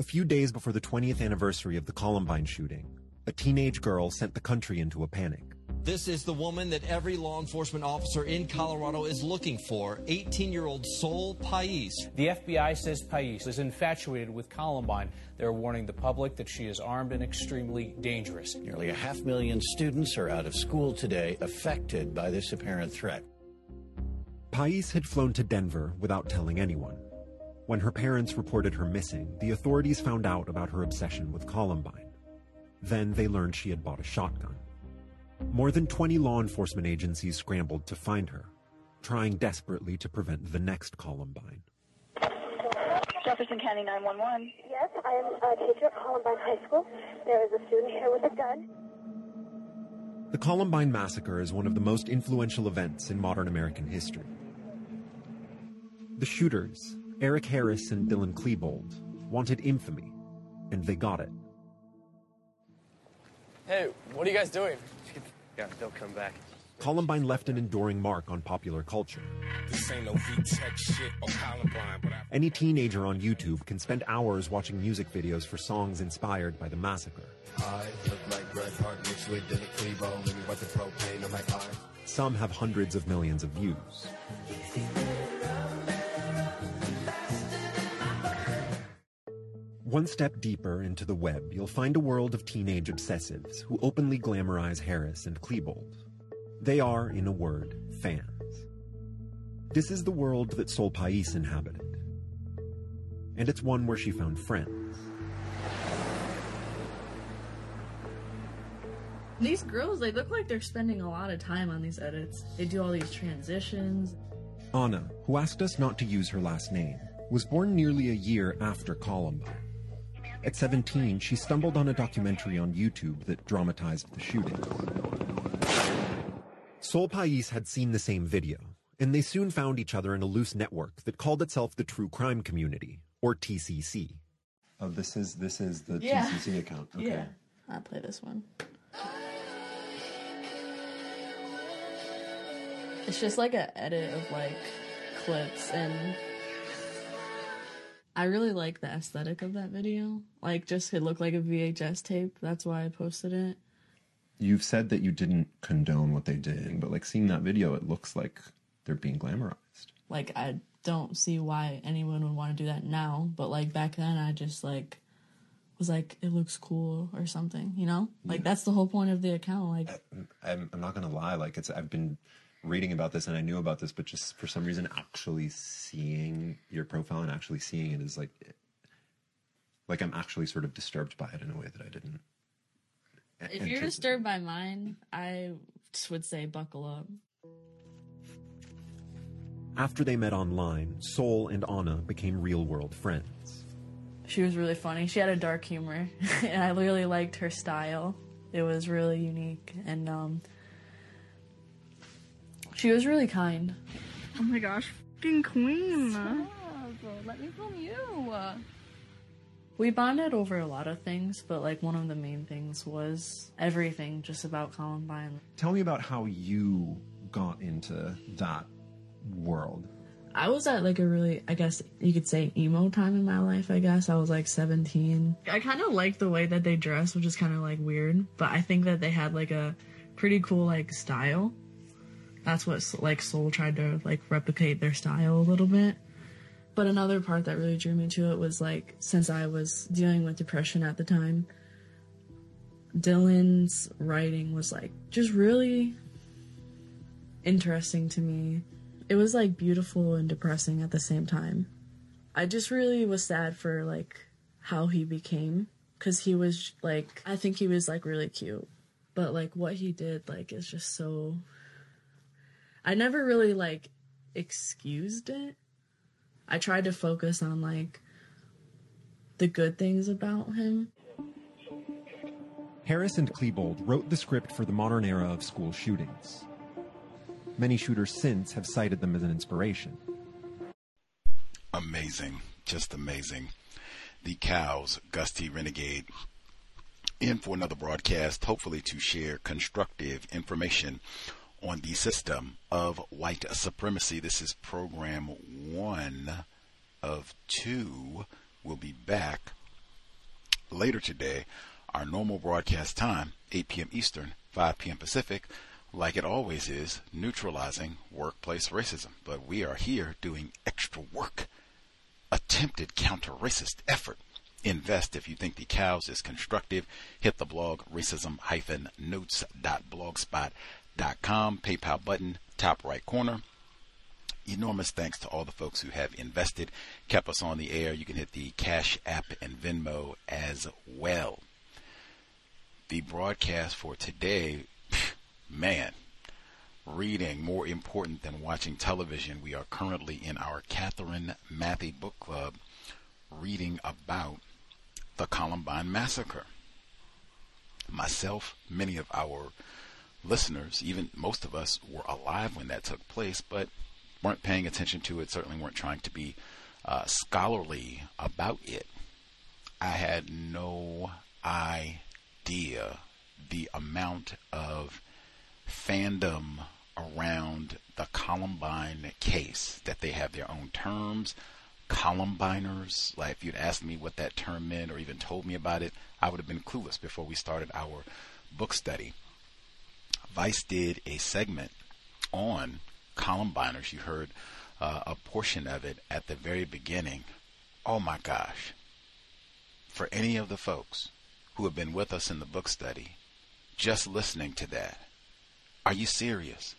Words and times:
A 0.00 0.02
few 0.02 0.24
days 0.24 0.50
before 0.50 0.72
the 0.72 0.80
20th 0.80 1.20
anniversary 1.20 1.76
of 1.76 1.84
the 1.84 1.92
Columbine 1.92 2.46
shooting, 2.46 2.86
a 3.26 3.32
teenage 3.32 3.82
girl 3.82 4.10
sent 4.10 4.32
the 4.32 4.40
country 4.40 4.80
into 4.80 5.02
a 5.02 5.06
panic. 5.06 5.42
This 5.84 6.08
is 6.08 6.24
the 6.24 6.32
woman 6.32 6.70
that 6.70 6.82
every 6.88 7.18
law 7.18 7.38
enforcement 7.38 7.84
officer 7.84 8.24
in 8.24 8.46
Colorado 8.46 9.04
is 9.04 9.22
looking 9.22 9.58
for 9.58 10.00
18 10.06 10.54
year 10.54 10.64
old 10.64 10.86
Sol 10.86 11.34
Pais. 11.34 12.08
The 12.16 12.28
FBI 12.28 12.78
says 12.78 13.02
Pais 13.02 13.46
is 13.46 13.58
infatuated 13.58 14.30
with 14.30 14.48
Columbine. 14.48 15.10
They're 15.36 15.52
warning 15.52 15.84
the 15.84 15.92
public 15.92 16.34
that 16.36 16.48
she 16.48 16.64
is 16.64 16.80
armed 16.80 17.12
and 17.12 17.22
extremely 17.22 17.94
dangerous. 18.00 18.54
Nearly 18.54 18.88
a 18.88 18.94
half 18.94 19.20
million 19.20 19.60
students 19.60 20.16
are 20.16 20.30
out 20.30 20.46
of 20.46 20.54
school 20.54 20.94
today 20.94 21.36
affected 21.42 22.14
by 22.14 22.30
this 22.30 22.54
apparent 22.54 22.90
threat. 22.90 23.22
Pais 24.50 24.92
had 24.92 25.04
flown 25.04 25.34
to 25.34 25.44
Denver 25.44 25.92
without 26.00 26.30
telling 26.30 26.58
anyone. 26.58 26.96
When 27.70 27.78
her 27.78 27.92
parents 27.92 28.34
reported 28.34 28.74
her 28.74 28.84
missing, 28.84 29.32
the 29.38 29.52
authorities 29.52 30.00
found 30.00 30.26
out 30.26 30.48
about 30.48 30.70
her 30.70 30.82
obsession 30.82 31.30
with 31.30 31.46
Columbine. 31.46 32.10
Then 32.82 33.12
they 33.12 33.28
learned 33.28 33.54
she 33.54 33.70
had 33.70 33.84
bought 33.84 34.00
a 34.00 34.02
shotgun. 34.02 34.56
More 35.52 35.70
than 35.70 35.86
20 35.86 36.18
law 36.18 36.40
enforcement 36.40 36.88
agencies 36.88 37.36
scrambled 37.36 37.86
to 37.86 37.94
find 37.94 38.28
her, 38.28 38.46
trying 39.02 39.36
desperately 39.36 39.96
to 39.98 40.08
prevent 40.08 40.50
the 40.50 40.58
next 40.58 40.98
Columbine. 40.98 41.62
Jefferson 43.24 43.60
County 43.60 43.84
911. 43.84 44.52
Yes, 44.68 44.90
I 45.04 45.12
am 45.12 45.26
a 45.26 45.72
teacher 45.72 45.86
at 45.86 45.94
Columbine 45.94 46.38
High 46.40 46.66
School. 46.66 46.84
There 47.24 47.46
is 47.46 47.52
a 47.52 47.64
student 47.68 47.92
here 47.92 48.10
with 48.10 48.24
a 48.24 48.34
gun. 48.34 48.68
The 50.32 50.38
Columbine 50.38 50.90
Massacre 50.90 51.40
is 51.40 51.52
one 51.52 51.68
of 51.68 51.76
the 51.76 51.80
most 51.80 52.08
influential 52.08 52.66
events 52.66 53.12
in 53.12 53.20
modern 53.20 53.46
American 53.46 53.86
history. 53.86 54.26
The 56.18 56.26
shooters, 56.26 56.96
Eric 57.20 57.44
Harris 57.44 57.90
and 57.90 58.08
Dylan 58.08 58.32
Klebold, 58.32 58.98
wanted 59.28 59.60
infamy, 59.60 60.10
and 60.70 60.82
they 60.82 60.96
got 60.96 61.20
it. 61.20 61.28
Hey, 63.66 63.88
what 64.14 64.26
are 64.26 64.30
you 64.30 64.36
guys 64.36 64.48
doing? 64.48 64.78
Yeah, 65.58 65.66
they'll 65.78 65.90
come 65.90 66.12
back. 66.12 66.32
Columbine 66.78 67.24
left 67.24 67.50
an 67.50 67.58
enduring 67.58 68.00
mark 68.00 68.30
on 68.30 68.40
popular 68.40 68.82
culture. 68.82 69.20
This 69.68 69.90
ain't 69.92 70.06
no 70.06 70.14
V-Tech 70.14 70.78
shit 70.78 71.12
or 71.20 71.28
Columbine, 71.28 71.98
but 72.00 72.12
I... 72.12 72.22
Any 72.32 72.48
teenager 72.48 73.04
on 73.04 73.20
YouTube 73.20 73.66
can 73.66 73.78
spend 73.78 74.02
hours 74.08 74.50
watching 74.50 74.80
music 74.80 75.12
videos 75.12 75.46
for 75.46 75.58
songs 75.58 76.00
inspired 76.00 76.58
by 76.58 76.70
the 76.70 76.76
massacre. 76.76 77.28
I 77.58 77.84
look 78.04 78.18
like 78.30 78.50
Bret 78.54 78.72
Hart 78.82 78.96
mixed 79.06 79.28
with 79.28 79.46
Dylan 79.50 79.60
Klebold, 79.76 80.24
and 80.24 80.48
what 80.48 80.58
the 80.58 80.64
propane 80.64 81.22
on 81.22 81.32
my 81.32 81.40
eye. 81.54 81.66
Some 82.06 82.34
have 82.34 82.50
hundreds 82.50 82.94
of 82.94 83.06
millions 83.06 83.44
of 83.44 83.50
views. 83.50 84.06
One 89.90 90.06
step 90.06 90.40
deeper 90.40 90.84
into 90.84 91.04
the 91.04 91.16
web, 91.16 91.52
you'll 91.52 91.66
find 91.66 91.96
a 91.96 92.00
world 92.00 92.32
of 92.32 92.44
teenage 92.44 92.86
obsessives 92.86 93.62
who 93.62 93.76
openly 93.82 94.20
glamorize 94.20 94.78
Harris 94.78 95.26
and 95.26 95.40
Klebold. 95.40 96.04
They 96.62 96.78
are, 96.78 97.10
in 97.10 97.26
a 97.26 97.32
word, 97.32 97.74
fans. 98.00 98.68
This 99.74 99.90
is 99.90 100.04
the 100.04 100.12
world 100.12 100.50
that 100.50 100.70
Sol 100.70 100.92
Pais 100.92 101.34
inhabited. 101.34 102.04
And 103.36 103.48
it's 103.48 103.64
one 103.64 103.84
where 103.84 103.96
she 103.96 104.12
found 104.12 104.38
friends. 104.38 104.96
These 109.40 109.64
girls, 109.64 109.98
they 109.98 110.12
look 110.12 110.30
like 110.30 110.46
they're 110.46 110.60
spending 110.60 111.00
a 111.00 111.10
lot 111.10 111.30
of 111.30 111.40
time 111.40 111.68
on 111.68 111.82
these 111.82 111.98
edits. 111.98 112.44
They 112.56 112.64
do 112.64 112.80
all 112.80 112.92
these 112.92 113.10
transitions. 113.10 114.14
Anna, 114.72 115.10
who 115.24 115.36
asked 115.36 115.62
us 115.62 115.80
not 115.80 115.98
to 115.98 116.04
use 116.04 116.28
her 116.28 116.40
last 116.40 116.70
name, 116.70 117.00
was 117.32 117.44
born 117.44 117.74
nearly 117.74 118.10
a 118.10 118.14
year 118.14 118.56
after 118.60 118.94
Columbine. 118.94 119.69
At 120.42 120.56
17, 120.56 121.18
she 121.18 121.36
stumbled 121.36 121.76
on 121.76 121.88
a 121.88 121.92
documentary 121.92 122.58
on 122.58 122.72
YouTube 122.72 123.24
that 123.24 123.44
dramatized 123.44 124.12
the 124.14 124.20
shooting. 124.20 124.58
Sol 126.80 127.08
Pais 127.08 127.50
had 127.50 127.68
seen 127.68 127.92
the 127.92 127.98
same 127.98 128.24
video, 128.26 128.56
and 128.98 129.14
they 129.14 129.20
soon 129.20 129.50
found 129.50 129.78
each 129.78 129.94
other 129.94 130.14
in 130.14 130.22
a 130.22 130.26
loose 130.26 130.54
network 130.54 131.02
that 131.04 131.18
called 131.18 131.42
itself 131.42 131.76
the 131.76 131.84
True 131.84 132.08
Crime 132.08 132.40
Community, 132.42 133.00
or 133.20 133.34
TCC. 133.34 134.14
Oh, 134.80 134.88
this 134.88 135.14
is 135.14 135.34
this 135.34 135.60
is 135.60 135.82
the 135.82 135.98
Yeah. 135.98 136.26
TCC 136.26 136.58
account. 136.58 136.88
Okay. 136.96 137.08
Yeah. 137.08 137.26
I'll 137.68 137.82
play 137.82 138.00
this 138.00 138.22
one. 138.22 138.42
It's 143.06 143.20
just 143.20 143.36
like 143.36 143.52
an 143.54 143.68
edit 143.76 144.14
of 144.14 144.30
like 144.30 144.56
clips 145.24 145.70
and 145.72 146.16
I 148.20 148.24
really 148.24 148.52
like 148.52 148.82
the 148.82 148.86
aesthetic 148.88 149.40
of 149.40 149.54
that 149.54 149.70
video. 149.70 150.20
Like 150.42 150.66
just 150.66 150.92
it 150.92 151.02
looked 151.02 151.22
like 151.22 151.32
a 151.32 151.40
VHS 151.40 152.02
tape. 152.02 152.36
That's 152.42 152.66
why 152.66 152.84
I 152.84 152.90
posted 152.90 153.32
it. 153.32 153.56
You've 154.38 154.62
said 154.62 154.90
that 154.90 155.00
you 155.00 155.10
didn't 155.10 155.48
condone 155.62 156.12
what 156.12 156.26
they 156.26 156.34
did, 156.34 156.80
but 156.80 156.90
like 156.90 157.06
seeing 157.06 157.28
that 157.28 157.40
video, 157.40 157.72
it 157.72 157.88
looks 157.88 158.14
like 158.14 158.38
they're 158.84 158.94
being 158.94 159.18
glamorized. 159.18 159.86
Like 160.10 160.32
I 160.36 160.56
don't 160.82 161.16
see 161.16 161.38
why 161.38 161.80
anyone 161.82 162.22
would 162.22 162.36
want 162.36 162.54
to 162.54 162.62
do 162.62 162.66
that 162.66 162.84
now, 162.84 163.30
but 163.36 163.48
like 163.48 163.72
back 163.72 163.96
then 163.96 164.18
I 164.18 164.32
just 164.32 164.62
like 164.62 164.98
was 165.78 165.88
like 165.88 166.18
it 166.20 166.30
looks 166.30 166.58
cool 166.58 167.08
or 167.16 167.24
something, 167.24 167.72
you 167.74 167.86
know? 167.86 168.10
Like 168.26 168.44
that's 168.44 168.64
the 168.64 168.72
whole 168.72 168.86
point 168.86 169.08
of 169.08 169.22
the 169.22 169.30
account. 169.30 169.70
Like 169.70 170.02
I'm, 170.42 170.68
I'm 170.74 170.80
not 170.82 170.94
gonna 170.94 171.08
lie, 171.08 171.36
like 171.36 171.56
it's 171.56 171.70
I've 171.70 171.88
been 171.88 172.18
reading 172.62 172.92
about 172.92 173.12
this 173.12 173.26
and 173.26 173.36
I 173.36 173.40
knew 173.40 173.58
about 173.58 173.78
this, 173.78 173.92
but 173.92 174.04
just 174.04 174.36
for 174.36 174.46
some 174.46 174.64
reason, 174.64 174.88
actually 174.96 175.48
seeing 175.48 176.58
your 176.68 176.84
profile 176.84 177.20
and 177.20 177.30
actually 177.30 177.58
seeing 177.58 177.92
it 177.92 178.00
is 178.00 178.18
like, 178.18 178.30
like 179.88 180.02
I'm 180.02 180.12
actually 180.14 180.46
sort 180.46 180.64
of 180.64 180.74
disturbed 180.74 181.16
by 181.16 181.28
it 181.32 181.42
in 181.42 181.50
a 181.50 181.56
way 181.56 181.66
that 181.72 181.82
I 181.84 181.88
didn't. 181.88 182.20
if 183.40 183.66
you're 183.66 183.80
disturbed 183.80 184.22
by 184.22 184.38
mine, 184.38 184.96
I 185.12 185.52
just 185.92 186.10
would 186.10 186.24
say 186.24 186.46
buckle 186.46 186.86
up. 186.86 187.06
After 189.76 190.04
they 190.04 190.16
met 190.16 190.32
online, 190.32 190.96
Sol 191.00 191.48
and 191.48 191.64
Anna 191.68 191.96
became 191.96 192.40
real 192.40 192.64
world 192.66 192.94
friends. 192.94 193.64
She 194.26 194.42
was 194.42 194.56
really 194.56 194.74
funny. 194.74 195.06
She 195.06 195.18
had 195.20 195.28
a 195.28 195.36
dark 195.36 195.64
humor, 195.64 196.08
and 196.42 196.62
I 196.62 196.68
really 196.70 197.06
liked 197.06 197.36
her 197.36 197.50
style. 197.50 198.14
It 198.52 198.62
was 198.62 198.88
really 198.88 199.18
unique, 199.18 199.72
and 199.86 200.08
um, 200.08 200.42
she 202.80 202.90
was 202.90 203.04
really 203.04 203.26
kind. 203.26 203.74
Oh 204.38 204.42
my 204.42 204.58
gosh, 204.58 204.90
fucking 205.16 205.42
queen. 205.42 206.14
Let 207.26 207.38
me 207.38 207.48
film 207.48 207.74
you. 207.76 208.34
We 209.76 209.90
bonded 209.90 210.32
over 210.32 210.58
a 210.58 210.66
lot 210.66 210.86
of 210.86 211.02
things, 211.02 211.44
but 211.46 211.62
like 211.62 211.82
one 211.82 211.94
of 211.94 212.08
the 212.08 212.14
main 212.14 212.46
things 212.46 212.86
was 212.86 213.50
everything 213.58 214.22
just 214.22 214.46
about 214.46 214.72
Columbine. 214.72 215.40
Tell 215.58 215.72
me 215.72 215.80
about 215.80 216.00
how 216.00 216.24
you 216.24 216.96
got 217.30 217.60
into 217.60 218.16
that 218.36 218.64
world. 219.36 219.86
I 220.34 220.48
was 220.48 220.66
at 220.66 220.82
like 220.82 221.00
a 221.00 221.06
really, 221.06 221.42
I 221.48 221.54
guess 221.54 221.82
you 221.98 222.14
could 222.14 222.26
say, 222.26 222.50
emo 222.56 222.88
time 222.88 223.14
in 223.14 223.26
my 223.26 223.40
life. 223.40 223.70
I 223.70 223.78
guess 223.80 224.08
I 224.08 224.14
was 224.14 224.30
like 224.30 224.46
17. 224.46 225.36
I 225.50 225.60
kind 225.60 225.82
of 225.82 225.92
liked 225.92 226.18
the 226.18 226.30
way 226.30 226.46
that 226.46 226.62
they 226.62 226.76
dressed, 226.76 227.14
which 227.14 227.26
is 227.26 227.36
kind 227.36 227.54
of 227.54 227.60
like 227.60 227.78
weird, 227.78 228.26
but 228.38 228.50
I 228.50 228.62
think 228.62 228.86
that 228.86 229.00
they 229.00 229.10
had 229.10 229.34
like 229.34 229.50
a 229.50 229.76
pretty 230.16 230.40
cool 230.40 230.64
like 230.64 230.94
style. 230.94 231.52
That's 232.44 232.66
what 232.66 232.82
like 232.98 233.20
Sol 233.20 233.50
tried 233.50 233.76
to 233.76 234.00
like 234.04 234.20
replicate 234.28 234.80
their 234.80 234.94
style 234.94 235.38
a 235.38 235.40
little 235.40 235.66
bit. 235.66 235.96
But 236.74 236.86
another 236.86 237.20
part 237.20 237.44
that 237.44 237.58
really 237.58 237.76
drew 237.76 237.94
me 237.94 238.08
to 238.08 238.32
it 238.32 238.38
was 238.38 238.60
like 238.60 238.96
since 239.00 239.28
I 239.28 239.46
was 239.46 239.86
dealing 239.86 240.24
with 240.24 240.36
depression 240.36 240.82
at 240.82 240.96
the 240.96 241.04
time, 241.04 241.46
Dylan's 242.96 243.90
writing 243.98 244.54
was 244.54 244.72
like 244.72 244.90
just 245.10 245.32
really 245.32 245.94
interesting 247.44 248.08
to 248.10 248.20
me. 248.20 248.62
It 249.08 249.16
was 249.16 249.34
like 249.34 249.56
beautiful 249.56 250.14
and 250.14 250.28
depressing 250.28 250.82
at 250.82 250.90
the 250.90 251.00
same 251.00 251.26
time. 251.26 251.66
I 252.34 252.46
just 252.46 252.70
really 252.70 253.04
was 253.04 253.24
sad 253.24 253.56
for 253.56 253.84
like 253.84 254.26
how 254.60 254.86
he 254.86 255.04
became 255.04 255.66
cuz 255.98 256.20
he 256.20 256.34
was 256.34 256.72
like 256.82 257.22
I 257.26 257.36
think 257.36 257.58
he 257.58 257.68
was 257.68 257.88
like 257.88 258.04
really 258.04 258.28
cute. 258.28 258.66
But 259.14 259.34
like 259.34 259.54
what 259.54 259.74
he 259.74 259.92
did 259.92 260.28
like 260.28 260.52
is 260.52 260.66
just 260.66 260.94
so 260.94 261.36
I 262.84 262.94
never 262.94 263.24
really 263.24 263.54
like 263.54 263.88
excused 264.34 265.30
it. 265.30 265.56
I 266.48 266.58
tried 266.58 266.84
to 266.84 266.92
focus 266.92 267.42
on 267.42 267.60
like 267.60 268.00
the 269.38 269.46
good 269.46 269.78
things 269.78 270.08
about 270.08 270.54
him. 270.54 270.92
Harris 272.84 273.18
and 273.18 273.32
Klebold 273.32 273.80
wrote 273.86 274.10
the 274.10 274.16
script 274.16 274.52
for 274.52 274.64
the 274.64 274.72
modern 274.72 275.04
era 275.04 275.30
of 275.30 275.42
school 275.42 275.70
shootings. 275.72 276.44
Many 277.56 277.76
shooters 277.76 278.12
since 278.12 278.52
have 278.52 278.66
cited 278.66 279.00
them 279.00 279.14
as 279.14 279.22
an 279.22 279.30
inspiration. 279.30 279.96
Amazing. 281.72 282.40
Just 282.64 282.94
amazing. 282.94 283.50
The 284.24 284.34
Cows, 284.34 285.00
Gus 285.12 285.30
T. 285.30 285.48
Renegade, 285.48 286.06
in 287.20 287.38
for 287.38 287.54
another 287.54 287.74
broadcast, 287.74 288.44
hopefully 288.44 288.80
to 288.80 288.98
share 288.98 289.38
constructive 289.38 290.26
information 290.32 291.00
on 291.62 291.80
the 291.80 291.94
system 291.94 292.56
of 292.70 292.98
white 293.10 293.44
supremacy. 293.52 294.20
This 294.20 294.40
is 294.40 294.54
program 294.54 295.26
one 295.26 296.44
of 297.02 297.34
two. 297.48 298.24
We'll 298.64 298.76
be 298.76 298.92
back 298.92 299.52
later 300.70 301.00
today. 301.00 301.44
Our 301.94 302.04
normal 302.04 302.38
broadcast 302.38 302.96
time, 302.96 303.32
8 303.52 303.68
p.m. 303.68 303.88
Eastern, 303.92 304.34
5 304.52 304.78
p.m. 304.78 304.96
Pacific, 304.96 305.46
like 305.92 306.16
it 306.16 306.24
always 306.24 306.68
is, 306.68 307.00
neutralizing 307.12 307.96
workplace 308.12 308.68
racism. 308.68 309.08
But 309.24 309.44
we 309.46 309.64
are 309.64 309.74
here 309.74 310.14
doing 310.20 310.52
extra 310.64 311.02
work. 311.12 311.48
Attempted 312.30 312.94
counter 312.94 313.32
racist 313.32 313.78
effort. 313.88 314.18
Invest 314.62 315.16
if 315.16 315.28
you 315.28 315.34
think 315.34 315.56
the 315.56 315.64
cows 315.64 316.08
is 316.08 316.22
constructive. 316.22 316.86
Hit 317.18 317.38
the 317.38 317.46
blog 317.46 317.80
racism-notes.blogspot.com. 317.92 320.50
PayPal 321.00 322.04
button, 322.04 322.38
top 322.56 322.84
right 322.84 323.04
corner. 323.06 323.40
Enormous 324.46 324.90
thanks 324.90 325.18
to 325.20 325.28
all 325.28 325.44
the 325.44 325.52
folks 325.52 325.80
who 325.80 325.90
have 325.90 326.14
invested, 326.18 326.70
kept 327.08 327.28
us 327.28 327.42
on 327.42 327.56
the 327.56 327.70
air. 327.70 327.92
You 327.92 328.04
can 328.04 328.16
hit 328.16 328.32
the 328.32 328.50
Cash 328.56 328.98
App 329.06 329.24
and 329.40 329.54
Venmo 329.54 330.14
as 330.28 330.68
well. 330.86 331.38
The 332.88 333.00
broadcast 333.00 333.76
for 333.76 333.96
today, 333.96 334.64
man, 335.48 335.92
reading 336.84 337.42
more 337.42 337.66
important 337.66 338.22
than 338.22 338.42
watching 338.42 338.76
television. 338.76 339.40
We 339.42 339.54
are 339.54 339.66
currently 339.70 340.16
in 340.16 340.36
our 340.36 340.62
Catherine 340.68 341.36
Mathy 341.52 341.98
book 341.98 342.14
club 342.20 342.56
reading 343.30 343.78
about 343.84 344.40
the 345.16 345.26
Columbine 345.26 345.90
Massacre. 345.92 346.46
Myself, 347.88 348.56
many 348.68 348.96
of 348.96 349.06
our 349.14 349.52
listeners, 350.24 350.82
even 350.82 351.10
most 351.14 351.44
of 351.44 351.54
us, 351.54 351.78
were 351.88 352.04
alive 352.08 352.56
when 352.56 352.68
that 352.68 352.84
took 352.84 353.06
place, 353.08 353.40
but 353.40 353.68
weren't 354.22 354.42
paying 354.42 354.66
attention 354.66 355.00
to 355.00 355.20
it, 355.20 355.30
certainly 355.30 355.58
weren't 355.58 355.74
trying 355.74 356.00
to 356.00 356.10
be 356.10 356.34
uh, 356.84 357.04
scholarly 357.04 358.02
about 358.18 358.58
it. 358.64 358.86
I 359.80 359.86
had 359.86 360.30
no 360.30 361.10
idea 361.44 362.98
the 363.48 363.70
amount 363.72 364.34
of 364.52 365.00
fandom 365.68 366.66
around 366.96 367.78
the 367.96 368.08
Columbine 368.12 369.12
case, 369.20 369.80
that 369.84 370.00
they 370.00 370.10
have 370.10 370.32
their 370.32 370.50
own 370.50 370.70
terms. 370.72 371.34
Columbiners, 371.88 373.16
like 373.16 373.32
if 373.32 373.44
you'd 373.44 373.56
asked 373.56 373.84
me 373.84 373.96
what 373.96 374.16
that 374.16 374.36
term 374.36 374.68
meant 374.68 374.90
or 374.90 374.98
even 374.98 375.18
told 375.18 375.44
me 375.46 375.54
about 375.54 375.82
it, 375.82 375.92
I 376.20 376.28
would 376.28 376.38
have 376.38 376.46
been 376.46 376.60
clueless 376.60 377.00
before 377.00 377.24
we 377.24 377.34
started 377.34 377.70
our 377.74 378.04
book 378.52 378.72
study. 378.74 379.14
Vice 380.34 380.62
did 380.62 381.00
a 381.06 381.18
segment 381.18 381.70
on 382.32 382.80
Columbiners. 383.16 383.92
You 383.92 384.00
heard 384.00 384.30
uh, 384.80 385.00
a 385.06 385.14
portion 385.14 385.66
of 385.66 385.84
it 385.84 385.98
at 386.10 386.26
the 386.26 386.34
very 386.34 386.64
beginning. 386.64 387.24
Oh 387.84 388.00
my 388.00 388.18
gosh. 388.22 388.72
For 389.88 390.08
any 390.12 390.36
of 390.36 390.48
the 390.48 390.56
folks 390.56 391.10
who 391.56 391.64
have 391.64 391.74
been 391.74 391.92
with 391.92 392.12
us 392.12 392.30
in 392.30 392.38
the 392.38 392.46
book 392.46 392.68
study, 392.68 393.16
just 393.76 394.06
listening 394.06 394.52
to 394.54 394.70
that, 394.70 394.98
are 395.84 395.92
you 395.92 396.06
serious? 396.06 396.74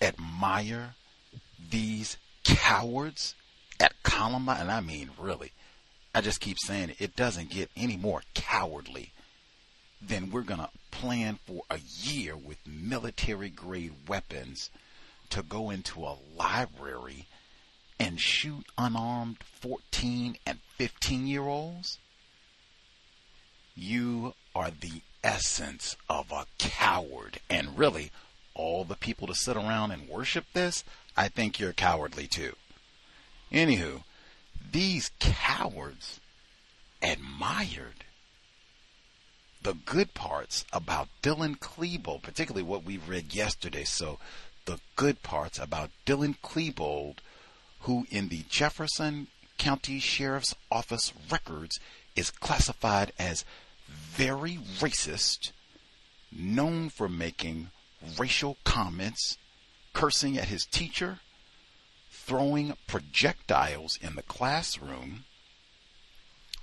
Admire 0.00 0.94
these 1.70 2.16
cowards 2.44 3.34
at 3.80 3.94
Columbine? 4.02 4.60
And 4.60 4.70
I 4.70 4.80
mean, 4.80 5.10
really. 5.18 5.52
I 6.14 6.20
just 6.20 6.40
keep 6.40 6.58
saying 6.58 6.90
it, 6.90 7.00
it 7.00 7.16
doesn't 7.16 7.50
get 7.50 7.70
any 7.76 7.96
more 7.96 8.22
cowardly 8.34 9.12
than 10.00 10.30
we're 10.30 10.42
going 10.42 10.60
to 10.60 10.70
plan 11.00 11.38
for 11.46 11.62
a 11.68 11.78
year 11.78 12.34
with 12.34 12.66
military 12.66 13.50
grade 13.50 13.92
weapons 14.08 14.70
to 15.28 15.42
go 15.42 15.68
into 15.68 16.04
a 16.04 16.16
library 16.34 17.26
and 18.00 18.18
shoot 18.18 18.64
unarmed 18.78 19.36
14 19.42 20.38
and 20.46 20.58
15 20.78 21.26
year 21.26 21.42
olds? 21.42 21.98
You 23.74 24.32
are 24.54 24.70
the 24.70 25.02
essence 25.22 25.96
of 26.08 26.32
a 26.32 26.46
coward. 26.58 27.40
And 27.50 27.78
really, 27.78 28.10
all 28.54 28.84
the 28.84 28.96
people 28.96 29.26
to 29.26 29.34
sit 29.34 29.56
around 29.56 29.90
and 29.90 30.08
worship 30.08 30.46
this, 30.54 30.82
I 31.14 31.28
think 31.28 31.60
you're 31.60 31.74
cowardly 31.74 32.26
too. 32.26 32.54
Anywho, 33.52 34.02
these 34.72 35.10
cowards 35.20 36.20
admired 37.02 38.05
the 39.66 39.74
good 39.84 40.14
parts 40.14 40.64
about 40.72 41.08
Dylan 41.22 41.58
Klebold, 41.58 42.22
particularly 42.22 42.62
what 42.62 42.84
we 42.84 42.98
read 42.98 43.34
yesterday. 43.34 43.82
So 43.82 44.20
the 44.64 44.78
good 44.94 45.24
parts 45.24 45.58
about 45.58 45.90
Dylan 46.06 46.36
Klebold, 46.40 47.16
who 47.80 48.06
in 48.08 48.28
the 48.28 48.44
Jefferson 48.48 49.26
County 49.58 49.98
Sheriff's 49.98 50.54
Office 50.70 51.12
records 51.32 51.80
is 52.14 52.30
classified 52.30 53.10
as 53.18 53.44
very 53.88 54.60
racist, 54.78 55.50
known 56.30 56.88
for 56.88 57.08
making 57.08 57.70
racial 58.16 58.58
comments, 58.62 59.36
cursing 59.92 60.38
at 60.38 60.46
his 60.46 60.64
teacher, 60.64 61.18
throwing 62.08 62.74
projectiles 62.86 63.98
in 64.00 64.14
the 64.14 64.22
classroom, 64.22 65.24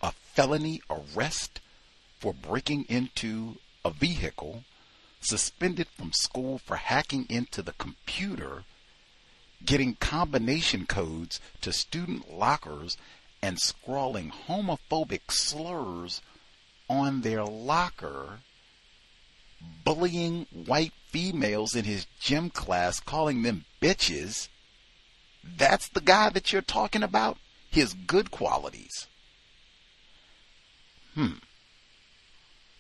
a 0.01 0.13
felony 0.13 0.81
arrest 0.89 1.59
for 2.23 2.33
breaking 2.33 2.85
into 2.87 3.57
a 3.83 3.91
vehicle, 3.91 4.63
suspended 5.19 5.89
from 5.89 6.13
school 6.13 6.57
for 6.57 6.77
hacking 6.77 7.25
into 7.27 7.61
the 7.61 7.73
computer, 7.73 8.63
getting 9.65 9.95
combination 9.95 10.85
codes 10.85 11.41
to 11.59 11.73
student 11.73 12.33
lockers, 12.33 12.95
and 13.41 13.59
scrawling 13.59 14.31
homophobic 14.47 15.29
slurs 15.29 16.21
on 16.89 17.23
their 17.23 17.43
locker, 17.43 18.39
bullying 19.83 20.47
white 20.53 20.93
females 21.09 21.75
in 21.75 21.83
his 21.83 22.07
gym 22.21 22.49
class, 22.49 23.01
calling 23.01 23.41
them 23.41 23.65
bitches. 23.81 24.47
That's 25.43 25.89
the 25.89 25.99
guy 25.99 26.29
that 26.29 26.53
you're 26.53 26.61
talking 26.61 27.03
about? 27.03 27.37
His 27.69 27.93
good 27.93 28.31
qualities. 28.31 29.07
Hmm. 31.15 31.33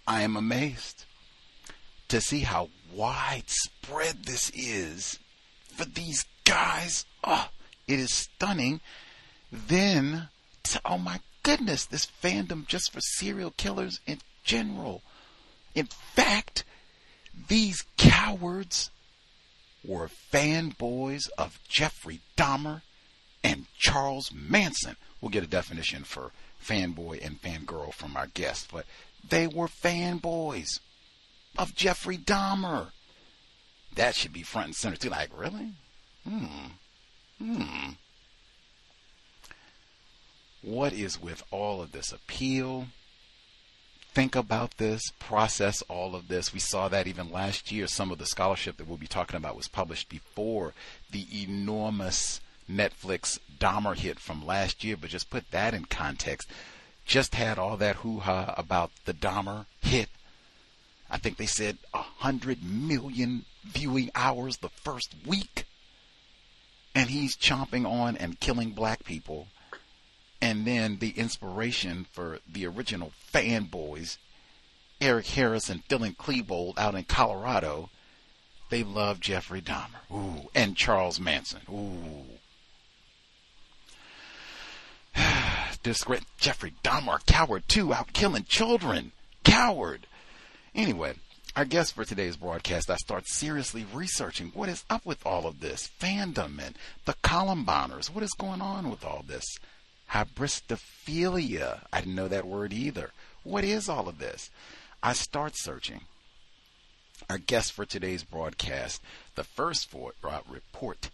I 0.07 0.21
am 0.23 0.35
amazed 0.35 1.05
to 2.09 2.19
see 2.19 2.41
how 2.41 2.69
widespread 2.93 4.23
this 4.23 4.51
is 4.53 5.19
for 5.67 5.85
these 5.85 6.25
guys. 6.43 7.05
Oh, 7.23 7.49
it 7.87 7.99
is 7.99 8.13
stunning. 8.13 8.81
Then, 9.51 10.29
to, 10.63 10.81
oh 10.85 10.97
my 10.97 11.19
goodness, 11.43 11.85
this 11.85 12.07
fandom 12.21 12.67
just 12.67 12.91
for 12.91 13.01
serial 13.01 13.51
killers 13.51 13.99
in 14.05 14.19
general. 14.43 15.01
In 15.75 15.87
fact, 15.87 16.63
these 17.47 17.83
cowards 17.97 18.91
were 19.83 20.09
fanboys 20.31 21.29
of 21.37 21.59
Jeffrey 21.67 22.21
Dahmer 22.37 22.81
and 23.43 23.65
Charles 23.77 24.31
Manson. 24.31 24.95
We'll 25.19 25.31
get 25.31 25.43
a 25.43 25.47
definition 25.47 26.03
for 26.03 26.31
fanboy 26.63 27.25
and 27.25 27.41
fangirl 27.41 27.93
from 27.93 28.15
our 28.15 28.27
guest, 28.27 28.69
but 28.71 28.85
they 29.27 29.47
were 29.47 29.67
fanboys 29.67 30.79
of 31.57 31.75
Jeffrey 31.75 32.17
Dahmer. 32.17 32.91
That 33.95 34.15
should 34.15 34.33
be 34.33 34.43
front 34.43 34.67
and 34.67 34.75
center 34.75 34.97
too. 34.97 35.09
Like, 35.09 35.29
really? 35.37 35.73
Hmm. 36.27 36.45
Hmm. 37.39 37.89
What 40.61 40.93
is 40.93 41.21
with 41.21 41.43
all 41.51 41.81
of 41.81 41.91
this 41.91 42.11
appeal? 42.11 42.87
Think 44.13 44.35
about 44.35 44.77
this, 44.77 45.11
process 45.19 45.81
all 45.83 46.15
of 46.15 46.27
this. 46.27 46.53
We 46.53 46.59
saw 46.59 46.87
that 46.87 47.07
even 47.07 47.31
last 47.31 47.71
year. 47.71 47.87
Some 47.87 48.11
of 48.11 48.19
the 48.19 48.25
scholarship 48.25 48.77
that 48.77 48.87
we'll 48.87 48.97
be 48.97 49.07
talking 49.07 49.35
about 49.35 49.55
was 49.55 49.67
published 49.67 50.07
before 50.07 50.73
the 51.11 51.25
enormous 51.33 52.39
Netflix 52.69 53.39
Dahmer 53.59 53.95
hit 53.95 54.19
from 54.19 54.45
last 54.45 54.83
year, 54.83 54.95
but 54.95 55.09
just 55.09 55.29
put 55.29 55.49
that 55.51 55.73
in 55.73 55.85
context. 55.85 56.47
Just 57.05 57.35
had 57.35 57.59
all 57.59 57.77
that 57.77 57.97
hoo 57.97 58.19
ha 58.19 58.53
about 58.57 58.91
the 59.05 59.13
Dahmer 59.13 59.65
hit. 59.81 60.09
I 61.09 61.17
think 61.17 61.37
they 61.37 61.45
said 61.45 61.77
a 61.93 62.01
hundred 62.01 62.63
million 62.63 63.45
viewing 63.63 64.09
hours 64.15 64.57
the 64.57 64.69
first 64.69 65.13
week. 65.25 65.65
And 66.95 67.09
he's 67.09 67.35
chomping 67.35 67.87
on 67.89 68.17
and 68.17 68.39
killing 68.39 68.71
black 68.71 69.03
people 69.03 69.47
And 70.41 70.65
then 70.67 70.97
the 70.97 71.11
inspiration 71.11 72.05
for 72.11 72.39
the 72.51 72.65
original 72.67 73.13
fanboys, 73.33 74.17
Eric 74.99 75.27
Harris 75.27 75.69
and 75.69 75.87
Dylan 75.87 76.17
Klebold 76.17 76.77
out 76.77 76.95
in 76.95 77.03
Colorado, 77.05 77.89
they 78.69 78.83
love 78.83 79.19
Jeffrey 79.19 79.61
Dahmer. 79.61 80.01
Ooh, 80.11 80.49
and 80.53 80.75
Charles 80.75 81.19
Manson. 81.19 81.61
Ooh. 81.69 82.25
great 86.05 86.23
Jeffrey 86.37 86.73
Dahmer, 86.83 87.25
coward 87.25 87.63
too, 87.67 87.93
out 87.93 88.13
killing 88.13 88.45
children. 88.45 89.11
Coward. 89.43 90.07
Anyway, 90.73 91.13
our 91.55 91.65
guest 91.65 91.93
for 91.93 92.05
today's 92.05 92.37
broadcast, 92.37 92.89
I 92.89 92.95
start 92.95 93.27
seriously 93.27 93.85
researching 93.93 94.51
what 94.53 94.69
is 94.69 94.85
up 94.89 95.05
with 95.05 95.25
all 95.25 95.45
of 95.45 95.59
this 95.59 95.89
fandom 95.99 96.59
and 96.59 96.75
the 97.05 97.15
Columbiners. 97.23 98.07
What 98.07 98.23
is 98.23 98.33
going 98.33 98.61
on 98.61 98.89
with 98.89 99.03
all 99.03 99.23
this? 99.27 99.43
Hybristophilia. 100.11 101.81
I 101.91 101.99
didn't 101.99 102.15
know 102.15 102.27
that 102.27 102.47
word 102.47 102.73
either. 102.73 103.11
What 103.43 103.63
is 103.63 103.89
all 103.89 104.07
of 104.07 104.19
this? 104.19 104.49
I 105.01 105.13
start 105.13 105.53
searching. 105.55 106.01
Our 107.29 107.37
guest 107.37 107.73
for 107.73 107.85
today's 107.85 108.23
broadcast, 108.23 109.01
the 109.35 109.43
first 109.43 109.93
uh, 109.93 110.39
report 110.49 111.09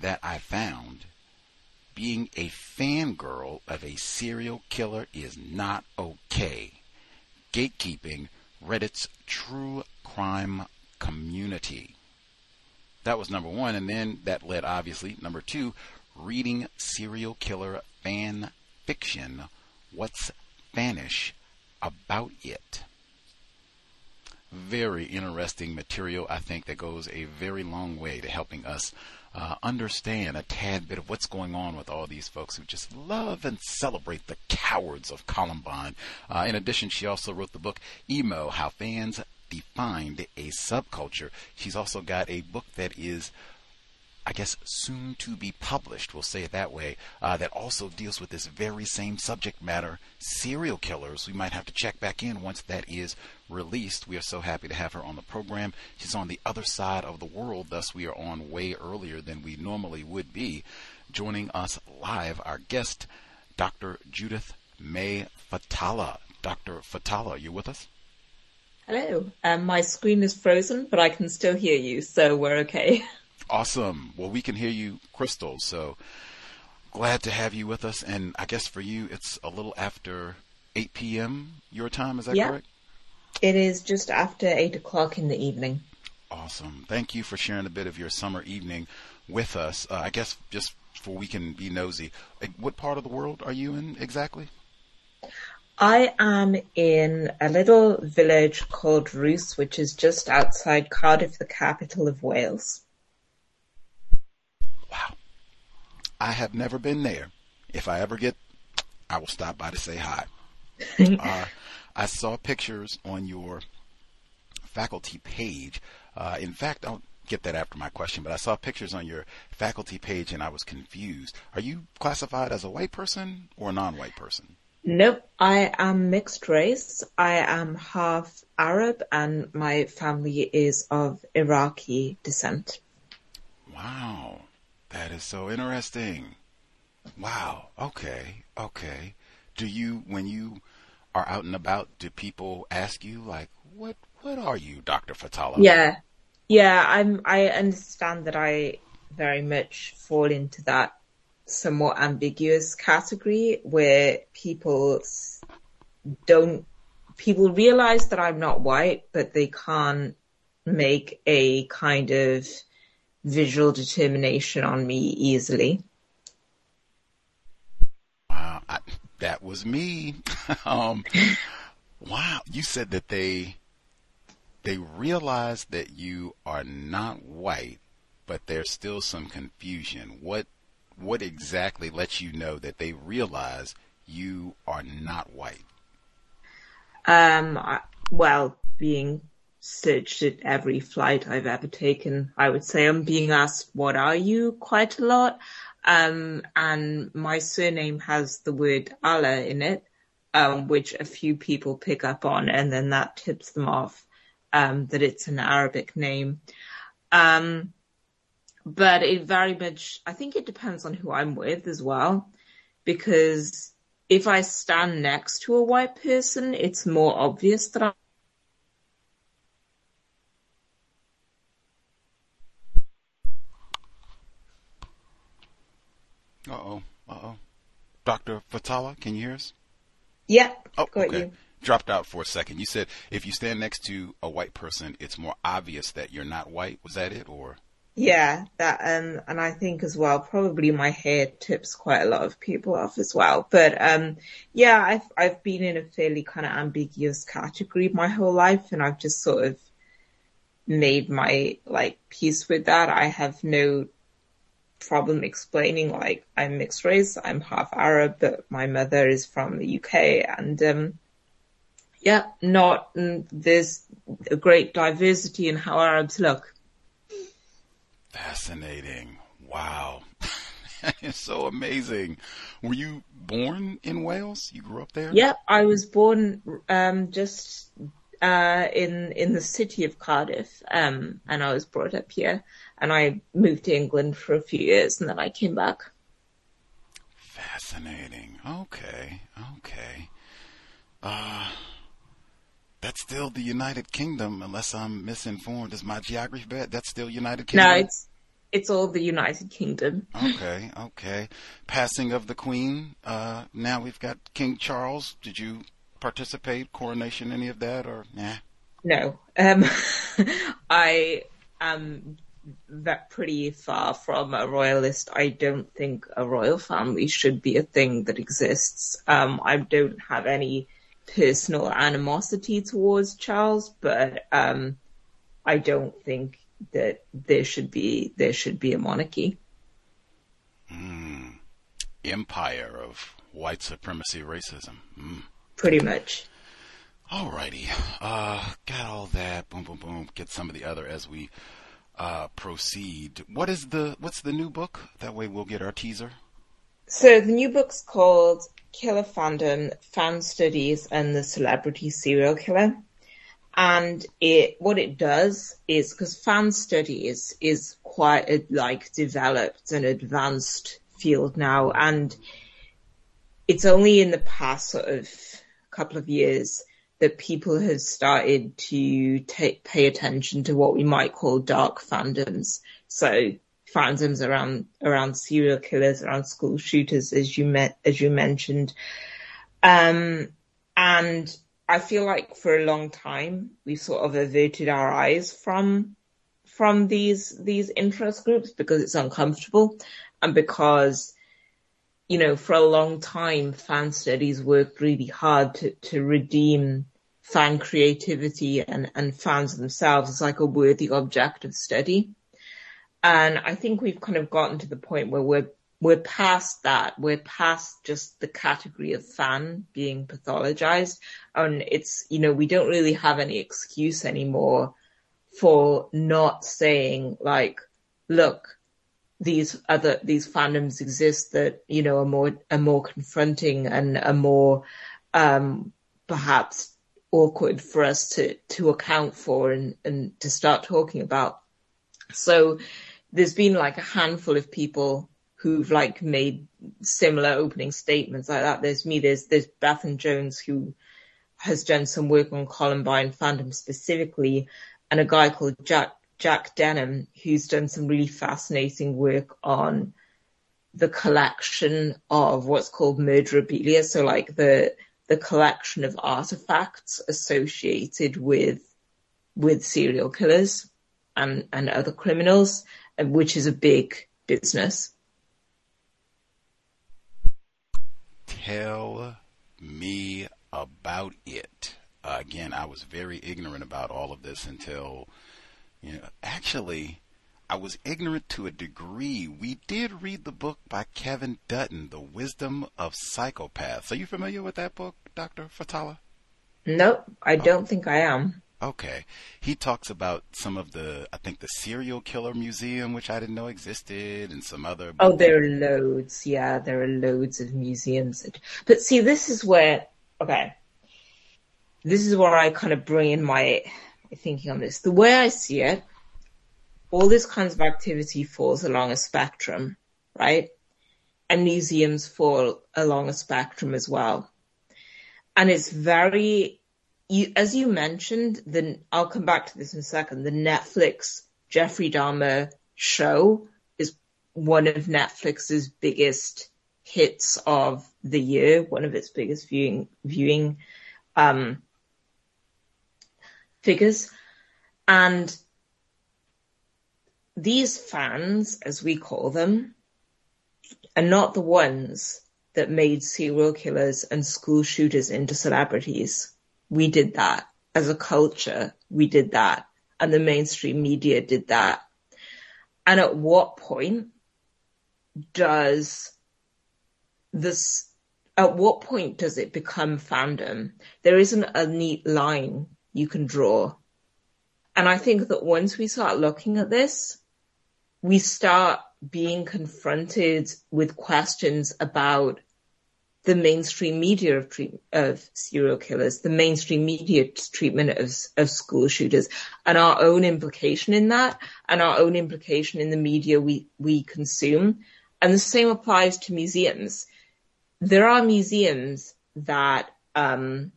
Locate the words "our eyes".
384.68-385.32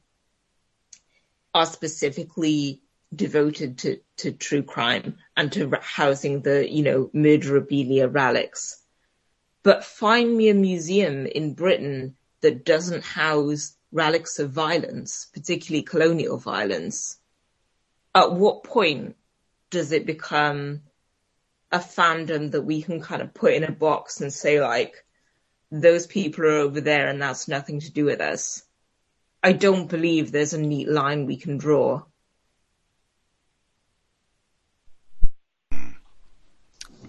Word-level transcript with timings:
are 1.54 1.66
specifically 1.66 2.84
devoted 3.16 3.80
to, 3.80 4.00
to 4.18 4.32
true 4.32 4.64
crime 4.64 5.18
and 5.36 5.52
to 5.54 5.72
housing 5.82 6.42
the, 6.42 6.70
you 6.70 6.84
know, 6.84 7.10
murderabilia 7.14 8.14
relics. 8.14 8.82
But 9.64 9.84
find 9.84 10.36
me 10.36 10.50
a 10.50 10.54
museum 10.54 11.26
in 11.26 11.54
Britain 11.54 12.16
that 12.42 12.66
doesn't 12.66 13.04
house 13.04 13.76
relics 13.92 14.40
of 14.40 14.52
violence, 14.52 15.28
particularly 15.34 15.84
colonial 15.84 16.38
violence. 16.38 17.18
At 18.14 18.34
what 18.34 18.64
point 18.64 19.16
does 19.70 19.92
it 19.92 20.06
become 20.06 20.82
a 21.72 21.80
fandom 21.80 22.52
that 22.52 22.62
we 22.62 22.82
can 22.82 23.02
kind 23.02 23.22
of 23.22 23.34
put 23.34 23.54
in 23.54 23.64
a 23.64 23.72
box 23.72 24.22
and 24.22 24.32
say 24.32 24.62
like, 24.62 25.04
those 25.72 26.06
people 26.06 26.46
are 26.46 26.58
over 26.58 26.80
there 26.80 27.08
and 27.08 27.22
that's 27.22 27.48
nothing 27.48 27.80
to 27.80 27.92
do 27.92 28.06
with 28.06 28.22
us? 28.22 28.64
I 29.42 29.54
don't 29.54 29.90
believe 29.90 30.32
there's 30.32 30.54
a 30.54 30.62
neat 30.62 30.88
line 30.88 31.26
we 31.26 31.38
can 31.38 31.58
draw. 31.58 32.04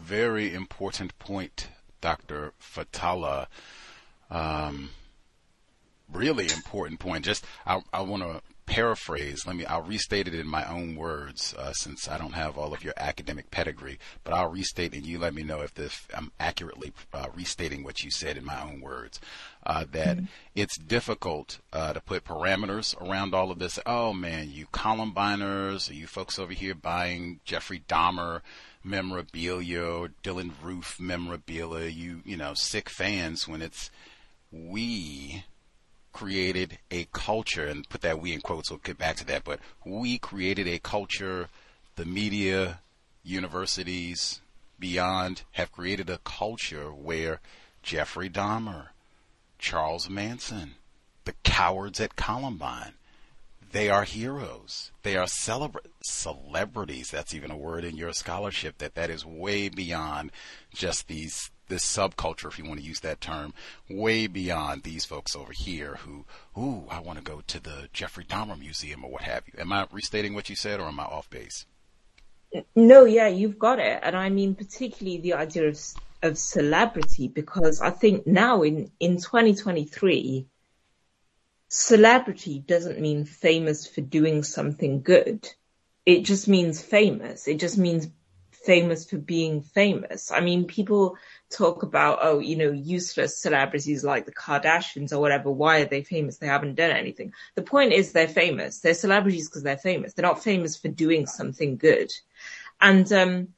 Very 0.06 0.54
important 0.54 1.18
point, 1.18 1.66
Dr. 2.00 2.52
Fathallah. 2.62 3.48
Um, 4.30 4.90
really 6.12 6.44
important 6.44 7.00
point. 7.00 7.24
Just 7.24 7.44
I, 7.66 7.80
I 7.92 8.02
want 8.02 8.22
to 8.22 8.40
paraphrase. 8.66 9.48
Let 9.48 9.56
me. 9.56 9.66
I'll 9.66 9.82
restate 9.82 10.28
it 10.28 10.34
in 10.34 10.46
my 10.46 10.64
own 10.70 10.94
words, 10.94 11.56
uh, 11.58 11.72
since 11.72 12.08
I 12.08 12.18
don't 12.18 12.34
have 12.34 12.56
all 12.56 12.72
of 12.72 12.84
your 12.84 12.94
academic 12.96 13.50
pedigree. 13.50 13.98
But 14.22 14.32
I'll 14.34 14.48
restate, 14.48 14.94
and 14.94 15.04
you 15.04 15.18
let 15.18 15.34
me 15.34 15.42
know 15.42 15.60
if 15.62 15.74
this, 15.74 16.06
I'm 16.14 16.30
accurately 16.38 16.92
uh, 17.12 17.26
restating 17.34 17.82
what 17.82 18.04
you 18.04 18.12
said 18.12 18.36
in 18.36 18.44
my 18.44 18.62
own 18.62 18.80
words. 18.80 19.18
Uh, 19.66 19.86
that 19.90 20.18
mm-hmm. 20.18 20.26
it's 20.54 20.78
difficult 20.78 21.58
uh, 21.72 21.94
to 21.94 22.00
put 22.00 22.22
parameters 22.22 22.94
around 23.02 23.34
all 23.34 23.50
of 23.50 23.58
this. 23.58 23.80
Oh 23.84 24.12
man, 24.12 24.52
you 24.52 24.66
Columbiners, 24.66 25.92
you 25.92 26.06
folks 26.06 26.38
over 26.38 26.52
here 26.52 26.76
buying 26.76 27.40
Jeffrey 27.44 27.82
Dahmer 27.88 28.42
memorabilia 28.87 29.83
or 29.83 30.11
Dylann 30.22 30.53
Roof 30.62 30.99
memorabilia, 31.01 31.88
you 31.88 32.22
you 32.25 32.37
know 32.37 32.55
sick 32.55 32.88
fans 32.88 33.46
when 33.46 33.62
it's 33.62 33.90
we 34.53 35.44
created 36.12 36.79
a 36.90 37.07
culture, 37.12 37.66
and 37.66 37.87
put 37.90 38.01
that 38.01 38.20
we 38.20 38.33
in 38.33 38.40
quotes, 38.40 38.70
we'll 38.70 38.81
get 38.83 38.96
back 38.96 39.16
to 39.16 39.27
that, 39.27 39.44
but 39.44 39.61
we 39.85 40.16
created 40.16 40.66
a 40.66 40.79
culture, 40.79 41.49
the 41.96 42.07
media, 42.07 42.81
universities, 43.22 44.40
beyond 44.79 45.42
have 45.53 45.72
created 45.72 46.09
a 46.09 46.18
culture 46.18 46.90
where 46.90 47.40
Jeffrey 47.83 48.31
Dahmer, 48.31 48.88
Charles 49.59 50.09
Manson, 50.09 50.77
the 51.25 51.35
cowards 51.44 52.01
at 52.01 52.16
Columbine, 52.16 52.94
they 53.72 53.90
are 53.90 54.05
heroes. 54.05 54.90
They 55.02 55.16
are 55.16 55.26
celebra- 55.26 55.87
celebrities. 56.05 57.11
That's 57.11 57.35
even 57.35 57.50
a 57.50 57.57
word 57.57 57.85
in 57.85 57.96
your 57.96 58.12
scholarship 58.12 58.79
that 58.79 58.94
that 58.94 59.11
is 59.11 59.24
way 59.24 59.68
beyond 59.68 60.33
just 60.74 61.09
these 61.09 61.50
this 61.68 61.85
subculture, 61.85 62.46
if 62.46 62.59
you 62.59 62.64
want 62.64 62.81
to 62.81 62.87
use 62.87 63.00
that 63.00 63.20
term, 63.20 63.52
way 63.88 64.26
beyond 64.26 64.83
these 64.83 65.05
folks 65.05 65.35
over 65.35 65.52
here 65.52 65.98
who, 66.02 66.24
ooh, 66.57 66.85
I 66.90 67.00
want 67.00 67.18
to 67.18 67.24
go 67.24 67.42
to 67.46 67.61
the 67.61 67.88
Jeffrey 67.92 68.24
Dahmer 68.24 68.59
Museum 68.59 69.05
or 69.05 69.11
what 69.11 69.22
have 69.22 69.42
you. 69.46 69.55
Am 69.59 69.72
I 69.72 69.87
restating 69.90 70.35
what 70.35 70.48
you 70.48 70.57
said 70.57 70.81
or 70.81 70.87
am 70.87 71.00
I 71.00 71.05
off 71.05 71.29
base? 71.29 71.66
No, 72.74 73.05
yeah, 73.05 73.26
you've 73.26 73.59
got 73.59 73.79
it. 73.81 74.00
And 74.02 74.16
I 74.16 74.29
mean, 74.29 74.55
particularly 74.55 75.18
the 75.18 75.35
idea 75.35 75.68
of, 75.68 75.81
of 76.22 76.38
celebrity, 76.38 77.29
because 77.29 77.81
I 77.81 77.90
think 77.90 78.26
now 78.26 78.62
in, 78.62 78.90
in 79.00 79.16
2023, 79.16 80.46
celebrity 81.68 82.59
doesn't 82.59 83.00
mean 83.00 83.24
famous 83.24 83.87
for 83.87 84.00
doing 84.00 84.42
something 84.42 85.02
good. 85.02 85.48
It 86.05 86.22
just 86.22 86.48
means 86.48 86.81
famous. 86.81 87.48
It 87.48 87.59
just 87.59 87.76
means 87.76 88.09
famous 88.50 89.09
for 89.09 89.18
being 89.18 89.62
famous. 89.62 90.31
I 90.31 90.40
mean, 90.40 90.66
people 90.66 91.16
talk 91.50 91.83
about, 91.83 92.18
oh, 92.22 92.38
you 92.38 92.57
know, 92.57 92.70
useless 92.70 93.40
celebrities 93.40 94.05
like 94.05 94.26
the 94.26 94.33
Kardashians 94.33 95.12
or 95.12 95.20
whatever. 95.20 95.50
Why 95.50 95.81
are 95.81 95.87
they 95.87 96.02
famous? 96.02 96.38
They 96.38 96.46
haven't 96.46 96.74
done 96.74 96.90
anything. 96.90 97.33
The 97.55 97.62
point 97.62 97.92
is 97.92 98.12
they're 98.12 98.29
famous. 98.29 98.81
They're 98.81 98.94
celebrities 98.94 99.48
because 99.48 99.62
they're 99.62 99.76
famous. 99.76 100.14
They're 100.14 100.24
not 100.24 100.42
famous 100.42 100.76
for 100.76 100.88
doing 100.88 101.26
something 101.26 101.76
good. 101.76 102.12
And, 102.81 103.11
um, 103.12 103.48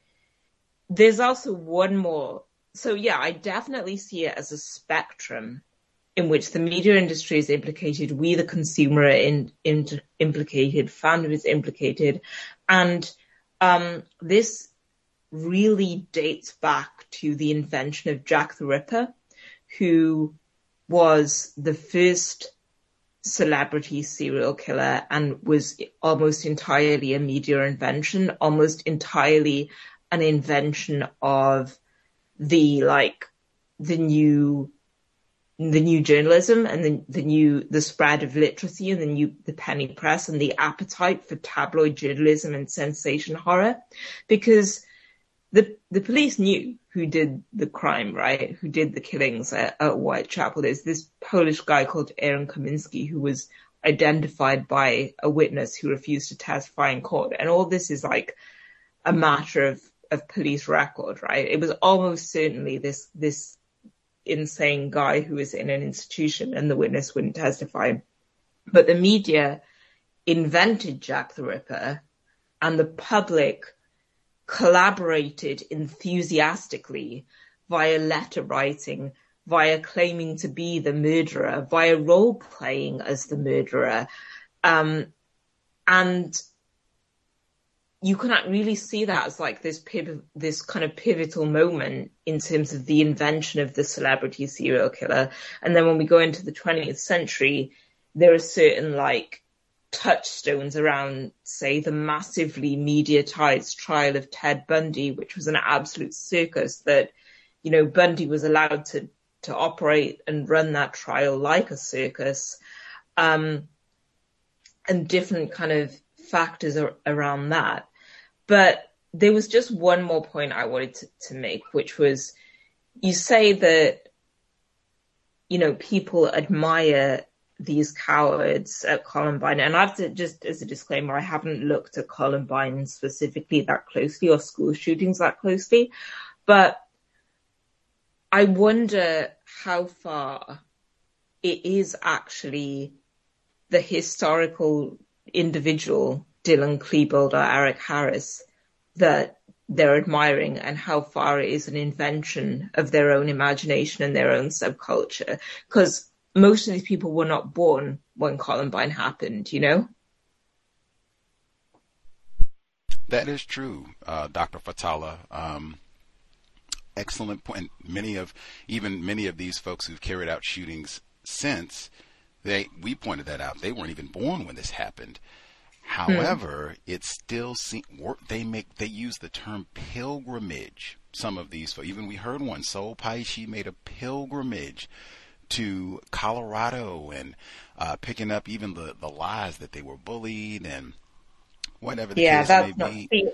there's 0.91 1.21
also 1.21 1.53
one 1.53 1.97
more. 1.97 2.45
So 2.75 2.95
yeah, 2.95 3.19
I 3.19 3.33
definitely 3.33 3.97
see 3.97 4.27
it 4.27 4.37
as 4.37 4.53
a 4.53 4.59
spectrum 4.59 5.63
in 6.19 6.29
which 6.29 6.51
the 6.51 6.59
media 6.59 6.97
industry 6.97 7.39
is 7.39 7.49
implicated, 7.49 8.11
we 8.11 8.35
the 8.35 8.43
consumer 8.43 9.03
are 9.03 9.09
in, 9.09 9.53
in, 9.63 9.87
implicated, 10.19 10.89
fandom 10.89 11.31
is 11.31 11.45
implicated, 11.45 12.21
and 12.69 13.09
um, 13.61 14.03
this 14.21 14.67
really 15.31 16.09
dates 16.11 16.57
back 16.61 17.07
to 17.13 17.37
the 17.37 17.53
invention 17.53 18.11
of 18.11 18.25
Jack 18.25 18.57
the 18.57 18.67
Ripper, 18.67 19.15
who 19.79 20.35
was 20.89 21.53
the 21.57 21.75
first 21.75 22.51
celebrity 23.23 24.03
serial 24.03 24.55
killer 24.55 25.03
and 25.09 25.41
was 25.45 25.81
almost 26.03 26.47
entirely 26.47 27.15
a 27.15 27.21
media 27.21 27.63
invention, 27.63 28.31
almost 28.41 28.83
entirely 28.89 29.71
an 30.11 30.23
invention 30.23 31.07
of 31.23 31.79
the 32.41 32.83
like 32.83 33.27
the 33.79 33.99
new 33.99 34.73
the 35.59 35.81
new 35.81 36.01
journalism 36.01 36.67
and 36.67 36.85
the, 36.85 37.05
the 37.09 37.23
new 37.23 37.67
the 37.69 37.81
spread 37.81 38.23
of 38.23 38.37
literacy 38.37 38.93
and 38.93 39.03
the 39.03 39.07
new 39.07 39.35
the 39.45 39.53
penny 39.53 39.89
press 39.89 40.29
and 40.29 40.41
the 40.41 40.57
appetite 40.57 41.27
for 41.27 41.35
tabloid 41.35 41.97
journalism 41.97 42.55
and 42.55 42.71
sensation 42.71 43.35
horror 43.35 43.77
because 44.29 44.87
the 45.53 45.77
the 45.91 46.01
police 46.01 46.39
knew 46.39 46.77
who 46.91 47.07
did 47.07 47.43
the 47.53 47.67
crime, 47.67 48.15
right? 48.15 48.57
Who 48.61 48.69
did 48.69 48.95
the 48.95 49.01
killings 49.01 49.53
at, 49.53 49.77
at 49.81 49.93
Whitechapel? 49.93 50.63
There's 50.63 50.83
this 50.83 51.09
Polish 51.21 51.61
guy 51.61 51.85
called 51.85 52.13
Aaron 52.19 52.47
Kosminski 52.47 53.09
who 53.09 53.21
was 53.21 53.49
identified 53.85 54.69
by 54.69 55.15
a 55.23 55.31
witness 55.31 55.77
who 55.77 55.91
refused 55.91 56.29
to 56.29 56.39
testify 56.39 56.91
in 56.91 57.01
court, 57.01 57.35
and 57.39 57.49
all 57.49 57.67
this 57.67 57.91
is 57.91 58.05
like 58.05 58.37
a 59.05 59.13
matter 59.13 59.67
of 59.67 59.83
of 60.11 60.29
police 60.29 60.69
record, 60.69 61.21
right? 61.23 61.49
It 61.49 61.61
was 61.61 61.73
almost 61.83 62.31
certainly 62.31 62.79
this 62.79 63.09
this 63.15 63.58
insane 64.29 64.91
guy 64.91 65.21
who 65.21 65.37
was 65.37 65.55
in 65.55 65.71
an 65.71 65.83
institution, 65.83 66.55
and 66.55 66.71
the 66.71 66.77
witness 66.77 67.15
wouldn't 67.15 67.37
testify. 67.37 67.95
But 68.67 68.87
the 68.87 68.95
media 68.95 69.63
invented 70.27 71.01
Jack 71.01 71.35
the 71.35 71.45
Ripper, 71.45 72.03
and 72.61 72.79
the 72.79 72.85
public 72.85 73.65
collaborated 74.47 75.63
enthusiastically 75.71 77.27
via 77.69 77.99
letter 77.99 78.43
writing, 78.43 79.13
via 79.47 79.81
claiming 79.81 80.37
to 80.39 80.49
be 80.49 80.79
the 80.79 80.93
murderer, 80.93 81.67
via 81.71 81.97
role 81.97 82.35
playing 82.35 83.01
as 83.01 83.27
the 83.27 83.37
murderer. 83.37 84.09
Um, 84.65 85.13
and 85.87 86.43
you 88.01 88.17
cannot 88.17 88.49
really 88.49 88.77
see 88.77 89.07
that 89.07 89.27
as 89.27 89.41
like 89.41 89.61
this 89.61 89.81
pivot, 89.81 90.21
this 90.37 90.63
kind 90.63 90.85
of 90.85 90.95
pivotal 90.95 91.47
moment 91.47 92.13
in 92.25 92.39
terms 92.39 92.73
of 92.73 92.87
the 92.87 93.01
invention 93.01 93.61
of 93.61 93.75
the 93.75 93.83
celebrity 93.83 94.47
serial 94.47 94.89
killer. 94.89 95.31
And 95.63 95.75
then 95.75 95.87
when 95.87 95.99
we 95.99 96.05
go 96.05 96.19
into 96.19 96.45
the 96.45 96.53
20th 96.53 96.99
century, 96.99 97.73
there 98.15 98.35
are 98.35 98.39
certain 98.39 98.95
like 98.95 99.43
touchstones 99.91 100.77
around, 100.77 101.33
say, 101.43 101.81
the 101.81 101.91
massively 101.91 102.77
mediatized 102.77 103.77
trial 103.77 104.17
of 104.17 104.31
Ted 104.31 104.67
Bundy, 104.69 105.11
which 105.11 105.35
was 105.35 105.49
an 105.49 105.57
absolute 105.57 106.15
circus 106.15 106.79
that, 106.81 107.11
you 107.63 107.73
know, 107.73 107.85
Bundy 107.85 108.29
was 108.29 108.45
allowed 108.45 108.85
to, 108.87 109.09
to 109.43 109.57
operate 109.57 110.21
and 110.27 110.49
run 110.49 110.75
that 110.75 110.95
trial 110.95 111.37
like 111.37 111.73
a 111.73 111.77
circus. 111.77 112.59
Um, 113.17 113.69
and 114.87 115.07
different 115.07 115.53
kind 115.53 115.73
of 115.73 115.95
factors 116.29 116.77
are, 116.77 116.95
around 117.07 117.51
that. 117.51 117.89
But 118.47 118.93
there 119.13 119.33
was 119.33 119.49
just 119.49 119.71
one 119.71 120.03
more 120.03 120.23
point 120.25 120.53
I 120.53 120.67
wanted 120.67 120.95
to, 120.95 121.09
to 121.29 121.35
make, 121.35 121.63
which 121.73 121.99
was 121.99 122.35
you 123.01 123.13
say 123.13 123.53
that, 123.53 124.09
you 125.49 125.59
know, 125.59 125.75
people 125.75 126.29
admire 126.29 127.25
these 127.61 127.93
cowards 127.93 128.85
at 128.85 129.05
Columbine. 129.05 129.61
And 129.61 129.77
I've 129.77 129.97
to, 129.97 130.09
just 130.09 130.45
as 130.45 130.63
a 130.63 130.67
disclaimer, 130.67 131.17
I 131.17 131.21
haven't 131.21 131.65
looked 131.65 131.99
at 131.99 132.09
Columbine 132.09 132.87
specifically 132.87 133.63
that 133.63 133.87
closely 133.87 134.29
or 134.29 134.39
school 134.39 134.73
shootings 134.73 135.19
that 135.19 135.41
closely, 135.41 135.91
but 136.47 136.81
I 138.31 138.45
wonder 138.45 139.33
how 139.63 139.87
far 139.87 140.61
it 141.43 141.65
is 141.65 141.97
actually 142.03 142.93
the 143.71 143.81
historical 143.81 144.99
individual 145.33 146.27
Dylan 146.45 146.79
Klebold 146.79 147.35
or 147.35 147.43
Eric 147.43 147.79
Harris 147.79 148.43
that 148.97 149.39
they're 149.69 149.99
admiring 149.99 150.59
and 150.59 150.79
how 150.79 151.03
far 151.03 151.41
it 151.41 151.51
is 151.51 151.69
an 151.69 151.77
invention 151.77 152.71
of 152.75 152.91
their 152.91 153.13
own 153.13 153.29
imagination 153.29 154.05
and 154.05 154.17
their 154.17 154.33
own 154.33 154.49
subculture. 154.49 155.39
Because 155.69 156.11
most 156.35 156.67
of 156.67 156.75
these 156.75 156.83
people 156.83 157.13
were 157.13 157.27
not 157.27 157.53
born 157.53 157.99
when 158.17 158.39
Columbine 158.39 158.91
happened, 158.91 159.53
you 159.53 159.61
know? 159.61 159.89
That 163.09 163.29
is 163.29 163.45
true, 163.45 163.87
uh, 164.07 164.29
Dr. 164.29 164.59
Fathallah. 164.59 165.19
Um, 165.31 165.77
excellent 166.97 167.45
point. 167.45 167.71
Many 167.87 168.17
of, 168.17 168.35
even 168.67 169.05
many 169.05 169.27
of 169.27 169.39
these 169.39 169.59
folks 169.59 169.87
who've 169.87 170.01
carried 170.01 170.29
out 170.29 170.45
shootings 170.45 171.01
since, 171.25 171.91
they, 172.49 172.69
we 172.81 172.95
pointed 172.95 173.27
that 173.27 173.41
out. 173.41 173.61
They 173.61 173.73
weren't 173.73 173.91
even 173.91 174.07
born 174.07 174.47
when 174.47 174.57
this 174.57 174.71
happened. 174.71 175.21
However, 175.83 176.75
hmm. 176.75 176.93
it 176.93 177.05
still 177.05 177.55
seems 177.55 177.87
they 178.29 178.45
make 178.45 178.77
they 178.77 178.87
use 178.87 179.19
the 179.19 179.31
term 179.31 179.67
pilgrimage. 179.73 180.99
Some 181.13 181.39
of 181.39 181.51
these, 181.51 181.79
even 181.83 182.07
we 182.07 182.17
heard 182.17 182.43
one. 182.43 182.63
Sol 182.63 182.95
Paishi 182.95 183.49
made 183.49 183.67
a 183.67 183.73
pilgrimage 183.73 184.89
to 185.51 186.01
Colorado 186.11 187.11
and 187.11 187.35
uh, 187.79 187.97
picking 187.97 188.31
up 188.31 188.49
even 188.49 188.75
the 188.75 188.95
the 189.01 189.09
lies 189.09 189.59
that 189.59 189.73
they 189.73 189.81
were 189.81 189.97
bullied 189.97 190.67
and 190.67 190.93
whatever 191.81 192.13
the 192.13 192.21
yeah, 192.21 192.41
case 192.41 192.49
that's 192.49 192.77
may 192.77 192.85
not, 192.85 193.11
be. 193.11 193.31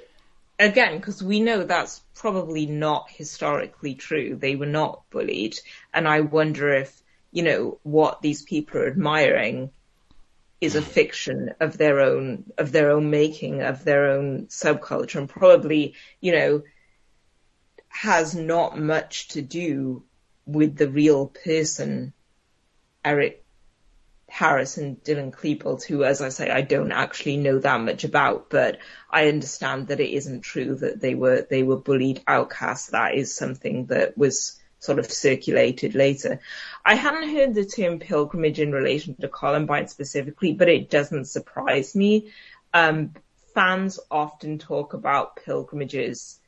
Again, 0.60 0.98
because 0.98 1.20
we 1.20 1.40
know 1.40 1.64
that's 1.64 2.02
probably 2.14 2.66
not 2.66 3.10
historically 3.10 3.96
true. 3.96 4.36
They 4.36 4.54
were 4.54 4.66
not 4.66 5.02
bullied, 5.10 5.58
and 5.92 6.06
I 6.06 6.20
wonder 6.20 6.72
if 6.72 7.02
you 7.34 7.42
know 7.42 7.78
what 7.82 8.22
these 8.22 8.42
people 8.42 8.80
are 8.80 8.86
admiring 8.86 9.70
is 10.60 10.76
a 10.76 10.82
fiction 10.82 11.50
of 11.60 11.76
their 11.76 11.98
own 12.00 12.44
of 12.56 12.70
their 12.70 12.92
own 12.92 13.10
making 13.10 13.60
of 13.60 13.84
their 13.84 14.12
own 14.12 14.46
subculture 14.46 15.16
and 15.16 15.28
probably 15.28 15.94
you 16.20 16.32
know 16.32 16.62
has 17.88 18.34
not 18.36 18.78
much 18.78 19.28
to 19.28 19.42
do 19.42 20.04
with 20.46 20.76
the 20.76 20.88
real 20.88 21.26
person 21.26 22.12
Eric 23.04 23.44
Harris 24.28 24.78
and 24.78 25.02
Dylan 25.04 25.32
Klebold, 25.32 25.84
who, 25.84 26.02
as 26.02 26.20
I 26.20 26.30
say, 26.30 26.50
I 26.50 26.62
don't 26.62 26.90
actually 26.90 27.36
know 27.36 27.58
that 27.58 27.80
much 27.80 28.02
about, 28.02 28.50
but 28.50 28.78
I 29.10 29.28
understand 29.28 29.88
that 29.88 30.00
it 30.00 30.10
isn't 30.10 30.40
true 30.40 30.74
that 30.76 31.00
they 31.00 31.14
were 31.14 31.46
they 31.48 31.62
were 31.62 31.76
bullied 31.76 32.22
outcasts. 32.26 32.88
That 32.88 33.14
is 33.14 33.36
something 33.36 33.86
that 33.86 34.18
was 34.18 34.58
sort 34.84 34.98
of 34.98 35.10
circulated 35.10 35.94
later. 35.94 36.40
I 36.84 36.94
hadn't 36.94 37.30
heard 37.30 37.54
the 37.54 37.64
term 37.64 37.98
pilgrimage 37.98 38.60
in 38.60 38.70
relation 38.70 39.14
to 39.16 39.28
Columbine 39.28 39.88
specifically, 39.88 40.52
but 40.52 40.68
it 40.68 40.90
doesn't 40.90 41.24
surprise 41.24 41.96
me. 41.96 42.30
Um, 42.74 43.14
fans 43.54 43.98
often 44.10 44.58
talk 44.58 44.92
about 44.92 45.36
pilgrimages 45.36 46.38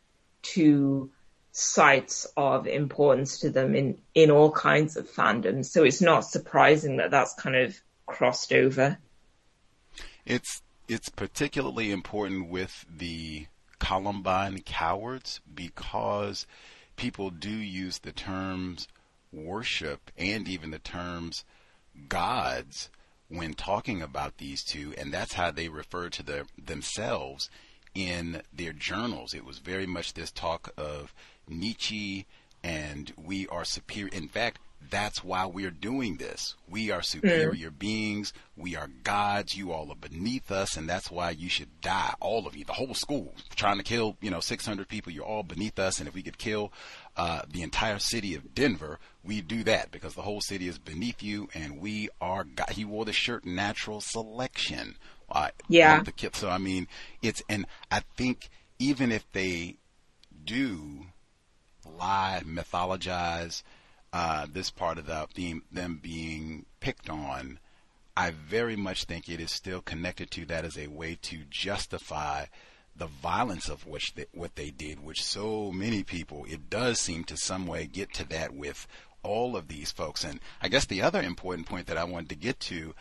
to 0.42 1.11
sites 1.53 2.27
of 2.37 2.66
importance 2.66 3.38
to 3.40 3.51
them 3.51 3.75
in, 3.75 3.99
in 4.14 4.31
all 4.31 4.51
kinds 4.51 4.99
of 4.99 5.11
fandoms. 5.11 5.66
So 5.66 5.85
it's 5.85 6.03
not 6.03 6.20
surprising 6.20 6.99
that 6.99 7.11
that's 7.11 7.33
kind 7.35 7.57
of 7.57 7.81
crossed 8.05 8.53
over. 8.53 8.99
It's, 10.27 10.61
it's 10.88 11.09
particularly 11.09 11.90
important 11.90 12.51
with 12.51 12.85
the 12.94 13.46
Columbine 13.79 14.61
cowards 14.61 15.40
because 15.55 16.46
people 16.97 17.31
do 17.31 17.51
use 17.51 17.99
the 17.99 18.13
terms 18.13 18.89
worship 19.33 20.11
and 20.17 20.49
even 20.49 20.71
the 20.71 20.79
terms 20.79 21.45
gods 22.09 22.91
when 23.29 23.55
talking 23.55 24.03
about 24.03 24.39
these 24.39 24.63
two, 24.63 24.95
and 24.97 25.13
that's 25.13 25.35
how 25.35 25.51
they 25.51 25.69
refer 25.69 26.09
to 26.09 26.23
their, 26.23 26.45
themselves 26.63 27.51
in 27.95 28.43
their 28.53 28.73
journals. 28.73 29.35
It 29.35 29.45
was 29.45 29.59
very 29.59 29.87
much 29.87 30.15
this 30.15 30.31
talk 30.31 30.73
of 30.77 31.13
Nietzsche 31.49 32.27
and 32.63 33.13
we 33.17 33.47
are 33.49 33.65
superior. 33.65 34.13
In 34.13 34.29
fact, 34.29 34.59
that's 34.91 35.25
why 35.25 35.47
we're 35.47 35.71
doing 35.71 36.17
this. 36.17 36.55
We 36.69 36.91
are 36.91 37.03
superior 37.03 37.71
mm. 37.71 37.79
beings. 37.79 38.33
We 38.57 38.77
are 38.77 38.89
gods. 39.03 39.57
You 39.57 39.73
all 39.73 39.91
are 39.91 39.97
beneath 39.97 40.51
us, 40.51 40.77
and 40.77 40.89
that's 40.89 41.11
why 41.11 41.31
you 41.31 41.49
should 41.49 41.81
die. 41.81 42.15
All 42.21 42.47
of 42.47 42.57
you, 42.57 42.65
the 42.65 42.73
whole 42.73 42.95
school, 42.95 43.35
trying 43.55 43.79
to 43.79 43.83
kill, 43.83 44.17
you 44.21 44.31
know, 44.31 44.41
600 44.41 44.89
people. 44.89 45.12
You're 45.12 45.25
all 45.25 45.43
beneath 45.43 45.79
us, 45.79 45.99
and 45.99 46.09
if 46.09 46.15
we 46.15 46.23
could 46.23 46.39
kill 46.39 46.73
uh, 47.17 47.43
the 47.51 47.62
entire 47.62 47.99
city 47.99 48.35
of 48.35 48.55
Denver, 48.55 48.99
we'd 49.25 49.49
do 49.49 49.65
that 49.65 49.91
because 49.91 50.15
the 50.15 50.23
whole 50.23 50.41
city 50.41 50.69
is 50.69 50.79
beneath 50.79 51.23
you, 51.23 51.49
and 51.55 51.81
we 51.81 52.09
are. 52.21 52.45
God. 52.45 52.71
He 52.71 52.85
wore 52.85 53.05
the 53.05 53.12
shirt 53.12 53.45
"Natural 53.45 54.01
Selection." 54.01 54.97
Uh, 55.29 55.49
yeah. 55.69 56.03
The 56.03 56.12
kid. 56.12 56.37
So 56.37 56.49
I 56.49 56.59
mean, 56.59 56.87
it's 57.23 57.43
and 57.49 57.67
I 57.91 58.03
think 58.17 58.49
even 58.79 59.11
if 59.11 59.25
they 59.33 59.77
do 60.45 61.07
lie, 61.99 62.43
mythologize 62.45 63.62
uh, 64.12 64.47
this 64.51 64.71
part 64.71 64.99
of 64.99 65.07
the 65.07 65.27
theme, 65.35 65.62
them 65.71 65.99
being 66.03 66.66
picked 66.81 67.11
on, 67.11 67.59
I 68.16 68.31
very 68.31 68.77
much 68.77 69.05
think 69.05 69.29
it 69.29 69.40
is 69.40 69.53
still 69.53 69.83
connected 69.83 70.31
to 70.33 70.47
that 70.47 70.64
as 70.64 70.79
a 70.79 70.87
way 70.87 71.19
to 71.23 71.45
justify 71.51 72.47
the 72.97 73.07
violence 73.07 73.69
of 73.69 73.87
which 73.87 74.14
they, 74.14 74.25
what 74.33 74.57
they 74.57 74.71
did, 74.71 75.05
which 75.05 75.23
so 75.23 75.71
many 75.71 76.03
people, 76.03 76.47
it 76.49 76.71
does 76.71 76.99
seem 76.99 77.25
to 77.25 77.37
some 77.37 77.66
way 77.66 77.87
get 77.87 78.14
to 78.14 78.29
that 78.29 78.55
with 78.55 78.87
all 79.23 79.57
of 79.57 79.69
these 79.69 79.92
folks. 79.92 80.25
And 80.25 80.40
I 80.62 80.69
guess 80.69 80.87
the 80.87 81.03
other 81.03 81.21
important 81.21 81.66
point 81.66 81.87
that 81.88 81.99
I 81.99 82.05
wanted 82.05 82.31
to 82.31 82.37
get 82.37 82.59
to, 82.61 82.95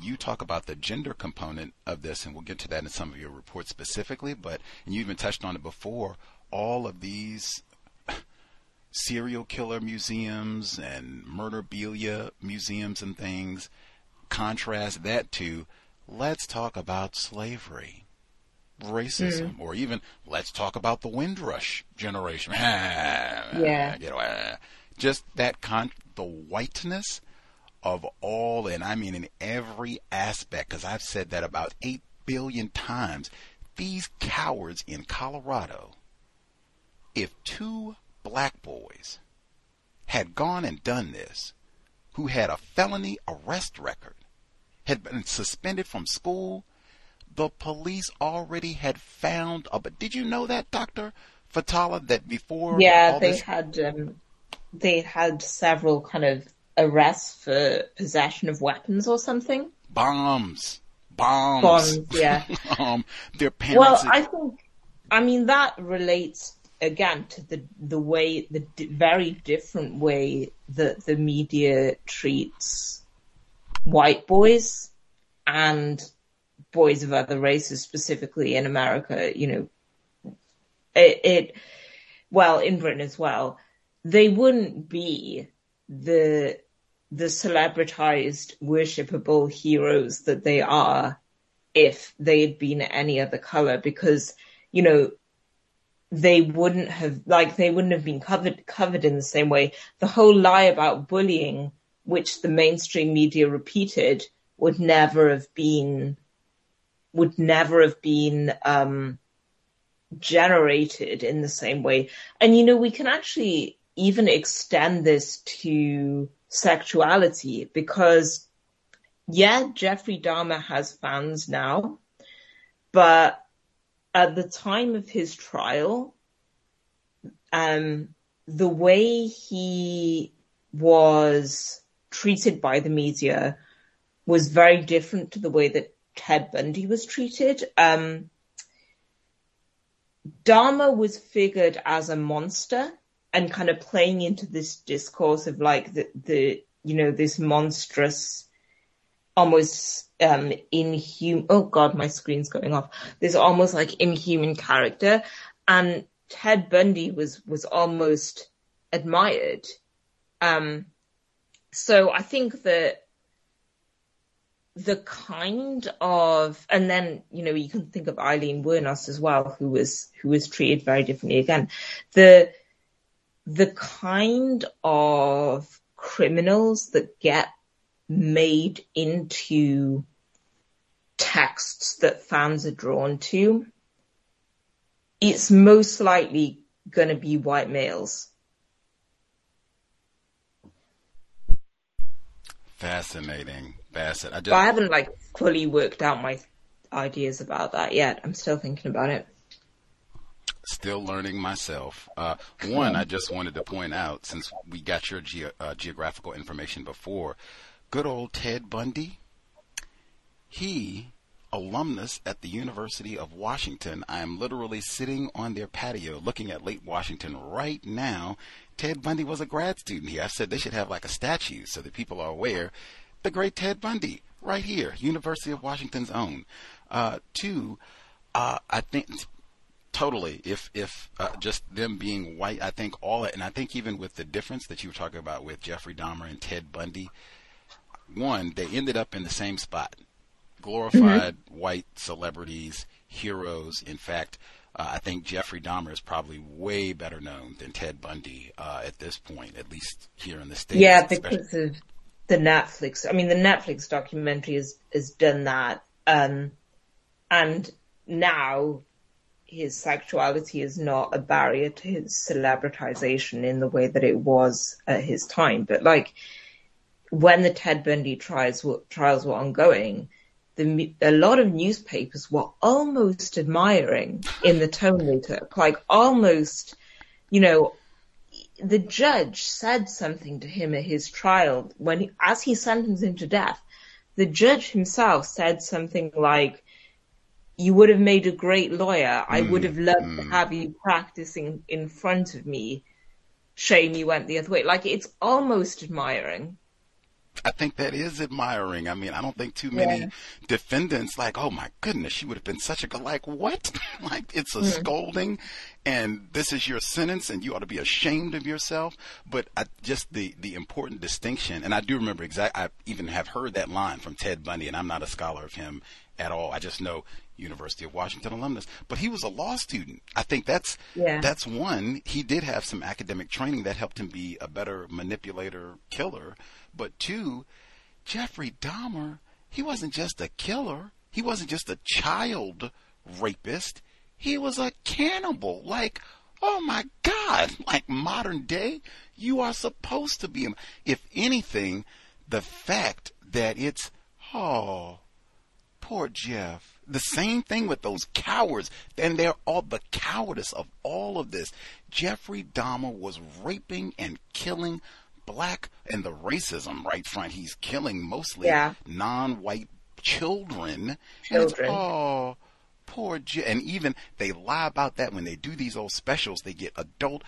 you 0.00 0.16
talk 0.16 0.42
about 0.42 0.66
the 0.66 0.76
gender 0.76 1.14
component 1.14 1.72
of 1.86 2.02
this, 2.02 2.26
and 2.26 2.34
we'll 2.34 2.42
get 2.42 2.58
to 2.58 2.68
that 2.68 2.82
in 2.82 2.90
some 2.90 3.12
of 3.12 3.18
your 3.18 3.30
reports 3.30 3.70
specifically, 3.70 4.34
but, 4.34 4.60
and 4.84 4.94
you 4.94 5.00
even 5.00 5.16
touched 5.16 5.44
on 5.44 5.56
it 5.56 5.62
before, 5.62 6.16
all 6.50 6.86
of 6.86 7.00
these 7.00 7.62
serial 8.90 9.44
killer 9.44 9.80
museums 9.80 10.78
and 10.78 11.24
murderabilia 11.24 12.30
museums 12.42 13.02
and 13.02 13.16
things. 13.16 13.70
Contrast 14.28 15.02
that 15.02 15.30
to 15.32 15.66
let's 16.06 16.46
talk 16.46 16.76
about 16.76 17.16
slavery, 17.16 18.06
racism, 18.80 19.56
mm. 19.56 19.60
or 19.60 19.74
even 19.74 20.00
let's 20.26 20.52
talk 20.52 20.76
about 20.76 21.00
the 21.00 21.08
Windrush 21.08 21.84
generation. 21.96 22.52
yeah. 22.52 23.96
You 24.00 24.10
know, 24.10 24.56
just 24.98 25.24
that 25.36 25.60
con 25.60 25.90
the 26.14 26.22
whiteness 26.22 27.20
of 27.82 28.06
all, 28.20 28.66
and 28.66 28.84
I 28.84 28.94
mean 28.94 29.14
in 29.14 29.28
every 29.40 30.00
aspect, 30.12 30.68
because 30.68 30.84
I've 30.84 31.02
said 31.02 31.30
that 31.30 31.44
about 31.44 31.74
eight 31.82 32.02
billion 32.26 32.68
times. 32.68 33.30
These 33.76 34.10
cowards 34.18 34.84
in 34.86 35.04
Colorado, 35.04 35.92
if 37.14 37.34
two 37.44 37.96
black 38.22 38.62
boys 38.62 39.18
had 40.06 40.34
gone 40.34 40.64
and 40.64 40.82
done 40.82 41.12
this, 41.12 41.52
who 42.14 42.26
had 42.26 42.50
a 42.50 42.56
felony 42.56 43.18
arrest 43.28 43.78
record, 43.78 44.16
had 44.84 45.02
been 45.02 45.24
suspended 45.24 45.86
from 45.86 46.06
school, 46.06 46.64
the 47.34 47.48
police 47.48 48.10
already 48.20 48.72
had 48.72 49.00
found. 49.00 49.68
A, 49.72 49.78
but 49.78 49.98
did 49.98 50.14
you 50.14 50.24
know 50.24 50.46
that, 50.46 50.70
Doctor 50.70 51.12
Fathallah, 51.52 52.06
that 52.08 52.28
before? 52.28 52.80
Yeah, 52.80 53.18
they 53.18 53.32
this... 53.32 53.40
had. 53.40 53.78
Um, 53.78 54.20
they 54.72 55.00
had 55.00 55.42
several 55.42 56.00
kind 56.00 56.24
of 56.24 56.48
arrests 56.76 57.44
for 57.44 57.82
possession 57.96 58.48
of 58.48 58.60
weapons 58.60 59.08
or 59.08 59.18
something. 59.18 59.70
Bombs, 59.90 60.80
bombs, 61.10 61.62
bombs. 61.62 61.98
Yeah. 62.12 62.44
um, 62.78 63.04
their 63.38 63.50
parents. 63.50 63.78
Well, 63.78 64.12
I 64.12 64.22
think. 64.22 64.64
I 65.10 65.20
mean, 65.20 65.46
that 65.46 65.74
relates 65.78 66.56
again 66.80 67.26
to 67.28 67.42
the 67.46 67.62
the 67.78 67.98
way 67.98 68.46
the 68.50 68.60
d- 68.76 68.86
very 68.86 69.30
different 69.30 70.00
way 70.00 70.50
that 70.70 71.04
the 71.04 71.16
media 71.16 71.96
treats 72.06 73.02
white 73.84 74.26
boys 74.26 74.90
and 75.46 76.02
boys 76.72 77.02
of 77.02 77.12
other 77.12 77.38
races 77.38 77.82
specifically 77.82 78.56
in 78.56 78.66
America 78.66 79.32
you 79.36 79.46
know 79.46 79.68
it, 80.94 81.20
it 81.24 81.56
well 82.30 82.58
in 82.58 82.78
Britain 82.78 83.00
as 83.00 83.18
well. 83.18 83.58
They 84.04 84.28
wouldn't 84.28 84.88
be 84.88 85.48
the 85.88 86.58
the 87.12 87.24
celebritized 87.24 88.54
worshipable 88.62 89.50
heroes 89.50 90.22
that 90.22 90.44
they 90.44 90.60
are 90.60 91.20
if 91.74 92.14
they 92.20 92.40
had 92.42 92.58
been 92.58 92.82
any 92.82 93.20
other 93.20 93.38
color 93.38 93.78
because 93.78 94.34
you 94.70 94.82
know 94.82 95.10
they 96.12 96.40
wouldn't 96.40 96.88
have 96.88 97.20
like 97.26 97.56
they 97.56 97.70
wouldn't 97.70 97.92
have 97.92 98.04
been 98.04 98.20
covered 98.20 98.66
covered 98.66 99.04
in 99.04 99.16
the 99.16 99.22
same 99.22 99.48
way. 99.48 99.72
The 100.00 100.06
whole 100.06 100.34
lie 100.34 100.62
about 100.62 101.08
bullying, 101.08 101.72
which 102.04 102.42
the 102.42 102.48
mainstream 102.48 103.12
media 103.12 103.48
repeated, 103.48 104.24
would 104.56 104.78
never 104.78 105.30
have 105.30 105.52
been 105.54 106.16
would 107.12 107.38
never 107.38 107.82
have 107.82 108.00
been 108.02 108.52
um, 108.64 109.18
generated 110.18 111.22
in 111.22 111.42
the 111.42 111.48
same 111.48 111.82
way. 111.82 112.10
And 112.40 112.56
you 112.56 112.64
know, 112.64 112.76
we 112.76 112.90
can 112.90 113.06
actually 113.06 113.78
even 113.96 114.28
extend 114.28 115.04
this 115.04 115.38
to 115.38 116.28
sexuality 116.48 117.70
because 117.72 118.48
yeah, 119.28 119.68
Jeffrey 119.74 120.18
Dahmer 120.18 120.62
has 120.62 120.92
fans 120.92 121.48
now, 121.48 121.98
but 122.90 123.44
at 124.14 124.34
the 124.34 124.48
time 124.48 124.94
of 124.94 125.08
his 125.08 125.34
trial, 125.34 126.14
um, 127.52 128.14
the 128.46 128.68
way 128.68 129.26
he 129.26 130.32
was 130.72 131.80
treated 132.10 132.60
by 132.60 132.80
the 132.80 132.90
media 132.90 133.58
was 134.26 134.48
very 134.48 134.82
different 134.82 135.32
to 135.32 135.38
the 135.38 135.50
way 135.50 135.68
that 135.68 135.94
Ted 136.16 136.50
Bundy 136.52 136.86
was 136.86 137.06
treated. 137.06 137.64
Um, 137.76 138.30
Dahmer 140.44 140.94
was 140.94 141.18
figured 141.18 141.80
as 141.84 142.08
a 142.08 142.16
monster 142.16 142.92
and 143.32 143.52
kind 143.52 143.68
of 143.68 143.80
playing 143.80 144.20
into 144.22 144.46
this 144.46 144.76
discourse 144.76 145.46
of 145.46 145.60
like 145.60 145.92
the, 145.94 146.08
the 146.14 146.64
you 146.82 146.94
know, 146.94 147.10
this 147.10 147.38
monstrous, 147.38 148.48
almost 149.36 150.08
um, 150.20 150.52
inhuman, 150.70 151.46
oh 151.50 151.62
god, 151.62 151.94
my 151.94 152.08
screen's 152.08 152.48
going 152.48 152.74
off. 152.74 152.90
This 153.20 153.34
almost 153.34 153.74
like 153.74 153.94
inhuman 153.94 154.56
character. 154.56 155.22
And 155.66 156.04
Ted 156.28 156.70
Bundy 156.70 157.10
was, 157.10 157.42
was 157.46 157.64
almost 157.64 158.48
admired. 158.92 159.66
Um, 160.40 160.86
so 161.72 162.10
I 162.10 162.22
think 162.22 162.62
that 162.62 163.04
the 164.76 164.96
kind 164.96 165.88
of, 166.00 166.64
and 166.70 166.88
then, 166.88 167.22
you 167.30 167.42
know, 167.42 167.52
you 167.52 167.68
can 167.68 167.86
think 167.86 168.08
of 168.08 168.18
Aileen 168.18 168.64
Wuornos 168.64 169.08
as 169.08 169.20
well, 169.20 169.56
who 169.58 169.68
was, 169.68 170.08
who 170.22 170.28
was 170.28 170.48
treated 170.48 170.84
very 170.84 171.02
differently 171.02 171.38
again. 171.38 171.68
The, 172.14 172.52
the 173.46 173.66
kind 173.66 174.64
of 174.82 175.80
criminals 175.96 176.90
that 176.90 177.18
get 177.20 177.48
made 178.10 178.84
into 178.92 180.04
texts 181.16 181.96
that 181.98 182.24
fans 182.24 182.66
are 182.66 182.72
drawn 182.72 183.18
to, 183.18 183.64
it's 185.20 185.50
most 185.50 186.00
likely 186.00 186.58
going 186.90 187.08
to 187.08 187.14
be 187.14 187.36
white 187.36 187.70
males. 187.70 188.28
Fascinating. 192.78 193.74
Fascinating. 193.92 194.36
I, 194.36 194.40
just... 194.40 194.54
I 194.54 194.64
haven't 194.64 194.90
like 194.90 195.10
fully 195.36 195.66
worked 195.66 196.02
out 196.02 196.20
my 196.20 196.40
ideas 196.92 197.40
about 197.40 197.72
that 197.72 197.92
yet. 197.92 198.20
I'm 198.24 198.34
still 198.34 198.56
thinking 198.56 198.90
about 198.90 199.10
it. 199.10 199.28
Still 200.64 201.04
learning 201.04 201.36
myself. 201.36 202.08
Uh, 202.16 202.36
one, 202.64 202.96
I 202.96 203.04
just 203.04 203.32
wanted 203.32 203.54
to 203.54 203.62
point 203.62 203.94
out, 203.94 204.26
since 204.26 204.50
we 204.68 204.80
got 204.80 205.10
your 205.10 205.20
ge- 205.20 205.52
uh, 205.60 205.74
geographical 205.74 206.32
information 206.32 206.82
before, 206.82 207.36
good 207.90 208.06
old 208.06 208.32
Ted 208.32 208.70
Bundy, 208.70 209.18
he 210.48 211.12
alumnus 211.52 212.20
at 212.24 212.40
the 212.40 212.48
University 212.48 213.18
of 213.18 213.32
Washington. 213.32 214.04
I 214.08 214.20
am 214.20 214.38
literally 214.38 214.80
sitting 214.80 215.30
on 215.34 215.54
their 215.54 215.66
patio 215.66 216.20
looking 216.20 216.50
at 216.50 216.64
Lake 216.64 216.82
Washington 216.84 217.36
right 217.36 217.84
now. 217.84 218.36
Ted 218.76 219.02
Bundy 219.02 219.24
was 219.24 219.40
a 219.40 219.46
grad 219.46 219.80
student 219.80 220.10
here. 220.10 220.22
I 220.22 220.28
said 220.28 220.50
they 220.50 220.58
should 220.58 220.72
have 220.72 220.88
like 220.88 221.04
a 221.04 221.08
statue 221.08 221.64
so 221.66 221.82
that 221.82 221.92
people 221.92 222.20
are 222.20 222.30
aware. 222.30 222.70
The 223.22 223.30
great 223.30 223.56
Ted 223.56 223.80
Bundy, 223.80 224.22
right 224.40 224.64
here, 224.64 224.94
University 224.98 225.50
of 225.50 225.62
Washington's 225.62 226.10
own. 226.10 226.44
Uh, 226.90 227.18
two, 227.34 227.78
uh, 228.34 228.58
I 228.70 228.80
think 228.80 229.08
totally 229.92 230.40
if 230.44 230.70
if 230.72 231.10
uh, 231.18 231.34
just 231.40 231.64
them 231.74 231.98
being 231.98 232.38
white 232.38 232.62
i 232.62 232.70
think 232.70 232.94
all 233.02 233.24
and 233.24 233.42
i 233.42 233.50
think 233.50 233.74
even 233.74 233.98
with 233.98 234.14
the 234.14 234.22
difference 234.22 234.68
that 234.68 234.84
you 234.84 234.88
were 234.88 234.94
talking 234.94 235.18
about 235.18 235.42
with 235.44 235.60
jeffrey 235.60 235.92
dahmer 235.92 236.30
and 236.30 236.40
ted 236.40 236.70
bundy 236.70 237.10
one 238.14 238.52
they 238.56 238.66
ended 238.66 238.96
up 238.96 239.14
in 239.14 239.22
the 239.22 239.30
same 239.30 239.58
spot 239.58 239.96
glorified 240.60 241.36
mm-hmm. 241.36 241.58
white 241.58 241.86
celebrities, 241.96 242.86
heroes. 243.06 243.82
In 243.82 243.96
fact, 243.96 244.38
uh, 244.76 244.88
I 244.92 244.98
think 244.98 245.24
Jeffrey 245.24 245.60
Dahmer 245.60 245.92
is 245.92 246.00
probably 246.00 246.38
way 246.38 246.92
better 246.92 247.20
known 247.20 247.56
than 247.58 247.72
Ted 247.72 248.00
Bundy 248.00 248.52
uh, 248.56 248.82
at 248.84 248.98
this 248.98 249.18
point, 249.18 249.56
at 249.58 249.70
least 249.70 250.08
here 250.14 250.40
in 250.40 250.48
the 250.48 250.56
states. 250.56 250.80
Yeah, 250.80 251.06
because 251.06 251.46
especially. 251.46 251.64
of 251.64 251.76
the 252.28 252.36
Netflix. 252.38 253.06
I 253.08 253.12
mean, 253.12 253.28
the 253.28 253.34
Netflix 253.34 253.88
documentary 253.88 254.54
has 254.54 254.76
has 254.92 255.10
done 255.10 255.44
that, 255.44 255.82
um, 256.06 256.52
and 257.30 257.68
now 258.06 258.82
his 259.44 259.76
sexuality 259.76 260.62
is 260.62 260.78
not 260.78 261.12
a 261.12 261.18
barrier 261.18 261.70
to 261.70 261.88
his 261.88 262.14
celebritization 262.14 263.42
in 263.42 263.58
the 263.58 263.66
way 263.66 263.88
that 263.88 264.04
it 264.04 264.16
was 264.16 264.76
at 264.86 265.02
his 265.02 265.26
time. 265.26 265.64
But 265.64 265.82
like 265.82 266.14
when 267.10 267.42
the 267.42 267.52
Ted 267.52 267.84
Bundy 267.84 268.16
trials 268.16 268.64
were, 268.64 268.80
trials 268.88 269.26
were 269.26 269.34
ongoing, 269.34 270.08
the, 270.56 270.94
a 271.00 271.10
lot 271.10 271.38
of 271.38 271.52
newspapers 271.52 272.30
were 272.30 272.50
almost 272.60 273.38
admiring 273.38 274.24
in 274.44 274.58
the 274.58 274.68
tone 274.68 275.06
they 275.06 275.18
took, 275.18 275.56
like 275.56 275.76
almost, 275.88 276.76
you 277.30 277.40
know, 277.40 277.74
the 278.62 278.78
judge 278.78 279.42
said 279.42 279.88
something 279.88 280.40
to 280.40 280.46
him 280.46 280.74
at 280.74 280.84
his 280.84 281.10
trial 281.10 281.72
when, 281.78 282.00
he, 282.00 282.10
as 282.20 282.42
he 282.42 282.54
sentenced 282.54 283.02
him 283.02 283.16
to 283.16 283.26
death, 283.26 283.60
the 284.16 284.26
judge 284.26 284.70
himself 284.70 285.26
said 285.26 285.62
something 285.62 286.12
like, 286.16 286.62
you 287.56 287.74
would 287.74 287.90
have 287.90 288.00
made 288.00 288.26
a 288.26 288.32
great 288.32 288.72
lawyer. 288.72 289.24
I 289.28 289.42
mm, 289.42 289.50
would 289.50 289.64
have 289.64 289.78
loved 289.78 290.06
mm. 290.06 290.16
to 290.16 290.22
have 290.30 290.52
you 290.52 290.74
practicing 290.82 291.62
in 291.68 291.88
front 291.88 292.34
of 292.34 292.46
me. 292.46 292.84
Shame 293.54 293.94
you 293.94 294.06
went 294.06 294.26
the 294.26 294.38
other 294.38 294.48
way. 294.48 294.62
Like 294.62 294.86
it's 294.86 295.08
almost 295.20 295.82
admiring. 295.82 296.56
I 297.44 297.52
think 297.52 297.76
that 297.76 297.94
is 297.94 298.20
admiring. 298.20 298.88
I 298.88 298.94
mean, 298.94 299.12
I 299.12 299.22
don't 299.22 299.36
think 299.36 299.54
too 299.54 299.70
many 299.70 300.00
yeah. 300.00 300.08
defendants 300.46 301.16
like, 301.16 301.38
oh 301.38 301.50
my 301.50 301.68
goodness, 301.80 302.12
she 302.12 302.26
would 302.26 302.36
have 302.36 302.44
been 302.44 302.58
such 302.58 302.84
a 302.84 302.86
good, 302.86 303.02
like 303.02 303.26
what? 303.26 303.72
like 304.02 304.34
it's 304.34 304.54
a 304.54 304.58
mm-hmm. 304.58 304.68
scolding 304.68 305.38
and 305.86 306.28
this 306.32 306.52
is 306.52 306.68
your 306.68 306.80
sentence 306.80 307.30
and 307.30 307.42
you 307.42 307.54
ought 307.54 307.60
to 307.60 307.66
be 307.66 307.78
ashamed 307.78 308.34
of 308.34 308.46
yourself. 308.46 308.96
But 309.28 309.48
I, 309.56 309.64
just 309.82 310.12
the, 310.12 310.34
the 310.38 310.54
important 310.54 311.00
distinction, 311.00 311.64
and 311.64 311.74
I 311.74 311.80
do 311.80 311.96
remember 311.96 312.24
exact, 312.24 312.56
I 312.56 312.68
even 312.84 313.08
have 313.08 313.28
heard 313.28 313.54
that 313.54 313.70
line 313.70 313.98
from 314.00 314.16
Ted 314.16 314.44
Bundy 314.44 314.68
and 314.68 314.76
I'm 314.76 314.88
not 314.88 315.02
a 315.02 315.06
scholar 315.06 315.44
of 315.44 315.54
him 315.54 315.82
at 316.18 316.32
all. 316.32 316.52
I 316.52 316.58
just 316.58 316.80
know 316.80 317.04
University 317.40 317.84
of 317.84 317.94
Washington 317.94 318.32
alumnus, 318.32 318.66
but 318.88 318.98
he 318.98 319.08
was 319.08 319.22
a 319.22 319.28
law 319.28 319.56
student. 319.56 320.02
I 320.14 320.22
think 320.22 320.46
that's 320.46 320.76
yeah. 320.94 321.20
that's 321.20 321.46
one. 321.46 322.02
He 322.04 322.22
did 322.22 322.44
have 322.44 322.64
some 322.64 322.82
academic 322.82 323.30
training 323.30 323.62
that 323.64 323.76
helped 323.76 323.98
him 323.98 324.08
be 324.08 324.36
a 324.40 324.48
better 324.48 324.86
manipulator, 324.90 325.74
killer. 325.90 326.36
But 326.74 326.98
two, 326.98 327.44
Jeffrey 328.04 328.52
Dahmer, 328.60 329.18
he 329.48 329.62
wasn't 329.62 329.94
just 329.94 330.20
a 330.20 330.28
killer. 330.28 330.92
He 331.10 331.22
wasn't 331.22 331.50
just 331.50 331.70
a 331.70 331.78
child 331.84 332.70
rapist. 333.18 333.82
He 334.16 334.38
was 334.38 334.58
a 334.58 334.72
cannibal. 334.84 335.62
Like, 335.64 336.00
oh 336.42 336.60
my 336.60 336.84
God, 337.02 337.56
like 337.66 337.88
modern 337.88 338.42
day, 338.46 338.82
you 339.14 339.40
are 339.40 339.52
supposed 339.52 340.20
to 340.20 340.28
be 340.28 340.42
him. 340.42 340.56
If 340.84 341.02
anything, 341.14 341.84
the 342.28 342.40
fact 342.40 343.12
that 343.32 343.58
it's, 343.58 343.90
oh, 344.34 345.00
poor 345.90 346.08
Jeff. 346.08 346.78
The 346.86 347.00
same 347.00 347.42
thing 347.42 347.66
with 347.66 347.82
those 347.82 348.06
cowards. 348.14 348.70
And 348.96 349.18
they're 349.18 349.34
all 349.44 349.62
the 349.62 349.80
cowardice 349.90 350.52
of 350.52 350.68
all 350.84 351.18
of 351.18 351.32
this. 351.32 351.50
Jeffrey 351.90 352.44
Dahmer 352.44 352.96
was 352.96 353.18
raping 353.42 353.92
and 353.98 354.20
killing 354.32 354.82
black 355.26 355.68
and 355.90 356.04
the 356.04 356.12
racism 356.12 356.84
right 356.84 357.04
front. 357.04 357.32
He's 357.32 357.56
killing 357.56 358.08
mostly 358.08 358.46
yeah. 358.46 358.74
non-white 358.86 359.68
children. 360.00 360.96
Children. 361.24 361.70
oh, 361.72 362.36
poor 362.86 363.18
Jeff. 363.18 363.48
and 363.48 363.60
even 363.60 363.96
they 364.18 364.30
lie 364.30 364.68
about 364.68 364.94
that 364.94 365.12
when 365.12 365.24
they 365.24 365.34
do 365.34 365.56
these 365.56 365.76
old 365.76 365.90
specials. 365.90 366.38
They 366.44 366.54
get 366.54 366.72
adult 366.76 367.24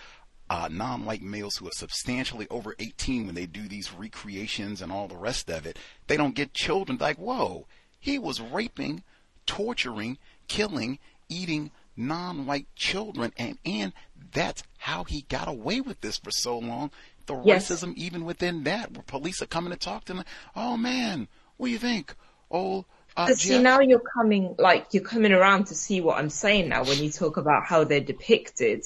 uh, 0.49 0.69
non-white 0.71 1.21
males 1.21 1.57
who 1.57 1.67
are 1.67 1.71
substantially 1.75 2.47
over 2.49 2.75
18 2.79 3.25
when 3.25 3.35
they 3.35 3.45
do 3.45 3.67
these 3.67 3.91
recreations 3.91 4.81
and 4.81 4.89
all 4.89 5.09
the 5.09 5.17
rest 5.17 5.49
of 5.49 5.65
it. 5.65 5.77
They 6.07 6.15
don't 6.15 6.35
get 6.35 6.53
children. 6.53 6.97
Like, 6.97 7.17
whoa, 7.17 7.65
he 8.03 8.19
was 8.19 8.41
raping, 8.41 8.95
torturing, 9.45 10.17
killing, 10.47 10.99
eating 11.29 11.71
non-white 11.95 12.67
children, 12.75 13.31
and 13.37 13.57
and 13.65 13.93
that's 14.33 14.63
how 14.77 15.05
he 15.05 15.21
got 15.29 15.47
away 15.47 15.79
with 15.79 16.01
this 16.01 16.17
for 16.17 16.31
so 16.31 16.59
long 16.59 16.91
the 17.27 17.41
yes. 17.45 17.69
racism 17.69 17.95
even 17.95 18.25
within 18.25 18.63
that, 18.65 18.91
where 18.91 19.03
police 19.03 19.41
are 19.41 19.53
coming 19.55 19.71
to 19.71 19.79
talk 19.79 20.03
to 20.05 20.13
them. 20.13 20.25
Oh 20.53 20.75
man, 20.75 21.27
what 21.55 21.67
do 21.67 21.71
you 21.71 21.79
think? 21.79 22.15
Oh, 22.51 22.85
Uh, 23.15 23.33
see, 23.35 23.61
now 23.61 23.79
you're 23.79 24.09
coming, 24.17 24.55
like, 24.57 24.87
you're 24.91 25.03
coming 25.03 25.31
around 25.31 25.67
to 25.67 25.75
see 25.75 26.01
what 26.01 26.17
I'm 26.17 26.31
saying 26.31 26.69
now 26.69 26.83
when 26.83 27.01
you 27.03 27.11
talk 27.11 27.37
about 27.37 27.65
how 27.65 27.83
they're 27.83 28.01
depicted. 28.01 28.85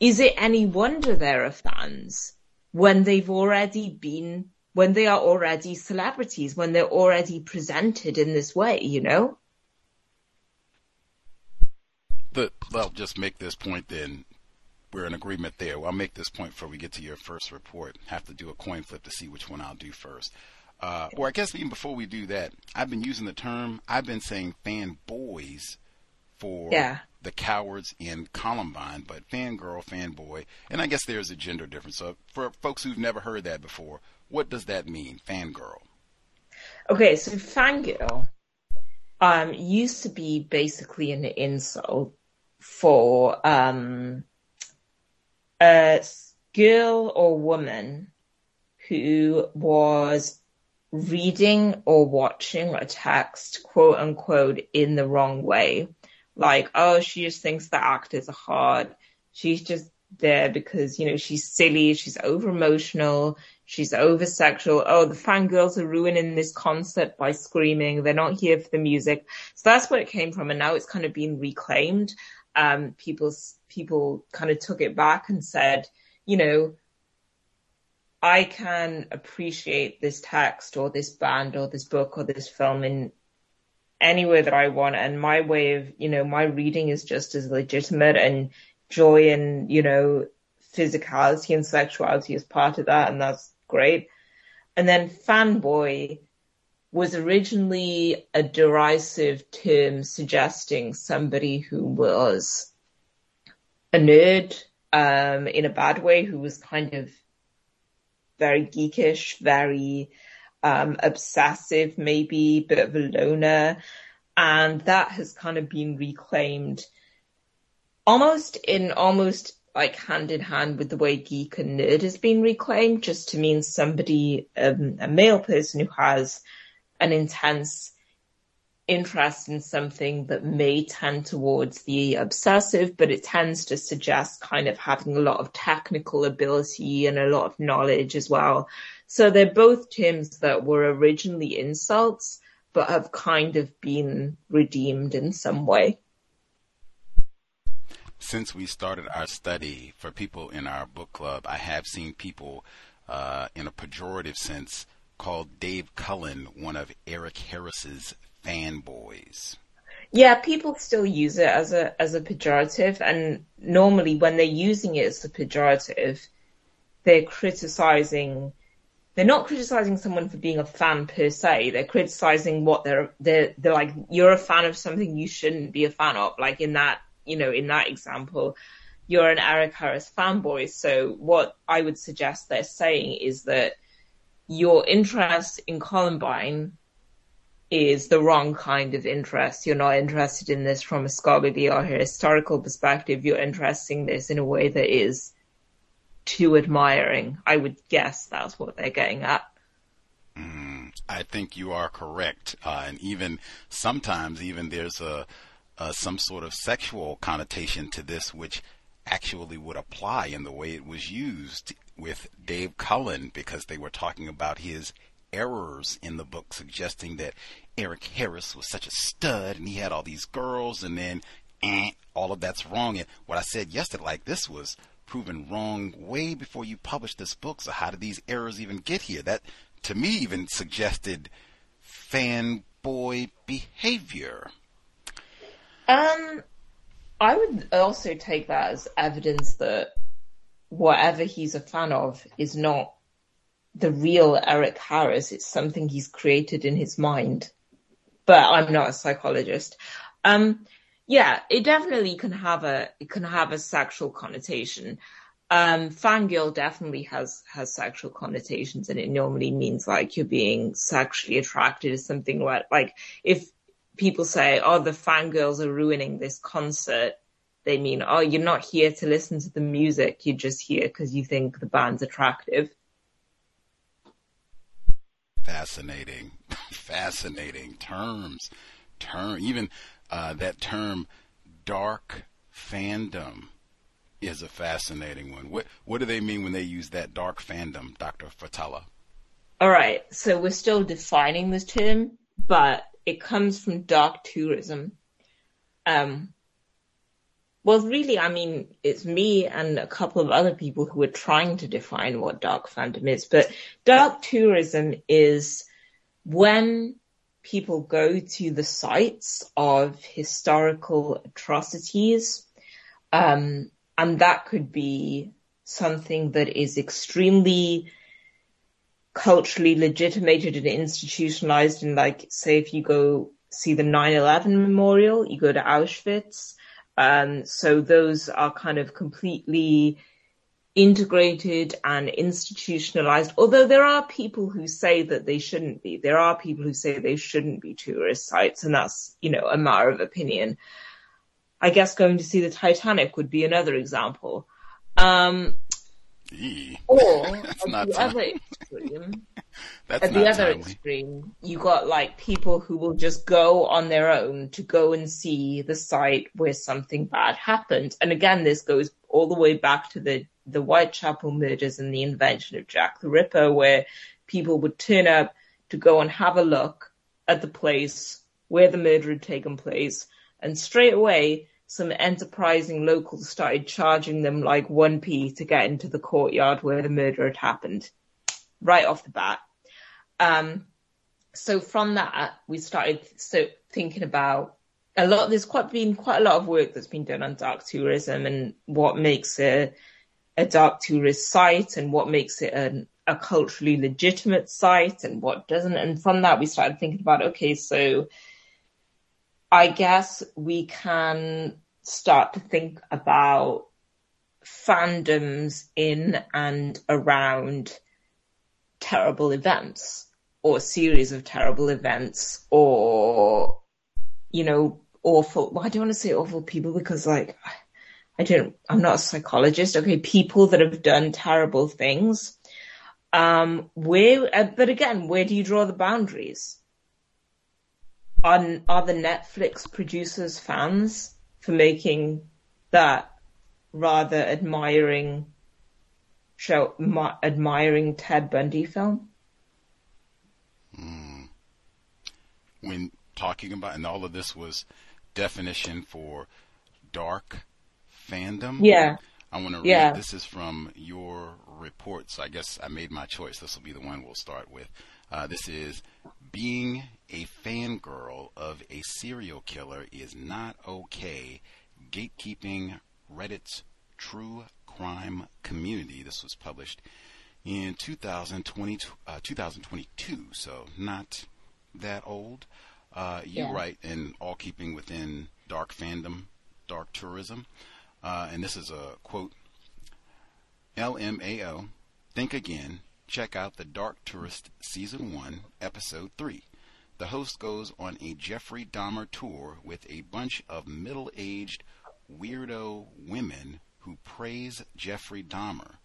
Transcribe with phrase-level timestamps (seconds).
[0.00, 2.34] Is it any wonder there are fans
[2.72, 8.54] when they've already been, when they are already celebrities, when they're already presented in this
[8.54, 9.38] way, you know?
[12.32, 14.24] But I'll just make this point then.
[14.92, 15.78] We're in agreement there.
[15.78, 17.98] Well, I'll make this point before we get to your first report.
[18.06, 20.32] Have to do a coin flip to see which one I'll do first.
[20.80, 24.06] Uh, or I guess even before we do that, I've been using the term, I've
[24.06, 25.78] been saying fanboys
[26.38, 27.00] for Yeah.
[27.22, 31.96] the cowards in Columbine, but fangirl, fanboy, and I guess there's a gender difference.
[31.96, 35.82] So for folks who've never heard that before, what does that mean, fangirl?
[36.90, 38.28] Okay, so fangirl
[39.20, 42.14] um, used to be basically an insult
[42.60, 44.24] for um,
[45.60, 46.04] a
[46.54, 48.12] girl or woman
[48.88, 50.40] who was
[50.92, 55.88] reading or watching a text, quote unquote, in the wrong way.
[56.36, 58.94] Like, oh, she just thinks the actors are hard.
[59.32, 64.82] She's just there because, you know, she's silly, she's over emotional, she's over sexual.
[64.86, 68.02] Oh, the fangirls are ruining this concert by screaming.
[68.02, 69.26] They're not here for the music.
[69.54, 70.50] So that's where it came from.
[70.50, 72.14] And now it's kind of been reclaimed.
[72.56, 73.34] Um, people,
[73.68, 75.86] people kind of took it back and said,
[76.26, 76.74] you know,
[78.22, 83.12] I can appreciate this text or this band or this book or this film in
[84.04, 84.94] any way that I want.
[84.94, 88.50] And my way of, you know, my reading is just as legitimate and
[88.90, 90.26] joy and, you know,
[90.76, 93.10] physicality and sexuality is part of that.
[93.10, 94.08] And that's great.
[94.76, 96.20] And then fanboy
[96.92, 102.70] was originally a derisive term suggesting somebody who was
[103.92, 107.10] a nerd, um, in a bad way, who was kind of
[108.38, 110.10] very geekish, very
[110.64, 113.76] um, obsessive, maybe bit of a loner,
[114.36, 116.84] and that has kind of been reclaimed
[118.06, 122.42] almost in almost like hand in hand with the way geek and nerd has been
[122.42, 126.40] reclaimed, just to mean somebody, um, a male person who has
[126.98, 127.92] an intense
[128.86, 134.68] interest in something that may tend towards the obsessive, but it tends to suggest kind
[134.68, 138.68] of having a lot of technical ability and a lot of knowledge as well.
[139.06, 142.40] So they're both terms that were originally insults,
[142.72, 145.98] but have kind of been redeemed in some way.
[148.18, 152.64] Since we started our study for people in our book club, I have seen people
[153.08, 154.86] uh, in a pejorative sense
[155.18, 158.14] call Dave Cullen one of Eric Harris's
[158.44, 159.56] fanboys.
[160.12, 164.94] Yeah, people still use it as a as a pejorative, and normally when they're using
[164.94, 166.24] it as a pejorative,
[167.02, 168.52] they're criticizing.
[169.14, 171.70] They're not criticizing someone for being a fan per se.
[171.70, 173.92] They're criticizing what they're they're they're like.
[174.08, 176.34] You're a fan of something you shouldn't be a fan of.
[176.38, 178.56] Like in that you know in that example,
[179.06, 180.70] you're an Eric Harris fanboy.
[180.70, 183.74] So what I would suggest they're saying is that
[184.46, 186.76] your interest in Columbine
[187.70, 189.66] is the wrong kind of interest.
[189.66, 193.24] You're not interested in this from a scholarly or historical perspective.
[193.24, 195.32] You're interested in this in a way that is
[196.24, 197.38] too admiring.
[197.46, 199.44] I would guess that's what they're getting at.
[200.36, 203.38] Mm, I think you are correct, uh, and even
[203.68, 205.26] sometimes, even there's a,
[205.78, 208.62] a some sort of sexual connotation to this, which
[209.06, 213.90] actually would apply in the way it was used with Dave Cullen, because they were
[213.90, 214.92] talking about his
[215.34, 217.34] errors in the book, suggesting that
[217.76, 221.20] Eric Harris was such a stud and he had all these girls, and then
[221.62, 222.96] eh, all of that's wrong.
[222.98, 224.76] And what I said yesterday, like this was
[225.06, 227.60] proven wrong way before you published this book.
[227.60, 229.22] So how did these errors even get here?
[229.22, 229.42] That
[229.82, 231.28] to me even suggested
[231.84, 234.50] fanboy behavior.
[235.86, 236.42] Um,
[237.20, 239.88] I would also take that as evidence that
[240.68, 242.94] whatever he's a fan of is not
[243.74, 245.32] the real Eric Harris.
[245.32, 247.50] It's something he's created in his mind.
[248.26, 249.76] But I'm not a psychologist.
[250.24, 250.66] Um,
[251.06, 254.98] yeah, it definitely can have a it can have a sexual connotation.
[255.50, 261.38] Um, fangirl definitely has has sexual connotations, and it normally means like you're being sexually
[261.38, 262.42] attracted to something.
[262.42, 263.50] Where, like if
[263.96, 267.14] people say, "Oh, the fangirls are ruining this concert,"
[267.64, 270.24] they mean, "Oh, you're not here to listen to the music.
[270.24, 272.70] You're just here because you think the band's attractive."
[275.44, 276.32] Fascinating,
[276.72, 278.50] fascinating terms.
[278.98, 279.68] Term, even
[280.10, 281.06] uh, that term,
[281.64, 282.24] dark
[282.54, 283.48] fandom,
[284.20, 285.50] is a fascinating one.
[285.50, 288.84] What what do they mean when they use that dark fandom, Doctor Fathallah?
[289.60, 294.92] All right, so we're still defining this term, but it comes from dark tourism.
[295.86, 296.33] Um,
[297.64, 301.56] well, really, I mean, it's me and a couple of other people who are trying
[301.58, 303.24] to define what dark fandom is.
[303.24, 303.50] But
[303.86, 305.64] dark tourism is
[306.24, 306.96] when
[307.42, 312.44] people go to the sites of historical atrocities,
[313.12, 315.32] um, and that could be
[315.64, 317.90] something that is extremely
[319.14, 321.82] culturally legitimated and institutionalized.
[321.82, 326.56] And like, say, if you go see the 9-11 memorial, you go to Auschwitz.
[326.96, 329.98] Um, so those are kind of completely
[330.74, 333.32] integrated and institutionalized.
[333.38, 335.98] Although there are people who say that they shouldn't be.
[335.98, 339.56] There are people who say they shouldn't be tourist sites, and that's, you know, a
[339.56, 340.58] matter of opinion.
[341.60, 344.48] I guess going to see the Titanic would be another example.
[344.96, 345.54] Um,
[346.86, 346.98] or
[347.66, 349.26] the other extreme,
[349.86, 350.60] That's at the other timely.
[350.60, 355.10] extreme, you got like people who will just go on their own to go and
[355.10, 357.96] see the site where something bad happened.
[358.00, 362.02] And again, this goes all the way back to the the Whitechapel murders and the
[362.02, 363.86] invention of Jack the Ripper, where
[364.26, 365.34] people would turn up
[365.70, 366.92] to go and have a look
[367.26, 370.06] at the place where the murder had taken place,
[370.40, 375.98] and straight away some enterprising locals started charging them like 1p to get into the
[375.98, 377.90] courtyard where the murder had happened
[378.60, 379.40] right off the bat.
[380.24, 380.66] Um,
[381.34, 384.56] so from that, we started so thinking about
[384.96, 385.28] a lot.
[385.28, 388.54] There's quite been quite a lot of work that's been done on dark tourism and
[388.64, 389.72] what makes a
[390.36, 395.46] a dark tourist site and what makes it an, a culturally legitimate site and what
[395.46, 395.76] doesn't.
[395.76, 398.08] And from that, we started thinking about okay, so
[399.52, 403.66] I guess we can start to think about
[404.44, 407.78] fandoms in and around
[408.80, 410.06] terrible events
[410.44, 413.62] or series of terrible events or,
[414.30, 417.38] you know, awful, well, I don't want to say awful people because like,
[418.18, 419.74] I don't, I'm not a psychologist.
[419.74, 419.98] Okay.
[419.98, 422.38] People that have done terrible things.
[423.10, 426.58] Um, where, uh, but again, where do you draw the boundaries?
[428.22, 432.28] Are, are the Netflix producers fans for making
[432.70, 433.10] that
[433.72, 435.26] rather admiring
[436.36, 436.74] show,
[437.22, 439.08] admiring Ted Bundy film?
[442.66, 444.64] When talking about, and all of this was
[445.14, 446.26] definition for
[446.92, 447.44] dark
[448.08, 448.58] fandom.
[448.62, 448.96] Yeah.
[449.32, 449.68] I want to read.
[449.68, 449.92] Yeah.
[449.92, 453.38] This is from your report, so I guess I made my choice.
[453.38, 454.68] This will be the one we'll start with.
[455.10, 455.82] Uh, this is
[456.32, 461.40] being a fangirl of a serial killer is not okay.
[461.90, 462.80] Gatekeeping
[463.12, 463.64] Reddit's
[463.96, 466.02] true crime community.
[466.02, 466.82] This was published
[467.44, 471.24] in 2020, uh, 2022, so not
[471.74, 472.46] that old.
[472.92, 473.52] Uh, you Yeah.
[473.52, 476.24] write in all keeping within dark fandom,
[476.68, 477.46] dark tourism.
[478.02, 479.32] Uh, and this is a quote
[480.76, 481.68] LMAO,
[482.14, 482.80] think again.
[483.06, 486.42] Check out The Dark Tourist Season 1, Episode 3.
[486.98, 491.62] The host goes on a Jeffrey Dahmer tour with a bunch of middle aged
[492.10, 495.76] weirdo women who praise Jeffrey Dahmer.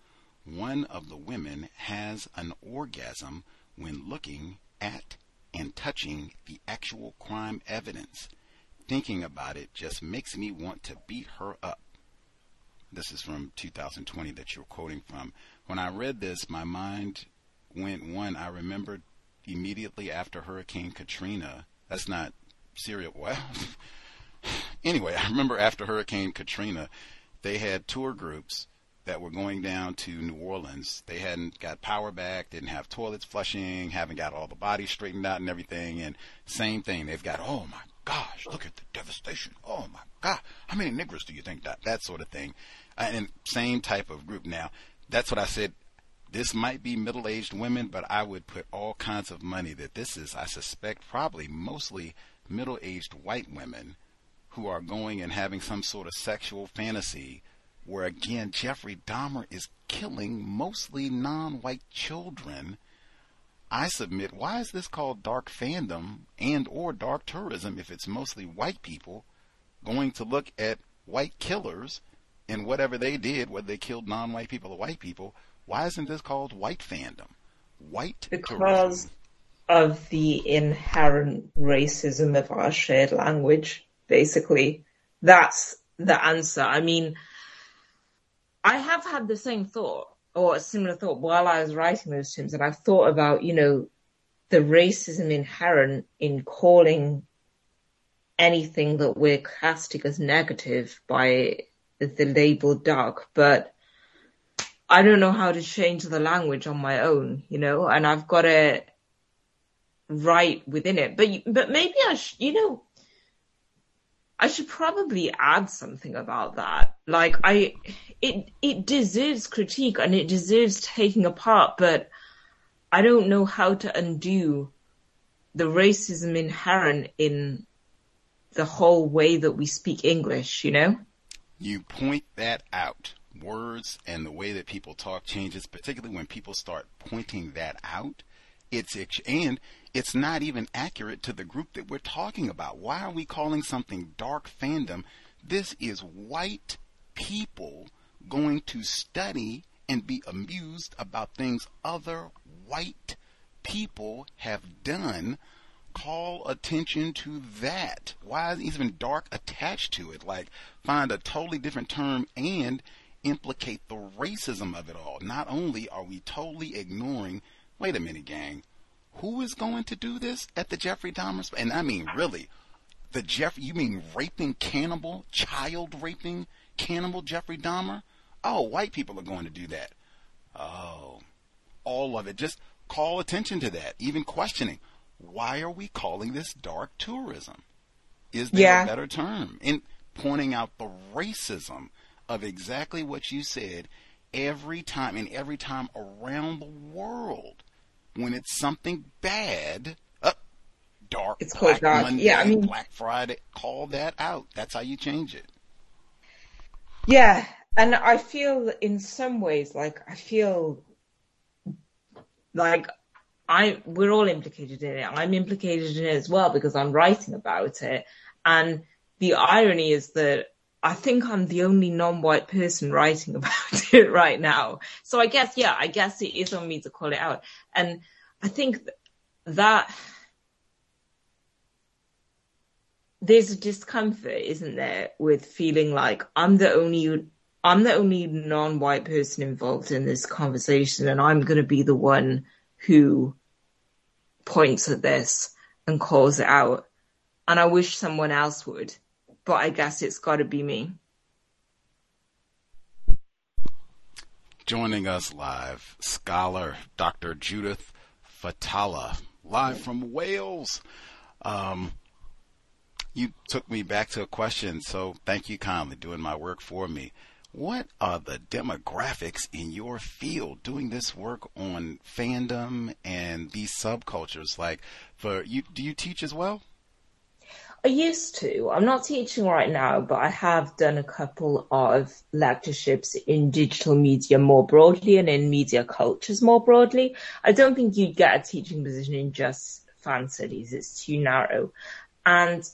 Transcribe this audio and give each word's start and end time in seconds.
One 0.46 0.86
of 0.86 1.10
the 1.10 1.18
women 1.18 1.70
has 1.78 2.28
an 2.36 2.54
orgasm 2.62 3.44
when 3.76 4.08
looking 4.10 4.58
at 4.80 5.18
and 5.54 5.76
touching 5.76 6.32
the 6.46 6.60
actual 6.68 7.16
crime 7.20 7.62
evidence. 7.68 8.30
Thinking 8.88 9.24
about 9.24 9.58
it 9.58 9.74
just 9.74 10.02
makes 10.02 10.36
me 10.36 10.52
want 10.52 10.84
to 10.84 10.98
beat 11.08 11.28
her 11.38 11.56
up. 11.62 11.80
This 12.92 13.12
is 13.12 13.22
from 13.22 13.52
2020 13.56 14.32
that 14.32 14.56
you're 14.56 14.66
quoting 14.66 15.02
from. 15.08 15.34
When 15.68 15.78
I 15.78 15.90
read 15.90 16.22
this, 16.22 16.50
my 16.50 16.64
mind 16.64 17.26
went 17.76 18.08
one. 18.08 18.36
I 18.36 18.48
remembered 18.48 19.04
immediately 19.46 20.12
after 20.12 20.42
Hurricane 20.42 20.92
Katrina. 20.92 21.66
That's 21.88 22.08
not 22.08 22.34
serial. 22.76 23.14
Well, 23.16 23.38
anyway, 24.84 25.16
I 25.16 25.30
remember 25.30 25.58
after 25.58 25.86
Hurricane 25.86 26.32
Katrina, 26.32 26.90
they 27.44 27.60
had 27.60 27.88
tour 27.88 28.14
groups 28.14 28.68
that 29.10 29.22
were 29.22 29.32
going 29.32 29.60
down 29.64 29.96
to 29.96 30.12
New 30.12 30.36
Orleans. 30.36 31.02
They 31.08 31.18
hadn't 31.18 31.60
got 31.60 31.82
power 31.82 32.12
back, 32.12 32.52
didn't 32.52 32.70
have 32.70 32.88
toilets 32.88 33.26
flushing, 33.26 33.90
haven't 33.90 34.18
got 34.18 34.34
all 34.34 34.46
the 34.46 34.54
bodies 34.54 34.92
straightened 34.92 35.26
out 35.26 35.40
and 35.40 35.50
everything. 35.50 36.00
And 36.00 36.16
same 36.46 36.84
thing, 36.84 37.08
they've 37.08 37.24
got, 37.24 37.40
oh 37.40 37.66
my 37.72 37.82
gosh, 38.06 38.46
look 38.52 38.68
at 38.68 38.76
the 38.76 38.84
devastation. 38.94 39.54
Oh 39.64 39.88
my 39.92 40.02
God, 40.22 40.40
how 40.68 40.78
many 40.78 40.92
niggers 40.92 41.26
do 41.26 41.34
you 41.34 41.42
think 41.42 41.64
that? 41.64 41.80
That 41.86 42.04
sort 42.04 42.22
of 42.22 42.28
thing. 42.28 42.54
Uh, 43.00 43.10
and 43.12 43.30
same 43.46 43.82
type 43.82 44.12
of 44.12 44.28
group. 44.28 44.46
Now, 44.46 44.70
that's 45.10 45.32
what 45.32 45.40
I 45.40 45.46
said. 45.46 45.74
This 46.32 46.54
might 46.54 46.84
be 46.84 46.96
middle-aged 46.96 47.54
women, 47.54 47.88
but 47.88 48.06
I 48.12 48.22
would 48.22 48.46
put 48.46 48.68
all 48.72 48.94
kinds 48.94 49.32
of 49.32 49.42
money 49.42 49.74
that 49.74 49.96
this 49.96 50.18
is, 50.18 50.36
I 50.36 50.46
suspect, 50.46 51.10
probably 51.10 51.48
mostly 51.48 52.14
middle-aged 52.48 53.16
white 53.16 53.52
women 53.52 53.96
who 54.50 54.68
are 54.68 54.82
going 54.82 55.20
and 55.20 55.32
having 55.32 55.62
some 55.62 55.82
sort 55.82 56.06
of 56.06 56.14
sexual 56.14 56.68
fantasy 56.68 57.42
where 57.90 58.06
again 58.06 58.52
Jeffrey 58.52 58.98
Dahmer 59.08 59.46
is 59.50 59.70
killing 59.88 60.48
mostly 60.48 61.10
non-white 61.10 61.82
children. 61.90 62.78
I 63.72 63.88
submit, 63.88 64.34
why 64.34 64.60
is 64.60 64.72
this 64.72 64.88
called 64.88 65.24
dark 65.24 65.50
fandom 65.50 66.20
and 66.38 66.68
or 66.70 66.94
dark 66.94 67.26
tourism 67.26 67.80
if 67.80 67.90
it's 67.90 68.08
mostly 68.08 68.46
white 68.46 68.82
people 68.82 69.26
going 69.84 70.12
to 70.12 70.24
look 70.24 70.52
at 70.58 70.80
white 71.06 71.34
killers 71.40 72.02
and 72.48 72.66
whatever 72.66 72.98
they 72.98 73.18
did, 73.18 73.50
whether 73.50 73.68
they 73.68 73.78
killed 73.78 74.08
non-white 74.08 74.50
people 74.50 74.72
or 74.72 74.78
white 74.78 75.00
people, 75.00 75.36
why 75.66 75.86
isn't 75.86 76.08
this 76.08 76.22
called 76.22 76.54
white 76.54 76.80
fandom? 76.80 77.28
White 77.92 78.28
tourism. 78.32 78.58
Because 78.58 79.10
of 79.68 80.10
the 80.10 80.48
inherent 80.48 81.56
racism 81.56 82.38
of 82.38 82.50
our 82.52 82.72
shared 82.72 83.12
language, 83.12 83.88
basically. 84.08 84.84
That's 85.22 85.78
the 85.98 86.24
answer. 86.26 86.62
I 86.62 86.82
mean, 86.82 87.16
I 88.64 88.78
have 88.78 89.06
had 89.06 89.28
the 89.28 89.38
same 89.38 89.66
thought 89.66 90.08
or 90.36 90.56
a 90.56 90.60
similar 90.60 90.96
thought 90.96 91.20
while 91.20 91.48
I 91.48 91.64
was 91.64 91.76
writing 91.76 92.12
those 92.12 92.34
terms, 92.34 92.54
and 92.54 92.64
I've 92.64 92.78
thought 92.78 93.08
about, 93.08 93.44
you 93.44 93.54
know, 93.54 93.90
the 94.50 94.60
racism 94.60 95.32
inherent 95.32 96.06
in 96.20 96.44
calling 96.44 97.24
anything 98.38 98.98
that 98.98 99.18
we're 99.18 99.44
casting 99.60 100.02
as 100.06 100.20
negative 100.20 101.00
by 101.08 101.60
the 102.00 102.26
label 102.26 102.76
dark, 102.76 103.28
but 103.34 103.74
I 104.90 105.04
don't 105.04 105.20
know 105.20 105.34
how 105.34 105.52
to 105.52 105.62
change 105.62 106.04
the 106.04 106.20
language 106.20 106.66
on 106.66 106.78
my 106.78 107.02
own, 107.02 107.44
you 107.50 107.60
know, 107.60 107.88
and 107.88 108.08
I've 108.08 108.28
got 108.28 108.44
to 108.44 108.82
write 110.08 110.68
within 110.68 110.98
it. 110.98 111.16
But 111.16 111.44
but 111.46 111.70
maybe 111.70 111.94
I, 112.08 112.16
sh- 112.16 112.36
you 112.40 112.54
know, 112.54 112.84
I 114.40 114.48
should 114.48 114.70
probably 114.70 115.34
add 115.38 115.70
something 115.70 116.16
about 116.16 116.56
that. 116.56 116.96
Like 117.06 117.36
I, 117.44 117.74
it 118.22 118.52
it 118.62 118.86
deserves 118.86 119.48
critique 119.48 120.00
and 120.00 120.16
it 120.16 120.28
deserves 120.28 120.80
taking 120.80 121.26
apart, 121.26 121.78
but 121.78 122.10
I 122.92 123.02
don't 123.02 123.28
know 123.28 123.44
how 123.46 123.76
to 123.76 123.98
undo 123.98 124.72
the 125.54 125.66
racism 125.66 126.38
inherent 126.38 127.10
in 127.18 127.66
the 128.54 128.66
whole 128.66 129.10
way 129.10 129.38
that 129.38 129.52
we 129.52 129.66
speak 129.66 130.06
English. 130.06 130.64
You 130.64 130.72
know. 130.72 131.00
You 131.58 131.82
point 131.82 132.24
that 132.38 132.64
out 132.72 133.16
words 133.42 133.98
and 134.08 134.26
the 134.26 134.32
way 134.32 134.54
that 134.54 134.66
people 134.66 134.94
talk 134.94 135.26
changes, 135.26 135.66
particularly 135.66 136.16
when 136.16 136.28
people 136.28 136.54
start 136.54 136.88
pointing 136.98 137.52
that 137.52 137.78
out. 137.84 138.24
It's 138.72 138.96
and 139.26 139.60
it's 139.94 140.14
not 140.14 140.42
even 140.42 140.68
accurate 140.74 141.24
to 141.24 141.34
the 141.34 141.44
group 141.44 141.74
that 141.74 141.90
we're 141.90 141.98
talking 141.98 142.50
about. 142.50 142.78
Why 142.78 143.02
are 143.02 143.12
we 143.12 143.26
calling 143.26 143.64
something 143.64 144.14
dark 144.18 144.50
fandom? 144.50 145.04
This 145.44 145.76
is 145.80 146.04
white 146.04 146.78
people 147.16 147.88
going 148.28 148.62
to 148.62 148.84
study 148.84 149.64
and 149.88 150.06
be 150.06 150.22
amused 150.28 150.94
about 151.00 151.34
things 151.34 151.68
other 151.84 152.30
white 152.66 153.16
people 153.64 154.28
have 154.38 154.84
done. 154.84 155.38
Call 155.94 156.48
attention 156.48 157.14
to 157.14 157.42
that. 157.60 158.14
Why 158.22 158.54
is 158.54 158.62
even 158.62 158.96
dark 159.00 159.28
attached 159.32 159.94
to 159.94 160.12
it? 160.12 160.24
Like, 160.24 160.50
find 160.84 161.12
a 161.12 161.18
totally 161.18 161.58
different 161.58 161.90
term 161.90 162.28
and 162.38 162.84
implicate 163.24 163.82
the 163.88 163.96
racism 163.96 164.78
of 164.78 164.88
it 164.90 164.96
all. 164.96 165.18
Not 165.22 165.48
only 165.50 165.90
are 165.90 166.04
we 166.04 166.20
totally 166.22 166.76
ignoring, 166.76 167.42
wait 167.80 167.96
a 167.96 168.00
minute, 168.00 168.26
gang, 168.26 168.64
who 169.20 169.42
is 169.42 169.54
going 169.54 169.84
to 169.86 169.96
do 169.96 170.20
this 170.20 170.48
at 170.56 170.70
the 170.70 170.78
Jeffrey 170.78 171.12
Dahmer? 171.12 171.52
And 171.58 171.72
I 171.74 171.82
mean, 171.82 172.08
really, 172.16 172.50
the 173.12 173.22
Jeff, 173.22 173.58
you 173.58 173.74
mean 173.74 174.04
raping 174.16 174.54
cannibal, 174.56 175.26
child 175.32 176.02
raping 176.02 176.48
cannibal 176.78 177.22
Jeffrey 177.22 177.58
Dahmer? 177.58 178.04
Oh, 178.44 178.62
white 178.62 178.92
people 178.92 179.20
are 179.20 179.24
going 179.24 179.46
to 179.46 179.52
do 179.52 179.68
that. 179.68 179.92
Oh, 180.56 181.20
all 181.84 182.18
of 182.18 182.28
it. 182.28 182.36
Just 182.36 182.60
call 182.88 183.20
attention 183.20 183.60
to 183.62 183.70
that. 183.72 183.96
Even 184.00 184.24
questioning, 184.24 184.80
why 185.18 185.62
are 185.62 185.72
we 185.72 185.90
calling 185.90 186.34
this 186.34 186.54
dark 186.54 186.92
tourism? 186.98 187.64
Is 188.32 188.52
there 188.52 188.62
yeah. 188.62 188.84
a 188.84 188.88
better 188.88 189.08
term? 189.08 189.60
In 189.62 189.82
pointing 190.14 190.54
out 190.54 190.78
the 190.78 190.90
racism 191.14 191.90
of 192.28 192.44
exactly 192.44 193.04
what 193.04 193.32
you 193.32 193.44
said 193.44 193.88
every 194.34 194.82
time 194.82 195.18
and 195.18 195.28
every 195.30 195.58
time 195.58 195.90
around 195.96 196.60
the 196.60 196.66
world 196.66 197.64
when 198.16 198.34
it's 198.34 198.58
something 198.58 199.06
bad. 199.22 199.96
Uh, 200.22 200.34
dark, 201.10 201.38
it's 201.40 201.56
Black 201.56 201.82
dark. 201.82 202.04
Monday, 202.04 202.24
yeah, 202.24 202.40
I 202.40 202.46
mean, 202.46 202.62
Black 202.62 202.92
Friday. 202.92 203.38
Call 203.56 203.88
that 203.88 204.14
out. 204.20 204.48
That's 204.56 204.74
how 204.74 204.82
you 204.82 204.98
change 204.98 205.36
it. 205.36 205.52
Yeah, 207.06 207.46
and 207.78 207.96
I 207.96 208.18
feel 208.18 208.72
in 208.82 209.00
some 209.00 209.42
ways 209.42 209.74
like 209.74 210.02
I 210.08 210.16
feel 210.16 210.84
like 212.54 212.88
I 213.48 213.82
we're 213.86 214.12
all 214.12 214.28
implicated 214.28 214.84
in 214.84 214.98
it. 214.98 215.04
I'm 215.12 215.34
implicated 215.34 215.98
in 215.98 216.06
it 216.06 216.16
as 216.16 216.30
well 216.30 216.52
because 216.52 216.76
I'm 216.76 216.92
writing 216.92 217.34
about 217.34 217.82
it. 217.82 218.06
And 218.46 218.84
the 219.18 219.34
irony 219.34 219.92
is 219.92 220.12
that 220.14 220.48
I 220.82 220.94
think 220.94 221.26
I'm 221.26 221.48
the 221.48 221.64
only 221.64 221.90
non-white 221.90 222.48
person 222.48 222.92
writing 222.92 223.36
about 223.36 223.94
it 223.94 224.12
right 224.12 224.40
now. 224.40 224.80
So 225.04 225.20
I 225.20 225.28
guess, 225.28 225.58
yeah, 225.58 225.76
I 225.78 225.88
guess 225.88 226.22
it 226.22 226.36
is 226.36 226.54
on 226.54 226.68
me 226.68 226.82
to 226.82 226.90
call 226.90 227.12
it 227.12 227.20
out. 227.20 227.44
And 227.76 228.02
I 228.42 228.48
think 228.48 228.88
that 229.46 229.94
there's 233.22 233.52
a 233.52 233.58
discomfort, 233.58 234.42
isn't 234.42 234.76
there, 234.76 235.12
with 235.20 235.46
feeling 235.46 235.94
like 235.94 236.24
I'm 236.36 236.58
the 236.58 236.72
only, 236.74 237.26
I'm 237.64 237.84
the 237.84 237.96
only 237.96 238.28
non-white 238.28 239.04
person 239.04 239.44
involved 239.44 239.92
in 239.92 240.06
this 240.06 240.26
conversation 240.26 241.10
and 241.10 241.20
I'm 241.20 241.42
going 241.42 241.58
to 241.58 241.68
be 241.68 241.84
the 241.84 241.96
one 241.96 242.46
who 242.78 243.36
points 244.46 244.90
at 244.90 245.02
this 245.02 245.54
and 245.86 246.00
calls 246.00 246.40
it 246.40 246.48
out. 246.48 246.88
And 247.46 247.60
I 247.60 247.66
wish 247.66 247.98
someone 247.98 248.32
else 248.32 248.66
would 248.66 248.96
but 249.50 249.56
I 249.56 249.72
guess 249.72 250.04
it's 250.04 250.20
got 250.20 250.36
to 250.36 250.46
be 250.46 250.62
me. 250.62 250.92
Joining 254.68 255.08
us 255.08 255.34
live, 255.34 255.98
scholar 256.00 256.78
Dr. 256.98 257.34
Judith 257.34 257.92
Fathallah, 258.44 259.20
live 259.44 259.80
from 259.80 260.14
Wales. 260.14 260.84
Um, 261.42 261.94
you 263.16 263.34
took 263.48 263.68
me 263.72 263.82
back 263.82 264.10
to 264.10 264.22
a 264.22 264.28
question, 264.28 264.82
so 264.82 265.16
thank 265.26 265.50
you 265.50 265.58
kindly 265.58 265.96
doing 265.96 266.22
my 266.22 266.36
work 266.36 266.62
for 266.62 266.88
me. 266.88 267.12
What 267.52 267.88
are 268.00 268.20
the 268.20 268.38
demographics 268.38 269.50
in 269.52 269.72
your 269.72 269.98
field 269.98 270.62
doing 270.62 270.92
this 270.92 271.18
work 271.18 271.50
on 271.58 272.02
fandom 272.06 272.94
and 273.04 273.50
these 273.50 273.72
subcultures? 273.72 274.60
Like, 274.60 274.82
for 275.16 275.42
you, 275.42 275.64
do 275.74 275.82
you 275.82 275.96
teach 275.96 276.22
as 276.22 276.36
well? 276.36 276.62
I 277.84 277.88
used 277.88 278.36
to. 278.40 278.70
I'm 278.72 278.84
not 278.84 279.06
teaching 279.06 279.46
right 279.46 279.70
now, 279.70 280.02
but 280.02 280.20
I 280.20 280.28
have 280.30 280.76
done 280.76 280.98
a 280.98 281.04
couple 281.04 281.66
of 281.72 282.14
lectureships 282.34 283.16
in 283.16 283.52
digital 283.52 283.96
media 283.96 284.38
more 284.38 284.66
broadly 284.66 285.18
and 285.18 285.30
in 285.30 285.50
media 285.50 285.86
cultures 285.86 286.42
more 286.42 286.64
broadly. 286.64 287.16
I 287.44 287.54
don't 287.54 287.76
think 287.76 287.96
you'd 287.96 288.18
get 288.18 288.36
a 288.36 288.44
teaching 288.44 288.84
position 288.84 289.14
in 289.14 289.32
just 289.32 289.84
fan 289.98 290.28
studies. 290.28 290.74
It's 290.74 291.06
too 291.06 291.20
narrow. 291.20 291.72
And 292.26 292.70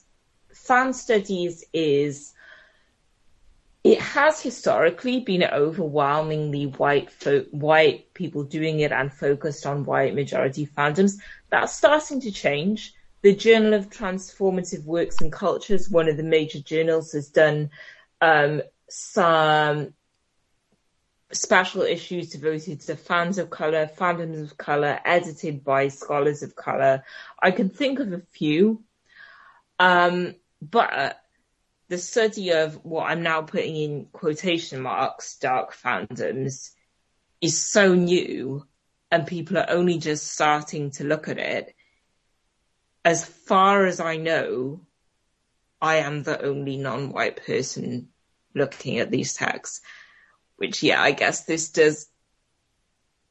fan 0.52 0.94
studies 0.94 1.64
is, 1.72 2.34
it 3.84 4.02
has 4.02 4.42
historically 4.42 5.20
been 5.20 5.44
overwhelmingly 5.44 6.66
white 6.66 7.12
fo- 7.12 7.46
white 7.52 8.12
people 8.16 8.44
doing 8.44 8.80
it 8.80 8.92
and 8.92 9.14
focused 9.14 9.68
on 9.68 9.86
white 9.86 10.16
majority 10.16 10.66
fandoms. 10.66 11.20
That's 11.52 11.76
starting 11.76 12.22
to 12.22 12.32
change 12.32 12.96
the 13.26 13.34
Journal 13.34 13.74
of 13.74 13.90
Transformative 13.90 14.86
Works 14.86 15.20
and 15.20 15.32
Cultures, 15.32 15.90
one 15.90 16.08
of 16.08 16.16
the 16.16 16.22
major 16.22 16.60
journals, 16.60 17.14
has 17.14 17.30
done 17.30 17.72
um, 18.22 18.62
some 18.88 19.96
special 21.32 21.82
issues 21.82 22.30
devoted 22.30 22.82
to 22.82 22.96
fans 22.96 23.40
of 23.40 23.50
color, 23.50 23.90
fandoms 23.98 24.44
of 24.44 24.58
color, 24.60 25.00
edited 25.04 25.64
by 25.64 25.88
scholars 25.88 26.44
of 26.44 26.56
color. 26.56 27.04
I 27.42 27.50
can 27.50 27.70
think 27.70 27.98
of 27.98 28.14
a 28.14 28.22
few, 28.30 28.84
um, 29.80 30.36
but 30.62 31.20
the 31.88 31.98
study 31.98 32.52
of 32.52 32.76
what 32.86 33.10
I'm 33.10 33.24
now 33.24 33.42
putting 33.42 33.76
in 33.76 34.06
quotation 34.12 34.82
marks, 34.82 35.38
dark 35.38 35.76
fandoms, 35.76 36.74
is 37.42 37.60
so 37.60 37.96
new, 37.96 38.68
and 39.10 39.26
people 39.26 39.58
are 39.58 39.72
only 39.72 39.98
just 39.98 40.32
starting 40.32 40.92
to 40.92 41.04
look 41.04 41.28
at 41.28 41.40
it 41.40 41.76
as 43.06 43.24
far 43.24 43.86
as 43.86 44.00
I 44.00 44.18
know, 44.18 44.82
I 45.80 45.98
am 45.98 46.24
the 46.24 46.42
only 46.42 46.76
non-white 46.78 47.46
person 47.46 48.10
looking 48.56 48.98
at 49.00 49.12
these 49.12 49.36
texts. 49.36 49.82
Which, 50.58 50.82
yeah, 50.82 51.02
I 51.02 51.12
guess 51.12 51.46
this 51.46 51.70
does 51.70 52.08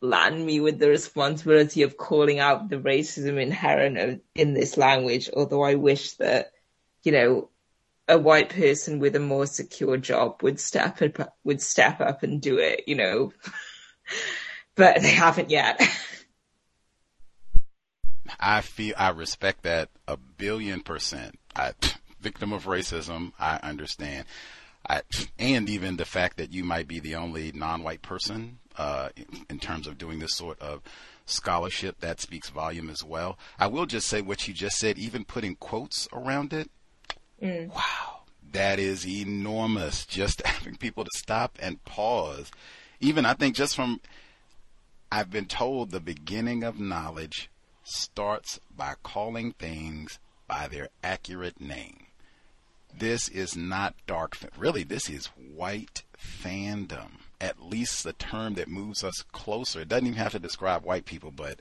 land 0.00 0.44
me 0.44 0.60
with 0.60 0.78
the 0.78 0.88
responsibility 0.88 1.82
of 1.82 1.96
calling 1.96 2.38
out 2.38 2.68
the 2.68 2.76
racism 2.76 3.40
inherent 3.40 4.22
in 4.34 4.54
this 4.54 4.76
language, 4.76 5.30
although 5.34 5.62
I 5.62 5.74
wish 5.74 6.12
that, 6.12 6.52
you 7.02 7.12
know, 7.12 7.48
a 8.06 8.18
white 8.18 8.50
person 8.50 9.00
with 9.00 9.16
a 9.16 9.20
more 9.20 9.46
secure 9.46 9.96
job 9.96 10.42
would 10.42 10.60
step 10.60 11.00
up, 11.02 11.36
would 11.42 11.62
step 11.62 12.00
up 12.00 12.22
and 12.22 12.40
do 12.40 12.58
it, 12.58 12.84
you 12.86 12.94
know. 12.94 13.32
but 14.76 15.00
they 15.00 15.10
haven't 15.10 15.50
yet. 15.50 15.80
I 18.44 18.60
feel 18.60 18.94
I 18.98 19.08
respect 19.08 19.62
that 19.62 19.88
a 20.06 20.18
billion 20.18 20.80
percent. 20.80 21.38
I, 21.56 21.72
victim 22.20 22.52
of 22.52 22.66
racism, 22.66 23.32
I 23.38 23.56
understand. 23.62 24.26
I, 24.86 25.00
and 25.38 25.68
even 25.70 25.96
the 25.96 26.04
fact 26.04 26.36
that 26.36 26.52
you 26.52 26.62
might 26.62 26.86
be 26.86 27.00
the 27.00 27.14
only 27.14 27.52
non-white 27.52 28.02
person 28.02 28.58
uh, 28.76 29.08
in, 29.16 29.46
in, 29.48 29.58
terms 29.58 29.86
of 29.86 29.96
doing 29.96 30.18
this 30.18 30.34
sort 30.34 30.60
of 30.60 30.82
scholarship, 31.24 32.00
that 32.00 32.20
speaks 32.20 32.50
volume 32.50 32.90
as 32.90 33.02
well. 33.02 33.38
I 33.58 33.66
will 33.66 33.86
just 33.86 34.08
say 34.08 34.20
what 34.20 34.46
you 34.46 34.52
just 34.52 34.76
said, 34.76 34.98
even 34.98 35.24
putting 35.24 35.56
quotes 35.56 36.06
around 36.12 36.52
it. 36.52 36.70
Mm. 37.42 37.68
Wow, 37.74 38.24
that 38.52 38.78
is 38.78 39.06
enormous. 39.06 40.04
Just 40.04 40.42
having 40.46 40.76
people 40.76 41.04
to 41.04 41.10
stop 41.16 41.56
and 41.62 41.82
pause. 41.84 42.50
Even 43.00 43.24
I 43.24 43.32
think 43.32 43.56
just 43.56 43.74
from, 43.74 44.02
I've 45.10 45.30
been 45.30 45.46
told 45.46 45.90
the 45.92 46.00
beginning 46.00 46.62
of 46.62 46.78
knowledge 46.78 47.48
starts 47.84 48.60
by 48.76 48.94
calling 49.02 49.52
things 49.52 50.18
by 50.48 50.68
their 50.68 50.88
accurate 51.02 51.60
name. 51.60 52.06
This 52.96 53.28
is 53.28 53.56
not 53.56 53.94
dark, 54.06 54.36
really, 54.56 54.84
this 54.84 55.10
is 55.10 55.26
white 55.26 56.02
fandom. 56.18 57.18
At 57.40 57.62
least 57.62 58.04
the 58.04 58.12
term 58.12 58.54
that 58.54 58.68
moves 58.68 59.02
us 59.02 59.22
closer. 59.32 59.80
It 59.80 59.88
doesn't 59.88 60.06
even 60.06 60.18
have 60.18 60.32
to 60.32 60.38
describe 60.38 60.84
white 60.84 61.04
people, 61.04 61.30
but 61.30 61.58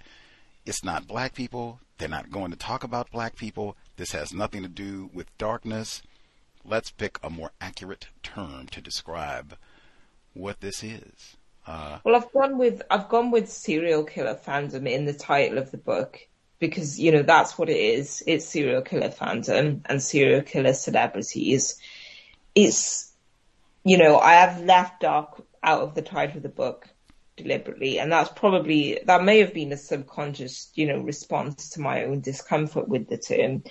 it's 0.66 0.84
not 0.84 1.08
black 1.08 1.34
people. 1.34 1.80
They're 1.98 2.08
not 2.08 2.32
going 2.32 2.52
to 2.52 2.58
talk 2.58 2.84
about 2.84 3.12
black 3.12 3.36
people. 3.36 3.76
This 3.98 4.12
has 4.12 4.34
nothing 4.34 4.62
to 4.62 4.70
do 4.70 5.10
with 5.14 5.36
darkness. 5.38 6.02
Let's 6.64 6.92
pick 6.92 7.18
a 7.22 7.30
more 7.30 7.52
accurate 7.60 8.08
term 8.22 8.68
to 8.68 8.82
describe 8.82 9.58
what 10.34 10.62
this 10.62 10.84
is. 10.84 11.36
Uh, 11.66 12.00
well, 12.04 12.16
I've 12.16 12.32
gone 12.32 12.58
with 12.58 12.82
I've 12.90 13.10
gone 13.10 13.32
with 13.32 13.50
serial 13.50 14.04
killer 14.04 14.36
fandom 14.36 14.90
in 14.90 15.06
the 15.06 15.14
title 15.14 15.58
of 15.58 15.72
the 15.72 15.78
book 15.78 16.20
because 16.60 17.00
you 17.00 17.12
know 17.12 17.24
that's 17.24 17.58
what 17.58 17.70
it 17.70 17.78
is. 17.78 18.24
It's 18.28 18.46
serial 18.46 18.82
killer 18.82 19.10
fandom 19.10 19.82
and 19.86 20.02
serial 20.02 20.42
killer 20.42 20.74
celebrities. 20.74 21.80
It's 22.54 23.14
you 23.84 23.98
know 23.98 24.18
I 24.18 24.34
have 24.34 24.62
left 24.64 25.02
dark 25.02 25.42
out 25.62 25.82
of 25.82 25.96
the 25.96 26.02
title 26.02 26.38
of 26.38 26.44
the 26.44 26.50
book 26.50 26.88
deliberately, 27.38 28.00
and 28.00 28.12
that's 28.12 28.30
probably 28.30 29.00
that 29.06 29.24
may 29.24 29.40
have 29.40 29.54
been 29.54 29.72
a 29.72 29.78
subconscious 29.78 30.72
you 30.76 30.88
know 30.88 31.00
response 31.00 31.70
to 31.72 31.82
my 31.82 32.04
own 32.04 32.20
discomfort 32.20 32.88
with 32.90 33.08
the 33.08 33.18
term. 33.18 33.64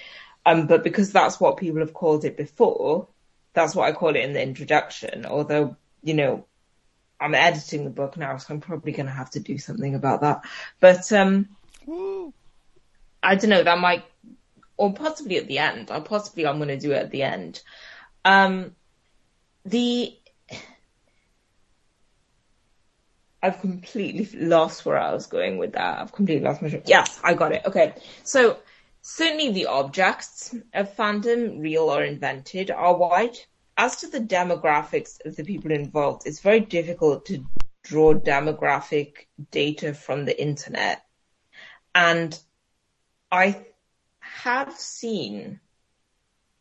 Um, 0.45 0.66
but 0.66 0.82
because 0.82 1.12
that's 1.12 1.38
what 1.38 1.59
people 1.59 1.80
have 1.80 1.95
called 1.95 2.24
it 2.24 2.36
before, 2.36 3.09
that's 3.53 3.74
what 3.74 3.88
I 3.88 3.93
call 3.93 4.16
it 4.16 4.24
in 4.24 4.32
the 4.32 4.43
introduction. 4.43 5.26
Although 5.26 5.76
you 6.03 6.14
know 6.14 6.47
I'm 7.23 7.35
editing 7.35 7.85
the 7.85 7.91
book 7.91 8.16
now, 8.16 8.37
so 8.37 8.53
I'm 8.53 8.61
probably 8.61 8.93
going 8.93 9.07
to 9.07 9.12
have 9.12 9.31
to 9.31 9.41
do 9.41 9.59
something 9.59 9.95
about 9.95 10.23
that. 10.23 10.45
But 10.81 11.11
um, 11.12 11.49
I 13.23 13.37
don't 13.37 13.51
know. 13.51 13.62
That 13.62 13.79
might, 13.79 14.05
or 14.77 14.93
possibly 14.93 15.39
at 15.39 15.47
the 15.47 15.59
end. 15.59 15.91
Or 15.91 16.01
possibly 16.01 16.47
I'm 16.47 16.57
going 16.57 16.68
to 16.68 16.79
do 16.79 16.93
it 16.93 16.97
at 16.97 17.11
the 17.11 17.23
end. 17.23 17.62
Um, 18.25 18.75
the 19.64 20.16
I've 23.43 23.61
completely 23.61 24.29
lost 24.39 24.87
where 24.87 24.99
I 24.99 25.12
was 25.12 25.27
going 25.27 25.59
with 25.59 25.73
that. 25.73 26.01
I've 26.01 26.12
completely 26.12 26.45
lost 26.45 26.62
my 26.62 26.68
train. 26.68 26.83
Yes, 26.87 27.20
I 27.25 27.35
got 27.35 27.53
it. 27.53 27.62
Okay, 27.66 27.95
so 28.23 28.59
certainly 29.01 29.51
the 29.53 29.66
objects 29.66 30.55
of 30.73 30.95
fandom, 30.97 31.61
real 31.61 31.91
or 31.91 32.05
invented, 32.05 32.70
are 32.70 32.97
white 32.97 33.47
as 33.77 33.97
to 33.97 34.09
the 34.09 34.20
demographics 34.20 35.25
of 35.25 35.37
the 35.37 35.45
people 35.45 35.73
involved, 35.73 36.27
it's 36.27 36.41
very 36.41 36.61
difficult 36.61 37.27
to 37.27 37.45
draw 37.83 38.14
demographic 38.14 39.27
data 39.51 39.95
from 39.95 40.25
the 40.25 40.41
internet. 40.41 41.05
And 41.95 42.39
I 43.31 43.64
have 44.20 44.73
seen 44.79 45.61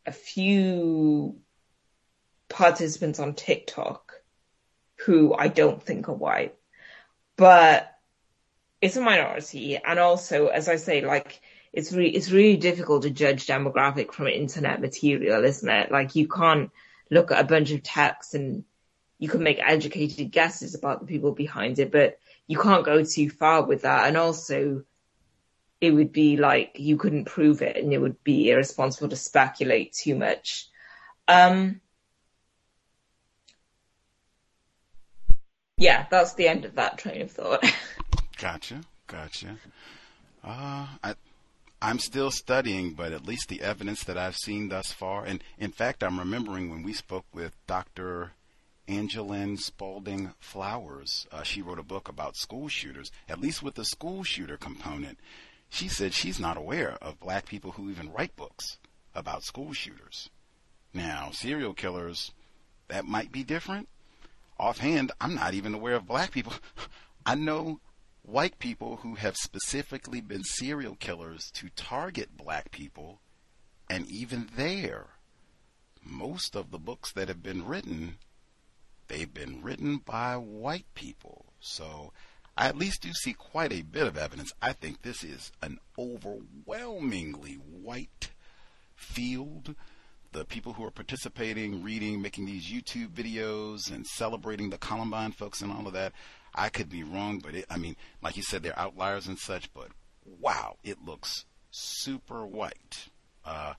a 0.05 0.12
few 0.12 1.38
participants 2.49 3.20
on 3.20 3.34
TikTok 3.34 4.14
who 5.05 5.34
I 5.34 5.47
don't 5.47 5.82
think 5.82 6.09
are 6.09 6.14
white, 6.14 6.55
but 7.36 7.91
it's 8.82 8.97
a 8.97 9.01
minority. 9.01 9.78
And 9.78 9.99
also, 9.99 10.47
as 10.47 10.68
I 10.68 10.76
say, 10.76 11.05
like, 11.05 11.41
it's 11.72 11.93
really, 11.93 12.09
it's 12.12 12.32
really 12.32 12.57
difficult 12.57 13.03
to 13.03 13.09
judge 13.09 13.47
demographic 13.47 14.12
from 14.14 14.28
internet 14.28 14.82
material, 14.82 15.43
isn't 15.43 15.70
it? 15.70 15.91
Like, 15.91 16.16
you 16.16 16.28
can't, 16.28 16.72
look 17.12 17.32
at 17.32 17.39
a 17.39 17.47
bunch 17.47 17.72
of 17.72 17.84
text 17.84 18.34
and 18.34 18.64
you 19.20 19.30
can 19.30 19.43
make 19.43 19.59
educated 19.64 20.32
guesses 20.32 20.74
about 20.74 21.01
the 21.01 21.05
people 21.05 21.32
behind 21.32 21.78
it, 21.78 21.91
but 21.91 22.18
you 22.47 22.57
can't 22.57 22.86
go 22.86 23.03
too 23.03 23.30
far 23.30 23.64
with 23.64 23.84
that. 23.84 24.07
And 24.07 24.18
also, 24.18 24.84
it 25.80 25.91
would 25.91 26.12
be 26.12 26.38
like 26.38 26.78
you 26.80 26.97
couldn't 26.97 27.26
prove 27.26 27.62
it 27.62 27.78
and 27.78 27.93
it 27.93 27.99
would 27.99 28.24
be 28.24 28.49
irresponsible 28.49 29.09
to 29.09 29.16
speculate 29.16 29.93
too 29.93 30.16
much. 30.16 30.70
Um, 31.28 31.82
yeah, 35.78 36.07
that's 36.09 36.34
the 36.34 36.47
end 36.47 36.66
of 36.66 36.76
that 36.76 36.97
train 36.97 37.22
of 37.22 37.32
thought. 37.32 37.64
gotcha, 38.38 38.82
gotcha. 39.07 39.57
Uh, 40.43 40.88
I 41.03 41.16
I'm 41.84 41.97
still 41.97 42.29
studying, 42.29 42.93
but 42.93 43.11
at 43.11 43.25
least 43.25 43.49
the 43.49 43.61
evidence 43.61 44.03
that 44.03 44.17
I've 44.17 44.36
seen 44.36 44.69
thus 44.69 44.91
far, 44.91 45.25
and 45.25 45.43
in 45.57 45.71
fact, 45.71 46.03
I'm 46.03 46.19
remembering 46.19 46.69
when 46.69 46.84
we 46.84 46.93
spoke 46.93 47.25
with 47.34 47.55
Dr. 47.65 48.34
Angeline 48.88 49.57
Spaulding 49.57 50.34
Flowers. 50.39 51.25
Uh, 51.32 51.41
she 51.41 51.61
wrote 51.61 51.79
a 51.79 51.84
book 51.84 52.07
about 52.07 52.36
school 52.36 52.67
shooters, 52.67 53.11
at 53.27 53.41
least 53.41 53.63
with 53.63 53.75
the 53.75 53.86
school 53.86 54.23
shooter 54.23 54.57
component. 54.57 55.17
She 55.69 55.88
said 55.88 56.13
she's 56.13 56.39
not 56.39 56.57
aware 56.57 56.97
of 57.01 57.19
black 57.19 57.47
people 57.47 57.71
who 57.71 57.89
even 57.89 58.11
write 58.11 58.36
books 58.36 58.77
about 59.15 59.43
school 59.43 59.73
shooters. 59.73 60.29
Now, 60.93 61.32
serial 61.32 61.73
killers, 61.73 62.32
that 62.89 63.05
might 63.05 63.32
be 63.32 63.43
different. 63.43 63.89
Offhand, 64.59 65.11
I'm 65.19 65.34
not 65.34 65.55
even 65.55 65.73
aware 65.73 65.95
of 65.95 66.05
black 66.05 66.32
people. 66.32 66.53
I 67.25 67.36
know 67.36 67.79
white 68.24 68.59
people 68.59 68.97
who 68.97 69.15
have 69.15 69.36
specifically 69.36 70.22
been 70.22 70.43
serial 70.43 70.95
killers 70.95 71.49
to 71.53 71.69
target 71.76 72.38
black 72.38 72.72
people, 72.72 73.19
and 73.89 74.07
even 74.09 74.49
there, 74.55 75.07
most 76.03 76.55
of 76.55 76.72
the 76.72 76.80
books 76.80 77.11
that 77.13 77.28
have 77.28 77.43
been 77.43 77.65
written, 77.65 78.17
they've 79.07 79.34
been 79.34 79.61
written 79.61 79.97
by 79.97 80.36
white 80.36 80.86
people. 80.95 81.45
So 81.59 82.13
I 82.57 82.67
at 82.67 82.78
least 82.78 83.01
do 83.01 83.11
see 83.13 83.34
quite 83.34 83.74
a 83.74 83.82
bit 83.82 84.07
of 84.07 84.17
evidence. 84.17 84.53
I 84.61 84.74
think 84.74 85.01
this 85.01 85.24
is 85.24 85.51
an 85.61 85.80
overwhelmingly 85.97 87.53
white 87.55 88.30
field. 88.95 89.76
The 90.32 90.45
people 90.45 90.74
who 90.74 90.86
are 90.86 90.91
participating, 90.91 91.84
reading, 91.84 92.22
making 92.22 92.45
these 92.45 92.72
YouTube 92.72 93.09
videos, 93.09 93.91
and 93.91 94.07
celebrating 94.07 94.69
the 94.69 94.78
Columbine 94.78 95.34
folks 95.34 95.61
and 95.61 95.72
all 95.72 95.88
of 95.88 95.93
that, 95.93 96.13
I 96.53 96.69
could 96.69 96.89
be 96.89 97.03
wrong, 97.03 97.39
but 97.39 97.55
it, 97.55 97.65
I 97.69 97.77
mean, 97.77 97.95
like 98.21 98.37
you 98.37 98.43
said, 98.43 98.63
they're 98.63 98.77
outliers 98.77 99.27
and 99.27 99.39
such, 99.39 99.73
but 99.73 99.89
wow, 100.39 100.77
it 100.83 101.03
looks 101.03 101.45
super 101.71 102.45
white. 102.45 103.07
Uh, 103.45 103.73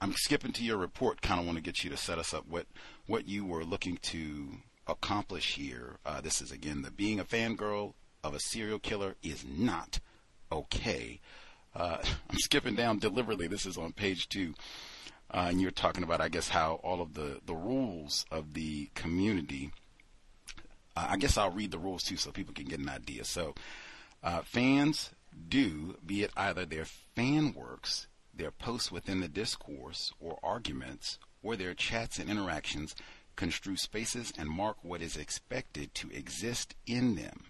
I'm 0.00 0.14
skipping 0.14 0.52
to 0.52 0.64
your 0.64 0.78
report. 0.78 1.20
Kind 1.20 1.40
of 1.40 1.46
want 1.46 1.56
to 1.56 1.62
get 1.62 1.84
you 1.84 1.90
to 1.90 1.96
set 1.96 2.18
us 2.18 2.32
up 2.32 2.46
what 2.48 2.66
what 3.06 3.28
you 3.28 3.44
were 3.44 3.64
looking 3.64 3.98
to 3.98 4.48
accomplish 4.86 5.54
here. 5.54 5.98
Uh, 6.04 6.20
this 6.20 6.40
is 6.40 6.50
again 6.50 6.82
the 6.82 6.90
being 6.90 7.20
a 7.20 7.24
fangirl 7.24 7.94
of 8.24 8.34
a 8.34 8.40
serial 8.40 8.78
killer 8.78 9.16
is 9.22 9.44
not 9.46 10.00
okay. 10.50 11.20
Uh, 11.74 11.98
I'm 12.30 12.38
skipping 12.38 12.74
down 12.74 12.98
deliberately. 12.98 13.46
This 13.46 13.66
is 13.66 13.76
on 13.76 13.92
page 13.92 14.28
two. 14.28 14.54
Uh, 15.32 15.46
and 15.50 15.60
you're 15.60 15.70
talking 15.70 16.02
about, 16.02 16.20
I 16.20 16.28
guess, 16.28 16.48
how 16.48 16.80
all 16.82 17.00
of 17.00 17.14
the, 17.14 17.40
the 17.46 17.54
rules 17.54 18.26
of 18.32 18.54
the 18.54 18.90
community 18.96 19.70
uh, 20.96 21.08
I 21.10 21.16
guess 21.16 21.36
I'll 21.36 21.50
read 21.50 21.70
the 21.70 21.78
rules 21.78 22.02
too 22.02 22.16
so 22.16 22.30
people 22.30 22.54
can 22.54 22.66
get 22.66 22.80
an 22.80 22.88
idea. 22.88 23.24
So, 23.24 23.54
uh, 24.22 24.42
fans 24.42 25.10
do, 25.48 25.96
be 26.04 26.22
it 26.22 26.30
either 26.36 26.66
their 26.66 26.84
fan 26.84 27.52
works, 27.54 28.06
their 28.34 28.50
posts 28.50 28.90
within 28.92 29.20
the 29.20 29.28
discourse 29.28 30.12
or 30.20 30.38
arguments, 30.42 31.18
or 31.42 31.56
their 31.56 31.74
chats 31.74 32.18
and 32.18 32.28
interactions, 32.28 32.94
construe 33.36 33.76
spaces 33.76 34.32
and 34.36 34.50
mark 34.50 34.76
what 34.82 35.00
is 35.00 35.16
expected 35.16 35.94
to 35.94 36.10
exist 36.10 36.74
in 36.86 37.14
them. 37.14 37.44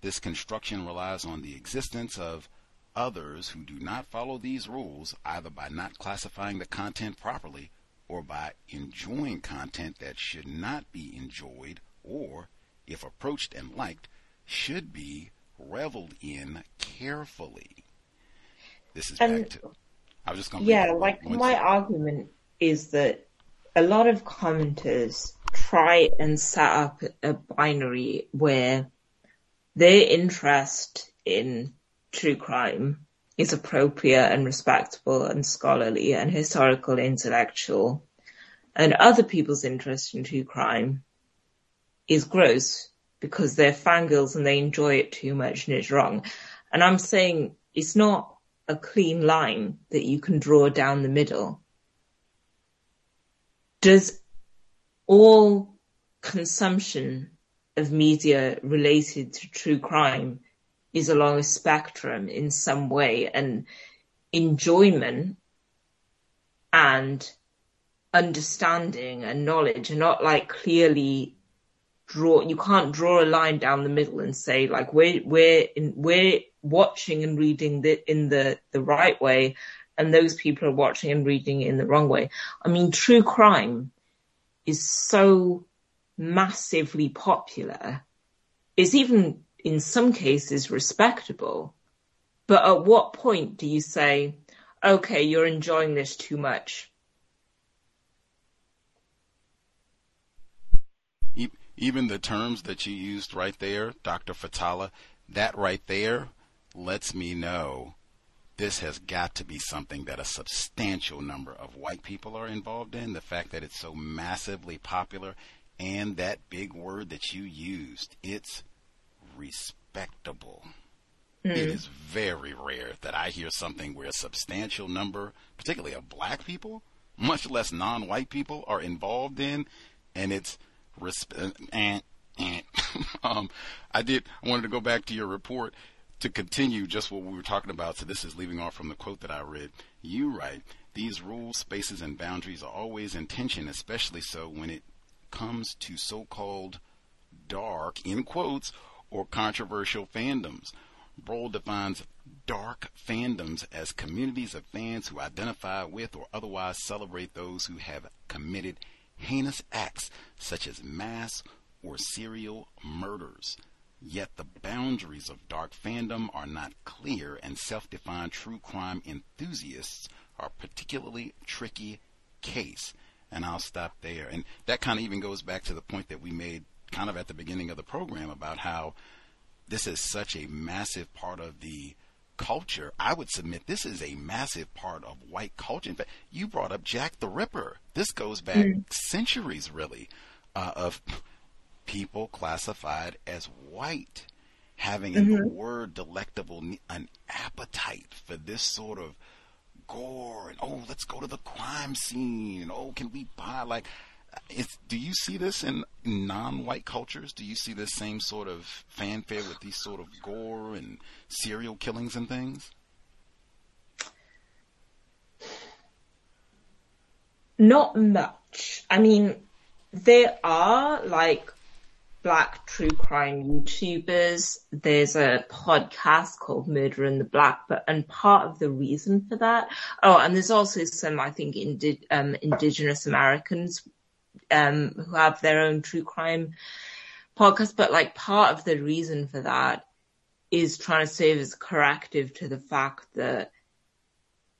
This 0.00 0.18
construction 0.18 0.86
relies 0.86 1.24
on 1.24 1.42
the 1.42 1.54
existence 1.54 2.18
of 2.18 2.48
others 2.96 3.50
who 3.50 3.64
do 3.64 3.78
not 3.78 4.06
follow 4.06 4.38
these 4.38 4.68
rules, 4.68 5.14
either 5.24 5.50
by 5.50 5.68
not 5.68 5.98
classifying 5.98 6.58
the 6.58 6.66
content 6.66 7.16
properly 7.20 7.70
or 8.08 8.22
by 8.22 8.52
enjoying 8.68 9.40
content 9.40 9.98
that 9.98 10.18
should 10.18 10.48
not 10.48 10.90
be 10.90 11.16
enjoyed 11.16 11.80
or 12.02 12.48
if 12.88 13.04
approached 13.04 13.54
and 13.54 13.74
liked, 13.74 14.08
should 14.44 14.92
be 14.92 15.30
reveled 15.58 16.14
in 16.20 16.62
carefully. 16.78 17.84
This 18.94 19.10
is 19.10 19.18
and, 19.20 19.42
back 19.42 19.60
to. 19.60 19.70
I 20.26 20.30
was 20.30 20.40
just 20.40 20.50
going. 20.50 20.64
Yeah, 20.64 20.92
like 20.92 21.24
my 21.24 21.54
argument 21.54 22.30
is 22.58 22.88
that 22.88 23.26
a 23.76 23.82
lot 23.82 24.06
of 24.06 24.24
commenters 24.24 25.34
try 25.52 26.10
and 26.18 26.38
set 26.38 26.70
up 26.70 27.02
a 27.22 27.34
binary 27.34 28.28
where 28.32 28.90
their 29.76 30.08
interest 30.08 31.10
in 31.24 31.74
true 32.10 32.36
crime 32.36 33.06
is 33.36 33.52
appropriate 33.52 34.32
and 34.32 34.44
respectable 34.44 35.24
and 35.24 35.46
scholarly 35.46 36.14
and 36.14 36.30
historical 36.30 36.98
intellectual 36.98 38.04
and 38.74 38.94
other 38.94 39.22
people's 39.22 39.64
interest 39.64 40.14
in 40.14 40.24
true 40.24 40.44
crime 40.44 41.04
is 42.08 42.24
gross 42.24 42.88
because 43.20 43.54
they're 43.54 43.72
fangirls 43.72 44.34
and 44.34 44.46
they 44.46 44.58
enjoy 44.58 44.96
it 44.96 45.12
too 45.12 45.34
much 45.34 45.68
and 45.68 45.76
it's 45.76 45.90
wrong. 45.90 46.24
And 46.72 46.82
I'm 46.82 46.98
saying 46.98 47.54
it's 47.74 47.94
not 47.94 48.34
a 48.66 48.76
clean 48.76 49.26
line 49.26 49.78
that 49.90 50.04
you 50.04 50.20
can 50.20 50.38
draw 50.38 50.68
down 50.68 51.02
the 51.02 51.08
middle. 51.08 51.60
Does 53.80 54.20
all 55.06 55.74
consumption 56.20 57.30
of 57.76 57.92
media 57.92 58.58
related 58.62 59.32
to 59.34 59.50
true 59.50 59.78
crime 59.78 60.40
is 60.92 61.08
along 61.08 61.38
a 61.38 61.42
spectrum 61.42 62.28
in 62.28 62.50
some 62.50 62.88
way 62.88 63.28
and 63.28 63.66
enjoyment 64.32 65.36
and 66.72 67.30
understanding 68.12 69.24
and 69.24 69.44
knowledge 69.44 69.90
are 69.90 69.96
not 69.96 70.24
like 70.24 70.48
clearly 70.48 71.37
draw 72.08 72.40
you 72.40 72.56
can't 72.56 72.92
draw 72.92 73.22
a 73.22 73.26
line 73.26 73.58
down 73.58 73.84
the 73.84 73.88
middle 73.90 74.20
and 74.20 74.34
say 74.34 74.66
like 74.66 74.92
we're 74.92 75.20
we're 75.24 75.66
in, 75.76 75.92
we're 75.94 76.40
watching 76.62 77.22
and 77.22 77.38
reading 77.38 77.82
the 77.82 78.10
in 78.10 78.30
the 78.30 78.58
the 78.72 78.80
right 78.80 79.20
way 79.20 79.54
and 79.96 80.12
those 80.12 80.34
people 80.34 80.68
are 80.68 80.72
watching 80.72 81.10
and 81.10 81.26
reading 81.26 81.60
in 81.60 81.76
the 81.76 81.86
wrong 81.86 82.08
way. 82.08 82.30
I 82.64 82.68
mean 82.68 82.90
true 82.92 83.22
crime 83.22 83.90
is 84.64 84.88
so 84.88 85.66
massively 86.16 87.08
popular. 87.08 88.02
Is 88.76 88.94
even 88.94 89.44
in 89.62 89.80
some 89.80 90.12
cases 90.12 90.70
respectable. 90.70 91.74
But 92.46 92.64
at 92.64 92.84
what 92.84 93.12
point 93.12 93.58
do 93.58 93.66
you 93.66 93.80
say 93.80 94.34
okay 94.82 95.24
you're 95.24 95.46
enjoying 95.46 95.94
this 95.94 96.16
too 96.16 96.38
much 96.38 96.90
even 101.78 102.08
the 102.08 102.18
terms 102.18 102.62
that 102.62 102.86
you 102.86 102.94
used 102.94 103.34
right 103.34 103.58
there, 103.58 103.92
Dr. 104.02 104.34
Fathallah, 104.34 104.90
that 105.28 105.56
right 105.56 105.82
there 105.86 106.28
lets 106.74 107.14
me 107.14 107.34
know 107.34 107.94
this 108.56 108.80
has 108.80 108.98
got 108.98 109.34
to 109.36 109.44
be 109.44 109.58
something 109.58 110.04
that 110.04 110.18
a 110.18 110.24
substantial 110.24 111.20
number 111.20 111.52
of 111.52 111.76
white 111.76 112.02
people 112.02 112.36
are 112.36 112.48
involved 112.48 112.94
in. 112.94 113.12
The 113.12 113.20
fact 113.20 113.52
that 113.52 113.62
it's 113.62 113.78
so 113.78 113.94
massively 113.94 114.78
popular 114.78 115.36
and 115.78 116.16
that 116.16 116.50
big 116.50 116.72
word 116.72 117.10
that 117.10 117.32
you 117.32 117.44
used, 117.44 118.16
it's 118.22 118.64
respectable. 119.36 120.64
Mm. 121.44 121.52
It 121.52 121.68
is 121.68 121.86
very 121.86 122.52
rare 122.52 122.92
that 123.02 123.14
I 123.14 123.28
hear 123.28 123.50
something 123.50 123.94
where 123.94 124.08
a 124.08 124.12
substantial 124.12 124.88
number, 124.88 125.32
particularly 125.56 125.94
of 125.94 126.08
black 126.08 126.44
people, 126.44 126.82
much 127.16 127.48
less 127.48 127.70
non 127.70 128.08
white 128.08 128.30
people, 128.30 128.64
are 128.66 128.80
involved 128.80 129.38
in, 129.38 129.66
and 130.16 130.32
it's 130.32 130.58
Respect. 131.00 131.60
And, 131.72 132.02
and 132.38 132.62
um, 133.22 133.50
I 133.92 134.02
did. 134.02 134.24
I 134.42 134.48
wanted 134.48 134.62
to 134.62 134.68
go 134.68 134.80
back 134.80 135.04
to 135.06 135.14
your 135.14 135.26
report 135.26 135.74
to 136.20 136.28
continue 136.28 136.86
just 136.86 137.10
what 137.10 137.22
we 137.22 137.36
were 137.36 137.42
talking 137.42 137.70
about. 137.70 137.96
So 137.96 138.06
this 138.06 138.24
is 138.24 138.36
leaving 138.36 138.58
off 138.60 138.74
from 138.74 138.88
the 138.88 138.94
quote 138.94 139.20
that 139.20 139.30
I 139.30 139.40
read. 139.40 139.70
You 140.02 140.36
write, 140.36 140.62
these 140.94 141.22
rules, 141.22 141.58
spaces, 141.58 142.02
and 142.02 142.18
boundaries 142.18 142.62
are 142.62 142.72
always 142.72 143.14
in 143.14 143.26
tension, 143.26 143.68
especially 143.68 144.20
so 144.20 144.48
when 144.48 144.70
it 144.70 144.82
comes 145.30 145.74
to 145.74 145.96
so-called 145.96 146.80
dark, 147.46 148.04
in 148.04 148.24
quotes, 148.24 148.72
or 149.10 149.24
controversial 149.24 150.06
fandoms. 150.06 150.72
Broll 151.16 151.48
defines 151.48 152.04
dark 152.46 152.90
fandoms 152.96 153.66
as 153.72 153.92
communities 153.92 154.54
of 154.54 154.64
fans 154.66 155.08
who 155.08 155.20
identify 155.20 155.84
with 155.84 156.14
or 156.14 156.26
otherwise 156.32 156.82
celebrate 156.84 157.34
those 157.34 157.66
who 157.66 157.78
have 157.78 158.08
committed 158.28 158.78
heinous 159.18 159.62
acts 159.72 160.10
such 160.38 160.66
as 160.66 160.82
mass 160.82 161.42
or 161.82 161.98
serial 161.98 162.68
murders. 162.84 163.56
Yet 164.00 164.36
the 164.36 164.44
boundaries 164.44 165.28
of 165.28 165.48
dark 165.48 165.72
fandom 165.74 166.28
are 166.32 166.46
not 166.46 166.72
clear, 166.84 167.38
and 167.42 167.58
self 167.58 167.90
defined 167.90 168.32
true 168.32 168.60
crime 168.60 169.02
enthusiasts 169.04 170.08
are 170.38 170.46
a 170.46 170.62
particularly 170.62 171.34
tricky 171.46 172.00
case. 172.40 172.94
And 173.30 173.44
I'll 173.44 173.58
stop 173.58 173.96
there. 174.00 174.28
And 174.28 174.44
that 174.66 174.80
kind 174.80 174.98
of 174.98 175.04
even 175.04 175.20
goes 175.20 175.42
back 175.42 175.64
to 175.64 175.74
the 175.74 175.82
point 175.82 176.08
that 176.08 176.22
we 176.22 176.30
made 176.30 176.64
kind 176.92 177.10
of 177.10 177.16
at 177.16 177.26
the 177.26 177.34
beginning 177.34 177.70
of 177.70 177.76
the 177.76 177.82
program 177.82 178.30
about 178.30 178.58
how 178.58 178.94
this 179.68 179.86
is 179.86 180.00
such 180.00 180.34
a 180.34 180.46
massive 180.46 181.12
part 181.12 181.40
of 181.40 181.60
the 181.60 181.94
culture, 182.38 182.92
I 182.98 183.12
would 183.12 183.28
submit 183.28 183.66
this 183.66 183.84
is 183.84 184.02
a 184.02 184.14
massive 184.14 184.72
part 184.72 185.04
of 185.04 185.18
white 185.28 185.56
culture. 185.58 185.90
In 185.90 185.96
fact, 185.96 186.08
you 186.30 186.46
brought 186.46 186.72
up 186.72 186.82
Jack 186.82 187.20
the 187.20 187.28
Ripper. 187.28 187.76
This 187.92 188.10
goes 188.12 188.40
back 188.40 188.56
mm. 188.64 188.84
centuries, 188.90 189.70
really, 189.70 190.08
uh, 190.56 190.72
of 190.74 191.02
people 191.84 192.28
classified 192.28 193.18
as 193.26 193.46
white 193.46 194.26
having 194.76 195.14
mm-hmm. 195.14 195.34
in 195.34 195.36
the 195.36 195.48
word 195.48 195.92
delectable 195.92 196.62
an 196.88 197.08
appetite 197.28 198.14
for 198.24 198.36
this 198.36 198.62
sort 198.62 198.98
of 198.98 199.16
gore 199.88 200.50
and 200.50 200.58
oh 200.62 200.82
let's 200.86 201.04
go 201.04 201.18
to 201.18 201.26
the 201.26 201.38
crime 201.38 201.94
scene 201.94 202.62
and 202.62 202.70
oh 202.70 202.92
can 202.94 203.10
we 203.10 203.26
buy 203.36 203.62
like 203.62 203.86
do 204.88 204.98
you 204.98 205.12
see 205.14 205.36
this 205.36 205.62
in 205.62 205.84
non-white 206.04 206.84
cultures? 206.84 207.32
Do 207.32 207.44
you 207.44 207.54
see 207.54 207.72
this 207.72 207.94
same 207.94 208.20
sort 208.20 208.48
of 208.48 208.64
fanfare 208.88 209.42
with 209.42 209.60
these 209.60 209.76
sort 209.76 210.00
of 210.00 210.06
gore 210.22 210.74
and 210.74 210.98
serial 211.28 211.76
killings 211.76 212.16
and 212.16 212.28
things? 212.28 212.70
Not 217.58 217.96
much. 217.96 218.84
I 218.88 218.98
mean, 218.98 219.36
there 219.92 220.38
are 220.44 221.04
like 221.04 221.52
black 222.22 222.66
true 222.66 222.90
crime 222.90 223.44
YouTubers. 223.44 224.58
There's 224.70 225.16
a 225.16 225.44
podcast 225.48 226.38
called 226.38 226.68
Murder 226.68 227.04
in 227.04 227.18
the 227.18 227.24
Black, 227.24 227.60
but 227.68 227.84
and 227.88 228.06
part 228.06 228.46
of 228.46 228.58
the 228.58 228.70
reason 228.70 229.26
for 229.28 229.36
that. 229.36 229.68
Oh, 230.02 230.18
and 230.18 230.34
there's 230.34 230.50
also 230.50 230.84
some, 230.84 231.18
I 231.18 231.30
think, 231.30 231.56
indi- 231.56 232.06
um, 232.10 232.36
indigenous 232.42 233.06
Americans 233.06 233.88
um, 234.50 234.90
who 234.90 235.14
have 235.14 235.40
their 235.40 235.62
own 235.62 235.82
true 235.82 236.04
crime 236.04 236.54
podcast, 237.38 237.76
but 237.76 237.92
like 237.92 238.14
part 238.14 238.52
of 238.52 238.64
the 238.64 238.80
reason 238.80 239.28
for 239.28 239.40
that 239.40 239.84
is 240.50 240.78
trying 240.78 241.06
to 241.06 241.12
serve 241.12 241.38
as 241.38 241.54
corrective 241.54 242.32
to 242.34 242.48
the 242.48 242.58
fact 242.58 243.06
that 243.14 243.52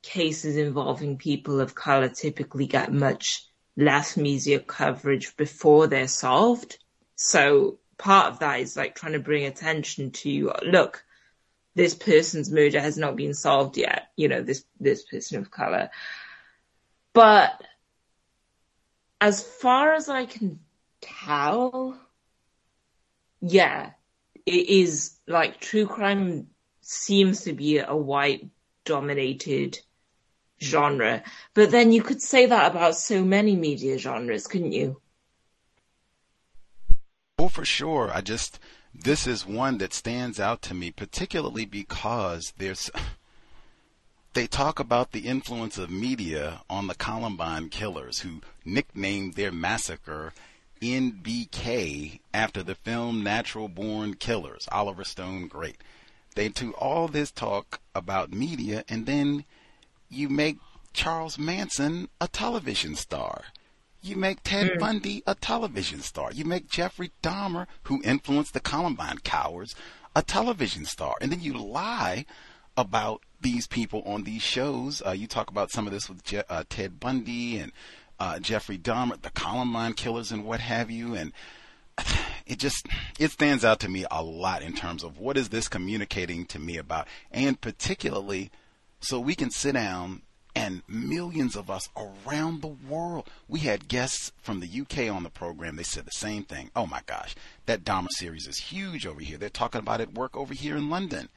cases 0.02 0.56
involving 0.56 1.18
people 1.18 1.60
of 1.60 1.74
color 1.74 2.08
typically 2.08 2.66
get 2.66 2.92
much 2.92 3.44
less 3.76 4.16
media 4.16 4.58
coverage 4.58 5.36
before 5.36 5.86
they're 5.86 6.08
solved. 6.08 6.78
So 7.16 7.78
part 7.96 8.32
of 8.32 8.38
that 8.40 8.60
is 8.60 8.76
like 8.76 8.94
trying 8.94 9.12
to 9.12 9.18
bring 9.18 9.44
attention 9.44 10.10
to 10.10 10.52
look, 10.62 11.04
this 11.74 11.94
person's 11.94 12.50
murder 12.50 12.80
has 12.80 12.98
not 12.98 13.16
been 13.16 13.34
solved 13.34 13.76
yet. 13.76 14.08
You 14.16 14.28
know, 14.28 14.42
this, 14.42 14.64
this 14.80 15.04
person 15.04 15.38
of 15.38 15.50
color. 15.50 15.90
But 17.12 17.62
as 19.20 19.42
far 19.42 19.94
as 19.94 20.08
I 20.08 20.26
can 20.26 20.60
tell, 21.00 21.98
yeah, 23.40 23.90
it 24.46 24.68
is 24.68 25.16
like 25.26 25.60
true 25.60 25.86
crime 25.86 26.48
seems 26.80 27.42
to 27.42 27.52
be 27.52 27.78
a 27.78 27.94
white 27.94 28.46
dominated 28.84 29.78
genre. 30.60 31.22
But 31.54 31.70
then 31.70 31.92
you 31.92 32.02
could 32.02 32.22
say 32.22 32.46
that 32.46 32.70
about 32.70 32.96
so 32.96 33.24
many 33.24 33.56
media 33.56 33.98
genres, 33.98 34.46
couldn't 34.46 34.72
you? 34.72 35.00
Oh, 37.38 37.48
for 37.48 37.64
sure. 37.64 38.10
I 38.12 38.20
just, 38.20 38.58
this 38.94 39.26
is 39.26 39.46
one 39.46 39.78
that 39.78 39.92
stands 39.92 40.40
out 40.40 40.62
to 40.62 40.74
me, 40.74 40.90
particularly 40.90 41.66
because 41.66 42.52
there's, 42.58 42.90
they 44.38 44.46
talk 44.46 44.78
about 44.78 45.10
the 45.10 45.26
influence 45.26 45.78
of 45.78 45.90
media 45.90 46.60
on 46.70 46.86
the 46.86 46.94
Columbine 46.94 47.68
killers, 47.70 48.20
who 48.20 48.40
nicknamed 48.64 49.34
their 49.34 49.50
massacre 49.50 50.32
NBK 50.80 52.20
after 52.32 52.62
the 52.62 52.76
film 52.76 53.24
Natural 53.24 53.66
Born 53.66 54.14
Killers. 54.14 54.68
Oliver 54.70 55.02
Stone, 55.02 55.48
great. 55.48 55.78
They 56.36 56.50
do 56.50 56.70
all 56.74 57.08
this 57.08 57.32
talk 57.32 57.80
about 57.96 58.32
media, 58.32 58.84
and 58.88 59.06
then 59.06 59.44
you 60.08 60.28
make 60.28 60.58
Charles 60.92 61.36
Manson 61.36 62.08
a 62.20 62.28
television 62.28 62.94
star. 62.94 63.42
You 64.02 64.14
make 64.14 64.44
Ted 64.44 64.70
mm. 64.70 64.78
Bundy 64.78 65.24
a 65.26 65.34
television 65.34 65.98
star. 65.98 66.30
You 66.30 66.44
make 66.44 66.70
Jeffrey 66.70 67.10
Dahmer, 67.24 67.66
who 67.82 68.00
influenced 68.04 68.54
the 68.54 68.60
Columbine 68.60 69.18
cowards, 69.24 69.74
a 70.14 70.22
television 70.22 70.84
star. 70.84 71.16
And 71.20 71.32
then 71.32 71.40
you 71.40 71.54
lie 71.54 72.24
about 72.76 73.22
these 73.40 73.66
people 73.66 74.02
on 74.04 74.24
these 74.24 74.42
shows. 74.42 75.02
Uh, 75.04 75.10
you 75.10 75.26
talk 75.26 75.50
about 75.50 75.70
some 75.70 75.86
of 75.86 75.92
this 75.92 76.08
with 76.08 76.24
Je- 76.24 76.42
uh, 76.48 76.64
Ted 76.68 77.00
Bundy 77.00 77.58
and 77.58 77.72
uh, 78.18 78.38
Jeffrey 78.38 78.78
Dahmer, 78.78 79.20
the 79.20 79.30
Columbine 79.30 79.94
killers, 79.94 80.32
and 80.32 80.44
what 80.44 80.60
have 80.60 80.90
you. 80.90 81.14
And 81.14 81.32
it 82.46 82.58
just 82.58 82.86
it 83.18 83.30
stands 83.30 83.64
out 83.64 83.80
to 83.80 83.88
me 83.88 84.04
a 84.10 84.22
lot 84.22 84.62
in 84.62 84.74
terms 84.74 85.02
of 85.02 85.18
what 85.18 85.36
is 85.36 85.48
this 85.48 85.68
communicating 85.68 86.46
to 86.46 86.58
me 86.58 86.76
about, 86.76 87.06
and 87.30 87.60
particularly 87.60 88.50
so 89.00 89.20
we 89.20 89.34
can 89.34 89.50
sit 89.50 89.74
down 89.74 90.22
and 90.56 90.82
millions 90.88 91.54
of 91.54 91.70
us 91.70 91.88
around 91.96 92.62
the 92.62 92.66
world. 92.88 93.30
We 93.46 93.60
had 93.60 93.86
guests 93.86 94.32
from 94.38 94.58
the 94.58 94.80
UK 94.80 95.14
on 95.14 95.22
the 95.22 95.30
program. 95.30 95.76
They 95.76 95.84
said 95.84 96.04
the 96.04 96.10
same 96.10 96.42
thing. 96.42 96.70
Oh 96.74 96.86
my 96.86 97.02
gosh, 97.06 97.36
that 97.66 97.84
Dahmer 97.84 98.10
series 98.10 98.48
is 98.48 98.58
huge 98.58 99.06
over 99.06 99.20
here. 99.20 99.38
They're 99.38 99.50
talking 99.50 99.78
about 99.78 100.00
it 100.00 100.14
work 100.14 100.36
over 100.36 100.54
here 100.54 100.76
in 100.76 100.90
London. 100.90 101.28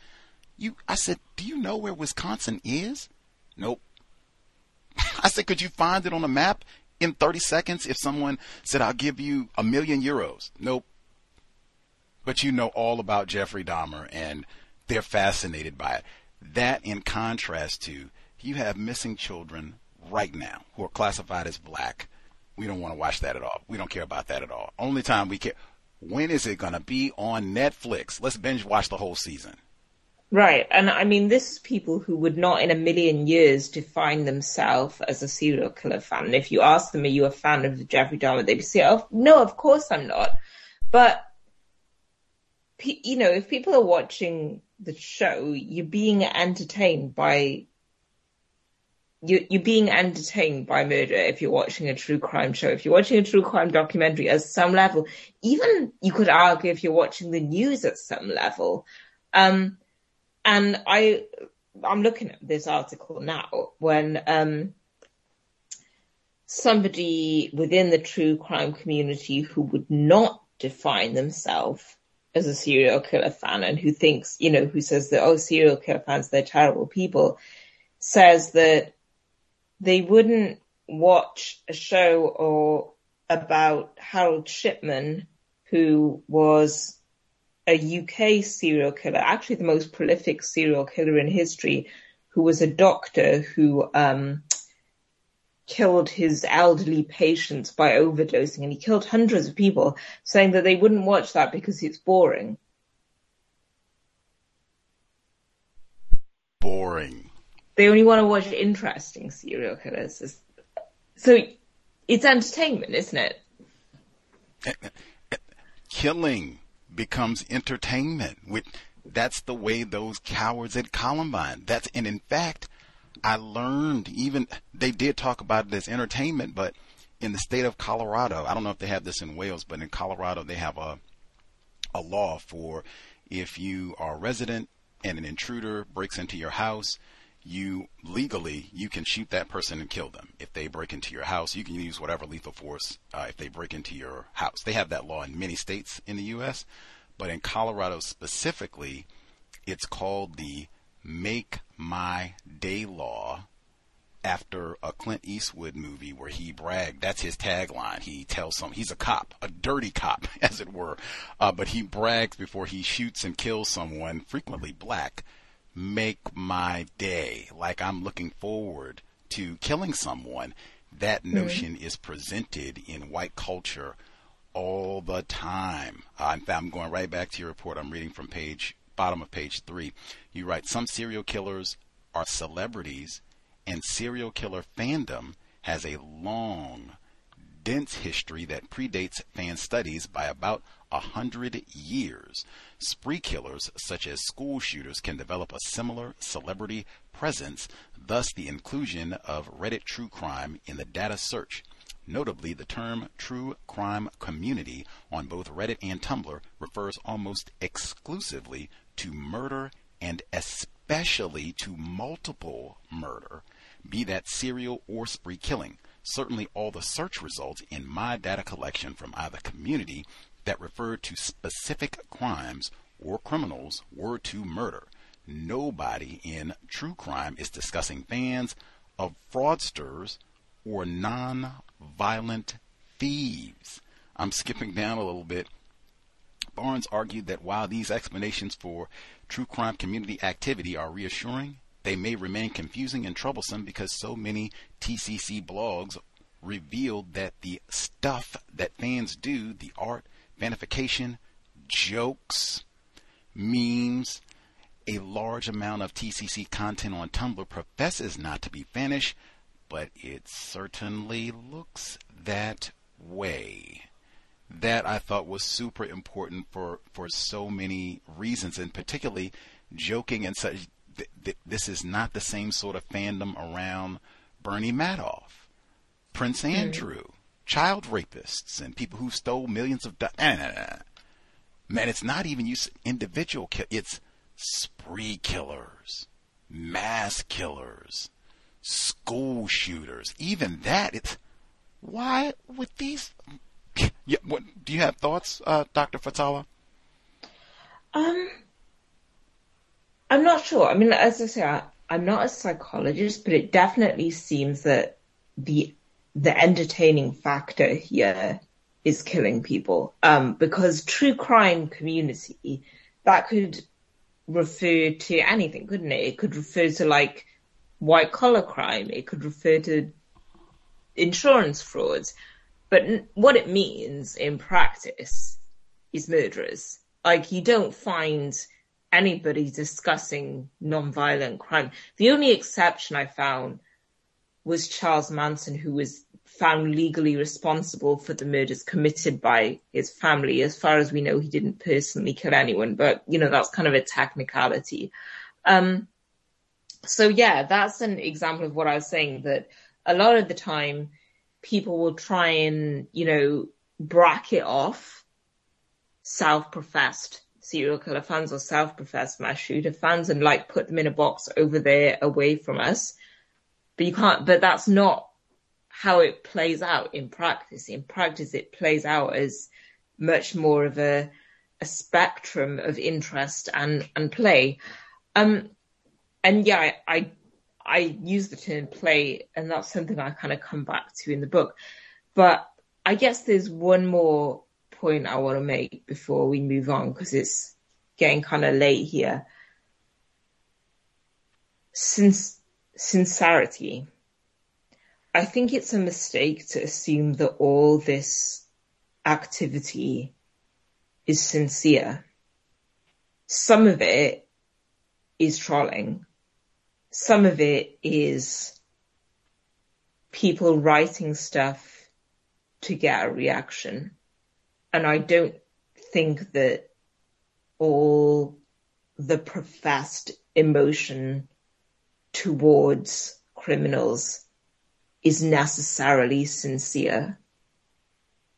You, 0.61 0.75
I 0.87 0.93
said, 0.93 1.17
do 1.37 1.43
you 1.43 1.57
know 1.57 1.75
where 1.75 1.91
Wisconsin 1.91 2.61
is? 2.63 3.09
Nope. 3.57 3.81
I 5.23 5.27
said, 5.27 5.47
could 5.47 5.59
you 5.59 5.69
find 5.69 6.05
it 6.05 6.13
on 6.13 6.23
a 6.23 6.27
map 6.27 6.63
in 6.99 7.13
30 7.13 7.39
seconds 7.39 7.87
if 7.87 7.97
someone 7.97 8.37
said, 8.61 8.79
I'll 8.79 8.93
give 8.93 9.19
you 9.19 9.49
a 9.57 9.63
million 9.63 10.03
euros? 10.03 10.51
Nope. 10.59 10.85
But 12.25 12.43
you 12.43 12.51
know 12.51 12.67
all 12.67 12.99
about 12.99 13.25
Jeffrey 13.25 13.63
Dahmer 13.63 14.07
and 14.11 14.45
they're 14.85 15.01
fascinated 15.01 15.79
by 15.79 15.93
it. 15.95 16.03
That 16.39 16.85
in 16.85 17.01
contrast 17.01 17.81
to 17.85 18.11
you 18.39 18.53
have 18.53 18.77
missing 18.77 19.15
children 19.15 19.79
right 20.11 20.35
now 20.35 20.61
who 20.75 20.83
are 20.83 20.89
classified 20.89 21.47
as 21.47 21.57
black. 21.57 22.07
We 22.55 22.67
don't 22.67 22.81
want 22.81 22.93
to 22.93 22.99
watch 22.99 23.21
that 23.21 23.35
at 23.35 23.41
all. 23.41 23.61
We 23.67 23.77
don't 23.77 23.89
care 23.89 24.03
about 24.03 24.27
that 24.27 24.43
at 24.43 24.51
all. 24.51 24.73
Only 24.77 25.01
time 25.01 25.27
we 25.27 25.39
care. 25.39 25.53
When 26.01 26.29
is 26.29 26.45
it 26.45 26.59
going 26.59 26.73
to 26.73 26.79
be 26.79 27.11
on 27.17 27.55
Netflix? 27.55 28.21
Let's 28.21 28.37
binge 28.37 28.63
watch 28.63 28.89
the 28.89 28.97
whole 28.97 29.15
season. 29.15 29.55
Right. 30.33 30.65
And 30.71 30.89
I 30.89 31.03
mean, 31.03 31.27
this 31.27 31.51
is 31.51 31.59
people 31.59 31.99
who 31.99 32.15
would 32.15 32.37
not 32.37 32.61
in 32.61 32.71
a 32.71 32.75
million 32.75 33.27
years 33.27 33.67
define 33.67 34.23
themselves 34.23 35.01
as 35.01 35.21
a 35.21 35.27
serial 35.27 35.69
killer 35.69 35.99
fan. 35.99 36.23
And 36.23 36.35
if 36.35 36.53
you 36.53 36.61
ask 36.61 36.93
them, 36.93 37.03
are 37.03 37.07
you 37.07 37.25
a 37.25 37.31
fan 37.31 37.65
of 37.65 37.77
the 37.77 37.83
Jeffrey 37.83 38.17
Dahmer? 38.17 38.45
They'd 38.45 38.61
say, 38.61 38.87
oh, 38.87 39.05
no, 39.11 39.41
of 39.41 39.57
course 39.57 39.91
I'm 39.91 40.07
not. 40.07 40.37
But, 40.89 41.21
you 42.81 43.17
know, 43.17 43.29
if 43.29 43.49
people 43.49 43.75
are 43.75 43.83
watching 43.83 44.61
the 44.79 44.95
show, 44.95 45.51
you're 45.51 45.85
being 45.85 46.23
entertained 46.23 47.13
by 47.13 47.65
you, 49.23 49.45
you're 49.49 49.61
being 49.61 49.89
entertained 49.89 50.65
by 50.65 50.83
murder 50.83 51.13
if 51.13 51.41
you're 51.41 51.51
watching 51.51 51.89
a 51.89 51.93
true 51.93 52.19
crime 52.19 52.53
show. 52.53 52.69
If 52.69 52.85
you're 52.85 52.93
watching 52.93 53.19
a 53.19 53.23
true 53.23 53.43
crime 53.43 53.69
documentary 53.69 54.29
at 54.29 54.41
some 54.41 54.71
level, 54.71 55.07
even 55.43 55.91
you 56.01 56.11
could 56.11 56.29
argue 56.29 56.71
if 56.71 56.83
you're 56.83 56.93
watching 56.93 57.31
the 57.31 57.41
news 57.41 57.85
at 57.85 57.97
some 57.97 58.29
level. 58.29 58.85
Um, 59.33 59.77
and 60.43 60.81
I, 60.87 61.25
I'm 61.83 62.03
looking 62.03 62.31
at 62.31 62.39
this 62.41 62.67
article 62.67 63.19
now 63.21 63.69
when 63.79 64.21
um, 64.27 64.73
somebody 66.45 67.49
within 67.53 67.89
the 67.89 67.99
true 67.99 68.37
crime 68.37 68.73
community 68.73 69.41
who 69.41 69.61
would 69.61 69.89
not 69.89 70.41
define 70.59 71.13
themselves 71.13 71.83
as 72.33 72.47
a 72.47 72.55
serial 72.55 73.01
killer 73.01 73.29
fan 73.29 73.63
and 73.63 73.77
who 73.77 73.91
thinks, 73.91 74.37
you 74.39 74.49
know, 74.49 74.65
who 74.65 74.81
says 74.81 75.09
that, 75.09 75.23
oh, 75.23 75.37
serial 75.37 75.77
killer 75.77 75.99
fans, 75.99 76.29
they're 76.29 76.43
terrible 76.43 76.87
people, 76.87 77.39
says 77.99 78.51
that 78.53 78.93
they 79.79 80.01
wouldn't 80.01 80.59
watch 80.87 81.61
a 81.67 81.73
show 81.73 82.21
or 82.27 82.93
about 83.29 83.93
Harold 83.97 84.47
Shipman, 84.47 85.27
who 85.65 86.23
was 86.27 86.97
a 87.67 87.99
UK 87.99 88.43
serial 88.43 88.91
killer, 88.91 89.19
actually 89.19 89.55
the 89.55 89.63
most 89.63 89.93
prolific 89.93 90.43
serial 90.43 90.85
killer 90.85 91.17
in 91.17 91.27
history, 91.27 91.89
who 92.29 92.41
was 92.41 92.61
a 92.61 92.67
doctor 92.67 93.41
who 93.41 93.89
um, 93.93 94.43
killed 95.67 96.09
his 96.09 96.45
elderly 96.47 97.03
patients 97.03 97.71
by 97.71 97.91
overdosing, 97.91 98.63
and 98.63 98.71
he 98.71 98.77
killed 98.77 99.05
hundreds 99.05 99.47
of 99.47 99.55
people, 99.55 99.97
saying 100.23 100.51
that 100.51 100.63
they 100.63 100.75
wouldn't 100.75 101.05
watch 101.05 101.33
that 101.33 101.51
because 101.51 101.83
it's 101.83 101.97
boring. 101.97 102.57
Boring. 106.59 107.29
They 107.75 107.87
only 107.87 108.03
want 108.03 108.19
to 108.19 108.27
watch 108.27 108.47
interesting 108.47 109.31
serial 109.31 109.75
killers. 109.75 110.39
So 111.15 111.37
it's 112.07 112.25
entertainment, 112.25 112.93
isn't 112.93 113.17
it? 113.17 113.41
Eh, 114.65 114.73
eh, 114.83 114.89
eh, 115.31 115.37
killing 115.89 116.59
becomes 116.93 117.45
entertainment. 117.49 118.39
That's 119.05 119.41
the 119.41 119.53
way 119.53 119.83
those 119.83 120.19
cowards 120.19 120.77
at 120.77 120.91
Columbine. 120.91 121.63
That's 121.65 121.87
and 121.93 122.05
in 122.05 122.19
fact, 122.19 122.67
I 123.23 123.35
learned 123.35 124.09
even 124.09 124.47
they 124.73 124.91
did 124.91 125.17
talk 125.17 125.41
about 125.41 125.67
it 125.67 125.73
as 125.73 125.87
entertainment, 125.87 126.55
but 126.55 126.75
in 127.19 127.33
the 127.33 127.39
state 127.39 127.65
of 127.65 127.77
Colorado, 127.77 128.45
I 128.45 128.53
don't 128.53 128.63
know 128.63 128.71
if 128.71 128.79
they 128.79 128.87
have 128.87 129.03
this 129.03 129.21
in 129.21 129.35
Wales, 129.35 129.63
but 129.63 129.81
in 129.81 129.89
Colorado 129.89 130.43
they 130.43 130.55
have 130.55 130.77
a 130.77 130.99
a 131.93 132.01
law 132.01 132.37
for 132.37 132.83
if 133.29 133.59
you 133.59 133.95
are 133.97 134.15
a 134.15 134.19
resident 134.19 134.69
and 135.03 135.17
an 135.17 135.25
intruder 135.25 135.85
breaks 135.93 136.17
into 136.17 136.37
your 136.37 136.51
house, 136.51 136.97
you 137.43 137.87
legally 138.03 138.69
you 138.71 138.87
can 138.89 139.03
shoot 139.03 139.29
that 139.31 139.49
person 139.49 139.81
and 139.81 139.89
kill 139.89 140.09
them 140.09 140.29
if 140.39 140.51
they 140.53 140.67
break 140.67 140.93
into 140.93 141.13
your 141.13 141.23
house 141.23 141.55
you 141.55 141.63
can 141.63 141.75
use 141.75 141.99
whatever 141.99 142.25
lethal 142.25 142.51
force 142.51 142.99
uh, 143.13 143.25
if 143.27 143.37
they 143.37 143.47
break 143.47 143.73
into 143.73 143.95
your 143.95 144.27
house 144.33 144.61
they 144.63 144.73
have 144.73 144.89
that 144.89 145.05
law 145.05 145.23
in 145.23 145.37
many 145.37 145.55
states 145.55 146.01
in 146.05 146.17
the 146.17 146.23
us 146.23 146.65
but 147.17 147.29
in 147.29 147.39
colorado 147.39 147.99
specifically 147.99 149.05
it's 149.65 149.85
called 149.85 150.37
the 150.37 150.67
make 151.03 151.59
my 151.77 152.35
day 152.59 152.85
law 152.85 153.45
after 154.23 154.77
a 154.83 154.91
Clint 154.91 155.21
Eastwood 155.23 155.75
movie 155.75 156.13
where 156.13 156.29
he 156.29 156.51
bragged. 156.51 157.01
That's 157.01 157.21
his 157.21 157.35
tagline. 157.35 158.01
He 158.01 158.23
tells 158.23 158.55
some, 158.55 158.71
he's 158.71 158.91
a 158.91 158.95
cop, 158.95 159.33
a 159.41 159.47
dirty 159.47 159.89
cop, 159.91 160.27
as 160.41 160.61
it 160.61 160.71
were. 160.71 160.97
Uh, 161.39 161.51
but 161.51 161.69
he 161.69 161.81
brags 161.81 162.37
before 162.37 162.65
he 162.65 162.83
shoots 162.83 163.23
and 163.23 163.37
kills 163.37 163.69
someone, 163.69 164.19
frequently 164.21 164.71
black, 164.71 165.23
make 165.75 166.35
my 166.35 166.85
day. 166.97 167.49
Like 167.55 167.81
I'm 167.81 168.03
looking 168.03 168.31
forward 168.39 169.01
to 169.29 169.57
killing 169.57 169.93
someone. 169.93 170.53
That 170.91 171.23
mm-hmm. 171.23 171.35
notion 171.35 171.75
mm-hmm. 171.75 171.85
is 171.85 171.95
presented 171.95 172.81
in 172.87 173.09
white 173.09 173.35
culture 173.35 173.95
all 174.53 175.01
the 175.01 175.21
time. 175.23 176.03
Uh, 176.19 176.31
in 176.33 176.41
fact, 176.41 176.61
I'm 176.61 176.69
going 176.69 176.91
right 176.91 177.09
back 177.09 177.31
to 177.31 177.39
your 177.39 177.49
report. 177.49 177.77
I'm 177.77 177.91
reading 177.91 178.09
from 178.09 178.27
page 178.27 178.75
bottom 178.95 179.21
of 179.21 179.31
page 179.31 179.63
three. 179.63 179.93
You 180.31 180.45
write 180.45 180.67
some 180.67 180.87
serial 180.87 181.23
killers 181.23 181.77
are 182.13 182.25
celebrities, 182.25 183.21
and 183.65 183.83
serial 183.83 184.31
killer 184.31 184.63
fandom 184.77 185.33
has 185.63 185.85
a 185.85 185.97
long, 185.97 186.91
dense 187.63 187.95
history 187.95 188.45
that 188.45 188.69
predates 188.69 189.21
fan 189.33 189.57
studies 189.57 190.07
by 190.07 190.25
about 190.25 190.63
a 190.91 190.99
hundred 190.99 191.63
years. 191.71 192.45
Spree 192.79 193.19
killers, 193.19 193.71
such 193.77 194.07
as 194.07 194.21
school 194.21 194.59
shooters, 194.59 194.99
can 194.99 195.17
develop 195.17 195.53
a 195.53 195.59
similar 195.65 196.15
celebrity 196.19 196.85
presence, 197.13 197.67
thus, 197.97 198.33
the 198.33 198.47
inclusion 198.47 199.13
of 199.13 199.51
Reddit 199.57 199.83
true 199.83 200.09
crime 200.09 200.59
in 200.65 200.77
the 200.77 200.85
data 200.85 201.17
search. 201.17 201.63
Notably, 202.07 202.53
the 202.53 202.65
term 202.65 203.09
true 203.17 203.55
crime 203.67 204.09
community 204.19 204.85
on 205.11 205.27
both 205.27 205.53
Reddit 205.53 205.77
and 205.81 206.01
Tumblr 206.01 206.41
refers 206.59 206.97
almost 207.05 207.51
exclusively 207.61 208.69
to 208.97 209.13
murder 209.13 209.71
and 210.01 210.23
especially 210.33 211.53
to 211.53 211.77
multiple 211.77 212.79
murder, 212.91 213.43
be 213.87 214.03
that 214.03 214.27
serial 214.27 214.81
or 214.87 215.05
spree 215.05 215.37
killing. 215.37 215.77
Certainly, 216.03 216.47
all 216.53 216.71
the 216.71 216.81
search 216.81 217.21
results 217.21 217.61
in 217.69 217.87
my 217.87 218.17
data 218.17 218.43
collection 218.43 218.93
from 218.93 219.13
either 219.15 219.37
community 219.43 220.05
that 220.45 220.59
referred 220.59 221.03
to 221.03 221.15
specific 221.15 221.99
crimes 222.09 222.71
or 222.99 223.19
criminals 223.19 223.83
were 223.95 224.17
to 224.17 224.43
murder. 224.43 224.87
Nobody 225.27 226.19
in 226.23 226.53
true 226.67 226.95
crime 226.95 227.35
is 227.37 227.49
discussing 227.49 228.03
fans 228.03 228.55
of 228.97 229.15
fraudsters 229.31 230.17
or 230.65 230.85
non-violent 230.85 232.55
thieves. 232.99 233.81
I'm 234.15 234.31
skipping 234.31 234.73
down 234.73 234.97
a 234.97 235.03
little 235.03 235.23
bit. 235.23 235.47
Barnes 236.55 236.87
argued 236.91 237.27
that 237.27 237.43
while 237.43 237.67
these 237.67 237.89
explanations 237.89 238.55
for 238.55 238.89
true 239.29 239.45
crime 239.45 239.77
community 239.77 240.21
activity 240.21 240.75
are 240.75 240.91
reassuring, 240.91 241.57
they 241.83 241.95
may 241.95 242.15
remain 242.15 242.49
confusing 242.49 243.05
and 243.05 243.15
troublesome 243.15 243.65
because 243.65 243.91
so 243.91 244.15
many 244.15 244.51
TCC 244.79 245.45
blogs 245.45 245.97
revealed 246.41 247.13
that 247.13 247.33
the 247.41 247.61
stuff 247.69 248.35
that 248.53 248.75
fans 248.77 249.15
do, 249.15 249.53
the 249.53 249.71
art, 249.77 250.05
fanification, 250.39 251.17
jokes, 251.67 252.63
memes, 253.33 254.21
a 254.87 254.99
large 254.99 255.47
amount 255.47 255.81
of 255.81 255.93
TCC 255.93 256.49
content 256.49 256.95
on 256.95 257.09
Tumblr 257.09 257.47
professes 257.47 258.17
not 258.17 258.41
to 258.41 258.49
be 258.49 258.65
fanish, 258.75 259.13
but 259.69 259.89
it 259.95 260.23
certainly 260.27 261.31
looks 261.31 261.97
that 262.23 262.71
way. 262.99 263.83
That 264.49 264.85
I 264.85 264.99
thought 264.99 265.27
was 265.27 265.43
super 265.43 265.85
important 265.85 266.47
for, 266.51 266.79
for 266.91 267.07
so 267.07 267.49
many 267.49 268.01
reasons, 268.05 268.59
and 268.59 268.73
particularly 268.73 269.31
joking 269.73 270.25
and 270.25 270.35
such. 270.35 270.67
Th- 271.01 271.09
th- 271.25 271.37
this 271.45 271.67
is 271.67 271.83
not 271.83 272.13
the 272.13 272.19
same 272.19 272.51
sort 272.51 272.75
of 272.75 272.87
fandom 272.89 273.35
around 273.35 273.99
Bernie 274.43 274.71
Madoff, 274.71 275.47
Prince 276.13 276.45
Andrew, 276.45 277.03
child 277.45 277.85
rapists 277.85 278.61
and 278.61 278.75
people 278.75 278.99
who 278.99 279.09
stole 279.09 279.47
millions 279.47 279.83
of 279.83 279.97
dollars. 279.97 280.13
Nah, 280.19 280.35
nah, 280.35 280.51
nah. 280.51 280.77
Man, 281.67 281.89
it's 281.89 282.03
not 282.03 282.25
even 282.27 282.45
you 282.45 282.55
individual 282.85 283.47
kill. 283.47 283.65
It's 283.71 283.99
spree 284.35 285.17
killers, 285.23 286.07
mass 286.49 287.23
killers, 287.23 288.11
school 288.61 289.47
shooters. 289.47 290.13
Even 290.19 290.59
that, 290.61 290.93
it's 290.93 291.17
why 291.79 292.33
would 292.47 292.69
these. 292.77 293.11
Yeah, 294.05 294.17
what 294.25 294.43
do 294.65 294.73
you 294.73 294.79
have 294.79 294.97
thoughts, 294.97 295.41
uh, 295.47 295.63
Doctor 295.73 295.97
Fathallah? 295.97 296.45
Um, 297.93 298.29
I'm 300.11 300.23
not 300.23 300.43
sure. 300.43 300.67
I 300.67 300.73
mean, 300.73 300.91
as 300.91 301.21
I 301.21 301.25
say, 301.27 301.41
I, 301.41 301.63
I'm 301.89 302.03
not 302.03 302.25
a 302.25 302.27
psychologist, 302.27 303.23
but 303.23 303.33
it 303.33 303.53
definitely 303.53 304.11
seems 304.11 304.63
that 304.63 304.97
the 305.37 305.73
the 306.13 306.37
entertaining 306.37 307.13
factor 307.13 307.73
here 307.73 308.41
is 308.83 309.03
killing 309.03 309.41
people. 309.41 309.93
Um, 310.03 310.33
because 310.33 310.83
true 310.83 311.15
crime 311.15 311.67
community, 311.67 312.63
that 313.05 313.29
could 313.29 313.61
refer 314.27 314.91
to 314.91 315.19
anything, 315.19 315.65
couldn't 315.65 315.93
it? 315.93 316.05
It 316.05 316.17
could 316.17 316.35
refer 316.35 316.69
to 316.71 316.85
like 316.85 317.25
white 317.79 318.11
collar 318.11 318.41
crime. 318.41 318.89
It 318.89 319.07
could 319.07 319.23
refer 319.23 319.59
to 319.59 319.93
insurance 320.93 321.61
frauds. 321.61 322.15
But 322.69 323.05
what 323.13 323.37
it 323.37 323.47
means 323.47 324.17
in 324.17 324.39
practice 324.39 325.37
is 325.93 326.09
murderers. 326.09 326.79
Like 327.05 327.31
you 327.31 327.41
don't 327.41 327.73
find 327.73 328.37
anybody 328.91 329.49
discussing 329.49 330.49
non-violent 330.59 331.39
crime. 331.39 331.71
The 331.97 332.11
only 332.11 332.31
exception 332.31 332.95
I 332.95 333.05
found 333.05 333.59
was 334.43 334.67
Charles 334.67 335.11
Manson, 335.11 335.55
who 335.55 335.73
was 335.73 336.03
found 336.25 336.75
legally 336.75 337.15
responsible 337.15 337.97
for 337.97 338.13
the 338.13 338.25
murders 338.25 338.63
committed 338.63 339.21
by 339.21 339.59
his 339.71 339.91
family. 339.91 340.41
As 340.41 340.57
far 340.57 340.77
as 340.77 340.91
we 340.91 341.01
know, 341.01 341.19
he 341.19 341.29
didn't 341.29 341.59
personally 341.59 342.13
kill 342.13 342.33
anyone, 342.33 342.75
but 342.75 343.03
you 343.07 343.19
know, 343.19 343.29
that's 343.29 343.49
kind 343.49 343.67
of 343.67 343.73
a 343.73 343.81
technicality. 343.81 344.91
Um, 345.45 345.87
so 346.85 347.07
yeah, 347.07 347.43
that's 347.43 347.81
an 347.81 347.99
example 347.99 348.45
of 348.45 348.55
what 348.55 348.67
I 348.67 348.75
was 348.75 348.87
saying 348.87 349.23
that 349.23 349.49
a 349.85 349.93
lot 349.93 350.17
of 350.17 350.27
the 350.27 350.33
time 350.33 350.89
people 351.41 351.77
will 351.77 351.93
try 351.93 352.27
and, 352.27 352.87
you 352.91 353.05
know, 353.05 353.47
bracket 353.79 354.43
off 354.43 355.03
self-professed 356.03 357.21
serial 357.51 357.77
killer 357.77 358.01
fans 358.01 358.31
or 358.31 358.39
self-professed 358.39 359.19
mass 359.19 359.37
shooter 359.37 359.73
fans 359.73 360.09
and 360.09 360.23
like 360.23 360.47
put 360.47 360.67
them 360.67 360.79
in 360.79 360.87
a 360.87 360.91
box 360.91 361.27
over 361.35 361.59
there 361.59 361.97
away 362.01 362.37
from 362.37 362.59
us. 362.59 362.93
But 363.75 363.85
you 363.85 363.93
can't, 363.93 364.25
but 364.25 364.41
that's 364.41 364.67
not 364.67 365.09
how 365.67 365.99
it 365.99 366.23
plays 366.23 366.61
out 366.61 366.95
in 366.95 367.09
practice. 367.09 367.67
In 367.67 367.83
practice, 367.83 368.33
it 368.33 368.53
plays 368.53 368.85
out 368.85 369.15
as 369.15 369.49
much 369.97 370.33
more 370.33 370.65
of 370.65 370.77
a, 370.77 371.09
a 371.59 371.65
spectrum 371.65 372.59
of 372.59 372.79
interest 372.79 373.49
and, 373.53 373.87
and 373.95 374.11
play. 374.11 374.59
Um, 375.15 375.49
and 376.23 376.47
yeah, 376.47 376.59
I, 376.59 376.75
I, 376.87 377.11
I 377.65 377.77
use 377.79 378.29
the 378.29 378.35
term 378.37 378.67
play 378.67 379.27
and 379.35 379.51
that's 379.51 379.71
something 379.71 379.99
I 379.99 380.11
kind 380.11 380.33
of 380.33 380.39
come 380.41 380.63
back 380.63 380.93
to 381.03 381.11
in 381.11 381.21
the 381.21 381.27
book. 381.27 381.57
But 382.15 382.47
I 382.85 382.95
guess 382.95 383.23
there's 383.23 383.49
one 383.49 383.85
more 383.85 384.43
point 384.81 385.05
I 385.07 385.17
want 385.17 385.37
to 385.37 385.41
make 385.41 385.85
before 385.85 386.27
we 386.27 386.41
move 386.41 386.69
on 386.69 386.91
because 386.91 387.13
it's 387.13 387.55
getting 387.97 388.23
kind 388.23 388.43
of 388.43 388.55
late 388.55 388.87
here. 388.87 389.27
Since 391.71 392.41
sincerity, 392.75 393.87
I 395.13 395.23
think 395.25 395.53
it's 395.53 395.73
a 395.73 395.79
mistake 395.79 396.47
to 396.49 396.63
assume 396.63 397.13
that 397.13 397.35
all 397.37 397.77
this 397.77 398.43
activity 399.05 400.15
is 401.05 401.21
sincere. 401.21 402.03
Some 403.27 403.67
of 403.67 403.81
it 403.81 404.27
is 405.19 405.37
trolling. 405.37 406.05
Some 406.89 407.25
of 407.25 407.39
it 407.39 407.77
is 407.83 408.59
people 410.11 410.57
writing 410.57 411.13
stuff 411.13 411.89
to 412.61 412.75
get 412.75 413.05
a 413.05 413.11
reaction. 413.11 413.91
And 414.73 414.87
I 414.87 414.97
don't 414.97 415.35
think 415.75 416.31
that 416.33 416.69
all 417.59 418.37
the 418.97 419.17
professed 419.17 420.11
emotion 420.35 421.27
towards 422.13 423.19
criminals 423.35 424.25
is 425.03 425.23
necessarily 425.23 426.25
sincere. 426.25 427.19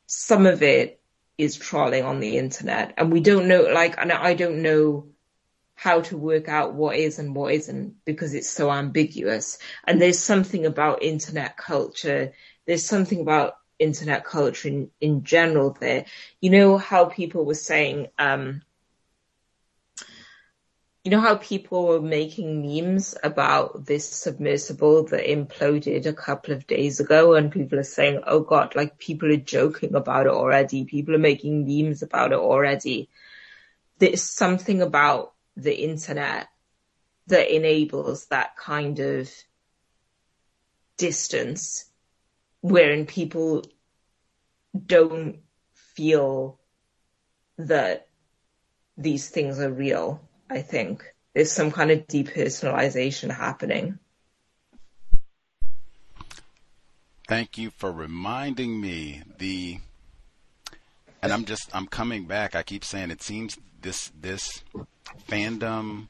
Some 0.06 0.46
of 0.46 0.64
it 0.64 1.02
is 1.38 1.58
trolling 1.58 2.04
on 2.04 2.20
the 2.20 2.38
internet 2.38 2.94
and 2.98 3.12
we 3.12 3.20
don't 3.20 3.48
know, 3.48 3.64
like, 3.64 3.98
and 3.98 4.12
I 4.12 4.34
don't 4.34 4.62
know 4.62 5.08
how 5.76 6.02
to 6.02 6.18
work 6.18 6.48
out 6.48 6.76
what 6.76 6.96
is 6.96 7.20
and 7.20 7.36
what 7.36 7.54
isn't 7.54 8.06
because 8.06 8.34
it's 8.34 8.50
so 8.50 8.72
ambiguous. 8.72 9.58
And 9.84 10.02
there's 10.02 10.20
something 10.20 10.66
about 10.66 11.04
internet 11.04 11.58
culture. 11.58 12.34
There's 12.66 12.86
something 12.86 13.20
about 13.20 13.56
internet 13.84 14.26
culture 14.26 14.68
in, 14.68 14.90
in 15.00 15.24
general 15.24 15.76
there. 15.80 16.06
You 16.42 16.50
know 16.50 16.78
how 16.78 17.06
people 17.06 17.46
were 17.46 17.54
saying, 17.56 18.08
um, 18.18 18.62
you 21.04 21.12
know 21.12 21.20
how 21.20 21.36
people 21.36 21.86
were 21.88 22.02
making 22.02 22.62
memes 22.62 23.14
about 23.22 23.86
this 23.86 24.10
submersible 24.10 25.04
that 25.08 25.28
imploded 25.28 26.06
a 26.06 26.14
couple 26.14 26.54
of 26.54 26.66
days 26.66 27.02
ago 27.02 27.34
and 27.34 27.52
people 27.52 27.78
are 27.78 27.84
saying, 27.84 28.22
oh 28.26 28.40
God, 28.40 28.76
like 28.76 28.98
people 28.98 29.32
are 29.32 29.38
joking 29.38 29.96
about 29.96 30.28
it 30.28 30.32
already. 30.32 30.86
People 30.86 31.14
are 31.16 31.20
making 31.20 31.66
memes 31.68 32.04
about 32.04 32.32
it 32.32 32.40
already. 32.40 33.10
There's 34.00 34.24
something 34.24 34.82
about 34.82 35.34
the 35.58 35.76
internet 35.76 36.48
that 37.28 37.54
enables 37.54 38.28
that 38.28 38.56
kind 38.56 39.00
of 39.00 39.30
distance 40.98 41.86
wherein 42.64 43.06
people 43.06 43.64
don't 44.86 45.40
feel 45.74 46.60
that 47.58 48.08
these 48.98 49.30
things 49.30 49.60
are 49.60 49.72
real 49.72 50.20
I 50.50 50.62
think. 50.62 51.04
There's 51.34 51.52
some 51.52 51.72
kind 51.72 51.90
of 51.90 52.08
depersonalization 52.08 53.36
happening. 53.36 53.98
Thank 57.28 57.58
you 57.58 57.72
for 57.72 57.92
reminding 57.92 58.80
me 58.80 59.24
the 59.40 59.80
and 61.22 61.34
I'm 61.34 61.46
just 61.46 61.76
I'm 61.76 61.88
coming 61.88 62.26
back. 62.26 62.56
I 62.56 62.64
keep 62.64 62.86
saying 62.86 63.10
it 63.10 63.24
seems 63.24 63.58
this 63.82 64.12
this 64.20 64.64
fandom 65.28 66.10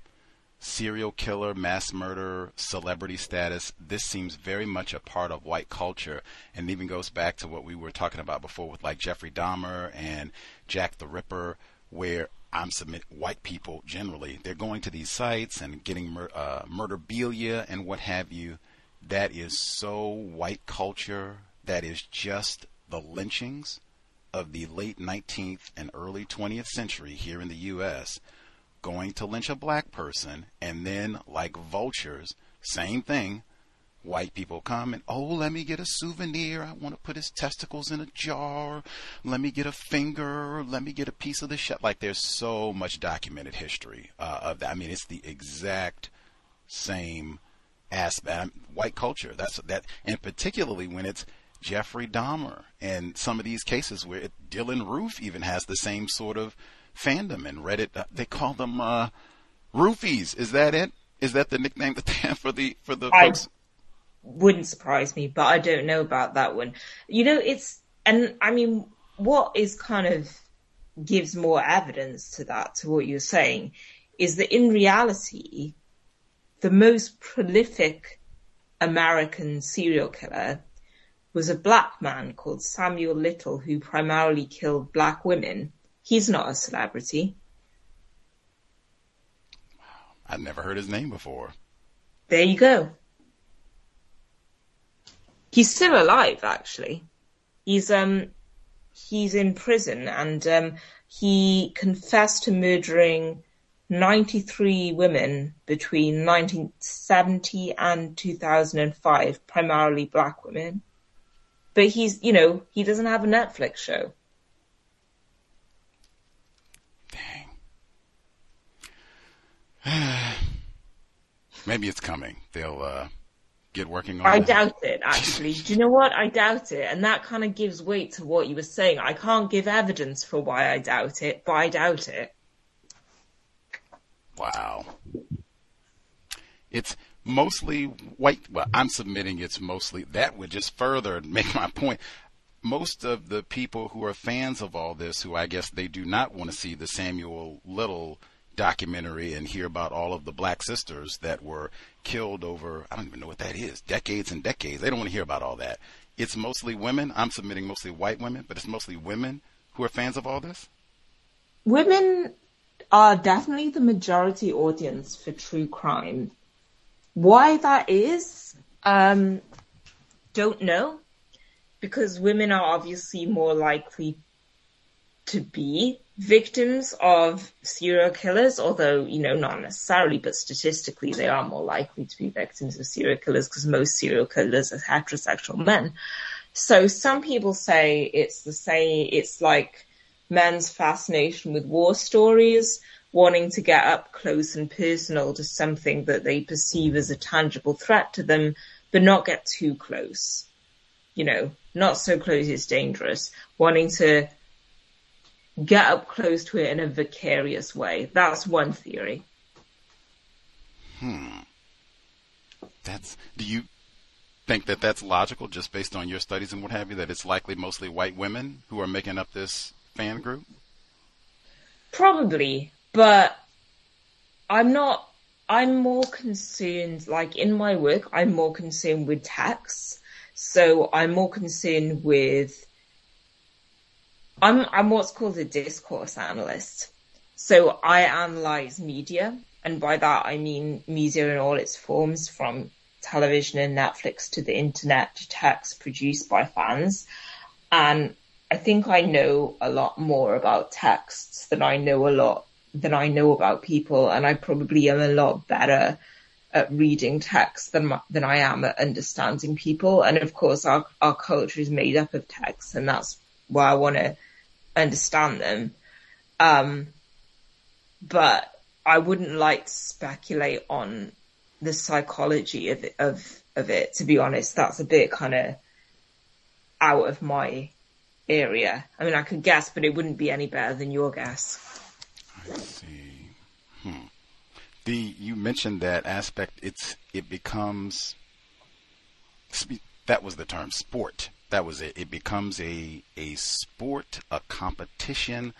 serial 0.63 1.11
killer, 1.11 1.53
mass 1.53 1.91
murderer, 1.93 2.51
celebrity 2.55 3.17
status, 3.17 3.73
this 3.79 4.03
seems 4.03 4.35
very 4.35 4.65
much 4.65 4.93
a 4.93 4.99
part 4.99 5.31
of 5.31 5.45
white 5.45 5.69
culture 5.69 6.21
and 6.55 6.69
even 6.69 6.87
goes 6.87 7.09
back 7.09 7.35
to 7.37 7.47
what 7.47 7.63
we 7.63 7.75
were 7.75 7.91
talking 7.91 8.21
about 8.21 8.41
before 8.41 8.69
with 8.69 8.83
like 8.83 8.97
Jeffrey 8.97 9.29
Dahmer 9.29 9.91
and 9.93 10.31
Jack 10.67 10.97
the 10.97 11.07
Ripper 11.07 11.57
where 11.89 12.29
I'm 12.53 12.71
submit 12.71 13.03
white 13.09 13.43
people 13.43 13.83
generally. 13.85 14.39
They're 14.43 14.55
going 14.55 14.81
to 14.81 14.89
these 14.89 15.09
sites 15.09 15.59
and 15.59 15.83
getting 15.83 16.09
mur- 16.09 16.29
uh, 16.33 16.63
murderabilia 16.63 17.65
and 17.67 17.85
what 17.85 17.99
have 17.99 18.31
you. 18.31 18.57
That 19.05 19.31
is 19.35 19.59
so 19.59 20.07
white 20.07 20.65
culture. 20.65 21.39
That 21.63 21.83
is 21.83 22.01
just 22.01 22.67
the 22.89 23.01
lynchings 23.01 23.79
of 24.33 24.51
the 24.53 24.65
late 24.65 24.97
19th 24.97 25.71
and 25.75 25.91
early 25.93 26.25
20th 26.25 26.67
century 26.67 27.13
here 27.13 27.41
in 27.41 27.49
the 27.49 27.55
U.S. 27.55 28.19
Going 28.83 29.13
to 29.13 29.25
lynch 29.25 29.49
a 29.49 29.55
black 29.55 29.89
person 29.91 30.45
and 30.61 30.85
then, 30.85 31.21
like 31.25 31.57
vultures, 31.57 32.35
same 32.61 33.01
thing, 33.01 33.41
white 34.03 34.33
people 34.33 34.59
come 34.61 34.93
and 34.93 35.01
oh 35.07 35.23
let 35.23 35.51
me 35.51 35.63
get 35.63 35.79
a 35.79 35.85
souvenir. 35.85 36.61
I 36.61 36.73
want 36.73 36.93
to 36.93 37.01
put 37.01 37.15
his 37.15 37.31
testicles 37.31 37.89
in 37.89 38.01
a 38.01 38.07
jar. 38.13 38.83
Let 39.23 39.39
me 39.39 39.49
get 39.49 39.65
a 39.65 39.71
finger. 39.71 40.63
Let 40.63 40.83
me 40.83 40.91
get 40.91 41.07
a 41.07 41.13
piece 41.13 41.41
of 41.41 41.49
the 41.49 41.57
shit. 41.57 41.81
like 41.81 41.99
there's 41.99 42.23
so 42.23 42.73
much 42.73 42.99
documented 42.99 43.55
history 43.55 44.11
uh, 44.19 44.39
of 44.43 44.59
that. 44.59 44.71
I 44.71 44.75
mean 44.75 44.91
it's 44.91 45.05
the 45.05 45.21
exact 45.23 46.09
same 46.67 47.39
aspect. 47.91 48.51
White 48.73 48.95
culture 48.95 49.33
that's 49.35 49.57
that 49.57 49.85
and 50.05 50.21
particularly 50.21 50.87
when 50.87 51.05
it's 51.05 51.25
jeffrey 51.61 52.05
dahmer 52.05 52.63
and 52.81 53.17
some 53.17 53.39
of 53.39 53.45
these 53.45 53.63
cases 53.63 54.05
where 54.05 54.19
it, 54.19 54.33
dylann 54.49 54.85
roof 54.85 55.21
even 55.21 55.43
has 55.43 55.63
the 55.63 55.77
same 55.77 56.09
sort 56.09 56.37
of 56.37 56.57
fandom 56.95 57.45
and 57.47 57.59
reddit 57.59 57.89
uh, 57.95 58.03
they 58.11 58.25
call 58.25 58.53
them 58.53 58.79
uh, 58.79 59.09
roofies 59.73 60.37
is 60.37 60.51
that 60.51 60.75
it 60.75 60.91
is 61.19 61.33
that 61.33 61.49
the 61.49 61.57
nickname 61.57 61.93
that 61.95 62.05
they 62.05 62.13
have 62.13 62.39
for 62.39 62.51
the 62.51 62.77
for 62.81 62.95
the 62.95 63.09
I, 63.13 63.25
folks 63.25 63.49
wouldn't 64.23 64.67
surprise 64.67 65.15
me, 65.15 65.27
but 65.27 65.45
I 65.45 65.59
don't 65.59 65.85
know 65.85 66.01
about 66.01 66.35
that 66.35 66.55
one. 66.55 66.73
You 67.07 67.25
know, 67.25 67.37
it's, 67.37 67.81
and 68.05 68.35
I 68.41 68.51
mean, 68.51 68.85
what 69.17 69.51
is 69.55 69.75
kind 69.75 70.07
of 70.07 70.31
gives 71.03 71.35
more 71.35 71.63
evidence 71.63 72.37
to 72.37 72.45
that, 72.45 72.75
to 72.75 72.89
what 72.89 73.05
you're 73.05 73.19
saying, 73.19 73.73
is 74.17 74.37
that 74.37 74.55
in 74.55 74.69
reality, 74.69 75.73
the 76.61 76.71
most 76.71 77.19
prolific 77.19 78.21
American 78.79 79.61
serial 79.61 80.07
killer 80.07 80.63
was 81.33 81.49
a 81.49 81.55
black 81.55 81.93
man 82.01 82.33
called 82.33 82.61
Samuel 82.61 83.15
Little 83.15 83.57
who 83.57 83.79
primarily 83.79 84.45
killed 84.45 84.93
black 84.93 85.25
women. 85.25 85.73
He's 86.03 86.29
not 86.29 86.49
a 86.49 86.55
celebrity. 86.55 87.35
I've 90.27 90.41
never 90.41 90.61
heard 90.61 90.77
his 90.77 90.89
name 90.89 91.09
before. 91.09 91.53
There 92.27 92.43
you 92.43 92.57
go. 92.57 92.91
He's 95.51 95.73
still 95.73 96.01
alive, 96.01 96.43
actually. 96.43 97.03
He's 97.65 97.89
um 97.89 98.31
he's 98.91 99.33
in 99.33 99.53
prison 99.53 100.07
and 100.07 100.45
um 100.47 100.75
he 101.07 101.71
confessed 101.75 102.43
to 102.43 102.51
murdering 102.51 103.43
93 103.89 104.93
women 104.93 105.53
between 105.65 106.25
1970 106.25 107.77
and 107.77 108.17
2005, 108.17 109.47
primarily 109.47 110.05
black 110.05 110.43
women. 110.43 110.81
But 111.75 111.87
he's, 111.87 112.23
you 112.23 112.33
know, 112.33 112.63
he 112.71 112.83
doesn't 112.83 113.05
have 113.05 113.23
a 113.23 113.27
Netflix 113.27 113.77
show. 113.77 114.13
Maybe 121.65 121.87
it's 121.87 121.99
coming. 121.99 122.37
They'll 122.53 122.81
uh, 122.81 123.07
get 123.73 123.87
working 123.87 124.21
on 124.21 124.27
I 124.27 124.37
it. 124.37 124.45
doubt 124.45 124.75
it, 124.81 125.01
actually. 125.03 125.53
Do 125.53 125.73
you 125.73 125.79
know 125.79 125.89
what? 125.89 126.13
I 126.13 126.27
doubt 126.27 126.71
it. 126.71 126.87
And 126.89 127.03
that 127.03 127.23
kind 127.23 127.43
of 127.43 127.55
gives 127.55 127.81
weight 127.81 128.13
to 128.13 128.25
what 128.25 128.47
you 128.47 128.55
were 128.55 128.61
saying. 128.63 128.99
I 128.99 129.13
can't 129.13 129.49
give 129.49 129.67
evidence 129.67 130.23
for 130.23 130.41
why 130.41 130.71
I 130.71 130.79
doubt 130.79 131.21
it, 131.21 131.43
but 131.45 131.53
I 131.53 131.69
doubt 131.69 132.07
it. 132.07 132.33
Wow. 134.37 134.85
It's 136.71 136.95
mostly 137.23 137.85
white. 137.85 138.49
Well, 138.51 138.65
I'm 138.73 138.89
submitting 138.89 139.39
it's 139.39 139.59
mostly. 139.59 140.03
That 140.05 140.37
would 140.37 140.49
just 140.49 140.77
further 140.77 141.21
make 141.21 141.53
my 141.55 141.69
point. 141.69 141.99
Most 142.61 143.03
of 143.03 143.27
the 143.27 143.43
people 143.43 143.89
who 143.89 144.05
are 144.05 144.13
fans 144.13 144.61
of 144.61 144.75
all 144.75 144.95
this, 144.95 145.21
who 145.21 145.35
I 145.35 145.47
guess 145.47 145.69
they 145.69 145.87
do 145.87 146.05
not 146.05 146.33
want 146.33 146.49
to 146.49 146.55
see 146.55 146.75
the 146.75 146.87
Samuel 146.87 147.61
Little 147.65 148.19
documentary 148.55 149.33
and 149.33 149.47
hear 149.47 149.65
about 149.65 149.91
all 149.91 150.13
of 150.13 150.25
the 150.25 150.31
black 150.31 150.63
sisters 150.63 151.17
that 151.21 151.43
were 151.43 151.71
killed 152.03 152.43
over, 152.43 152.85
I 152.91 152.95
don't 152.95 153.07
even 153.07 153.19
know 153.19 153.27
what 153.27 153.39
that 153.39 153.55
is, 153.55 153.81
decades 153.81 154.31
and 154.31 154.43
decades. 154.43 154.81
They 154.81 154.89
don't 154.89 154.99
want 154.99 155.09
to 155.09 155.13
hear 155.13 155.23
about 155.23 155.41
all 155.41 155.55
that. 155.57 155.79
It's 156.17 156.37
mostly 156.37 156.75
women. 156.75 157.11
I'm 157.15 157.31
submitting 157.31 157.65
mostly 157.65 157.91
white 157.91 158.19
women, 158.19 158.45
but 158.47 158.57
it's 158.57 158.67
mostly 158.67 158.95
women 158.95 159.41
who 159.73 159.83
are 159.83 159.89
fans 159.89 160.17
of 160.17 160.27
all 160.27 160.39
this. 160.39 160.69
Women 161.65 162.33
are 162.91 163.15
definitely 163.15 163.69
the 163.69 163.79
majority 163.79 164.53
audience 164.53 165.15
for 165.15 165.31
true 165.31 165.67
crime. 165.67 166.31
Why 167.15 167.57
that 167.57 167.89
is, 167.89 168.55
um, 168.83 169.41
don't 170.33 170.61
know. 170.61 170.99
Because 171.79 172.19
women 172.19 172.51
are 172.51 172.61
obviously 172.61 173.25
more 173.25 173.53
likely 173.53 174.17
to 175.27 175.41
be 175.41 175.99
victims 176.17 176.93
of 176.99 177.51
serial 177.63 178.11
killers, 178.11 178.59
although, 178.59 179.05
you 179.05 179.19
know, 179.19 179.35
not 179.35 179.61
necessarily, 179.61 180.19
but 180.19 180.35
statistically 180.35 181.11
they 181.11 181.27
are 181.27 181.47
more 181.47 181.63
likely 181.63 182.05
to 182.05 182.17
be 182.17 182.29
victims 182.29 182.79
of 182.79 182.85
serial 182.85 183.17
killers 183.17 183.47
because 183.49 183.65
most 183.65 183.97
serial 183.97 184.25
killers 184.25 184.71
are 184.71 184.77
heterosexual 184.77 185.57
men. 185.57 185.93
So 186.53 186.87
some 186.87 187.23
people 187.23 187.53
say 187.53 188.03
it's 188.03 188.43
the 188.43 188.53
same, 188.53 189.09
it's 189.11 189.41
like 189.41 189.87
men's 190.29 190.69
fascination 190.69 191.53
with 191.53 191.65
war 191.65 191.95
stories, 191.95 192.79
wanting 193.11 193.49
to 193.51 193.61
get 193.61 193.85
up 193.85 194.11
close 194.11 194.55
and 194.55 194.69
personal 194.69 195.33
to 195.33 195.43
something 195.43 196.05
that 196.05 196.23
they 196.23 196.41
perceive 196.41 196.95
as 196.95 197.09
a 197.09 197.15
tangible 197.15 197.73
threat 197.73 198.13
to 198.13 198.23
them, 198.23 198.55
but 198.91 199.01
not 199.01 199.25
get 199.25 199.45
too 199.45 199.75
close. 199.75 200.45
You 201.15 201.25
know, 201.25 201.51
not 201.73 201.97
so 201.97 202.19
close 202.19 202.47
it's 202.47 202.67
dangerous. 202.67 203.31
Wanting 203.57 203.89
to 203.91 204.27
get 205.63 205.87
up 205.87 206.07
close 206.07 206.43
to 206.45 206.57
it 206.57 206.71
in 206.71 206.79
a 206.79 206.87
vicarious 206.87 207.75
way. 207.75 208.09
That's 208.13 208.47
one 208.47 208.73
theory. 208.73 209.23
Hmm. 210.99 211.39
That's. 212.83 213.17
Do 213.37 213.45
you 213.45 213.63
think 214.47 214.65
that 214.65 214.81
that's 214.81 215.03
logical, 215.03 215.47
just 215.47 215.71
based 215.71 215.95
on 215.95 216.09
your 216.09 216.19
studies 216.19 216.53
and 216.53 216.61
what 216.61 216.71
have 216.71 216.89
you, 216.89 216.95
that 216.97 217.11
it's 217.11 217.25
likely 217.25 217.55
mostly 217.55 217.89
white 217.89 218.15
women 218.15 218.63
who 218.69 218.79
are 218.79 218.87
making 218.87 219.17
up 219.17 219.31
this 219.31 219.73
fan 219.95 220.21
group? 220.21 220.43
Probably, 221.91 222.71
but 222.93 223.37
I'm 224.49 224.73
not. 224.73 225.07
I'm 225.47 225.75
more 225.75 226.05
concerned, 226.05 227.07
like 227.07 227.35
in 227.35 227.53
my 227.53 227.75
work, 227.75 228.09
I'm 228.11 228.33
more 228.33 228.53
concerned 228.53 229.07
with 229.07 229.23
tax. 229.23 229.99
So 230.33 230.89
I'm 230.91 231.11
more 231.11 231.29
concerned 231.29 232.03
with. 232.03 232.65
I'm 234.41 234.65
I'm 234.71 234.89
what's 234.89 235.11
called 235.11 235.37
a 235.37 235.45
discourse 235.45 236.17
analyst. 236.17 236.91
So 237.35 237.79
I 237.83 238.01
analyze 238.01 238.79
media, 238.79 239.37
and 239.63 239.79
by 239.79 239.97
that 239.97 240.25
I 240.25 240.37
mean 240.37 240.83
media 240.87 241.31
in 241.31 241.39
all 241.39 241.55
its 241.55 241.75
forms, 241.75 242.29
from 242.29 242.71
television 243.01 243.59
and 243.59 243.77
Netflix 243.77 244.29
to 244.31 244.41
the 244.41 244.55
internet 244.55 245.15
to 245.15 245.29
text 245.29 245.81
produced 245.81 246.29
by 246.29 246.45
fans. 246.45 247.05
And 247.71 248.15
I 248.49 248.57
think 248.57 248.87
I 248.87 249.01
know 249.01 249.55
a 249.59 249.69
lot 249.69 249.97
more 249.97 250.35
about 250.35 250.71
texts 250.71 251.47
than 251.47 251.61
I 251.61 251.77
know 251.77 252.07
a 252.07 252.11
lot 252.11 252.45
than 252.73 252.93
I 252.93 253.07
know 253.07 253.33
about 253.33 253.61
people, 253.61 254.09
and 254.09 254.25
I 254.25 254.33
probably 254.33 254.89
am 254.89 254.99
a 254.99 255.07
lot 255.07 255.47
better 255.47 255.97
at 256.51 256.71
reading 256.71 257.19
text 257.19 257.71
than 257.71 257.93
than 258.09 258.23
I 258.23 258.37
am 258.37 258.63
at 258.63 258.79
understanding 258.79 259.55
people. 259.55 260.03
And 260.03 260.17
of 260.17 260.33
course, 260.33 260.65
our 260.65 260.85
our 261.01 261.15
culture 261.15 261.61
is 261.61 261.69
made 261.69 261.97
up 261.97 262.13
of 262.13 262.27
texts, 262.27 262.75
and 262.75 262.87
that's 262.87 263.17
why 263.53 263.69
I 263.69 263.75
want 263.75 263.95
to 263.95 264.17
understand 264.75 265.39
them. 265.39 265.73
Um, 266.39 266.87
but 268.01 268.51
I 268.85 268.97
wouldn't 268.97 269.35
like 269.35 269.65
to 269.65 269.71
speculate 269.71 270.63
on 270.69 271.11
the 271.61 271.73
psychology 271.73 272.69
of 272.69 272.83
it, 272.83 272.95
of 272.99 273.41
of 273.55 273.69
it. 273.69 273.93
To 273.95 274.03
be 274.03 274.17
honest, 274.17 274.55
that's 274.55 274.79
a 274.79 274.85
bit 274.85 275.11
kind 275.11 275.33
of 275.33 275.55
out 276.81 277.07
of 277.07 277.21
my 277.21 277.69
area. 278.27 278.85
I 278.99 279.05
mean, 279.05 279.13
I 279.13 279.21
could 279.21 279.43
guess, 279.43 279.69
but 279.69 279.85
it 279.85 279.95
wouldn't 279.95 280.17
be 280.17 280.31
any 280.31 280.47
better 280.47 280.73
than 280.73 280.91
your 280.91 281.11
guess. 281.11 281.59
I 282.43 282.57
see. 282.57 283.29
Hmm. 283.83 284.07
The 284.85 284.95
you 284.95 285.35
mentioned 285.35 285.81
that 285.81 286.05
aspect. 286.05 286.59
It's 286.61 286.97
it 287.13 287.29
becomes 287.29 288.15
that 290.07 290.23
was 290.23 290.35
the 290.35 290.45
term 290.45 290.71
sport. 290.71 291.29
That 291.53 291.65
was 291.65 291.81
it. 291.81 291.95
It 291.95 292.09
becomes 292.09 292.59
a 292.59 293.03
a 293.15 293.35
sport, 293.35 294.21
a 294.31 294.39
competition. 294.47 295.53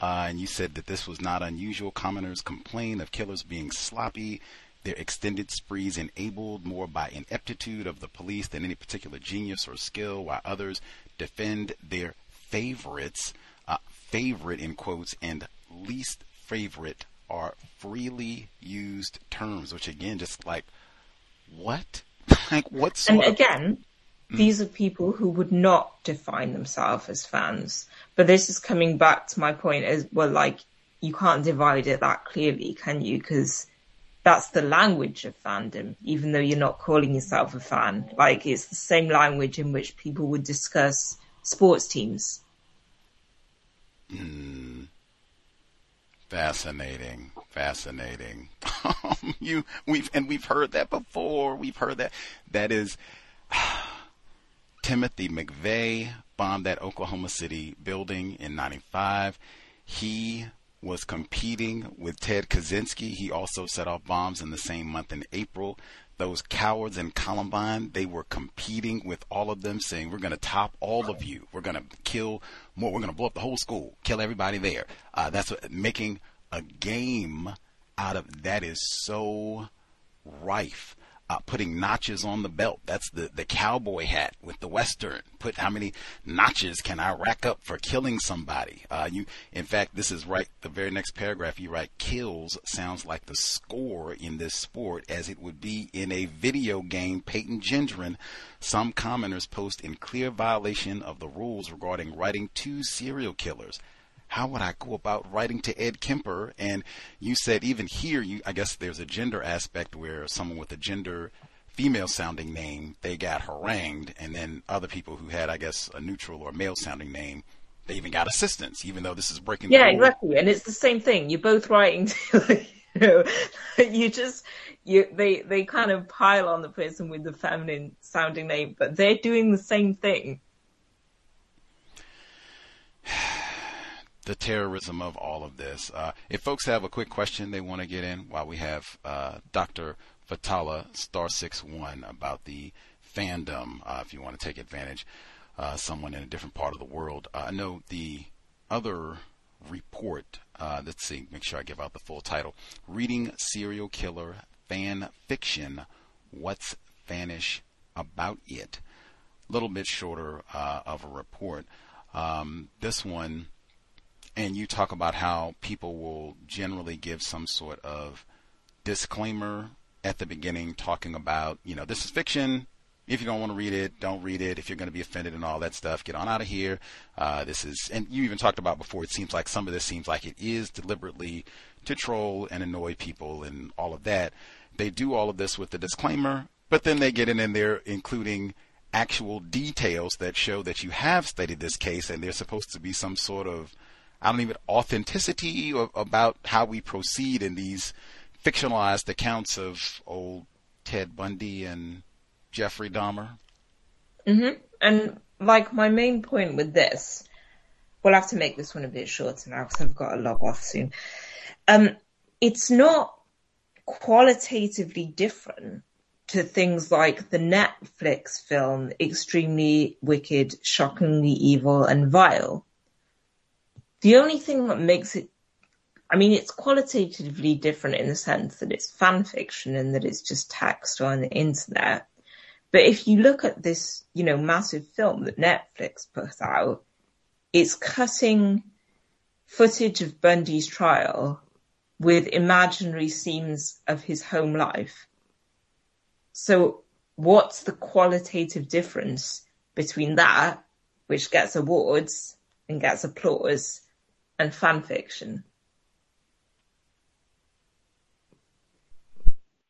Uh, 0.00 0.26
and 0.28 0.40
you 0.40 0.46
said 0.48 0.74
that 0.74 0.86
this 0.86 1.06
was 1.06 1.20
not 1.20 1.40
unusual. 1.40 1.92
Commoners 1.92 2.40
complain 2.40 3.00
of 3.00 3.12
killers 3.12 3.44
being 3.44 3.70
sloppy. 3.70 4.40
Their 4.82 4.96
extended 4.96 5.52
sprees 5.52 5.96
enabled 5.98 6.66
more 6.66 6.88
by 6.88 7.10
ineptitude 7.10 7.86
of 7.86 8.00
the 8.00 8.08
police 8.08 8.48
than 8.48 8.64
any 8.64 8.74
particular 8.74 9.20
genius 9.20 9.68
or 9.68 9.76
skill, 9.76 10.24
while 10.24 10.40
others 10.44 10.80
defend 11.16 11.74
their 11.80 12.14
favorites, 12.28 13.32
uh, 13.68 13.78
favorite 13.88 14.58
in 14.58 14.74
quotes, 14.74 15.14
and 15.22 15.46
least 15.70 16.24
favorite 16.44 17.06
are 17.30 17.54
freely 17.78 18.48
used 18.58 19.20
terms, 19.30 19.72
which 19.72 19.86
again, 19.86 20.18
just 20.18 20.44
like, 20.44 20.64
what? 21.56 22.02
like, 22.50 22.72
what 22.72 23.06
And 23.08 23.22
again, 23.22 23.84
mm. 24.30 24.36
these 24.36 24.60
are 24.60 24.66
people 24.66 25.12
who 25.12 25.28
would 25.28 25.52
not 25.52 26.02
define 26.04 26.52
themselves 26.52 27.08
as 27.08 27.26
fans. 27.26 27.86
But 28.14 28.26
this 28.26 28.48
is 28.48 28.58
coming 28.58 28.98
back 28.98 29.26
to 29.28 29.40
my 29.40 29.52
point 29.52 29.84
as 29.84 30.06
well, 30.12 30.30
like, 30.30 30.60
you 31.00 31.12
can't 31.12 31.44
divide 31.44 31.86
it 31.86 32.00
that 32.00 32.24
clearly, 32.24 32.74
can 32.74 33.02
you? 33.02 33.18
Because 33.18 33.66
that's 34.22 34.48
the 34.48 34.62
language 34.62 35.24
of 35.24 35.40
fandom, 35.42 35.94
even 36.02 36.32
though 36.32 36.40
you're 36.40 36.58
not 36.58 36.78
calling 36.78 37.14
yourself 37.14 37.54
a 37.54 37.60
fan. 37.60 38.10
Like, 38.16 38.46
it's 38.46 38.66
the 38.66 38.74
same 38.74 39.08
language 39.08 39.58
in 39.58 39.72
which 39.72 39.96
people 39.96 40.26
would 40.28 40.42
discuss 40.42 41.16
sports 41.42 41.86
teams. 41.86 42.40
Mm. 44.12 44.88
Fascinating, 46.28 47.30
fascinating. 47.50 48.48
you, 49.40 49.64
we've 49.86 50.10
and 50.12 50.28
we've 50.28 50.44
heard 50.44 50.72
that 50.72 50.90
before. 50.90 51.54
We've 51.54 51.76
heard 51.76 51.98
that. 51.98 52.12
That 52.50 52.72
is 52.72 52.96
Timothy 54.86 55.28
McVeigh 55.28 56.12
bombed 56.36 56.64
that 56.64 56.80
Oklahoma 56.80 57.28
City 57.28 57.74
building 57.82 58.36
in 58.38 58.54
'95. 58.54 59.36
He 59.84 60.46
was 60.80 61.02
competing 61.02 61.92
with 61.98 62.20
Ted 62.20 62.48
Kaczynski. 62.48 63.10
He 63.10 63.28
also 63.28 63.66
set 63.66 63.88
off 63.88 64.04
bombs 64.04 64.40
in 64.40 64.50
the 64.50 64.56
same 64.56 64.86
month 64.86 65.12
in 65.12 65.24
April. 65.32 65.76
Those 66.18 66.40
cowards 66.40 66.96
in 66.96 67.10
Columbine, 67.10 67.90
they 67.94 68.06
were 68.06 68.22
competing 68.22 69.02
with 69.04 69.24
all 69.28 69.50
of 69.50 69.62
them, 69.62 69.80
saying, 69.80 70.12
We're 70.12 70.18
going 70.18 70.30
to 70.30 70.36
top 70.36 70.76
all 70.78 71.10
of 71.10 71.24
you. 71.24 71.48
We're 71.50 71.62
going 71.62 71.74
to 71.74 71.96
kill 72.04 72.40
more. 72.76 72.92
We're 72.92 73.00
going 73.00 73.10
to 73.10 73.16
blow 73.16 73.26
up 73.26 73.34
the 73.34 73.40
whole 73.40 73.56
school, 73.56 73.96
kill 74.04 74.20
everybody 74.20 74.58
there. 74.58 74.86
Uh, 75.12 75.30
that's 75.30 75.50
what, 75.50 75.68
making 75.68 76.20
a 76.52 76.62
game 76.62 77.50
out 77.98 78.14
of 78.14 78.44
that 78.44 78.62
is 78.62 78.78
so 79.02 79.68
rife 80.24 80.94
uh, 81.28 81.38
putting 81.40 81.78
notches 81.80 82.24
on 82.24 82.42
the 82.42 82.48
belt. 82.48 82.80
That's 82.86 83.10
the, 83.10 83.30
the 83.34 83.44
cowboy 83.44 84.04
hat 84.04 84.34
with 84.42 84.60
the 84.60 84.68
western. 84.68 85.22
Put 85.38 85.56
how 85.56 85.70
many 85.70 85.92
notches 86.24 86.80
can 86.80 87.00
I 87.00 87.14
rack 87.14 87.44
up 87.44 87.60
for 87.62 87.78
killing 87.78 88.18
somebody? 88.18 88.84
Uh, 88.90 89.08
you, 89.10 89.26
in 89.52 89.64
fact, 89.64 89.96
this 89.96 90.10
is 90.10 90.26
right. 90.26 90.48
The 90.60 90.68
very 90.68 90.90
next 90.90 91.12
paragraph 91.12 91.58
you 91.58 91.70
write, 91.70 91.90
kills 91.98 92.58
sounds 92.64 93.04
like 93.04 93.26
the 93.26 93.34
score 93.34 94.12
in 94.12 94.38
this 94.38 94.54
sport 94.54 95.04
as 95.08 95.28
it 95.28 95.40
would 95.40 95.60
be 95.60 95.90
in 95.92 96.12
a 96.12 96.26
video 96.26 96.80
game. 96.82 97.22
Payton 97.22 97.60
Gendron, 97.60 98.16
some 98.60 98.92
commenters 98.92 99.50
post 99.50 99.80
in 99.80 99.96
clear 99.96 100.30
violation 100.30 101.02
of 101.02 101.18
the 101.18 101.28
rules 101.28 101.70
regarding 101.70 102.16
writing 102.16 102.50
two 102.54 102.82
serial 102.82 103.34
killers 103.34 103.80
how 104.28 104.46
would 104.48 104.62
I 104.62 104.74
go 104.78 104.94
about 104.94 105.30
writing 105.32 105.60
to 105.62 105.80
Ed 105.80 106.00
Kemper? 106.00 106.52
And 106.58 106.84
you 107.20 107.34
said 107.34 107.64
even 107.64 107.86
here, 107.86 108.22
you 108.22 108.40
I 108.44 108.52
guess 108.52 108.76
there's 108.76 108.98
a 108.98 109.06
gender 109.06 109.42
aspect 109.42 109.94
where 109.94 110.26
someone 110.28 110.58
with 110.58 110.72
a 110.72 110.76
gender 110.76 111.30
female 111.68 112.08
sounding 112.08 112.52
name 112.52 112.96
they 113.02 113.16
got 113.16 113.42
harangued, 113.42 114.14
and 114.18 114.34
then 114.34 114.62
other 114.68 114.88
people 114.88 115.16
who 115.16 115.28
had 115.28 115.48
I 115.50 115.56
guess 115.56 115.90
a 115.94 116.00
neutral 116.00 116.42
or 116.42 116.52
male 116.52 116.74
sounding 116.76 117.12
name 117.12 117.44
they 117.86 117.94
even 117.94 118.10
got 118.10 118.26
assistance, 118.26 118.84
even 118.84 119.04
though 119.04 119.14
this 119.14 119.30
is 119.30 119.38
breaking. 119.38 119.70
Yeah, 119.70 119.86
exactly, 119.86 120.36
and 120.36 120.48
it's 120.48 120.64
the 120.64 120.72
same 120.72 121.00
thing. 121.00 121.30
You're 121.30 121.38
both 121.38 121.70
writing 121.70 122.06
to 122.06 122.38
like, 122.48 122.66
know, 123.00 123.24
you 123.78 124.10
just 124.10 124.44
you 124.84 125.06
they 125.12 125.42
they 125.42 125.64
kind 125.64 125.90
of 125.90 126.08
pile 126.08 126.48
on 126.48 126.62
the 126.62 126.68
person 126.68 127.08
with 127.08 127.24
the 127.24 127.32
feminine 127.32 127.94
sounding 128.00 128.48
name, 128.48 128.74
but 128.78 128.96
they're 128.96 129.16
doing 129.16 129.52
the 129.52 129.58
same 129.58 129.94
thing. 129.94 130.40
the 134.26 134.34
terrorism 134.34 135.00
of 135.00 135.16
all 135.16 135.44
of 135.44 135.56
this. 135.56 135.90
Uh, 135.94 136.12
if 136.28 136.40
folks 136.40 136.66
have 136.66 136.84
a 136.84 136.88
quick 136.88 137.08
question 137.08 137.50
they 137.50 137.60
want 137.60 137.80
to 137.80 137.86
get 137.86 138.04
in 138.04 138.28
while 138.28 138.46
we 138.46 138.56
have 138.56 138.98
uh, 139.04 139.38
Dr. 139.52 139.96
Fathallah 140.28 140.94
Star 140.94 141.28
Six 141.28 141.64
One 141.64 142.04
about 142.06 142.44
the 142.44 142.72
fandom, 143.16 143.78
uh, 143.86 144.02
if 144.04 144.12
you 144.12 144.20
want 144.20 144.38
to 144.38 144.44
take 144.44 144.58
advantage, 144.58 145.06
uh, 145.56 145.76
someone 145.76 146.12
in 146.12 146.22
a 146.22 146.26
different 146.26 146.54
part 146.54 146.74
of 146.74 146.80
the 146.80 146.84
world. 146.84 147.28
Uh, 147.32 147.44
I 147.46 147.50
know 147.52 147.82
the 147.88 148.24
other 148.68 149.18
report. 149.70 150.40
Uh, 150.58 150.82
let's 150.84 151.04
see, 151.04 151.28
make 151.30 151.44
sure 151.44 151.60
I 151.60 151.62
give 151.62 151.80
out 151.80 151.92
the 151.92 152.00
full 152.00 152.20
title: 152.20 152.56
"Reading 152.88 153.32
Serial 153.38 153.88
Killer 153.88 154.34
Fan 154.68 155.08
Fiction: 155.28 155.82
What's 156.32 156.76
Fanish 157.08 157.60
About 157.94 158.38
It." 158.48 158.80
A 159.48 159.52
little 159.52 159.68
bit 159.68 159.86
shorter 159.86 160.42
of 160.52 161.04
a 161.04 161.08
report. 161.08 161.64
Um, 162.12 162.70
this 162.80 163.04
one 163.04 163.46
and 164.36 164.54
you 164.56 164.66
talk 164.66 164.92
about 164.92 165.14
how 165.14 165.54
people 165.60 165.96
will 165.96 166.36
generally 166.46 166.96
give 166.96 167.22
some 167.22 167.46
sort 167.46 167.80
of 167.80 168.24
disclaimer 168.84 169.70
at 170.04 170.18
the 170.18 170.26
beginning 170.26 170.74
talking 170.74 171.14
about, 171.14 171.58
you 171.64 171.74
know, 171.74 171.84
this 171.84 172.04
is 172.04 172.10
fiction. 172.10 172.66
If 173.08 173.20
you 173.20 173.26
don't 173.26 173.40
want 173.40 173.52
to 173.52 173.56
read 173.56 173.72
it, 173.72 173.98
don't 173.98 174.22
read 174.22 174.42
it. 174.42 174.58
If 174.58 174.68
you're 174.68 174.76
going 174.76 174.88
to 174.88 174.92
be 174.92 175.00
offended 175.00 175.32
and 175.32 175.44
all 175.44 175.58
that 175.60 175.74
stuff, 175.74 176.04
get 176.04 176.14
on 176.14 176.28
out 176.28 176.40
of 176.40 176.48
here. 176.48 176.78
Uh, 177.16 177.44
this 177.44 177.64
is, 177.64 177.88
and 177.92 178.06
you 178.10 178.24
even 178.24 178.36
talked 178.36 178.58
about 178.58 178.78
before, 178.78 179.04
it 179.04 179.10
seems 179.10 179.32
like 179.32 179.48
some 179.48 179.66
of 179.66 179.72
this 179.72 179.84
seems 179.84 180.06
like 180.06 180.26
it 180.26 180.36
is 180.38 180.70
deliberately 180.70 181.44
to 181.84 181.94
troll 181.94 182.46
and 182.50 182.62
annoy 182.62 182.94
people 182.94 183.42
and 183.42 183.72
all 183.78 183.94
of 183.94 184.04
that. 184.04 184.32
They 184.76 184.90
do 184.90 185.14
all 185.14 185.30
of 185.30 185.38
this 185.38 185.58
with 185.58 185.70
the 185.70 185.78
disclaimer, 185.78 186.48
but 186.68 186.82
then 186.82 186.98
they 186.98 187.12
get 187.12 187.28
in, 187.28 187.40
in 187.40 187.52
there 187.52 187.76
including 187.86 188.54
actual 188.92 189.40
details 189.40 190.16
that 190.18 190.36
show 190.36 190.62
that 190.62 190.82
you 190.82 190.90
have 190.90 191.26
studied 191.26 191.60
this 191.60 191.76
case 191.76 192.10
and 192.10 192.22
there's 192.22 192.36
supposed 192.36 192.72
to 192.72 192.80
be 192.80 192.92
some 192.92 193.16
sort 193.16 193.46
of 193.46 193.72
I 194.20 194.30
don't 194.30 194.40
even 194.40 194.56
authenticity 194.68 195.72
about 195.94 196.36
how 196.44 196.64
we 196.64 196.80
proceed 196.80 197.42
in 197.42 197.54
these 197.54 197.92
fictionalized 198.44 199.08
accounts 199.08 199.58
of 199.58 200.00
old 200.06 200.46
Ted 200.84 201.16
Bundy 201.16 201.64
and 201.64 202.02
Jeffrey 202.50 202.88
Dahmer. 202.88 203.38
Mm-hmm. 204.26 204.60
And 204.80 205.20
like 205.40 205.72
my 205.72 205.88
main 205.88 206.22
point 206.22 206.56
with 206.56 206.72
this, 206.72 207.24
we'll 208.02 208.14
have 208.14 208.28
to 208.28 208.36
make 208.36 208.56
this 208.56 208.74
one 208.74 208.84
a 208.84 208.88
bit 208.88 209.08
shorter 209.08 209.50
now 209.50 209.64
because 209.64 209.80
I've 209.80 209.94
got 209.94 210.14
to 210.14 210.20
log 210.20 210.42
off 210.42 210.62
soon. 210.62 210.92
Um, 211.68 211.96
it's 212.40 212.70
not 212.70 213.14
qualitatively 213.84 215.06
different 215.06 215.82
to 216.28 216.42
things 216.42 216.90
like 216.90 217.30
the 217.30 217.38
Netflix 217.38 218.40
film 218.40 218.92
Extremely 218.98 219.96
Wicked, 220.02 220.56
Shockingly 220.62 221.30
Evil 221.30 221.84
and 221.84 222.10
Vile, 222.10 222.64
the 224.00 224.16
only 224.16 224.38
thing 224.38 224.68
that 224.68 224.80
makes 224.80 225.16
it, 225.16 225.28
I 226.10 226.16
mean, 226.16 226.32
it's 226.32 226.50
qualitatively 226.50 227.54
different 227.54 227.96
in 227.96 228.08
the 228.08 228.14
sense 228.14 228.56
that 228.56 228.72
it's 228.72 228.90
fan 228.90 229.24
fiction 229.24 229.76
and 229.76 229.94
that 229.94 230.04
it's 230.04 230.22
just 230.22 230.50
text 230.50 231.00
on 231.00 231.20
the 231.20 231.30
internet. 231.30 232.06
But 232.72 232.82
if 232.82 233.08
you 233.08 233.20
look 233.22 233.44
at 233.44 233.62
this, 233.62 234.04
you 234.14 234.24
know, 234.24 234.36
massive 234.36 234.86
film 234.88 235.24
that 235.24 235.38
Netflix 235.38 236.06
put 236.12 236.40
out, 236.40 236.84
it's 237.52 237.74
cutting 237.74 238.62
footage 239.46 240.02
of 240.02 240.20
Bundy's 240.20 240.66
trial 240.66 241.40
with 241.98 242.26
imaginary 242.28 243.08
scenes 243.08 243.80
of 243.86 244.02
his 244.02 244.22
home 244.22 244.54
life. 244.54 245.06
So 246.32 246.84
what's 247.14 247.62
the 247.62 247.72
qualitative 247.72 248.68
difference 248.68 249.42
between 249.74 250.16
that, 250.16 250.62
which 251.06 251.30
gets 251.30 251.56
awards 251.56 252.36
and 252.68 252.80
gets 252.80 253.04
applause, 253.04 253.80
and 254.38 254.54
fan 254.54 254.82
fiction. 254.82 255.44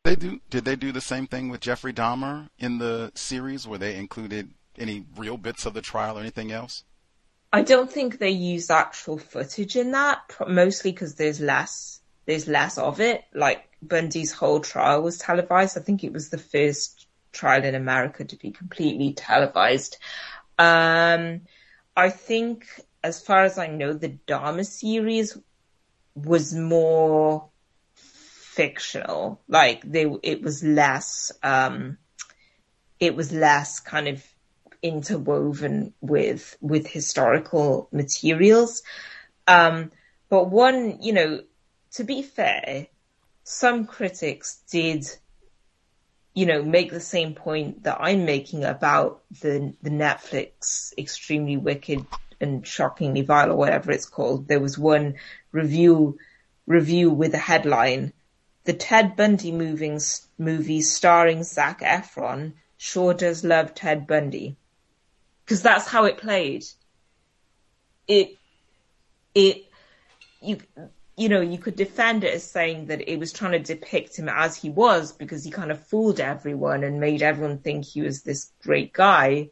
They 0.05 0.15
do. 0.15 0.41
Did 0.51 0.65
they 0.65 0.77
do 0.77 0.93
the 0.93 1.01
same 1.01 1.27
thing 1.27 1.49
with 1.49 1.61
Jeffrey 1.61 1.93
Dahmer 1.93 2.49
in 2.59 2.79
the 2.79 3.11
series, 3.15 3.67
where 3.67 3.79
they 3.79 3.97
included 3.97 4.51
any 4.79 5.05
real 5.17 5.37
bits 5.37 5.67
of 5.67 5.75
the 5.75 5.83
trial 5.83 6.17
or 6.17 6.21
anything 6.21 6.53
else? 6.53 6.85
I 7.53 7.63
don't 7.63 7.91
think 7.91 8.19
they 8.19 8.31
used 8.31 8.71
actual 8.71 9.19
footage 9.19 9.77
in 9.77 9.93
that, 9.93 10.31
mostly 10.47 10.93
because 10.93 11.17
there's 11.17 11.41
less. 11.41 12.01
There's 12.25 12.47
less 12.47 12.79
of 12.79 13.01
it. 13.01 13.25
Like 13.35 13.69
Bundy's 13.83 14.33
whole 14.33 14.61
trial 14.61 15.03
was 15.03 15.19
televised. 15.19 15.77
I 15.77 15.81
think 15.81 16.05
it 16.05 16.13
was 16.13 16.29
the 16.29 16.39
first 16.39 17.07
trial 17.33 17.65
in 17.65 17.75
America 17.75 18.25
to 18.25 18.37
be 18.37 18.51
completely 18.51 19.13
televised. 19.13 19.99
Um, 20.59 21.43
I 21.97 22.11
think 22.11 22.67
as 23.07 23.23
far 23.23 23.45
as 23.45 23.57
I 23.57 23.69
know, 23.69 23.93
the 23.93 24.19
Dahmer 24.27 24.67
series 24.67 25.39
was 26.17 26.53
more 26.53 27.49
fictional. 27.95 29.41
Like 29.47 29.83
they, 29.83 30.11
it 30.25 30.43
was 30.43 30.65
less, 30.65 31.31
um, 31.41 31.99
it 32.99 33.15
was 33.15 33.31
less 33.31 33.79
kind 33.79 34.09
of 34.09 34.25
interwoven 34.83 35.95
with, 36.01 36.57
with 36.61 36.89
historical 36.89 37.89
materials. 37.93 38.83
Um, 39.47 39.93
but 40.29 40.51
one, 40.51 41.01
you 41.01 41.13
know, 41.13 41.43
to 41.93 42.03
be 42.03 42.23
fair, 42.23 42.89
some 43.45 43.87
critics 43.87 44.63
did, 44.69 45.07
you 46.35 46.47
know, 46.47 46.65
make 46.65 46.91
the 46.91 46.99
same 46.99 47.35
point 47.35 47.85
that 47.85 47.99
I'm 48.01 48.25
making 48.25 48.65
about 48.65 49.23
the, 49.43 49.75
the 49.81 49.91
Netflix 49.91 50.93
extremely 50.99 51.57
wicked 51.57 52.05
and 52.41 52.67
shockingly 52.67 53.23
vile 53.23 53.53
or 53.53 53.57
whatever 53.57 53.93
it's 53.93 54.07
called. 54.07 54.49
There 54.49 54.61
was 54.61 54.79
one 54.79 55.15
review 55.53 56.19
review 56.67 57.11
with 57.11 57.35
a 57.35 57.39
headline: 57.39 58.13
"The 58.65 58.73
Ted 58.73 59.17
Bundy 59.17 59.53
movies 59.53 60.27
movie 60.39 60.83
starring 60.83 61.43
Zac 61.45 61.81
Efron 61.81 62.55
sure 62.77 63.15
does 63.15 63.45
love 63.45 63.75
Ted 63.75 64.07
Bundy," 64.07 64.57
because 65.45 65.63
that's 65.63 65.89
how 65.89 66.05
it 66.05 66.19
played. 66.19 66.65
It 68.07 68.37
it 69.35 69.67
you 70.41 70.59
you 71.17 71.31
know, 71.31 71.41
you 71.41 71.57
could 71.57 71.77
defend 71.77 72.25
it 72.25 72.35
as 72.35 72.45
saying 72.45 72.87
that 72.87 73.11
it 73.11 73.19
was 73.19 73.33
trying 73.33 73.53
to 73.53 73.59
depict 73.59 74.19
him 74.19 74.29
as 74.29 74.55
he 74.55 74.69
was 74.69 75.13
because 75.13 75.45
he 75.45 75.51
kind 75.51 75.71
of 75.71 75.87
fooled 75.87 76.21
everyone 76.21 76.85
and 76.85 77.01
made 77.01 77.23
everyone 77.23 77.59
think 77.59 77.87
he 77.87 78.03
was 78.03 78.23
this 78.23 78.53
great 78.63 78.93
guy 78.93 79.49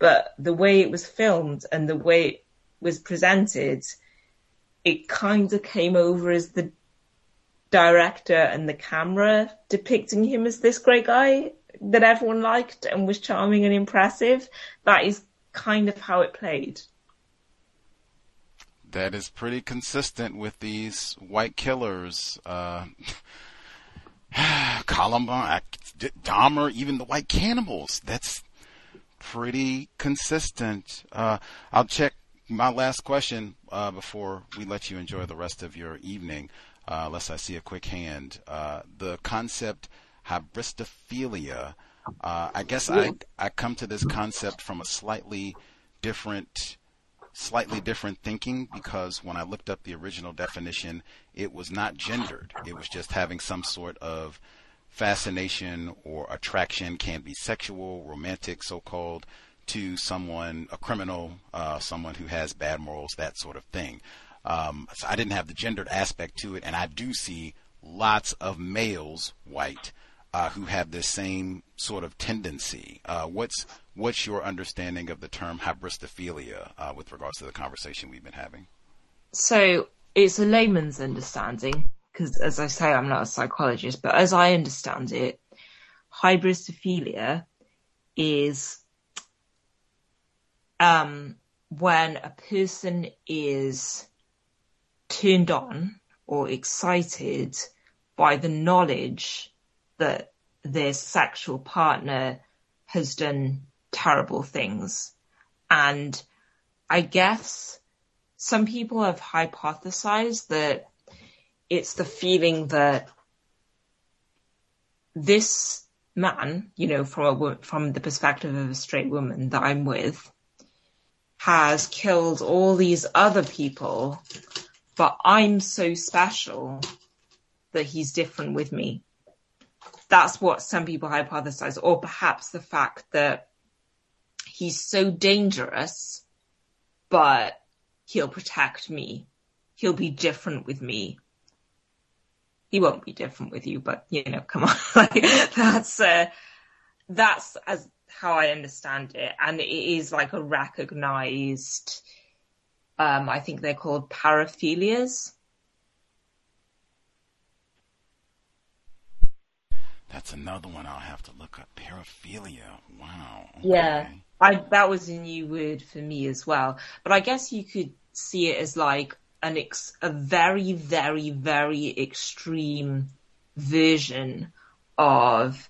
but 0.00 0.34
the 0.38 0.54
way 0.54 0.80
it 0.80 0.90
was 0.90 1.06
filmed 1.06 1.64
and 1.70 1.88
the 1.88 1.94
way 1.94 2.28
it 2.28 2.44
was 2.80 2.98
presented, 2.98 3.84
it 4.82 5.08
kind 5.08 5.52
of 5.52 5.62
came 5.62 5.94
over 5.94 6.30
as 6.32 6.48
the 6.48 6.72
director 7.70 8.34
and 8.34 8.68
the 8.68 8.74
camera 8.74 9.52
depicting 9.68 10.24
him 10.24 10.46
as 10.46 10.58
this 10.58 10.78
great 10.78 11.06
guy 11.06 11.52
that 11.80 12.02
everyone 12.02 12.40
liked 12.40 12.86
and 12.86 13.06
was 13.06 13.20
charming 13.20 13.64
and 13.64 13.74
impressive. 13.74 14.48
That 14.84 15.04
is 15.04 15.22
kind 15.52 15.88
of 15.88 15.98
how 15.98 16.22
it 16.22 16.32
played. 16.32 16.80
That 18.90 19.14
is 19.14 19.28
pretty 19.28 19.60
consistent 19.60 20.36
with 20.36 20.58
these 20.60 21.12
white 21.20 21.56
killers. 21.56 22.40
Uh, 22.46 22.86
Columbine, 24.86 25.60
Dahmer, 25.98 26.72
even 26.72 26.96
the 26.96 27.04
white 27.04 27.28
cannibals. 27.28 28.00
That's 28.04 28.42
pretty 29.20 29.88
consistent. 29.98 31.04
Uh, 31.12 31.38
I'll 31.72 31.84
check 31.84 32.14
my 32.48 32.70
last 32.70 33.04
question 33.04 33.54
uh, 33.70 33.92
before 33.92 34.42
we 34.58 34.64
let 34.64 34.90
you 34.90 34.98
enjoy 34.98 35.26
the 35.26 35.36
rest 35.36 35.62
of 35.62 35.76
your 35.76 35.98
evening, 35.98 36.50
uh, 36.88 37.04
unless 37.06 37.30
I 37.30 37.36
see 37.36 37.54
a 37.54 37.60
quick 37.60 37.84
hand. 37.84 38.40
Uh, 38.48 38.80
the 38.98 39.18
concept 39.22 39.88
hybristophilia. 40.26 41.74
Uh, 42.20 42.50
I 42.52 42.62
guess 42.64 42.90
I 42.90 43.12
I 43.38 43.50
come 43.50 43.76
to 43.76 43.86
this 43.86 44.04
concept 44.04 44.60
from 44.60 44.80
a 44.80 44.84
slightly 44.84 45.54
different 46.02 46.76
slightly 47.32 47.80
different 47.80 48.18
thinking 48.18 48.68
because 48.72 49.22
when 49.22 49.36
I 49.36 49.44
looked 49.44 49.70
up 49.70 49.84
the 49.84 49.94
original 49.94 50.32
definition, 50.32 51.02
it 51.32 51.52
was 51.52 51.70
not 51.70 51.96
gendered. 51.96 52.52
It 52.66 52.76
was 52.76 52.88
just 52.88 53.12
having 53.12 53.38
some 53.38 53.62
sort 53.62 53.96
of 53.98 54.40
fascination 54.90 55.94
or 56.04 56.26
attraction 56.30 56.98
can 56.98 57.22
be 57.22 57.32
sexual, 57.34 58.04
romantic, 58.04 58.62
so 58.62 58.80
called, 58.80 59.24
to 59.66 59.96
someone, 59.96 60.68
a 60.72 60.76
criminal, 60.76 61.32
uh, 61.54 61.78
someone 61.78 62.14
who 62.16 62.26
has 62.26 62.52
bad 62.52 62.80
morals, 62.80 63.14
that 63.16 63.38
sort 63.38 63.56
of 63.56 63.64
thing. 63.64 64.00
Um, 64.44 64.88
so 64.94 65.06
I 65.08 65.16
didn't 65.16 65.32
have 65.32 65.46
the 65.46 65.54
gendered 65.54 65.88
aspect 65.88 66.36
to 66.38 66.56
it, 66.56 66.64
and 66.66 66.74
I 66.74 66.86
do 66.86 67.14
see 67.14 67.54
lots 67.82 68.32
of 68.34 68.58
males, 68.58 69.32
white, 69.44 69.92
uh, 70.32 70.50
who 70.50 70.64
have 70.64 70.90
this 70.90 71.08
same 71.08 71.62
sort 71.76 72.04
of 72.04 72.18
tendency. 72.18 73.00
Uh, 73.04 73.26
what's 73.26 73.66
what's 73.94 74.26
your 74.26 74.42
understanding 74.42 75.10
of 75.10 75.20
the 75.20 75.28
term 75.28 75.58
hybristophilia 75.60 76.72
uh, 76.78 76.92
with 76.96 77.12
regards 77.12 77.38
to 77.38 77.44
the 77.44 77.52
conversation 77.52 78.10
we've 78.10 78.24
been 78.24 78.32
having? 78.32 78.66
So 79.32 79.88
it's 80.14 80.38
a 80.38 80.46
layman's 80.46 81.00
understanding 81.00 81.90
because 82.12 82.36
as 82.38 82.58
I 82.58 82.66
say, 82.66 82.92
I'm 82.92 83.08
not 83.08 83.22
a 83.22 83.26
psychologist, 83.26 84.02
but 84.02 84.14
as 84.14 84.32
I 84.32 84.54
understand 84.54 85.12
it, 85.12 85.40
hybristophilia 86.12 87.44
is 88.16 88.78
um, 90.78 91.36
when 91.68 92.16
a 92.16 92.34
person 92.48 93.06
is 93.26 94.06
turned 95.08 95.50
on 95.50 96.00
or 96.26 96.48
excited 96.48 97.56
by 98.16 98.36
the 98.36 98.48
knowledge 98.48 99.52
that 99.98 100.32
their 100.62 100.92
sexual 100.92 101.58
partner 101.58 102.40
has 102.86 103.14
done 103.14 103.62
terrible 103.92 104.42
things. 104.42 105.12
And 105.70 106.20
I 106.88 107.02
guess 107.02 107.78
some 108.36 108.66
people 108.66 109.02
have 109.02 109.20
hypothesized 109.20 110.48
that 110.48 110.89
it's 111.70 111.94
the 111.94 112.04
feeling 112.04 112.66
that 112.68 113.08
this 115.14 115.84
man, 116.16 116.72
you 116.76 116.88
know, 116.88 117.04
from 117.04 117.42
a, 117.42 117.56
from 117.62 117.92
the 117.92 118.00
perspective 118.00 118.54
of 118.54 118.70
a 118.70 118.74
straight 118.74 119.08
woman 119.08 119.50
that 119.50 119.62
I'm 119.62 119.84
with, 119.84 120.30
has 121.38 121.86
killed 121.86 122.42
all 122.42 122.76
these 122.76 123.06
other 123.14 123.44
people, 123.44 124.20
but 124.96 125.16
I'm 125.24 125.60
so 125.60 125.94
special 125.94 126.80
that 127.72 127.86
he's 127.86 128.12
different 128.12 128.54
with 128.54 128.72
me. 128.72 129.02
That's 130.08 130.40
what 130.40 130.60
some 130.60 130.84
people 130.84 131.08
hypothesize, 131.08 131.78
or 131.80 132.00
perhaps 132.00 132.50
the 132.50 132.60
fact 132.60 133.04
that 133.12 133.48
he's 134.44 134.80
so 134.80 135.10
dangerous, 135.10 136.24
but 137.08 137.58
he'll 138.04 138.28
protect 138.28 138.90
me. 138.90 139.28
He'll 139.76 139.92
be 139.92 140.10
different 140.10 140.66
with 140.66 140.82
me. 140.82 141.18
He 142.70 142.80
won't 142.80 143.04
be 143.04 143.12
different 143.12 143.52
with 143.52 143.66
you, 143.66 143.80
but 143.80 144.06
you 144.10 144.22
know, 144.24 144.40
come 144.40 144.64
on, 144.64 144.76
like 144.96 145.22
that's 145.54 145.98
uh, 146.00 146.26
that's 147.08 147.56
as 147.66 147.88
how 148.06 148.32
I 148.32 148.48
understand 148.48 149.14
it, 149.14 149.32
and 149.40 149.60
it 149.60 149.68
is 149.68 150.12
like 150.12 150.32
a 150.32 150.42
recognized. 150.42 152.02
Um, 152.98 153.28
I 153.28 153.40
think 153.40 153.60
they're 153.60 153.74
called 153.74 154.10
paraphilias. 154.10 155.32
That's 160.12 160.32
another 160.32 160.68
one 160.68 160.86
I'll 160.86 160.98
have 160.98 161.22
to 161.24 161.30
look 161.38 161.58
up. 161.58 161.68
Paraphilia. 161.76 162.80
Wow. 163.00 163.48
Okay. 163.58 163.68
Yeah. 163.68 164.08
I, 164.40 164.64
that 164.70 164.88
was 164.88 165.08
a 165.08 165.14
new 165.14 165.46
word 165.46 165.82
for 165.82 165.98
me 165.98 166.26
as 166.26 166.46
well. 166.46 166.78
But 167.04 167.12
I 167.12 167.20
guess 167.20 167.52
you 167.52 167.64
could 167.64 167.92
see 168.12 168.48
it 168.48 168.58
as 168.58 168.76
like 168.76 169.16
an 169.42 169.56
ex, 169.56 169.92
a 170.02 170.10
very, 170.10 170.72
very, 170.72 171.30
very 171.30 171.94
extreme 171.98 173.08
version 173.56 174.52
of 174.98 175.68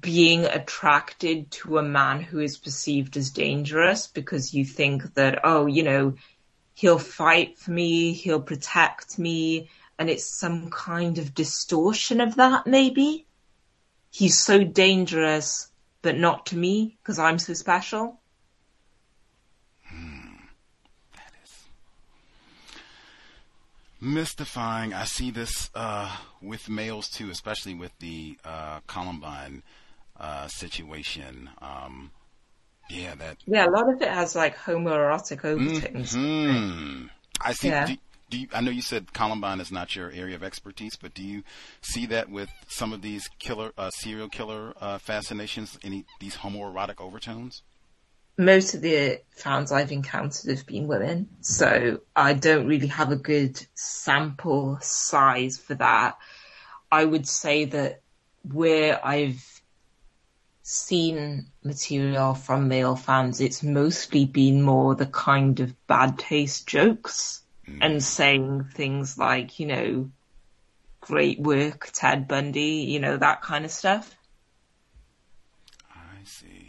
being 0.00 0.44
attracted 0.44 1.50
to 1.50 1.78
a 1.78 1.82
man 1.82 2.20
who 2.20 2.38
is 2.38 2.56
perceived 2.56 3.16
as 3.16 3.30
dangerous 3.30 4.06
because 4.06 4.54
you 4.54 4.64
think 4.64 5.14
that, 5.14 5.40
oh, 5.42 5.66
you 5.66 5.82
know, 5.82 6.14
he'll 6.74 6.98
fight 6.98 7.58
for 7.58 7.72
me, 7.72 8.12
he'll 8.12 8.40
protect 8.40 9.18
me, 9.18 9.68
and 9.98 10.08
it's 10.08 10.24
some 10.24 10.70
kind 10.70 11.18
of 11.18 11.34
distortion 11.34 12.20
of 12.20 12.36
that 12.36 12.66
maybe 12.66 13.26
he's 14.10 14.38
so 14.38 14.64
dangerous, 14.64 15.68
but 16.02 16.16
not 16.16 16.46
to 16.46 16.56
me 16.56 16.96
because 17.02 17.18
I'm 17.18 17.38
so 17.38 17.52
special. 17.54 18.20
Hmm. 19.86 20.36
That 21.14 21.32
is 21.44 21.64
mystifying. 24.00 24.94
I 24.94 25.04
see 25.04 25.30
this 25.30 25.70
uh, 25.74 26.16
with 26.40 26.68
males 26.68 27.08
too, 27.08 27.30
especially 27.30 27.74
with 27.74 27.92
the 27.98 28.38
uh, 28.44 28.80
Columbine 28.86 29.62
uh, 30.18 30.48
situation. 30.48 31.50
Um, 31.60 32.10
yeah, 32.88 33.14
that. 33.14 33.38
Yeah, 33.46 33.66
a 33.66 33.70
lot 33.70 33.92
of 33.92 34.00
it 34.02 34.08
has 34.08 34.34
like 34.34 34.56
homoerotic 34.56 35.44
overtones. 35.44 36.14
Mm-hmm. 36.14 37.06
I 37.40 37.52
see. 37.52 37.68
Yeah. 37.68 37.86
Do, 37.86 37.96
do 38.30 38.38
you, 38.38 38.48
I 38.52 38.60
know 38.60 38.70
you 38.70 38.82
said 38.82 39.12
Columbine 39.12 39.60
is 39.60 39.72
not 39.72 39.96
your 39.96 40.10
area 40.10 40.36
of 40.36 40.42
expertise, 40.44 40.96
but 40.96 41.14
do 41.14 41.22
you 41.22 41.42
see 41.82 42.06
that 42.06 42.30
with 42.30 42.48
some 42.68 42.92
of 42.92 43.02
these 43.02 43.28
killer 43.38 43.72
uh, 43.76 43.90
serial 43.90 44.28
killer 44.28 44.72
uh, 44.80 44.98
fascinations? 44.98 45.78
Any 45.82 46.04
these 46.20 46.36
homoerotic 46.36 47.00
overtones? 47.00 47.62
Most 48.36 48.74
of 48.74 48.80
the 48.80 49.20
fans 49.30 49.70
I've 49.70 49.92
encountered 49.92 50.50
have 50.50 50.66
been 50.66 50.86
women, 50.86 51.28
so 51.40 52.00
I 52.16 52.32
don't 52.32 52.66
really 52.66 52.86
have 52.88 53.12
a 53.12 53.16
good 53.16 53.64
sample 53.74 54.78
size 54.80 55.58
for 55.58 55.74
that. 55.74 56.16
I 56.90 57.04
would 57.04 57.28
say 57.28 57.66
that 57.66 58.00
where 58.42 59.04
I've 59.04 59.44
seen 60.62 61.46
material 61.64 62.34
from 62.34 62.68
male 62.68 62.96
fans, 62.96 63.40
it's 63.40 63.62
mostly 63.62 64.24
been 64.24 64.62
more 64.62 64.94
the 64.94 65.06
kind 65.06 65.60
of 65.60 65.86
bad 65.86 66.18
taste 66.18 66.66
jokes 66.66 67.42
mm. 67.68 67.78
and 67.80 68.02
saying 68.02 68.64
things 68.74 69.18
like, 69.18 69.58
you 69.58 69.66
know, 69.66 70.10
great 71.00 71.40
work, 71.40 71.90
Ted 71.92 72.28
Bundy, 72.28 72.86
you 72.88 73.00
know, 73.00 73.16
that 73.16 73.42
kind 73.42 73.64
of 73.64 73.70
stuff. 73.70 74.14
I 75.92 76.24
see. 76.24 76.59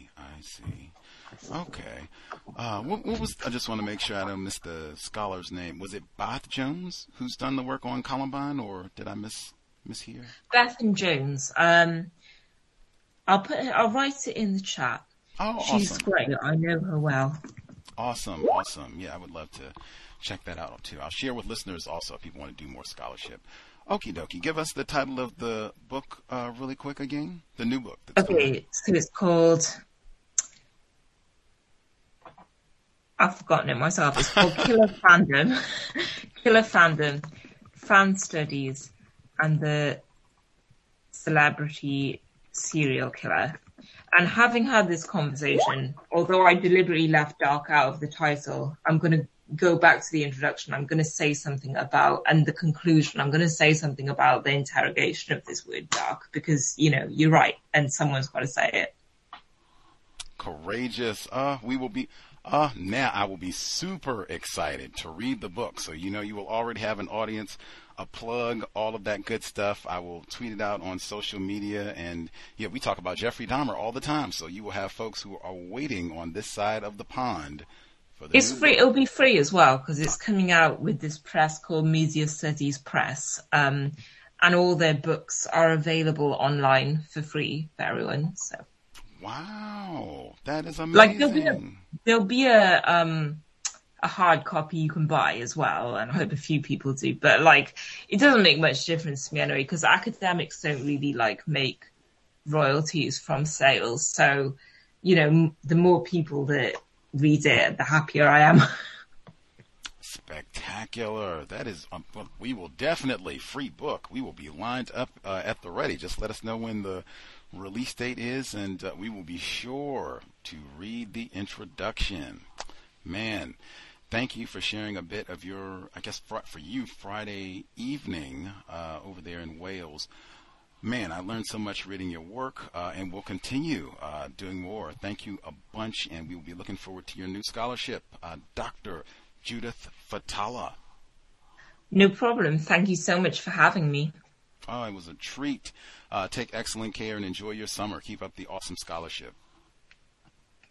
Okay. 1.52 2.08
Uh, 2.56 2.82
what, 2.82 3.06
what, 3.06 3.20
was, 3.20 3.36
I 3.46 3.50
just 3.50 3.68
want 3.68 3.80
to 3.82 3.86
make 3.86 4.00
sure 4.00 4.18
I 4.18 4.28
don't 4.28 4.44
miss 4.44 4.60
the 4.60 4.94
scholar's 4.96 5.52
name. 5.52 5.80
Was 5.80 5.94
it 5.94 6.04
Beth 6.18 6.50
Jones 6.50 7.08
who's 7.16 7.36
done 7.36 7.56
the 7.56 7.64
work 7.64 7.86
on 7.86 8.04
Columbine 8.04 8.60
or 8.60 8.92
did 8.96 9.08
I 9.08 9.16
miss, 9.16 9.54
miss 9.86 10.02
here? 10.02 10.26
Bethan 10.54 10.94
Jones. 10.94 11.52
Um, 11.58 12.12
I'll 13.28 13.40
put 13.40 13.58
I'll 13.58 13.92
write 13.92 14.28
it 14.28 14.36
in 14.38 14.54
the 14.54 14.62
chat. 14.62 15.04
Oh, 15.40 15.64
She's 15.66 15.92
awesome. 15.92 16.04
great. 16.04 16.30
I 16.42 16.56
know 16.56 16.80
her 16.80 17.00
well. 17.00 17.42
Awesome. 17.98 18.46
Awesome. 18.46 18.96
Yeah, 18.98 19.14
I 19.14 19.18
would 19.18 19.32
love 19.32 19.52
to 19.52 19.74
check 20.22 20.44
that 20.46 20.58
out 20.58 20.84
too. 20.84 21.00
I'll 21.02 21.10
share 21.10 21.34
with 21.34 21.46
listeners 21.46 21.88
also 21.88 22.16
if 22.16 22.22
people 22.22 22.42
want 22.42 22.58
to 22.58 22.64
do 22.64 22.70
more 22.70 22.84
scholarship. 22.84 23.42
Okie 23.90 24.14
dokie. 24.14 24.42
Give 24.42 24.58
us 24.58 24.72
the 24.74 24.84
title 24.84 25.20
of 25.20 25.38
the 25.38 25.74
book 25.88 26.24
uh, 26.30 26.52
really 26.60 26.76
quick 26.76 27.00
again. 27.00 27.42
The 27.58 27.66
new 27.66 27.80
book. 27.80 28.00
Okay, 28.18 28.66
so 28.72 28.94
it's 28.94 29.10
called. 29.10 29.66
I've 33.22 33.38
forgotten 33.38 33.70
it 33.70 33.78
myself. 33.78 34.18
It's 34.20 34.32
called 34.32 34.56
Killer 34.56 34.88
Fandom. 34.88 35.56
Killer 36.44 36.64
Fandom, 36.64 37.24
Fan 37.74 38.18
Studies, 38.18 38.92
and 39.38 39.60
the 39.60 40.02
Celebrity 41.12 42.24
Serial 42.52 43.12
Killer. 43.12 43.60
And 44.12 44.28
having 44.28 44.66
had 44.66 44.88
this 44.88 45.06
conversation, 45.06 45.94
although 46.12 46.48
I 46.48 46.56
deliberately 46.56 47.08
left 47.10 47.40
dark 47.40 47.70
out 47.70 47.94
of 47.94 48.00
the 48.00 48.08
title, 48.08 48.76
I'm 48.88 48.98
going 48.98 49.12
to 49.12 49.28
go 49.56 49.78
back 49.78 50.02
to 50.02 50.12
the 50.12 50.24
introduction, 50.24 50.74
I'm 50.74 50.88
going 50.88 50.98
to 50.98 51.06
say 51.06 51.36
something 51.36 51.76
about, 51.76 52.24
and 52.26 52.44
the 52.44 52.54
conclusion, 52.54 53.22
I'm 53.22 53.30
going 53.30 53.42
to 53.42 53.50
say 53.50 53.76
something 53.76 54.10
about 54.10 54.46
the 54.46 54.52
interrogation 54.52 55.38
of 55.38 55.46
this 55.46 55.68
word 55.68 55.90
dark 55.92 56.30
because, 56.32 56.74
you 56.78 56.90
know, 56.90 57.06
you're 57.08 57.30
right 57.30 57.56
and 57.74 57.94
someone's 57.94 58.30
got 58.30 58.40
to 58.40 58.48
say 58.48 58.70
it. 58.74 58.96
Courageous. 60.38 61.28
Uh, 61.32 61.60
we 61.62 61.78
will 61.78 61.90
be, 61.90 62.10
uh, 62.44 62.70
now 62.76 63.12
I 63.14 63.26
will 63.26 63.38
be 63.38 63.52
super 63.52 64.24
excited 64.24 64.96
to 64.98 65.10
read 65.10 65.42
the 65.42 65.50
book. 65.50 65.80
So, 65.80 65.92
you 65.92 66.10
know, 66.10 66.22
you 66.22 66.36
will 66.36 66.48
already 66.48 66.80
have 66.80 67.00
an 67.00 67.08
audience, 67.08 67.58
a 67.98 68.06
plug, 68.06 68.66
all 68.74 68.96
of 68.96 69.04
that 69.04 69.26
good 69.26 69.44
stuff. 69.44 69.86
I 69.88 70.00
will 70.00 70.24
tweet 70.30 70.52
it 70.52 70.62
out 70.62 70.82
on 70.82 70.98
social 70.98 71.40
media. 71.40 71.94
And 71.94 72.32
yeah, 72.58 72.68
we 72.68 72.80
talk 72.80 72.98
about 72.98 73.18
Jeffrey 73.18 73.46
Dahmer 73.46 73.76
all 73.76 73.92
the 73.92 74.02
time. 74.02 74.32
So 74.32 74.48
you 74.48 74.64
will 74.64 74.72
have 74.72 74.92
folks 74.92 75.22
who 75.22 75.38
are 75.38 75.54
waiting 75.54 76.18
on 76.18 76.34
this 76.34 76.48
side 76.48 76.84
of 76.84 76.98
the 76.98 77.06
pond 77.06 77.66
for 78.16 78.28
the 78.28 78.38
it's 78.38 78.52
free. 78.52 78.78
It'll 78.78 78.92
be 78.92 79.06
free 79.06 79.38
as 79.38 79.54
well 79.54 79.78
because 79.78 80.00
it's 80.00 80.18
coming 80.18 80.52
out 80.52 80.82
with 80.82 81.00
this 81.00 81.20
press 81.20 81.60
called 81.60 81.86
Media 81.86 82.28
Studies 82.28 82.80
Press, 82.80 83.40
um, 83.52 83.92
and 84.42 84.56
all 84.56 84.76
their 84.76 84.96
books 84.96 85.46
are 85.46 85.72
available 85.72 86.34
online 86.34 87.04
for 87.12 87.22
free 87.22 87.70
for 87.78 87.84
everyone. 87.84 88.36
So. 88.36 88.56
Wow, 89.22 90.36
that 90.46 90.66
is 90.66 90.80
amazing. 90.80 90.98
Like 90.98 91.18
there'll 91.18 91.34
be 91.34 91.48
a, 91.48 91.62
there'll 92.06 92.26
be 92.26 92.46
a 92.48 92.82
um 92.86 93.42
a 94.04 94.08
hard 94.08 94.44
copy 94.44 94.78
you 94.78 94.90
can 94.90 95.08
buy 95.08 95.36
as 95.36 95.56
well, 95.56 95.96
and 95.96 96.10
I 96.10 96.14
hope 96.14 96.32
a 96.32 96.38
few 96.38 96.62
people 96.62 96.94
do. 96.94 97.14
But 97.14 97.42
like, 97.42 97.76
it 98.10 98.20
doesn't 98.20 98.42
make 98.42 98.60
much 98.60 98.86
difference 98.86 99.30
to 99.30 99.36
me 99.36 99.42
anyway 99.42 99.64
because 99.64 99.84
academics 99.84 100.62
don't 100.62 100.86
really 100.86 101.14
like 101.14 101.48
make 101.48 101.86
royalties 102.48 103.20
from 103.20 103.46
sales. 103.46 104.08
So, 104.08 104.56
you 105.04 105.16
know, 105.16 105.56
the 105.64 105.76
more 105.76 106.04
people 106.04 106.46
that 106.46 106.76
read 107.14 107.46
it, 107.46 107.78
the 107.78 107.84
happier 107.84 108.28
I 108.28 108.40
am. 108.42 108.62
Spectacular. 110.02 111.46
That 111.46 111.68
is, 111.68 111.88
um, 111.92 112.04
we 112.40 112.54
will 112.54 112.70
definitely, 112.70 113.38
free 113.38 113.70
book. 113.70 114.08
We 114.10 114.22
will 114.22 114.34
be 114.34 114.50
lined 114.50 114.92
up 114.94 115.10
uh, 115.24 115.42
at 115.46 115.62
the 115.62 115.70
ready. 115.70 115.96
Just 115.96 116.20
let 116.20 116.30
us 116.30 116.44
know 116.44 116.58
when 116.58 116.84
the 116.84 117.04
release 117.54 117.94
date 117.94 118.20
is, 118.20 118.54
and 118.54 118.84
uh, 118.84 118.92
we 118.98 119.10
will 119.10 119.24
be 119.24 119.38
sure 119.38 120.22
to 120.46 120.58
read 120.78 121.14
the 121.14 121.30
introduction. 121.34 122.42
Man, 123.04 123.56
thank 124.10 124.38
you 124.38 124.48
for 124.48 124.62
sharing 124.62 124.98
a 124.98 125.02
bit 125.02 125.30
of 125.30 125.44
your, 125.44 125.90
I 125.96 126.00
guess, 126.02 126.20
for, 126.20 126.42
for 126.46 126.60
you, 126.60 126.86
Friday 126.86 127.66
evening 127.76 128.52
uh, 128.70 129.00
over 129.06 129.22
there 129.22 129.40
in 129.40 129.60
Wales. 129.60 130.08
Man, 130.84 131.12
I 131.12 131.20
learned 131.20 131.46
so 131.46 131.60
much 131.60 131.86
reading 131.86 132.10
your 132.10 132.22
work, 132.22 132.72
uh, 132.74 132.94
and 132.96 133.14
we'll 133.14 133.22
continue 133.22 133.94
uh, 134.02 134.30
doing 134.36 134.60
more. 134.60 134.92
Thank 134.94 135.28
you 135.28 135.38
a 135.46 135.52
bunch, 135.74 136.08
and 136.10 136.28
we 136.28 136.36
will 136.36 136.42
be 136.42 136.56
looking 136.56 136.78
forward 136.78 137.06
to 137.08 137.20
your 137.20 137.28
new 137.28 137.44
scholarship, 137.44 138.04
uh, 138.24 138.38
Dr. 138.56 139.04
Judith 139.44 139.90
Fathallah. 140.10 140.74
No 141.92 142.10
problem. 142.10 142.58
Thank 142.58 142.88
you 142.90 142.96
so 142.96 143.20
much 143.20 143.42
for 143.42 143.52
having 143.52 143.92
me. 143.92 144.14
Oh, 144.68 144.84
it 144.84 144.94
was 144.94 145.08
a 145.08 145.14
treat. 145.14 145.72
Uh, 146.12 146.28
take 146.28 146.52
excellent 146.54 146.94
care 146.94 147.16
and 147.16 147.26
enjoy 147.26 147.52
your 147.52 147.68
summer. 147.68 148.00
Keep 148.00 148.22
up 148.22 148.36
the 148.36 148.48
awesome 148.48 148.78
scholarship. 148.78 149.34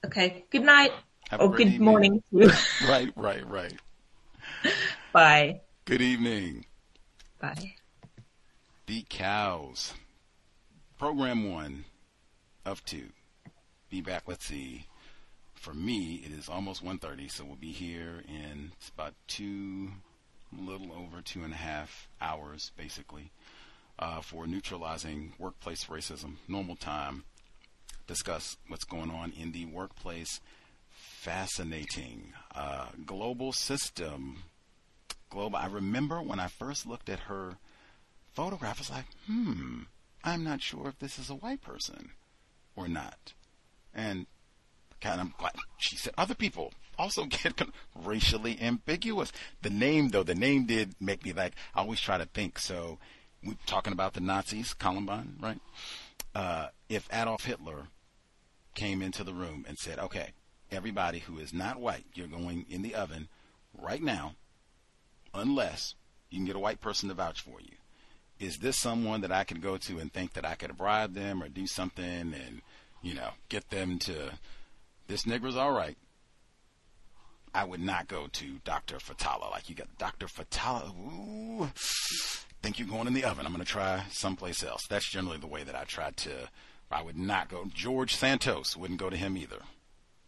Okay. 0.05 0.45
Good 0.51 0.62
night. 0.62 0.93
Have 1.31 1.41
or 1.41 1.51
good 1.51 1.69
evening. 1.69 1.85
morning. 1.85 2.23
right, 2.33 3.12
right, 3.17 3.47
right. 3.49 3.75
Bye. 5.12 5.61
Good 5.85 6.03
evening. 6.03 6.67
Bye. 7.41 7.75
The 8.87 9.05
cows. 9.09 9.95
Program 10.99 11.51
one 11.53 11.85
of 12.65 12.85
two. 12.85 13.09
Be 13.91 14.01
back. 14.01 14.25
Let's 14.27 14.45
see. 14.45 14.87
For 15.55 15.75
me, 15.75 16.23
it 16.25 16.33
is 16.33 16.49
almost 16.49 16.85
1.30, 16.85 17.31
so 17.31 17.45
we'll 17.45 17.57
be 17.57 17.71
here 17.71 18.25
in 18.27 18.73
about 18.97 19.15
two, 19.29 19.91
a 20.59 20.62
little 20.62 20.91
over 20.93 21.21
two 21.21 21.43
and 21.45 21.53
a 21.53 21.57
half 21.57 22.09
hours, 22.21 22.73
basically, 22.79 23.31
uh, 24.01 24.21
for 24.23 24.47
neutralizing 24.47 25.35
workplace 25.39 25.85
racism. 25.85 26.37
Normal 26.49 26.75
time. 26.75 27.25
Discuss 28.07 28.57
what's 28.67 28.85
going 28.85 29.11
on 29.11 29.33
in 29.39 29.53
the 29.53 29.67
workplace. 29.67 30.41
Fascinating. 30.91 32.33
Uh, 32.55 32.87
global 33.07 33.53
system. 33.53 34.43
Global. 35.29 35.57
I 35.57 35.67
remember 35.67 36.21
when 36.21 36.41
I 36.41 36.49
first 36.49 36.87
looked 36.87 37.09
at 37.09 37.21
her 37.21 37.59
photograph, 38.33 38.79
I 38.79 38.81
was 38.81 38.91
like, 38.91 39.07
hmm, 39.27 39.83
I'm 40.25 40.43
not 40.43 40.63
sure 40.63 40.89
if 40.89 40.99
this 40.99 41.19
is 41.19 41.31
a 41.31 41.35
white 41.35 41.61
person 41.61 42.11
or 42.75 42.89
not. 42.89 43.35
And 43.95 44.27
kind 45.01 45.21
of 45.21 45.37
glad 45.39 45.53
she 45.79 45.97
said 45.97 46.13
other 46.19 46.35
people 46.35 46.73
also 46.99 47.25
get 47.27 47.61
racially 47.95 48.59
ambiguous. 48.61 49.33
The 49.63 49.71
name, 49.71 50.09
though, 50.09 50.23
the 50.23 50.35
name 50.35 50.67
did 50.67 50.95
make 51.01 51.25
me 51.25 51.33
like, 51.33 51.55
I 51.75 51.81
always 51.81 52.01
try 52.01 52.19
to 52.19 52.27
think. 52.27 52.59
So, 52.59 52.99
we're 53.45 53.55
talking 53.67 53.93
about 53.93 54.15
the 54.15 54.21
Nazis, 54.21 54.75
Columbine, 54.75 55.37
right? 55.41 55.61
Uh, 56.35 56.69
if 56.89 57.09
Adolf 57.12 57.45
Hitler 57.45 57.89
came 58.75 59.03
into 59.03 59.25
the 59.25 59.33
room 59.33 59.65
and 59.69 59.79
said, 59.79 59.99
okay, 59.99 60.33
everybody 60.71 61.21
who 61.21 61.39
is 61.39 61.53
not 61.53 61.81
white, 61.81 62.05
you're 62.15 62.27
going 62.27 62.67
in 62.69 62.83
the 62.83 62.95
oven 62.95 63.29
right 63.77 64.03
now, 64.03 64.35
unless 65.35 65.95
you 66.31 66.39
can 66.39 66.47
get 66.47 66.57
a 66.57 66.61
white 66.61 66.81
person 66.81 67.09
to 67.09 67.15
vouch 67.15 67.41
for 67.41 67.61
you. 67.61 67.77
Is 68.39 68.59
this 68.59 68.79
someone 68.79 69.21
that 69.21 69.33
I 69.33 69.45
could 69.45 69.61
go 69.61 69.77
to 69.77 69.99
and 69.99 70.12
think 70.12 70.33
that 70.35 70.47
I 70.47 70.55
could 70.55 70.77
bribe 70.77 71.15
them 71.15 71.43
or 71.43 71.49
do 71.49 71.67
something 71.67 72.05
and, 72.05 72.62
you 73.03 73.15
know, 73.15 73.31
get 73.49 73.69
them 73.71 73.99
to, 74.01 74.33
this 75.09 75.25
nigger's 75.25 75.57
all 75.57 75.73
right. 75.73 75.97
I 77.53 77.65
would 77.65 77.81
not 77.81 78.07
go 78.07 78.29
to 78.33 78.61
Dr. 78.65 78.97
Fathallah. 78.97 79.51
Like 79.51 79.69
you 79.69 79.75
got 79.75 79.99
Dr. 79.99 80.27
Fathallah. 80.27 80.95
Ooh, 80.97 81.69
think 82.62 82.78
you're 82.78 82.89
going 82.89 83.07
in 83.07 83.15
the 83.15 83.24
oven. 83.24 83.47
I'm 83.47 83.53
going 83.53 83.65
to 83.65 83.70
try 83.70 84.05
someplace 84.11 84.62
else. 84.62 84.87
That's 84.87 85.09
generally 85.09 85.39
the 85.39 85.47
way 85.47 85.62
that 85.65 85.74
I 85.74 85.85
try 85.85 86.11
to. 86.11 86.49
I 86.91 87.03
would 87.03 87.16
not 87.16 87.49
go. 87.49 87.66
George 87.73 88.16
Santos 88.16 88.77
wouldn't 88.77 88.99
go 89.01 89.11
to 89.11 89.16
him 89.16 89.37
either. 89.37 89.62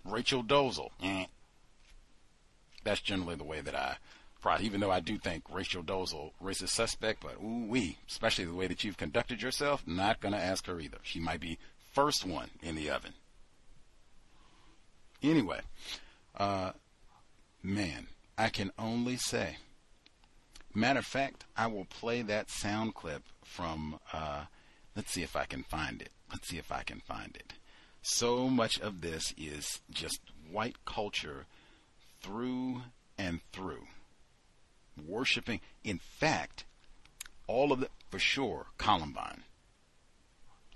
Rachel 0.05 0.43
Dolezal. 0.43 0.91
Eh. 1.03 1.27
That's 2.85 3.01
generally 3.01 3.35
the 3.35 3.45
way 3.45 3.61
that 3.61 3.75
I 3.75 3.97
pride. 4.41 4.61
Even 4.61 4.81
though 4.81 4.91
I 4.91 5.01
do 5.01 5.19
think 5.19 5.45
Rachel 5.51 5.83
Dolezal 5.83 6.33
racist 6.43 6.71
suspect, 6.71 7.23
but 7.23 7.37
ooh 7.43 7.67
wee, 7.69 7.99
especially 8.09 8.45
the 8.45 8.55
way 8.55 8.67
that 8.67 8.85
you've 8.85 8.97
conducted 8.97 9.43
yourself, 9.43 9.87
not 9.87 10.21
going 10.21 10.35
to 10.35 10.41
ask 10.41 10.67
her 10.67 10.81
either. 10.81 10.99
She 11.03 11.21
might 11.21 11.41
be 11.41 11.59
first 11.93 12.25
one 12.27 12.51
in 12.63 12.75
the 12.75 12.91
oven. 12.91 13.13
Anyway, 15.23 15.61
uh, 16.37 16.73
man, 17.63 18.09
I 18.37 18.49
can 18.49 18.73
only 18.79 19.17
say. 19.17 19.59
Matter 20.75 21.01
of 21.01 21.07
fact, 21.07 21.45
I 21.57 21.67
will 21.67 21.85
play 21.85 22.23
that 22.23 22.51
sound 22.51 22.95
clip 22.95 23.23
from. 23.45 23.99
Uh, 24.13 24.45
let's 24.97 25.13
see 25.13 25.23
if 25.23 25.37
I 25.37 25.45
can 25.45 25.63
find 25.63 26.01
it. 26.01 26.11
Let's 26.31 26.49
see 26.49 26.59
if 26.59 26.73
I 26.73 26.83
can 26.83 27.01
find 27.01 27.37
it. 27.37 27.53
So 28.01 28.49
much 28.49 28.81
of 28.81 29.01
this 29.01 29.35
is 29.37 29.81
just 29.91 30.21
white 30.51 30.85
culture 30.85 31.47
through 32.21 32.83
and 33.19 33.41
through. 33.53 33.87
Worshipping. 35.07 35.61
In 35.85 35.99
fact, 35.99 36.65
all 37.47 37.73
of 37.73 37.81
the, 37.81 37.89
for 38.11 38.19
sure, 38.19 38.67
Columbine. 38.79 39.45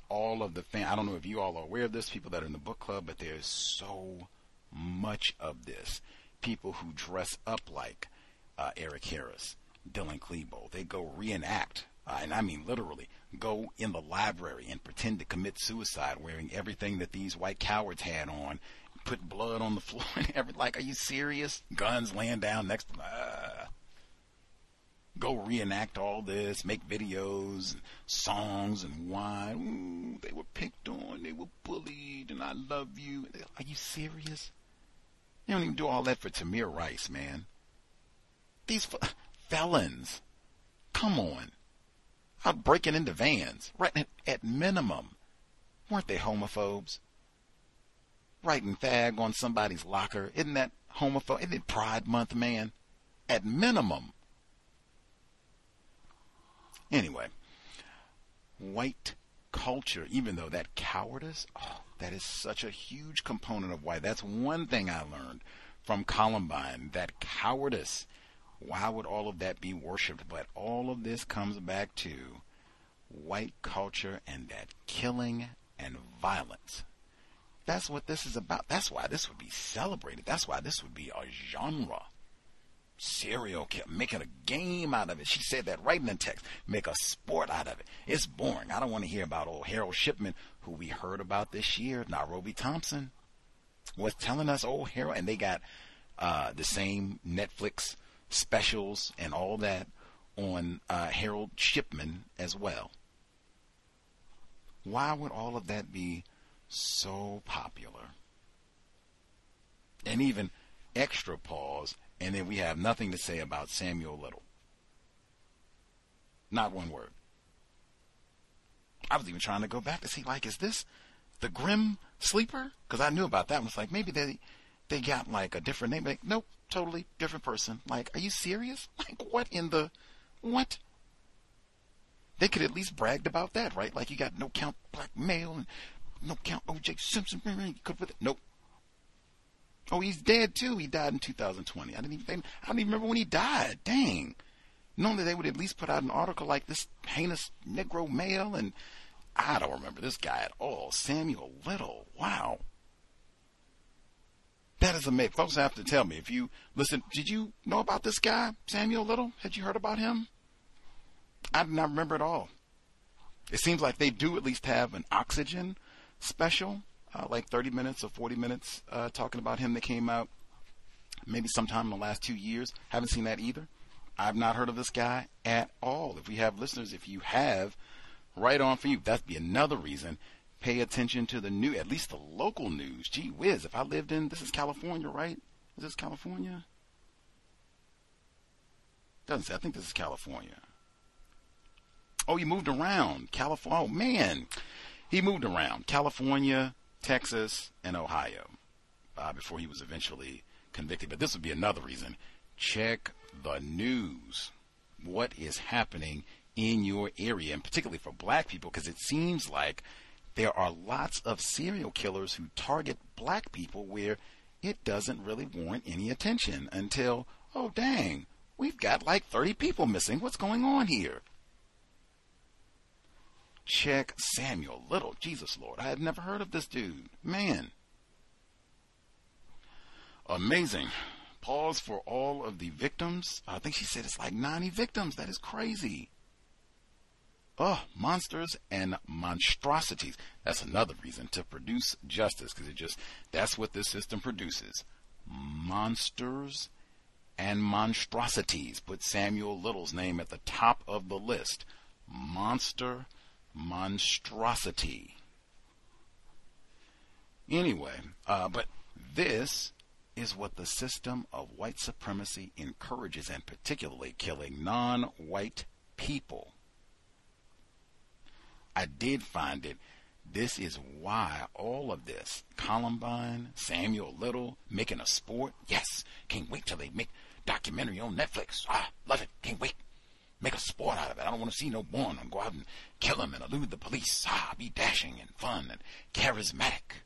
All 0.09 0.43
of 0.43 0.55
the 0.55 0.63
fan, 0.63 0.87
I 0.87 0.95
don't 0.95 1.07
know 1.07 1.17
if 1.17 1.27
you 1.27 1.41
all 1.41 1.57
are 1.57 1.65
aware 1.65 1.85
of 1.85 1.93
this, 1.93 2.11
people 2.11 2.31
that 2.31 2.43
are 2.43 2.47
in 2.47 2.53
the 2.53 2.59
book 2.59 2.79
club, 2.79 3.05
but 3.07 3.19
there's 3.19 3.47
so 3.47 4.29
much 4.73 5.35
of 5.41 5.67
this. 5.67 6.01
People 6.43 6.75
who 6.75 6.93
dress 6.93 7.39
up 7.47 7.63
like 7.73 8.09
uh, 8.57 8.71
Eric 8.77 9.07
Harris, 9.07 9.57
Dylan 9.93 10.19
Klebold, 10.19 10.73
they 10.73 10.85
go 10.85 11.13
reenact, 11.17 11.87
uh, 12.07 12.19
and 12.23 12.33
I 12.33 12.41
mean 12.43 12.65
literally, 12.67 13.09
go 13.39 13.73
in 13.77 13.93
the 13.93 14.01
library 14.01 14.67
and 14.71 14.83
pretend 14.83 15.19
to 15.19 15.25
commit 15.25 15.59
suicide 15.59 16.17
wearing 16.21 16.51
everything 16.53 16.99
that 16.99 17.13
these 17.13 17.37
white 17.37 17.59
cowards 17.59 18.03
had 18.03 18.29
on, 18.29 18.61
put 19.05 19.29
blood 19.29 19.63
on 19.63 19.75
the 19.75 19.81
floor 19.83 20.05
and 20.17 20.31
everything. 20.35 20.59
Like, 20.59 20.77
are 20.79 20.83
you 20.83 20.95
serious? 20.95 21.63
Guns 21.75 22.15
laying 22.15 22.41
down 22.41 22.67
next 22.69 22.93
to 22.93 23.01
uh, 23.01 23.67
Go 25.19 25.35
reenact 25.35 25.97
all 25.97 26.21
this, 26.21 26.65
make 26.65 26.87
videos, 26.87 27.73
and 27.73 27.83
songs, 28.07 28.85
and 28.85 29.09
wine. 29.09 29.57
Ooh, 29.57 30.19
they 30.21 30.33
were 30.35 30.45
picked 30.53 30.89
on, 30.91 31.23
they 31.23 31.33
were 31.33 31.47
bullied, 31.65 32.31
and 32.31 32.43
I 32.43 32.53
love 32.53 32.99
you. 32.99 33.27
Are 33.59 33.63
you 33.67 33.75
serious? 33.75 34.51
You 35.47 35.55
don't 35.55 35.63
even 35.63 35.75
do 35.75 35.87
all 35.87 36.03
that 36.03 36.19
for 36.19 36.29
Tamir 36.29 36.71
Rice, 36.71 37.09
man. 37.09 37.47
These 38.67 38.89
f- 38.93 39.15
felons. 39.49 40.23
Come 40.93 41.19
on. 41.19 41.53
Out 42.45 42.63
breaking 42.63 42.95
into 42.95 43.13
vans, 43.13 43.73
right 43.79 43.93
at, 43.97 44.09
at 44.27 44.45
minimum. 44.45 45.17
Weren't 45.91 46.07
they 46.07 46.17
homophobes? 46.17 46.99
Writing 48.43 48.77
fag 48.77 49.19
on 49.19 49.33
somebody's 49.33 49.85
locker. 49.85 50.31
Isn't 50.35 50.55
that 50.55 50.71
homophobe? 50.97 51.41
Isn't 51.41 51.55
it 51.55 51.67
Pride 51.67 52.07
Month, 52.07 52.35
man? 52.35 52.73
At 53.29 53.45
minimum. 53.45 54.13
Anyway, 56.93 57.27
white 58.59 59.15
culture, 59.51 60.07
even 60.11 60.37
though 60.37 60.49
that 60.49 60.75
cowardice, 60.77 61.47
oh, 61.61 61.81
that 61.99 62.13
is 62.13 62.23
such 62.23 62.63
a 62.63 62.71
huge 62.71 63.25
component 63.25 63.73
of 63.73 63.83
why. 63.83 63.99
That's 63.99 64.23
one 64.23 64.67
thing 64.67 64.89
I 64.89 65.03
learned 65.03 65.41
from 65.83 66.05
Columbine. 66.05 66.91
That 66.93 67.19
cowardice. 67.21 68.07
Why 68.59 68.89
would 68.89 69.07
all 69.07 69.29
of 69.29 69.39
that 69.41 69.61
be 69.61 69.75
worshipped? 69.75 70.29
But 70.29 70.47
all 70.55 70.91
of 70.91 71.03
this 71.03 71.25
comes 71.25 71.59
back 71.59 71.95
to 71.97 72.41
white 73.09 73.55
culture 73.63 74.21
and 74.27 74.49
that 74.49 74.69
killing 74.87 75.49
and 75.79 75.97
violence. 76.21 76.85
That's 77.67 77.91
what 77.91 78.07
this 78.07 78.27
is 78.27 78.37
about. 78.37 78.69
That's 78.69 78.91
why 78.91 79.07
this 79.09 79.29
would 79.29 79.39
be 79.39 79.51
celebrated. 79.51 80.25
That's 80.25 80.47
why 80.47 80.61
this 80.61 80.83
would 80.83 80.95
be 80.95 81.11
a 81.11 81.25
genre. 81.31 82.03
Serial 82.99 83.67
killer, 83.67 83.85
making 83.91 84.23
a 84.23 84.47
game 84.47 84.95
out 84.95 85.11
of 85.11 85.21
it. 85.21 85.27
She 85.27 85.43
said 85.43 85.67
that 85.67 85.85
right 85.85 86.01
in 86.01 86.07
the 86.07 86.15
text. 86.15 86.47
Make 86.67 86.87
a 86.87 86.95
sport 86.95 87.51
out 87.51 87.67
of 87.67 87.79
it. 87.79 87.87
It's 88.07 88.27
boring. 88.27 88.71
I 88.71 88.81
don't 88.81 88.91
want 88.91 89.05
to 89.05 89.11
hear 89.11 89.25
about 89.25 89.49
old 89.49 89.67
Harold 89.67 89.95
Shipman, 89.95 90.35
who 90.63 90.71
we 90.71 90.87
heard 90.87 91.21
about 91.21 91.53
this 91.53 91.79
year. 91.79 92.07
Nairobi 92.09 92.53
Thompson 92.53 93.11
was 93.99 94.15
telling 94.15 94.49
us 94.49 94.65
old 94.65 94.89
Harold, 94.91 95.17
and 95.17 95.29
they 95.29 95.37
got 95.37 95.61
uh, 96.19 96.53
the 96.55 96.65
same 96.65 97.21
Netflix 97.27 97.97
specials 98.29 99.13
and 99.19 99.33
all 99.33 99.57
that 99.59 99.87
on 100.37 100.81
uh, 100.89 101.07
Harold 101.07 101.51
Shipman 101.57 102.25
as 102.39 102.57
well. 102.57 102.91
Why 104.85 105.13
would 105.13 105.33
all 105.33 105.57
of 105.57 105.67
that 105.67 105.93
be 105.93 106.25
so 106.69 107.43
popular? 107.45 108.15
And 110.05 110.23
even 110.23 110.51
extra 110.95 111.37
pause, 111.37 111.97
and 112.21 112.35
then 112.35 112.47
we 112.47 112.57
have 112.59 112.79
nothing 112.79 113.11
to 113.11 113.19
say 113.19 113.41
about 113.41 113.69
Samuel 113.69 114.19
Little. 114.19 114.43
Not 116.51 116.73
one 116.73 116.91
word. 116.91 117.11
I 119.11 119.17
was 119.17 119.29
even 119.29 119.41
trying 119.41 119.63
to 119.63 119.69
go 119.69 119.81
back 119.81 120.01
to 120.03 120.09
see, 120.09 120.23
like, 120.23 120.47
is 120.47 120.59
this 120.59 120.85
the 121.41 121.49
Grim 121.49 121.99
Sleeper? 122.19 122.73
Because 122.89 123.01
I 123.01 123.11
knew 123.11 123.25
about 123.25 123.49
that 123.49 123.61
one. 123.61 123.69
It's 123.69 123.77
like 123.77 123.93
maybe 123.93 124.13
they 124.13 124.39
they 124.89 125.01
got 125.01 125.31
like 125.31 125.55
a 125.55 125.61
different 125.61 125.93
name. 125.93 126.05
Like, 126.05 126.25
nope, 126.25 126.47
totally 126.71 127.07
different 127.19 127.45
person. 127.45 127.81
Like, 127.89 128.11
are 128.15 128.21
you 128.21 128.31
serious? 128.31 128.89
Like, 128.99 129.23
what 129.31 129.49
in 129.51 129.71
the 129.71 129.91
what? 130.41 130.79
They 132.39 132.49
could 132.49 132.63
at 132.63 132.75
least 132.75 132.97
bragged 132.97 133.27
about 133.27 133.55
that, 133.55 133.75
right? 133.75 133.95
Like, 133.95 134.11
you 134.11 134.17
got 134.17 134.39
no 134.39 134.51
count 134.51 134.77
black 134.93 135.11
male 135.17 135.55
and 135.55 135.67
no 136.21 136.37
count 136.45 136.63
O.J. 136.69 136.97
Simpson. 136.99 137.41
Could 137.85 137.99
put 137.99 138.11
it. 138.11 138.17
Nope. 138.21 138.39
Oh, 139.91 140.01
he's 140.01 140.21
dead 140.21 140.55
too. 140.55 140.77
He 140.77 140.87
died 140.87 141.13
in 141.13 141.19
2020. 141.19 141.95
I 141.95 142.01
didn't 142.01 142.13
even, 142.13 142.43
I 142.63 142.67
don't 142.67 142.79
even 142.79 142.93
remember 142.93 143.07
when 143.09 143.17
he 143.17 143.25
died. 143.25 143.79
Dang. 143.85 144.35
Normally 144.97 145.25
they 145.25 145.35
would 145.35 145.47
at 145.47 145.57
least 145.57 145.79
put 145.79 145.91
out 145.91 146.03
an 146.03 146.11
article 146.11 146.47
like 146.47 146.67
this 146.67 146.89
heinous 147.07 147.51
Negro 147.69 148.11
male, 148.11 148.55
and 148.55 148.73
I 149.37 149.59
don't 149.59 149.73
remember 149.73 150.01
this 150.01 150.17
guy 150.17 150.41
at 150.45 150.53
all. 150.59 150.91
Samuel 150.91 151.53
Little. 151.65 152.07
Wow. 152.19 152.59
That 154.81 154.95
is 154.95 155.07
amazing. 155.07 155.33
Folks 155.33 155.57
have 155.57 155.75
to 155.77 155.85
tell 155.85 156.05
me 156.05 156.19
if 156.19 156.31
you 156.31 156.51
listen. 156.75 157.03
Did 157.13 157.29
you 157.29 157.53
know 157.65 157.79
about 157.79 158.03
this 158.03 158.19
guy, 158.19 158.53
Samuel 158.67 159.05
Little? 159.05 159.33
Had 159.41 159.57
you 159.57 159.63
heard 159.63 159.77
about 159.77 159.99
him? 159.99 160.29
I 161.55 161.65
do 161.65 161.71
not 161.71 161.91
remember 161.91 162.15
at 162.15 162.21
all. 162.21 162.49
It 163.51 163.61
seems 163.61 163.81
like 163.81 163.99
they 163.99 164.11
do 164.11 164.37
at 164.37 164.45
least 164.45 164.67
have 164.67 164.93
an 164.95 165.05
oxygen 165.11 165.79
special, 166.19 166.83
uh, 167.15 167.27
like 167.31 167.49
30 167.49 167.71
minutes 167.71 168.03
or 168.05 168.11
40 168.11 168.35
minutes, 168.37 168.83
uh, 168.91 169.09
talking 169.09 169.39
about 169.39 169.61
him 169.61 169.75
that 169.75 169.83
came 169.83 170.11
out 170.11 170.29
maybe 171.27 171.49
sometime 171.49 171.87
in 171.87 171.91
the 171.91 171.97
last 171.97 172.23
two 172.23 172.35
years. 172.35 172.73
Haven't 172.89 173.09
seen 173.09 173.25
that 173.25 173.41
either. 173.41 173.69
I've 174.19 174.37
not 174.37 174.57
heard 174.57 174.69
of 174.69 174.77
this 174.77 174.91
guy 174.91 175.29
at 175.45 175.71
all. 175.83 176.17
If 176.19 176.29
we 176.29 176.37
have 176.37 176.59
listeners, 176.59 176.93
if 176.93 177.09
you 177.09 177.21
have, 177.21 177.77
right 178.35 178.61
on 178.61 178.77
for 178.77 178.89
you. 178.89 178.99
That'd 179.03 179.27
be 179.27 179.37
another 179.37 179.77
reason. 179.77 180.19
Pay 180.67 180.81
attention 180.81 181.27
to 181.27 181.41
the 181.41 181.49
new, 181.49 181.77
at 181.77 181.87
least 181.87 182.11
the 182.11 182.17
local 182.17 182.71
news. 182.71 183.09
Gee 183.09 183.29
whiz, 183.29 183.65
if 183.65 183.77
I 183.77 183.83
lived 183.83 184.11
in, 184.11 184.31
this 184.31 184.43
is 184.43 184.51
California, 184.51 185.07
right? 185.09 185.39
Is 185.79 185.85
this 185.85 185.95
California? 185.95 186.65
Doesn't 189.29 189.45
say. 189.45 189.55
I 189.55 189.59
think 189.59 189.77
this 189.77 189.87
is 189.87 189.93
California. 189.93 190.57
Oh, 192.27 192.35
he 192.35 192.45
moved 192.45 192.67
around. 192.67 193.31
California. 193.31 193.79
Oh, 193.81 193.87
man. 193.87 194.49
He 195.09 195.23
moved 195.23 195.45
around. 195.45 195.87
California, 195.87 196.75
Texas, 197.01 197.71
and 197.85 197.97
Ohio 197.97 198.51
uh, 199.17 199.33
before 199.33 199.61
he 199.61 199.69
was 199.69 199.81
eventually 199.81 200.43
convicted. 200.73 201.11
But 201.11 201.21
this 201.21 201.33
would 201.35 201.43
be 201.43 201.53
another 201.53 201.81
reason. 201.81 202.17
Check 202.57 203.13
the 203.41 203.61
news. 203.61 204.51
What 205.05 205.31
is 205.39 205.59
happening 205.59 206.25
in 206.57 206.83
your 206.83 207.13
area, 207.21 207.55
and 207.55 207.63
particularly 207.63 207.99
for 207.99 208.13
black 208.13 208.49
people, 208.49 208.73
because 208.73 208.89
it 208.89 208.99
seems 208.99 209.49
like 209.49 209.85
there 210.37 210.57
are 210.57 210.71
lots 210.71 211.21
of 211.21 211.41
serial 211.41 211.91
killers 211.91 212.35
who 212.35 212.45
target 212.55 212.99
black 213.17 213.51
people 213.53 213.87
where 213.87 214.19
it 214.63 214.85
doesn't 214.85 215.25
really 215.25 215.47
warrant 215.47 215.85
any 215.87 216.11
attention 216.11 216.69
until, 216.73 217.27
oh, 217.55 217.73
dang, 217.75 218.27
we've 218.57 218.79
got 218.79 219.05
like 219.05 219.25
30 219.25 219.55
people 219.55 219.87
missing. 219.87 220.21
What's 220.21 220.37
going 220.37 220.63
on 220.63 220.87
here? 220.87 221.23
Check 223.65 224.15
Samuel 224.19 224.85
Little. 224.89 225.17
Jesus 225.19 225.59
Lord, 225.61 225.81
I 225.81 225.85
had 225.85 226.01
never 226.01 226.21
heard 226.21 226.41
of 226.41 226.53
this 226.53 226.67
dude. 226.67 227.09
Man. 227.25 227.71
Amazing. 230.27 230.89
Pause 231.41 231.81
for 231.81 232.03
all 232.07 232.45
of 232.45 232.59
the 232.59 232.71
victims. 232.71 233.43
I 233.49 233.59
think 233.59 233.75
she 233.75 233.85
said 233.85 234.05
it's 234.05 234.19
like 234.19 234.33
90 234.33 234.71
victims. 234.71 235.17
That 235.17 235.29
is 235.29 235.39
crazy. 235.39 236.11
Oh, 237.59 237.83
monsters 237.97 238.57
and 238.71 238.99
monstrosities. 239.07 240.17
That's 240.45 240.63
another 240.63 240.95
reason 241.03 241.29
to 241.29 241.43
produce 241.43 241.97
justice 242.07 242.53
because 242.53 242.69
it 242.69 242.75
just, 242.75 242.99
that's 243.33 243.57
what 243.57 243.73
this 243.73 243.89
system 243.89 244.21
produces. 244.21 244.85
Monsters 245.27 246.69
and 247.39 247.63
monstrosities. 247.63 248.81
Put 248.81 249.03
Samuel 249.03 249.59
Little's 249.59 249.95
name 249.95 250.21
at 250.21 250.29
the 250.29 250.41
top 250.45 250.83
of 250.87 251.09
the 251.09 251.19
list. 251.19 251.65
Monster, 252.07 253.07
monstrosity. 253.55 255.17
Anyway, 257.51 257.95
uh, 258.27 258.49
but 258.49 258.67
this 259.15 259.73
is 260.15 260.37
what 260.37 260.57
the 260.57 260.67
system 260.67 261.27
of 261.33 261.49
white 261.57 261.79
supremacy 261.79 262.53
encourages, 262.57 263.31
and 263.31 263.47
particularly 263.47 264.15
killing 264.19 264.63
non 264.63 265.05
white 265.17 265.65
people. 265.97 266.53
I 268.77 268.85
did 268.85 269.23
find 269.23 269.65
it. 269.65 269.79
This 270.31 270.59
is 270.59 270.79
why 271.01 271.47
all 271.55 271.91
of 271.91 272.05
this 272.05 272.45
Columbine, 272.57 273.49
Samuel 273.55 274.15
Little, 274.19 274.59
making 274.69 275.01
a 275.01 275.07
sport. 275.07 275.55
Yes, 275.67 276.05
can't 276.29 276.51
wait 276.51 276.67
till 276.67 276.77
they 276.77 276.91
make 276.91 277.09
documentary 277.47 277.99
on 278.01 278.17
Netflix. 278.17 278.67
Ah, 278.69 278.91
love 279.09 279.23
it. 279.23 279.29
Can't 279.41 279.59
wait. 279.59 279.73
Make 280.43 280.55
a 280.55 280.61
sport 280.61 280.99
out 280.99 281.11
of 281.11 281.19
it. 281.19 281.23
I 281.23 281.31
don't 281.31 281.41
want 281.41 281.53
to 281.53 281.57
see 281.57 281.71
no 281.71 281.83
born 281.83 282.19
go 282.31 282.41
out 282.41 282.53
and 282.53 282.67
kill 283.01 283.17
him 283.17 283.33
and 283.33 283.43
elude 283.43 283.71
the 283.71 283.79
police. 283.79 284.27
Ah, 284.29 284.53
be 284.59 284.69
dashing 284.69 285.15
and 285.21 285.31
fun 285.39 285.69
and 285.71 285.81
charismatic, 286.13 287.01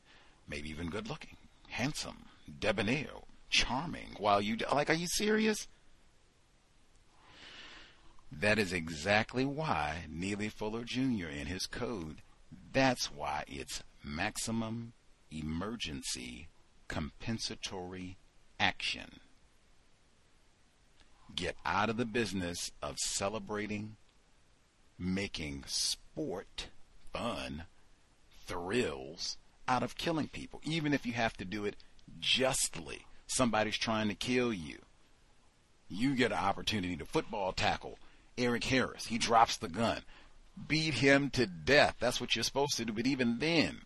maybe 0.49 0.71
even 0.71 0.91
good 0.91 1.09
looking, 1.09 1.37
handsome, 1.69 2.25
debonair, 2.59 3.11
charming. 3.49 4.17
While 4.19 4.41
you 4.41 4.57
like, 4.73 4.91
are 4.91 4.95
you 4.95 5.07
serious? 5.07 5.69
That 8.33 8.59
is 8.59 8.73
exactly 8.73 9.45
why 9.45 10.05
Neely 10.09 10.49
Fuller 10.49 10.85
Jr. 10.85 11.29
in 11.29 11.47
his 11.47 11.67
code, 11.67 12.23
that's 12.73 13.07
why 13.13 13.45
it's 13.49 13.83
maximum 14.05 14.93
emergency 15.31 16.49
compensatory 16.89 18.17
action. 18.59 19.21
Get 21.35 21.57
out 21.65 21.91
of 21.91 21.97
the 21.97 22.05
business 22.05 22.73
of 22.83 22.99
celebrating, 22.99 23.97
making 24.99 25.65
sport, 25.67 26.69
fun, 27.13 27.65
thrills 28.47 29.37
out 29.69 29.83
of 29.83 29.97
killing 29.97 30.29
people, 30.29 30.61
even 30.65 30.93
if 30.93 31.07
you 31.07 31.13
have 31.13 31.37
to 31.37 31.45
do 31.45 31.65
it 31.65 31.77
justly. 32.19 33.07
Somebody's 33.27 33.79
trying 33.79 34.09
to 34.09 34.15
kill 34.15 34.53
you. 34.53 34.79
You 35.89 36.17
get 36.17 36.33
an 36.33 36.39
opportunity 36.39 36.97
to 36.97 37.05
football 37.05 37.53
tackle 37.53 37.99
Eric 38.41 38.65
Harris. 38.65 39.07
He 39.07 39.19
drops 39.19 39.57
the 39.57 39.69
gun. 39.69 40.01
Beat 40.67 40.95
him 40.95 41.31
to 41.31 41.47
death. 41.47 41.97
That's 42.01 42.21
what 42.21 42.35
you're 42.35 42.43
supposed 42.43 42.77
to 42.77 42.85
do. 42.85 42.93
But 42.93 43.07
even 43.07 43.39
then, 43.39 43.83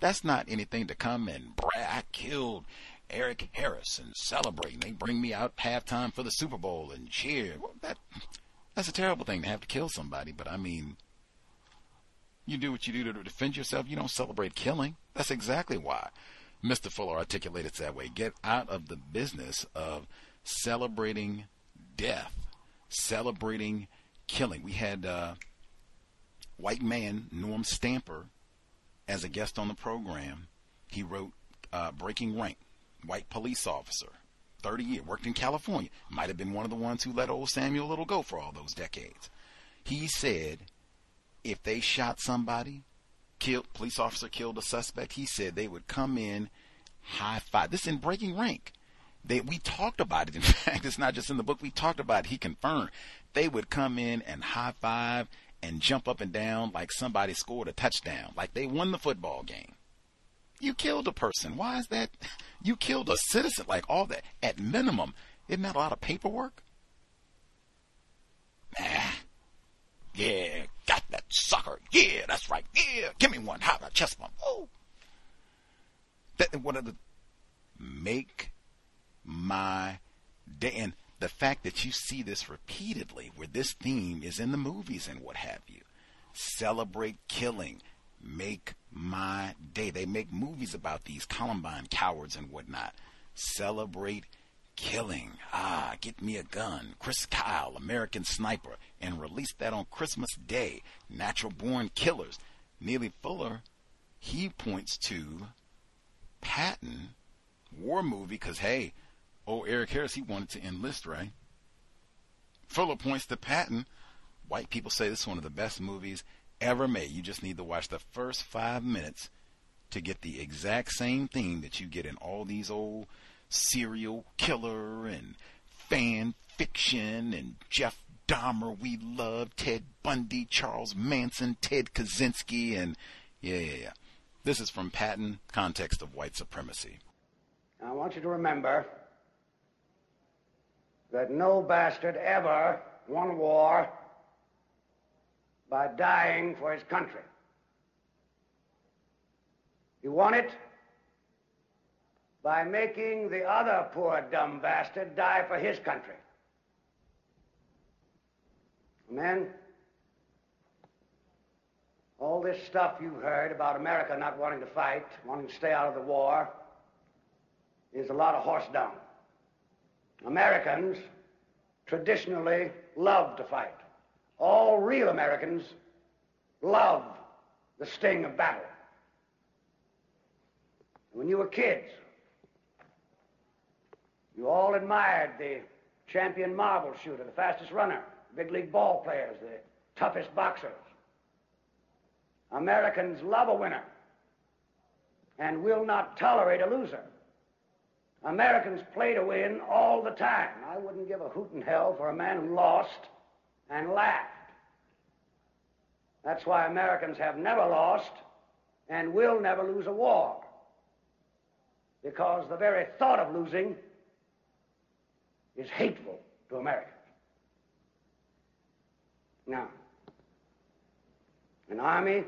that's 0.00 0.24
not 0.24 0.46
anything 0.48 0.86
to 0.88 0.94
come 0.94 1.28
and 1.28 1.54
brag. 1.56 1.88
I 1.88 2.02
killed 2.12 2.64
Eric 3.10 3.48
Harris 3.52 3.98
and 3.98 4.14
celebrate. 4.16 4.80
They 4.80 4.90
bring 4.90 5.20
me 5.20 5.32
out 5.32 5.56
halftime 5.56 6.12
for 6.12 6.22
the 6.22 6.30
Super 6.30 6.58
Bowl 6.58 6.90
and 6.90 7.08
cheer. 7.08 7.54
Well, 7.60 7.74
that 7.82 7.98
that's 8.74 8.88
a 8.88 8.92
terrible 8.92 9.24
thing 9.24 9.42
to 9.42 9.48
have 9.48 9.60
to 9.60 9.66
kill 9.66 9.88
somebody. 9.88 10.32
But 10.32 10.50
I 10.50 10.56
mean, 10.56 10.96
you 12.44 12.58
do 12.58 12.72
what 12.72 12.86
you 12.86 12.92
do 12.92 13.12
to 13.12 13.22
defend 13.22 13.56
yourself. 13.56 13.88
You 13.88 13.96
don't 13.96 14.10
celebrate 14.10 14.54
killing. 14.54 14.96
That's 15.14 15.30
exactly 15.30 15.78
why 15.78 16.10
Mr. 16.64 16.90
Fuller 16.90 17.16
articulated 17.16 17.72
it 17.72 17.78
that 17.78 17.94
way. 17.94 18.10
Get 18.14 18.34
out 18.44 18.68
of 18.68 18.88
the 18.88 18.96
business 18.96 19.66
of 19.74 20.06
celebrating 20.44 21.44
death 21.96 22.32
celebrating 22.88 23.88
killing. 24.26 24.62
We 24.62 24.72
had 24.72 25.06
uh, 25.06 25.34
white 26.56 26.82
man 26.82 27.26
Norm 27.32 27.64
Stamper 27.64 28.26
as 29.08 29.24
a 29.24 29.28
guest 29.28 29.58
on 29.58 29.68
the 29.68 29.74
program. 29.74 30.48
He 30.88 31.02
wrote 31.02 31.32
uh, 31.72 31.92
Breaking 31.92 32.38
Rank, 32.38 32.58
white 33.04 33.28
police 33.30 33.66
officer, 33.66 34.08
30 34.62 34.84
years, 34.84 35.06
worked 35.06 35.26
in 35.26 35.34
California. 35.34 35.90
Might 36.10 36.28
have 36.28 36.36
been 36.36 36.52
one 36.52 36.64
of 36.64 36.70
the 36.70 36.76
ones 36.76 37.02
who 37.02 37.12
let 37.12 37.30
old 37.30 37.50
Samuel 37.50 37.88
Little 37.88 38.04
go 38.04 38.22
for 38.22 38.38
all 38.38 38.52
those 38.52 38.74
decades. 38.74 39.30
He 39.84 40.08
said 40.08 40.60
if 41.44 41.62
they 41.62 41.80
shot 41.80 42.20
somebody, 42.20 42.82
killed 43.38 43.72
police 43.72 43.98
officer 43.98 44.28
killed 44.28 44.58
a 44.58 44.62
suspect, 44.62 45.12
he 45.12 45.26
said 45.26 45.54
they 45.54 45.68
would 45.68 45.86
come 45.86 46.18
in 46.18 46.50
high 47.02 47.38
five. 47.38 47.70
This 47.70 47.86
in 47.86 47.98
Breaking 47.98 48.36
Rank. 48.36 48.72
They, 49.26 49.40
we 49.40 49.58
talked 49.58 50.00
about 50.00 50.28
it. 50.28 50.36
In 50.36 50.42
fact, 50.42 50.84
it's 50.84 50.98
not 50.98 51.14
just 51.14 51.30
in 51.30 51.36
the 51.36 51.42
book. 51.42 51.58
We 51.60 51.70
talked 51.70 52.00
about 52.00 52.26
it. 52.26 52.28
He 52.28 52.38
confirmed 52.38 52.90
they 53.34 53.48
would 53.48 53.70
come 53.70 53.98
in 53.98 54.22
and 54.22 54.42
high 54.42 54.74
five 54.80 55.28
and 55.62 55.80
jump 55.80 56.06
up 56.06 56.20
and 56.20 56.32
down 56.32 56.70
like 56.72 56.92
somebody 56.92 57.34
scored 57.34 57.68
a 57.68 57.72
touchdown, 57.72 58.32
like 58.36 58.54
they 58.54 58.66
won 58.66 58.92
the 58.92 58.98
football 58.98 59.42
game. 59.42 59.72
You 60.60 60.74
killed 60.74 61.06
a 61.06 61.12
person. 61.12 61.56
Why 61.56 61.78
is 61.78 61.88
that? 61.88 62.10
You 62.62 62.76
killed 62.76 63.10
a 63.10 63.16
citizen. 63.16 63.66
Like 63.68 63.84
all 63.88 64.06
that. 64.06 64.22
At 64.42 64.58
minimum, 64.58 65.14
isn't 65.48 65.62
that 65.62 65.76
a 65.76 65.78
lot 65.78 65.92
of 65.92 66.00
paperwork? 66.00 66.62
Nah. 68.78 68.86
Yeah, 70.14 70.62
got 70.86 71.02
that 71.10 71.24
sucker. 71.28 71.78
Yeah, 71.90 72.22
that's 72.26 72.48
right. 72.50 72.64
Yeah, 72.74 73.08
give 73.18 73.30
me 73.30 73.38
one. 73.38 73.60
How 73.60 73.76
about 73.76 73.92
chest 73.92 74.18
bump? 74.18 74.32
Oh. 74.42 74.68
That, 76.38 76.62
one 76.62 76.76
of 76.76 76.86
the 76.86 76.94
make 77.78 78.50
my 79.26 79.98
day. 80.58 80.72
And 80.76 80.92
the 81.18 81.28
fact 81.28 81.64
that 81.64 81.84
you 81.84 81.92
see 81.92 82.22
this 82.22 82.48
repeatedly, 82.48 83.30
where 83.34 83.48
this 83.50 83.72
theme 83.72 84.22
is 84.22 84.38
in 84.38 84.52
the 84.52 84.56
movies 84.56 85.08
and 85.08 85.20
what 85.20 85.36
have 85.36 85.60
you, 85.66 85.80
celebrate 86.32 87.16
killing, 87.28 87.82
make 88.22 88.74
my 88.92 89.54
day. 89.74 89.90
They 89.90 90.06
make 90.06 90.32
movies 90.32 90.74
about 90.74 91.04
these 91.04 91.24
Columbine 91.24 91.86
cowards 91.90 92.36
and 92.36 92.50
whatnot. 92.50 92.94
Celebrate 93.34 94.24
killing. 94.76 95.32
Ah, 95.52 95.96
get 96.00 96.22
me 96.22 96.36
a 96.36 96.42
gun. 96.42 96.94
Chris 96.98 97.26
Kyle, 97.26 97.74
American 97.76 98.24
Sniper, 98.24 98.76
and 99.00 99.20
release 99.20 99.52
that 99.58 99.72
on 99.72 99.86
Christmas 99.90 100.30
Day. 100.46 100.82
Natural 101.08 101.52
born 101.52 101.90
killers. 101.94 102.38
Neely 102.80 103.12
Fuller, 103.22 103.62
he 104.18 104.50
points 104.50 104.98
to 104.98 105.48
Patton 106.42 107.10
war 107.76 108.02
movie 108.02 108.26
because, 108.26 108.58
hey, 108.58 108.92
oh, 109.46 109.62
Eric 109.62 109.90
Harris, 109.90 110.14
he 110.14 110.22
wanted 110.22 110.48
to 110.50 110.64
enlist, 110.66 111.06
right? 111.06 111.30
Fuller 112.66 112.96
points 112.96 113.26
to 113.26 113.36
Patton. 113.36 113.86
White 114.48 114.70
people 114.70 114.90
say 114.90 115.08
this 115.08 115.20
is 115.20 115.26
one 115.26 115.38
of 115.38 115.44
the 115.44 115.50
best 115.50 115.80
movies 115.80 116.24
ever 116.60 116.88
made. 116.88 117.10
You 117.10 117.22
just 117.22 117.42
need 117.42 117.56
to 117.56 117.64
watch 117.64 117.88
the 117.88 117.98
first 117.98 118.42
five 118.42 118.84
minutes 118.84 119.30
to 119.90 120.00
get 120.00 120.22
the 120.22 120.40
exact 120.40 120.92
same 120.92 121.28
thing 121.28 121.60
that 121.60 121.80
you 121.80 121.86
get 121.86 122.06
in 122.06 122.16
all 122.16 122.44
these 122.44 122.70
old 122.70 123.06
serial 123.48 124.24
killer 124.36 125.06
and 125.06 125.36
fan 125.66 126.34
fiction 126.56 127.32
and 127.32 127.56
Jeff 127.70 128.02
Dahmer, 128.26 128.76
we 128.78 128.98
love 129.00 129.54
Ted 129.54 129.84
Bundy, 130.02 130.46
Charles 130.46 130.96
Manson, 130.96 131.56
Ted 131.60 131.92
Kaczynski, 131.94 132.76
and 132.76 132.96
yeah, 133.40 133.58
yeah, 133.58 133.76
yeah. 133.82 133.92
This 134.42 134.60
is 134.60 134.68
from 134.68 134.90
Patton, 134.90 135.38
Context 135.52 136.02
of 136.02 136.14
White 136.14 136.36
Supremacy. 136.36 136.98
I 137.84 137.92
want 137.92 138.16
you 138.16 138.22
to 138.22 138.28
remember 138.28 138.86
that 141.16 141.30
no 141.30 141.62
bastard 141.62 142.14
ever 142.16 142.78
won 143.08 143.38
war 143.38 143.88
by 145.70 145.88
dying 145.96 146.54
for 146.60 146.74
his 146.74 146.82
country. 146.90 147.22
He 150.02 150.08
won 150.08 150.34
it 150.34 150.50
by 152.42 152.64
making 152.64 153.30
the 153.30 153.44
other 153.44 153.88
poor 153.94 154.26
dumb 154.30 154.60
bastard 154.60 155.16
die 155.16 155.42
for 155.48 155.56
his 155.56 155.78
country. 155.78 156.16
Then, 159.10 159.46
all 162.18 162.42
this 162.42 162.58
stuff 162.66 162.96
you've 163.00 163.22
heard 163.22 163.52
about 163.52 163.76
America 163.76 164.14
not 164.18 164.38
wanting 164.38 164.60
to 164.60 164.66
fight, 164.66 165.06
wanting 165.24 165.48
to 165.48 165.54
stay 165.54 165.72
out 165.72 165.88
of 165.88 165.94
the 165.94 166.02
war, 166.02 166.50
is 167.94 168.10
a 168.10 168.14
lot 168.14 168.34
of 168.34 168.44
horse 168.44 168.66
dung. 168.70 168.92
Americans 170.24 170.96
traditionally 171.86 172.70
love 172.96 173.36
to 173.36 173.44
fight. 173.44 173.74
All 174.38 174.80
real 174.80 175.08
Americans 175.08 175.62
love 176.62 177.02
the 177.78 177.86
sting 177.86 178.24
of 178.24 178.36
battle. 178.36 178.62
When 181.12 181.28
you 181.28 181.38
were 181.38 181.46
kids, 181.46 181.90
you 184.36 184.48
all 184.48 184.74
admired 184.74 185.32
the 185.38 185.60
champion 186.06 186.54
marble 186.54 186.94
shooter, 187.02 187.24
the 187.24 187.30
fastest 187.32 187.72
runner, 187.72 188.02
big 188.36 188.50
league 188.50 188.70
ball 188.70 189.02
players, 189.02 189.36
the 189.40 189.58
toughest 189.98 190.34
boxers. 190.34 190.72
Americans 192.52 193.22
love 193.22 193.48
a 193.48 193.54
winner 193.54 193.82
and 195.38 195.62
will 195.62 195.84
not 195.84 196.18
tolerate 196.18 196.60
a 196.60 196.66
loser. 196.66 197.00
Americans 198.24 198.82
play 198.94 199.14
to 199.14 199.24
win 199.24 199.60
all 199.70 200.02
the 200.02 200.10
time. 200.10 200.50
I 200.68 200.78
wouldn't 200.78 201.08
give 201.08 201.20
a 201.20 201.28
hoot 201.28 201.50
in 201.54 201.62
hell 201.62 201.94
for 201.96 202.08
a 202.08 202.14
man 202.14 202.40
who 202.40 202.54
lost 202.54 203.08
and 203.70 203.90
laughed. 203.90 204.30
That's 206.24 206.44
why 206.44 206.66
Americans 206.66 207.18
have 207.18 207.36
never 207.38 207.60
lost 207.60 208.10
and 208.88 209.14
will 209.14 209.40
never 209.40 209.62
lose 209.62 209.86
a 209.86 209.92
war. 209.92 210.42
Because 212.02 212.48
the 212.48 212.56
very 212.56 212.86
thought 212.98 213.18
of 213.20 213.34
losing 213.34 213.76
is 215.56 215.68
hateful 215.70 216.18
to 216.48 216.56
Americans. 216.56 216.92
Now, 219.46 219.68
an 221.70 221.80
army 221.80 222.24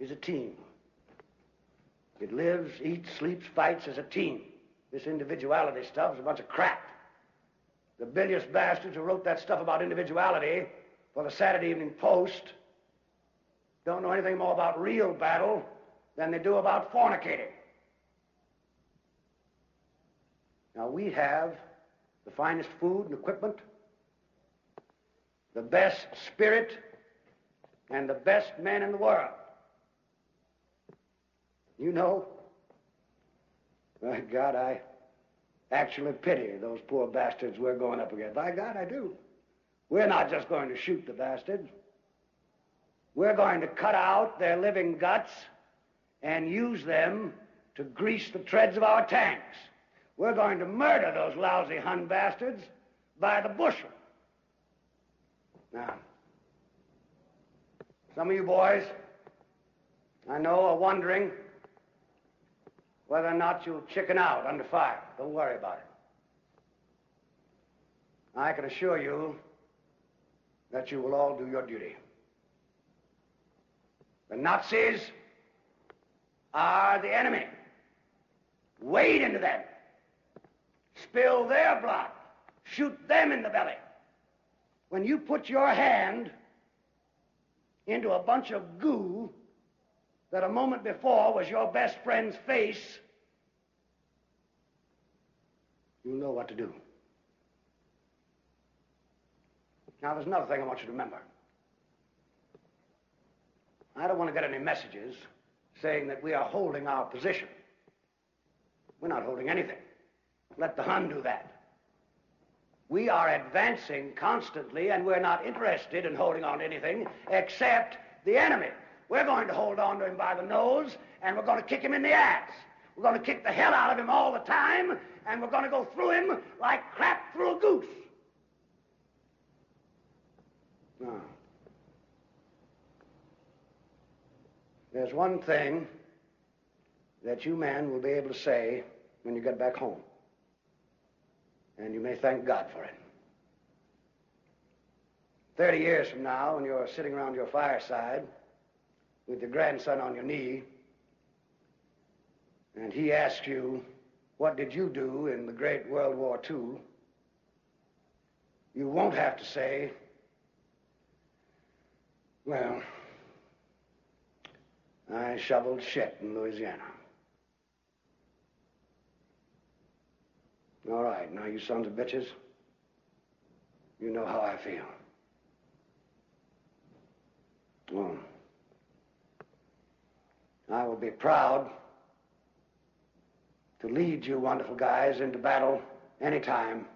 is 0.00 0.10
a 0.10 0.16
team. 0.16 0.52
It 2.20 2.32
lives, 2.32 2.72
eats, 2.82 3.08
sleeps, 3.18 3.46
fights 3.54 3.86
as 3.88 3.98
a 3.98 4.02
team. 4.02 4.42
This 4.92 5.06
individuality 5.06 5.86
stuff 5.86 6.14
is 6.14 6.20
a 6.20 6.22
bunch 6.22 6.40
of 6.40 6.48
crap. 6.48 6.82
The 7.98 8.06
bilious 8.06 8.44
bastards 8.44 8.96
who 8.96 9.02
wrote 9.02 9.24
that 9.24 9.40
stuff 9.40 9.60
about 9.60 9.82
individuality 9.82 10.66
for 11.14 11.22
the 11.22 11.30
Saturday 11.30 11.70
Evening 11.70 11.90
Post 11.90 12.42
don't 13.84 14.02
know 14.02 14.10
anything 14.10 14.38
more 14.38 14.52
about 14.52 14.80
real 14.80 15.12
battle 15.12 15.62
than 16.16 16.30
they 16.30 16.38
do 16.38 16.56
about 16.56 16.92
fornicating. 16.92 17.50
Now, 20.74 20.88
we 20.88 21.10
have 21.10 21.56
the 22.24 22.30
finest 22.30 22.68
food 22.78 23.06
and 23.06 23.14
equipment, 23.14 23.56
the 25.54 25.62
best 25.62 26.06
spirit, 26.26 26.78
and 27.90 28.08
the 28.08 28.14
best 28.14 28.52
men 28.60 28.82
in 28.82 28.92
the 28.92 28.98
world. 28.98 29.30
You 31.78 31.92
know, 31.92 32.26
my 34.02 34.20
God, 34.20 34.56
I 34.56 34.80
actually 35.72 36.12
pity 36.12 36.56
those 36.60 36.80
poor 36.88 37.06
bastards 37.06 37.58
we're 37.58 37.78
going 37.78 38.00
up 38.00 38.12
against. 38.12 38.34
By 38.34 38.50
God, 38.50 38.76
I 38.76 38.84
do. 38.84 39.16
We're 39.88 40.06
not 40.06 40.30
just 40.30 40.48
going 40.48 40.68
to 40.68 40.76
shoot 40.76 41.06
the 41.06 41.12
bastards. 41.12 41.68
We're 43.14 43.36
going 43.36 43.60
to 43.60 43.66
cut 43.66 43.94
out 43.94 44.38
their 44.38 44.56
living 44.56 44.96
guts 44.96 45.30
and 46.22 46.50
use 46.50 46.84
them 46.84 47.32
to 47.76 47.84
grease 47.84 48.30
the 48.30 48.38
treads 48.40 48.76
of 48.76 48.82
our 48.82 49.06
tanks. 49.06 49.56
We're 50.16 50.34
going 50.34 50.58
to 50.58 50.66
murder 50.66 51.12
those 51.14 51.36
lousy 51.36 51.78
Hun 51.78 52.06
bastards 52.06 52.62
by 53.18 53.40
the 53.40 53.48
bushel. 53.48 53.88
Now, 55.72 55.94
some 58.14 58.28
of 58.28 58.36
you 58.36 58.42
boys, 58.42 58.84
I 60.28 60.38
know, 60.38 60.66
are 60.66 60.76
wondering 60.76 61.30
whether 63.10 63.26
or 63.26 63.34
not 63.34 63.66
you'll 63.66 63.82
chicken 63.92 64.16
out 64.16 64.46
under 64.46 64.62
fire. 64.62 65.02
Don't 65.18 65.32
worry 65.32 65.56
about 65.56 65.78
it. 65.78 65.86
I 68.38 68.52
can 68.52 68.66
assure 68.66 69.02
you 69.02 69.34
that 70.70 70.92
you 70.92 71.02
will 71.02 71.16
all 71.16 71.36
do 71.36 71.48
your 71.48 71.66
duty. 71.66 71.96
The 74.30 74.36
Nazis 74.36 75.00
are 76.54 77.02
the 77.02 77.12
enemy. 77.12 77.46
Wade 78.80 79.22
into 79.22 79.40
them. 79.40 79.62
Spill 81.02 81.48
their 81.48 81.80
blood. 81.82 82.12
Shoot 82.62 82.96
them 83.08 83.32
in 83.32 83.42
the 83.42 83.48
belly. 83.48 83.74
When 84.90 85.04
you 85.04 85.18
put 85.18 85.48
your 85.48 85.68
hand 85.68 86.30
into 87.88 88.12
a 88.12 88.22
bunch 88.22 88.52
of 88.52 88.78
goo 88.78 89.30
that 90.30 90.44
a 90.44 90.48
moment 90.48 90.84
before 90.84 91.34
was 91.34 91.48
your 91.48 91.70
best 91.72 91.96
friend's 92.04 92.36
face, 92.46 92.98
you 96.04 96.14
know 96.14 96.30
what 96.30 96.48
to 96.48 96.54
do. 96.54 96.72
Now, 100.02 100.14
there's 100.14 100.26
another 100.26 100.46
thing 100.46 100.62
I 100.62 100.66
want 100.66 100.80
you 100.80 100.86
to 100.86 100.92
remember. 100.92 101.18
I 103.96 104.06
don't 104.06 104.18
want 104.18 104.30
to 104.30 104.34
get 104.34 104.48
any 104.48 104.58
messages 104.58 105.14
saying 105.82 106.08
that 106.08 106.22
we 106.22 106.32
are 106.32 106.44
holding 106.44 106.86
our 106.86 107.04
position. 107.04 107.48
We're 109.00 109.08
not 109.08 109.24
holding 109.24 109.50
anything. 109.50 109.76
Let 110.56 110.76
the 110.76 110.82
Hun 110.82 111.08
do 111.08 111.20
that. 111.22 111.60
We 112.88 113.08
are 113.08 113.28
advancing 113.28 114.12
constantly, 114.16 114.90
and 114.90 115.04
we're 115.04 115.20
not 115.20 115.46
interested 115.46 116.04
in 116.04 116.14
holding 116.14 116.44
on 116.44 116.58
to 116.58 116.64
anything 116.64 117.06
except 117.30 117.98
the 118.24 118.36
enemy. 118.36 118.68
We're 119.10 119.24
going 119.24 119.48
to 119.48 119.52
hold 119.52 119.80
on 119.80 119.98
to 119.98 120.06
him 120.06 120.16
by 120.16 120.36
the 120.36 120.42
nose, 120.42 120.96
and 121.20 121.36
we're 121.36 121.44
going 121.44 121.60
to 121.60 121.68
kick 121.68 121.82
him 121.82 121.92
in 121.92 122.02
the 122.02 122.12
ass. 122.12 122.48
We're 122.96 123.02
going 123.02 123.18
to 123.18 123.24
kick 123.24 123.42
the 123.42 123.50
hell 123.50 123.74
out 123.74 123.92
of 123.92 123.98
him 123.98 124.08
all 124.08 124.32
the 124.32 124.38
time, 124.38 124.96
and 125.26 125.42
we're 125.42 125.50
going 125.50 125.64
to 125.64 125.70
go 125.70 125.84
through 125.94 126.12
him 126.12 126.38
like 126.60 126.80
crap 126.94 127.32
through 127.32 127.56
a 127.56 127.60
goose. 127.60 127.84
Now, 131.00 131.20
there's 134.92 135.12
one 135.12 135.40
thing 135.40 135.88
that 137.24 137.44
you 137.44 137.56
men 137.56 137.90
will 137.90 138.00
be 138.00 138.10
able 138.10 138.28
to 138.28 138.38
say 138.38 138.84
when 139.24 139.34
you 139.34 139.42
get 139.42 139.58
back 139.58 139.76
home, 139.76 139.98
and 141.78 141.92
you 141.92 142.00
may 142.00 142.14
thank 142.14 142.44
God 142.44 142.66
for 142.72 142.84
it. 142.84 142.94
Thirty 145.56 145.78
years 145.78 146.08
from 146.08 146.22
now, 146.22 146.54
when 146.54 146.64
you're 146.64 146.88
sitting 146.94 147.12
around 147.12 147.34
your 147.34 147.46
fireside, 147.46 148.22
with 149.30 149.40
your 149.40 149.50
grandson 149.50 150.00
on 150.00 150.12
your 150.16 150.24
knee, 150.24 150.64
and 152.74 152.92
he 152.92 153.12
asks 153.12 153.46
you, 153.46 153.80
What 154.38 154.56
did 154.56 154.74
you 154.74 154.88
do 154.88 155.28
in 155.28 155.46
the 155.46 155.52
Great 155.52 155.88
World 155.88 156.16
War 156.16 156.40
II? 156.50 156.80
You 158.74 158.88
won't 158.88 159.14
have 159.14 159.36
to 159.36 159.44
say, 159.44 159.92
Well, 162.44 162.82
I 165.14 165.36
shoveled 165.36 165.80
shit 165.80 166.16
in 166.20 166.34
Louisiana. 166.34 166.82
All 170.90 171.04
right, 171.04 171.32
now, 171.32 171.46
you 171.46 171.60
sons 171.60 171.86
of 171.86 171.92
bitches, 171.92 172.26
you 174.00 174.10
know 174.10 174.26
how 174.26 174.40
I 174.40 174.56
feel. 174.56 174.86
Well, 177.92 178.16
I 180.72 180.84
will 180.86 180.96
be 180.96 181.10
proud 181.10 181.70
to 183.80 183.88
lead 183.88 184.24
you 184.24 184.38
wonderful 184.38 184.76
guys 184.76 185.20
into 185.20 185.38
battle 185.38 185.80
anytime, 186.20 186.86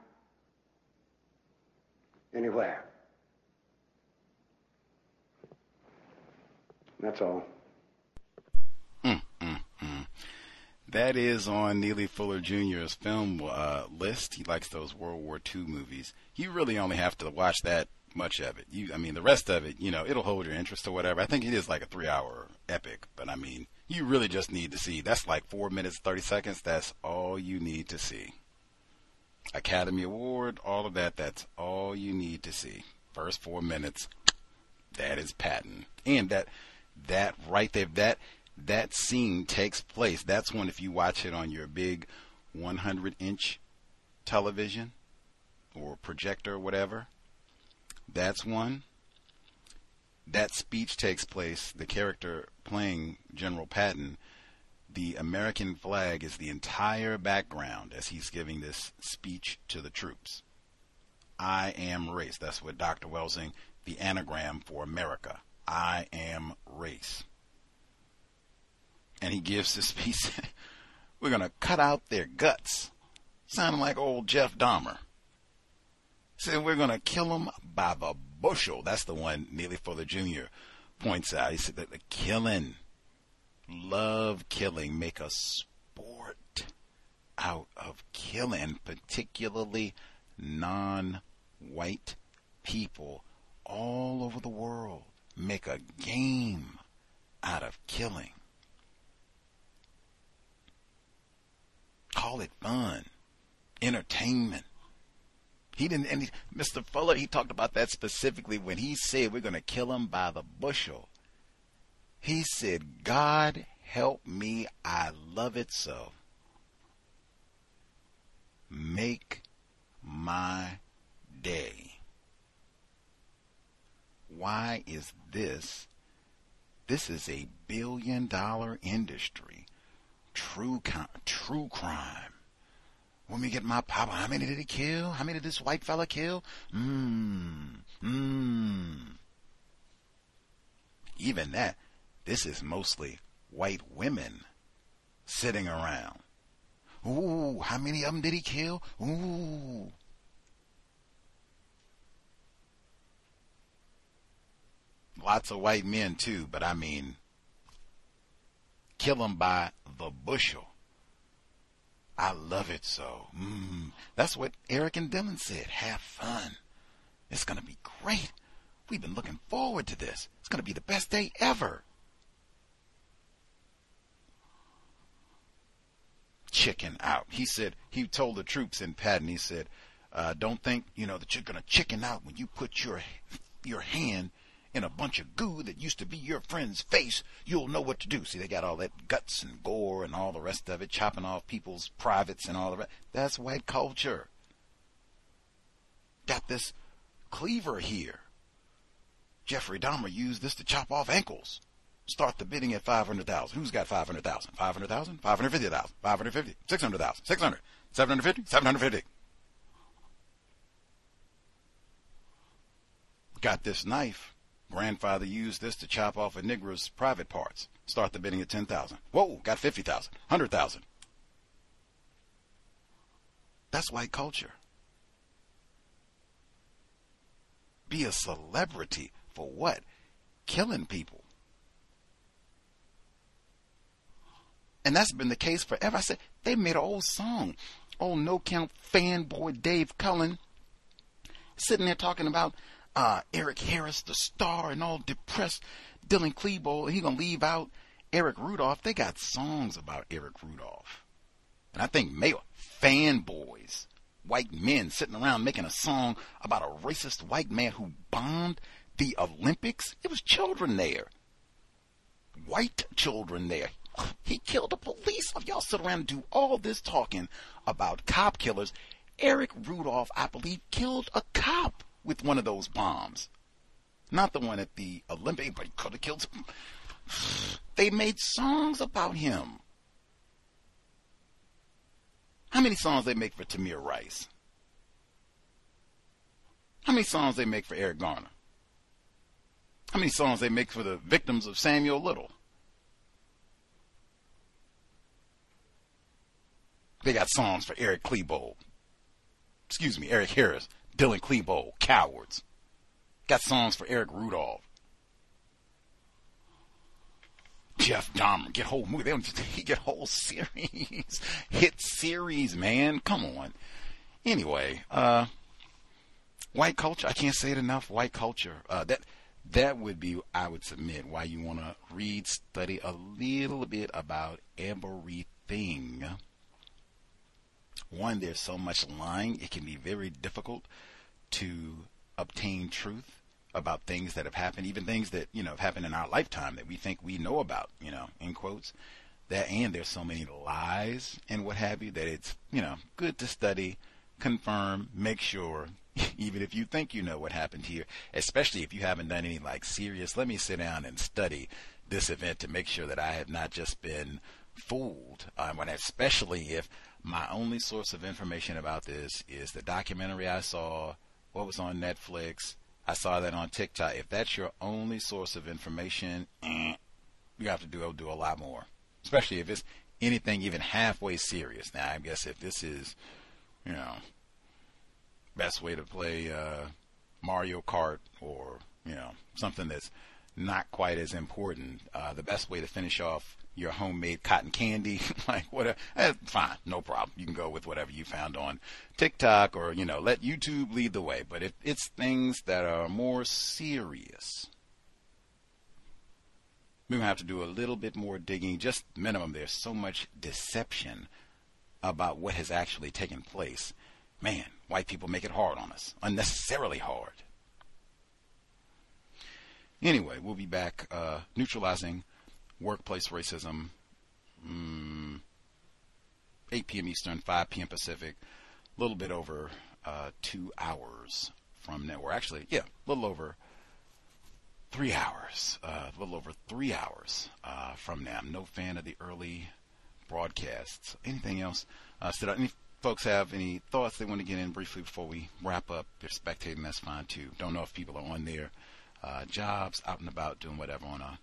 anywhere. 2.35 2.85
That's 7.01 7.21
all. 7.21 7.45
Mm, 9.05 9.23
mm, 9.41 9.61
mm. 9.83 10.07
That 10.89 11.17
is 11.17 11.49
on 11.49 11.81
Neely 11.81 12.07
Fuller 12.07 12.41
Jr.'s 12.41 12.95
film 12.95 13.43
uh, 13.45 13.85
list. 13.91 14.35
He 14.35 14.45
likes 14.45 14.69
those 14.69 14.95
World 14.95 15.23
War 15.23 15.41
II 15.55 15.63
movies. 15.63 16.15
You 16.35 16.51
really 16.51 16.79
only 16.79 16.97
have 16.97 17.19
to 17.19 17.31
watch 17.31 17.63
that 17.63 17.89
much 18.17 18.41
of 18.41 18.59
it. 18.59 18.67
You, 18.71 18.91
I 18.93 18.97
mean, 18.97 19.15
the 19.15 19.23
rest 19.23 19.49
of 19.49 19.65
it, 19.65 19.77
you 19.79 19.91
know, 19.91 20.05
it'll 20.07 20.23
hold 20.23 20.47
your 20.47 20.55
interest 20.55 20.87
or 20.87 20.93
whatever. 20.93 21.21
I 21.21 21.27
think 21.27 21.45
it 21.45 21.55
is 21.55 21.69
like 21.69 21.83
a 21.83 21.87
three-hour 21.87 22.49
epic, 22.69 23.07
but 23.17 23.29
I 23.29 23.37
mean, 23.37 23.67
you 23.89 24.05
really 24.05 24.29
just 24.29 24.51
need 24.51 24.73
to 24.73 24.79
see. 24.79 25.01
That's 25.01 25.27
like 25.27 25.47
four 25.47 25.71
minutes, 25.71 25.99
thirty 25.99 26.21
seconds. 26.21 26.63
That's 26.63 26.95
all 27.03 27.39
you 27.39 27.61
need 27.61 27.89
to 27.91 27.99
see. 27.99 28.35
Academy 29.53 30.03
Award, 30.03 30.59
all 30.65 30.87
of 30.87 30.95
that. 30.95 31.17
That's 31.17 31.47
all 31.59 31.95
you 31.95 32.13
need 32.13 32.43
to 32.45 32.53
see. 32.53 32.85
First 33.13 33.43
four 33.43 33.63
minutes, 33.63 34.09
that 34.97 35.19
is 35.19 35.33
Patton, 35.33 35.87
and 36.07 36.31
that 36.31 36.49
that 37.07 37.35
right 37.49 37.73
there, 37.73 37.87
that 37.95 38.19
that 38.57 38.95
scene 38.95 39.45
takes 39.45 39.81
place. 39.81 40.23
That's 40.23 40.53
when 40.53 40.69
if 40.69 40.81
you 40.81 40.91
watch 40.91 41.25
it 41.25 41.35
on 41.35 41.51
your 41.51 41.67
big 41.67 42.07
100 42.53 43.17
inch 43.19 43.61
television 44.25 44.93
or 45.75 45.97
projector 45.97 46.55
or 46.55 46.59
whatever, 46.59 47.09
that's 48.13 48.45
one. 48.45 48.83
That 50.27 50.55
speech 50.55 50.97
takes 50.97 51.25
place. 51.25 51.73
The 51.73 51.87
character 51.87 52.49
playing 52.65 53.19
General 53.35 53.67
Patton, 53.67 54.17
the 54.93 55.17
American 55.17 55.75
flag 55.75 56.25
is 56.25 56.37
the 56.37 56.49
entire 56.49 57.19
background 57.19 57.93
as 57.97 58.09
he's 58.09 58.31
giving 58.31 58.61
this 58.61 58.93
speech 59.01 59.59
to 59.69 59.81
the 59.81 59.91
troops. 59.91 60.43
I 61.39 61.75
am 61.77 62.11
race. 62.11 62.39
That's 62.39 62.63
what 62.63 62.79
Dr. 62.79 63.09
Welsing, 63.09 63.53
the 63.85 63.99
anagram 63.99 64.61
for 64.65 64.83
America. 64.83 65.41
I 65.67 66.07
am 66.13 66.55
race. 66.67 67.25
And 69.21 69.33
he 69.33 69.41
gives 69.41 69.75
this 69.75 69.89
speech. 69.89 70.31
We're 71.21 71.31
going 71.31 71.43
to 71.43 71.53
cut 71.61 71.81
out 71.81 72.09
their 72.09 72.27
guts. 72.27 72.91
Sounding 73.47 73.81
like 73.81 73.99
old 73.99 74.27
Jeff 74.27 74.57
Dahmer. 74.57 74.99
Said 76.45 76.63
we're 76.63 76.77
going 76.77 76.91
to 76.91 76.99
kill 76.99 77.31
them 77.31 77.49
by 77.75 77.97
the 77.99 78.13
bushel. 78.39 78.83
That's 78.83 79.05
the 79.05 79.15
one 79.15 79.47
Neely 79.51 79.77
Fuller 79.77 80.05
Jr. 80.05 80.51
points 80.99 81.33
out. 81.33 81.53
He 81.53 81.57
said 81.57 81.77
that 81.77 81.91
the 81.91 82.01
killing, 82.11 82.75
love 83.67 84.47
killing, 84.51 84.99
make 84.99 85.21
a 85.21 85.31
sport 85.31 86.67
out 87.39 87.69
of 87.79 88.05
killing, 88.13 88.79
particularly 88.85 89.95
non-white 90.37 92.15
people 92.63 93.25
all 93.65 94.23
over 94.23 94.39
the 94.39 94.51
world. 94.51 95.05
Make 95.35 95.67
a 95.67 95.79
game 95.99 96.79
out 97.43 97.63
of 97.63 97.79
killing. 97.87 98.33
Call 102.15 102.43
it 102.43 102.51
fun, 102.61 103.07
entertainment. 103.81 104.65
He 105.77 105.89
didn't, 105.89 106.07
and 106.07 106.23
he, 106.23 106.31
Mr. 106.55 106.85
Fuller, 106.85 107.17
he 107.17 107.27
talked 107.27 107.51
about 107.51 107.75
that 107.75 107.91
specifically 107.91 108.59
when 108.59 108.79
he 108.79 108.95
said 108.95 109.33
we're 109.33 109.41
going 109.41 109.55
to 109.55 109.61
kill 109.61 109.93
him 109.93 110.07
by 110.07 110.31
the 110.31 110.43
bushel. 110.43 111.09
He 112.21 112.45
said, 112.45 113.05
God 113.05 113.67
help 113.83 114.27
me, 114.27 114.67
I 114.85 115.11
love 115.35 115.57
it 115.57 115.73
so. 115.73 116.13
Make 118.71 119.43
my 120.03 120.79
day. 121.43 121.93
Why 124.29 124.83
is 124.87 125.13
this? 125.33 125.87
This 126.87 127.09
is 127.09 127.29
a 127.29 127.49
billion 127.67 128.27
dollar 128.27 128.79
industry. 128.83 129.67
True, 130.35 130.83
true 131.25 131.69
crime. 131.71 132.34
When 133.27 133.41
we 133.41 133.51
get 133.51 133.65
my 133.65 133.81
papa, 133.81 134.13
how 134.13 134.27
many 134.29 134.47
did 134.47 134.59
he 134.59 134.65
kill? 134.65 135.13
How 135.13 135.25
many 135.25 135.39
did 135.39 135.45
this 135.45 135.61
white 135.61 135.83
fella 135.83 136.07
kill? 136.07 136.45
Mmm. 136.75 137.77
Mmm. 138.03 138.97
Even 141.17 141.53
that, 141.53 141.77
this 142.25 142.45
is 142.45 142.63
mostly 142.63 143.19
white 143.51 143.81
women 143.91 144.41
sitting 145.25 145.69
around. 145.69 146.21
Ooh, 147.07 147.61
how 147.61 147.79
many 147.79 148.03
of 148.03 148.13
them 148.13 148.21
did 148.21 148.33
he 148.35 148.41
kill? 148.41 148.83
Ooh. 149.01 149.93
Lots 155.23 155.51
of 155.51 155.59
white 155.59 155.87
men 155.87 156.17
too, 156.17 156.47
but 156.51 156.63
I 156.63 156.75
mean, 156.75 157.17
kill 158.99 159.17
them 159.17 159.37
by 159.37 159.71
the 159.99 160.11
bushel. 160.11 160.74
I 162.17 162.33
love 162.33 162.71
it 162.71 162.85
so. 162.85 163.29
Mm, 163.37 163.93
that's 164.15 164.37
what 164.37 164.53
Eric 164.71 164.97
and 164.97 165.11
Dylan 165.11 165.39
said. 165.39 165.67
Have 165.67 166.01
fun. 166.01 166.57
It's 167.31 167.45
going 167.45 167.59
to 167.59 167.65
be 167.65 167.79
great. 168.03 168.33
We've 168.89 169.01
been 169.01 169.15
looking 169.15 169.41
forward 169.49 169.87
to 169.89 169.99
this. 169.99 170.29
It's 170.41 170.49
going 170.49 170.59
to 170.59 170.65
be 170.65 170.73
the 170.73 170.81
best 170.81 171.11
day 171.11 171.33
ever. 171.41 171.83
Chicken 176.51 176.97
out. 177.01 177.27
He 177.31 177.45
said, 177.45 177.75
he 177.91 178.07
told 178.07 178.37
the 178.37 178.45
troops 178.45 178.81
in 178.81 178.95
Patton, 178.95 179.27
he 179.27 179.37
said, 179.37 179.69
uh, 180.13 180.35
don't 180.39 180.63
think, 180.63 180.85
you 180.95 181.07
know, 181.07 181.19
that 181.19 181.35
you're 181.35 181.43
going 181.43 181.59
to 181.59 181.67
chicken 181.67 182.05
out 182.05 182.25
when 182.25 182.37
you 182.37 182.47
put 182.47 182.85
your, 182.85 183.03
your 183.65 183.81
hand 183.81 184.31
in 184.75 184.83
a 184.83 184.91
bunch 184.91 185.21
of 185.21 185.37
goo 185.37 185.63
that 185.63 185.81
used 185.81 186.01
to 186.01 186.07
be 186.07 186.17
your 186.17 186.43
friend's 186.49 186.83
face, 186.83 187.23
you'll 187.45 187.69
know 187.69 187.81
what 187.81 188.01
to 188.01 188.09
do. 188.09 188.25
See, 188.25 188.39
they 188.39 188.49
got 188.49 188.65
all 188.65 188.77
that 188.77 189.07
guts 189.07 189.43
and 189.43 189.63
gore 189.63 190.03
and 190.03 190.15
all 190.15 190.33
the 190.33 190.41
rest 190.41 190.69
of 190.69 190.83
it, 190.83 190.91
chopping 190.91 191.25
off 191.25 191.47
people's 191.47 191.91
privates 191.97 192.47
and 192.47 192.57
all 192.57 192.73
the 192.73 192.79
rest. 192.79 192.91
That's 193.13 193.39
white 193.39 193.67
culture. 193.67 194.27
Got 196.27 196.49
this 196.49 196.73
cleaver 197.31 197.79
here. 197.79 198.21
Jeffrey 199.47 199.79
Dahmer 199.79 200.13
used 200.13 200.43
this 200.43 200.55
to 200.57 200.65
chop 200.65 200.91
off 200.91 201.09
ankles. 201.09 201.61
Start 202.07 202.39
the 202.39 202.45
bidding 202.45 202.75
at 202.75 202.83
500,000. 202.83 203.59
Who's 203.59 203.71
got 203.71 203.87
500,000? 203.87 204.53
500,000? 204.57 205.21
550,000. 205.21 205.95
550. 206.03 206.57
600,000. 206.69 207.25
600. 207.25 207.61
750? 207.93 208.43
750. 208.47 209.07
Got 213.41 213.63
this 213.63 213.87
knife 213.87 214.34
Grandfather 214.75 215.25
used 215.25 215.63
this 215.63 215.77
to 215.77 215.87
chop 215.87 216.19
off 216.19 216.37
a 216.37 216.43
Negro's 216.43 216.89
private 216.89 217.29
parts. 217.29 217.69
Start 217.87 218.13
the 218.13 218.19
bidding 218.19 218.41
at 218.41 218.49
10,000. 218.49 218.99
Whoa, 219.13 219.41
got 219.45 219.59
50,000, 219.59 220.13
100,000. 220.29 220.83
That's 223.71 223.93
white 223.93 224.11
culture. 224.11 224.53
Be 227.89 228.05
a 228.05 228.13
celebrity 228.13 229.13
for 229.35 229.49
what? 229.49 229.81
Killing 230.47 230.87
people. 230.87 231.23
And 234.85 234.97
that's 234.97 235.13
been 235.13 235.29
the 235.29 235.37
case 235.37 235.63
forever. 235.63 235.99
I 235.99 236.01
said, 236.01 236.19
they 236.43 236.57
made 236.57 236.77
an 236.77 236.83
old 236.83 237.05
song. 237.05 237.55
Old 238.01 238.19
no 238.19 238.41
count 238.41 238.73
fanboy 238.93 239.63
Dave 239.63 239.97
Cullen 239.99 240.39
sitting 241.57 241.87
there 241.87 241.95
talking 241.95 242.27
about 242.27 242.55
uh, 242.97 243.21
Eric 243.33 243.59
Harris, 243.59 244.03
the 244.03 244.15
star, 244.15 244.71
and 244.71 244.83
all 244.83 244.99
depressed. 245.05 245.63
Dylan 246.07 246.35
Klebold, 246.35 246.91
he 246.91 247.01
gonna 247.01 247.17
leave 247.17 247.43
out 247.43 247.71
Eric 248.13 248.39
Rudolph. 248.39 248.83
They 248.83 248.95
got 248.95 249.19
songs 249.19 249.77
about 249.77 250.05
Eric 250.11 250.43
Rudolph, 250.43 251.05
and 251.73 251.83
I 251.83 251.87
think 251.87 252.13
male 252.13 252.45
fanboys, 252.81 253.87
white 254.27 254.53
men 254.53 254.91
sitting 254.91 255.15
around 255.15 255.45
making 255.45 255.65
a 255.65 255.71
song 255.71 256.17
about 256.43 256.63
a 256.63 256.87
racist 256.87 257.27
white 257.27 257.51
man 257.51 257.73
who 257.73 257.93
bombed 258.11 258.61
the 258.99 259.17
Olympics. 259.19 259.97
It 260.03 260.11
was 260.11 260.21
children 260.21 260.77
there, 260.77 261.07
white 262.47 262.85
children 262.97 263.49
there. 263.49 263.71
He 264.23 264.39
killed 264.39 264.73
a 264.73 264.77
police. 264.77 265.33
If 265.37 265.47
y'all 265.47 265.61
sit 265.61 265.81
around 265.81 265.99
and 266.01 266.07
do 266.07 266.23
all 266.33 266.59
this 266.59 266.81
talking 266.81 267.29
about 267.67 268.07
cop 268.07 268.39
killers, 268.39 268.73
Eric 269.19 269.53
Rudolph, 269.67 270.11
I 270.17 270.27
believe, 270.27 270.61
killed 270.71 271.09
a 271.15 271.23
cop 271.33 271.85
with 272.05 272.25
one 272.25 272.39
of 272.39 272.45
those 272.45 272.69
bombs. 272.69 273.29
Not 274.11 274.33
the 274.33 274.41
one 274.41 274.61
at 274.61 274.77
the 274.77 275.03
Olympic, 275.11 275.55
but 275.55 275.65
he 275.67 275.73
could 275.77 275.93
have 275.93 276.01
killed 276.01 276.27
him. 276.33 276.45
They 277.77 277.91
made 277.91 278.21
songs 278.21 278.81
about 278.81 279.17
him. 279.17 279.59
How 282.51 282.61
many 282.61 282.77
songs 282.77 283.05
they 283.05 283.15
make 283.15 283.35
for 283.35 283.43
Tamir 283.43 283.83
Rice? 283.83 284.29
How 286.85 286.93
many 286.93 287.03
songs 287.03 287.35
they 287.35 287.45
make 287.45 287.67
for 287.67 287.75
Eric 287.75 287.99
Garner? 287.99 288.29
How 289.91 289.99
many 289.99 290.11
songs 290.11 290.39
they 290.39 290.49
make 290.49 290.71
for 290.71 290.85
the 290.85 290.99
victims 290.99 291.47
of 291.47 291.59
Samuel 291.59 292.01
Little? 292.01 292.31
They 297.03 297.13
got 297.13 297.29
songs 297.29 297.65
for 297.65 297.75
Eric 297.77 298.03
Klebold. 298.03 298.55
Excuse 299.67 299.99
me, 299.99 300.11
Eric 300.11 300.31
Harris, 300.31 300.69
Dylan 300.97 301.21
Klebold, 301.21 301.73
Cowards. 301.81 302.43
Got 303.27 303.41
songs 303.41 303.75
for 303.75 303.87
Eric 303.89 304.11
Rudolph. 304.13 304.61
Jeff 307.79 308.13
Dahmer, 308.15 308.53
get 308.53 308.67
whole 308.67 308.87
movie. 308.87 309.05
They 309.05 309.11
don't 309.11 309.25
just 309.25 309.43
get 309.65 309.79
whole 309.79 310.07
series, 310.07 311.21
hit 311.51 311.75
series, 311.79 312.57
man. 312.57 313.01
Come 313.01 313.25
on. 313.25 313.53
Anyway, 314.25 314.83
uh, 314.91 315.27
white 316.53 316.77
culture. 316.77 317.09
I 317.09 317.13
can't 317.13 317.35
say 317.35 317.51
it 317.51 317.59
enough. 317.59 317.91
White 317.91 318.13
culture. 318.13 318.63
Uh, 318.71 318.85
that 318.85 319.01
that 319.51 319.79
would 319.79 320.01
be, 320.01 320.19
I 320.35 320.49
would 320.49 320.65
submit, 320.65 321.07
why 321.07 321.25
you 321.25 321.41
want 321.41 321.59
to 321.59 321.77
read, 321.93 322.27
study 322.27 322.81
a 322.83 322.93
little 322.93 323.67
bit 323.67 323.91
about 323.93 324.41
everything. 324.57 326.05
One, 327.97 328.21
there's 328.21 328.41
so 328.41 328.59
much 328.59 328.89
lying; 328.89 329.41
it 329.41 329.51
can 329.51 329.65
be 329.65 329.77
very 329.77 330.11
difficult 330.11 330.65
to 331.33 331.77
obtain 332.17 332.69
truth 332.69 333.23
about 333.55 333.83
things 333.83 334.15
that 334.15 334.25
have 334.25 334.35
happened, 334.35 334.67
even 334.67 334.85
things 334.85 335.11
that, 335.11 335.29
you 335.33 335.43
know, 335.43 335.51
have 335.51 335.61
happened 335.61 335.87
in 335.87 335.95
our 335.95 336.09
lifetime 336.09 336.57
that 336.57 336.67
we 336.67 336.77
think 336.77 336.99
we 337.03 337.19
know 337.19 337.39
about, 337.39 337.71
you 337.81 337.91
know, 337.91 338.09
in 338.21 338.35
quotes. 338.35 338.73
That 339.29 339.51
and 339.51 339.73
there's 339.73 339.89
so 339.89 340.05
many 340.05 340.27
lies 340.45 341.19
and 341.29 341.45
what 341.45 341.57
have 341.57 341.83
you 341.83 341.91
that 341.93 342.07
it's, 342.07 342.37
you 342.53 342.61
know, 342.61 342.75
good 342.97 343.17
to 343.19 343.27
study, 343.27 343.79
confirm, 344.21 344.91
make 344.95 345.21
sure, 345.21 345.69
even 346.19 346.43
if 346.43 346.55
you 346.55 346.65
think 346.65 346.95
you 346.95 347.03
know 347.03 347.19
what 347.19 347.33
happened 347.33 347.67
here, 347.67 347.85
especially 348.13 348.63
if 348.63 348.75
you 348.75 348.81
haven't 348.81 349.09
done 349.09 349.25
any 349.25 349.39
like 349.39 349.65
serious, 349.65 350.17
let 350.17 350.29
me 350.29 350.37
sit 350.37 350.59
down 350.59 350.85
and 350.85 350.99
study 350.99 351.49
this 351.89 352.11
event 352.11 352.39
to 352.41 352.49
make 352.49 352.67
sure 352.67 352.87
that 352.87 352.99
I 352.99 353.13
have 353.13 353.29
not 353.29 353.51
just 353.51 353.81
been 353.81 354.21
fooled. 354.53 355.27
Um, 355.39 355.59
and 355.61 355.71
especially 355.71 356.51
if 356.51 356.69
my 357.05 357.29
only 357.31 357.59
source 357.59 357.93
of 357.93 358.03
information 358.03 358.57
about 358.57 358.87
this 358.87 359.23
is 359.29 359.53
the 359.53 359.63
documentary 359.63 360.27
I 360.27 360.41
saw, 360.41 360.95
what 361.33 361.47
was 361.47 361.59
on 361.59 361.77
Netflix, 361.77 362.57
I 362.87 362.95
saw 362.95 363.21
that 363.21 363.35
on 363.35 363.51
TikTok. 363.51 363.95
If 363.97 364.09
that's 364.09 364.37
your 364.37 364.51
only 364.61 364.99
source 364.99 365.37
of 365.37 365.47
information, 365.47 366.27
eh, 366.43 366.75
you 367.39 367.49
have 367.49 367.61
to 367.61 367.67
do 367.67 367.93
do 367.95 368.11
a 368.11 368.13
lot 368.13 368.39
more, 368.39 368.65
especially 369.05 369.41
if 369.41 369.51
it's 369.51 369.65
anything 370.01 370.43
even 370.43 370.61
halfway 370.61 371.17
serious. 371.17 371.73
Now, 371.75 371.91
I 371.91 371.99
guess 371.99 372.27
if 372.27 372.41
this 372.41 372.63
is, 372.63 372.97
you 373.67 373.73
know, 373.73 373.97
best 375.37 375.63
way 375.63 375.75
to 375.75 375.83
play 375.83 376.33
uh, 376.33 376.69
Mario 377.23 377.63
Kart 377.63 377.99
or 378.21 378.59
you 378.85 378.95
know 378.95 379.11
something 379.35 379.69
that's 379.69 379.91
not 380.37 380.71
quite 380.71 380.99
as 380.99 381.15
important, 381.15 381.83
uh, 381.95 382.13
the 382.13 382.23
best 382.23 382.51
way 382.51 382.61
to 382.61 382.67
finish 382.67 383.01
off 383.01 383.37
your 383.55 383.71
homemade 383.71 384.23
cotton 384.23 384.51
candy, 384.51 385.01
like 385.29 385.47
whatever. 385.53 385.79
Eh, 385.97 386.13
fine, 386.25 386.57
no 386.65 386.81
problem. 386.81 387.13
You 387.17 387.25
can 387.25 387.35
go 387.35 387.49
with 387.49 387.67
whatever 387.67 387.91
you 387.91 388.05
found 388.05 388.37
on 388.37 388.61
TikTok 388.97 389.57
or, 389.57 389.73
you 389.73 389.85
know, 389.85 390.01
let 390.01 390.23
YouTube 390.23 390.75
lead 390.75 390.93
the 390.93 391.03
way. 391.03 391.23
But 391.29 391.43
if 391.43 391.53
it's 391.63 391.89
things 391.89 392.43
that 392.47 392.65
are 392.65 392.89
more 392.89 393.25
serious, 393.25 394.47
we're 396.89 396.97
going 396.97 397.03
to 397.03 397.09
have 397.09 397.19
to 397.19 397.25
do 397.25 397.43
a 397.43 397.47
little 397.47 397.77
bit 397.77 397.97
more 397.97 398.19
digging, 398.19 398.59
just 398.59 398.85
minimum. 398.97 399.33
There's 399.33 399.53
so 399.53 399.73
much 399.73 400.09
deception 400.19 401.09
about 401.83 402.19
what 402.19 402.35
has 402.35 402.51
actually 402.51 402.91
taken 402.91 403.23
place. 403.23 403.73
Man, 404.21 404.45
white 404.69 404.87
people 404.87 405.09
make 405.09 405.25
it 405.25 405.31
hard 405.31 405.59
on 405.59 405.71
us, 405.71 405.95
unnecessarily 406.03 406.79
hard. 406.79 407.13
Anyway, 409.85 410.17
we'll 410.23 410.35
be 410.35 410.47
back 410.47 410.87
uh, 410.91 411.21
neutralizing 411.37 412.05
workplace 412.59 413.09
racism, 413.09 413.69
mm, 414.49 415.21
8 416.51 416.67
p.m. 416.67 416.89
Eastern, 416.89 417.19
5 417.19 417.51
p.m. 417.51 417.67
Pacific, 417.67 418.17
a 418.77 418.81
little 418.81 418.97
bit 418.97 419.11
over 419.11 419.51
uh, 419.85 420.09
two 420.23 420.51
hours 420.57 421.33
from 421.61 421.87
now. 421.87 421.97
Or 421.97 422.13
actually, 422.13 422.47
yeah, 422.49 422.61
a 422.61 422.91
little 422.91 423.05
over 423.05 423.37
three 424.73 424.95
hours, 424.95 425.59
uh, 425.63 425.91
a 425.95 426.01
little 426.01 426.15
over 426.15 426.33
three 426.49 426.73
hours 426.73 427.29
uh, 427.45 427.75
from 427.75 428.05
now. 428.05 428.21
I'm 428.23 428.33
no 428.33 428.47
fan 428.47 428.79
of 428.79 428.87
the 428.87 428.97
early 429.03 429.51
broadcasts. 430.09 430.97
Anything 431.05 431.43
else? 431.43 431.67
Uh, 432.01 432.11
so 432.11 432.33
any 432.33 432.51
folks 432.81 433.05
have 433.05 433.35
any 433.35 433.61
thoughts 433.71 433.99
they 433.99 434.07
want 434.07 434.23
to 434.23 434.27
get 434.27 434.39
in 434.39 434.53
briefly 434.53 434.81
before 434.81 435.07
we 435.07 435.29
wrap 435.43 435.71
up? 435.71 435.85
They're 436.01 436.09
spectating, 436.09 436.63
that's 436.63 436.79
fine 436.79 437.05
too. 437.05 437.29
Don't 437.39 437.53
know 437.53 437.63
if 437.63 437.75
people 437.75 437.99
are 437.99 438.15
on 438.15 438.25
their 438.25 438.51
uh, 439.05 439.25
jobs, 439.27 439.83
out 439.87 440.01
and 440.01 440.09
about, 440.09 440.41
doing 440.41 440.57
whatever 440.57 440.87
on 440.87 441.01
a 441.03 441.19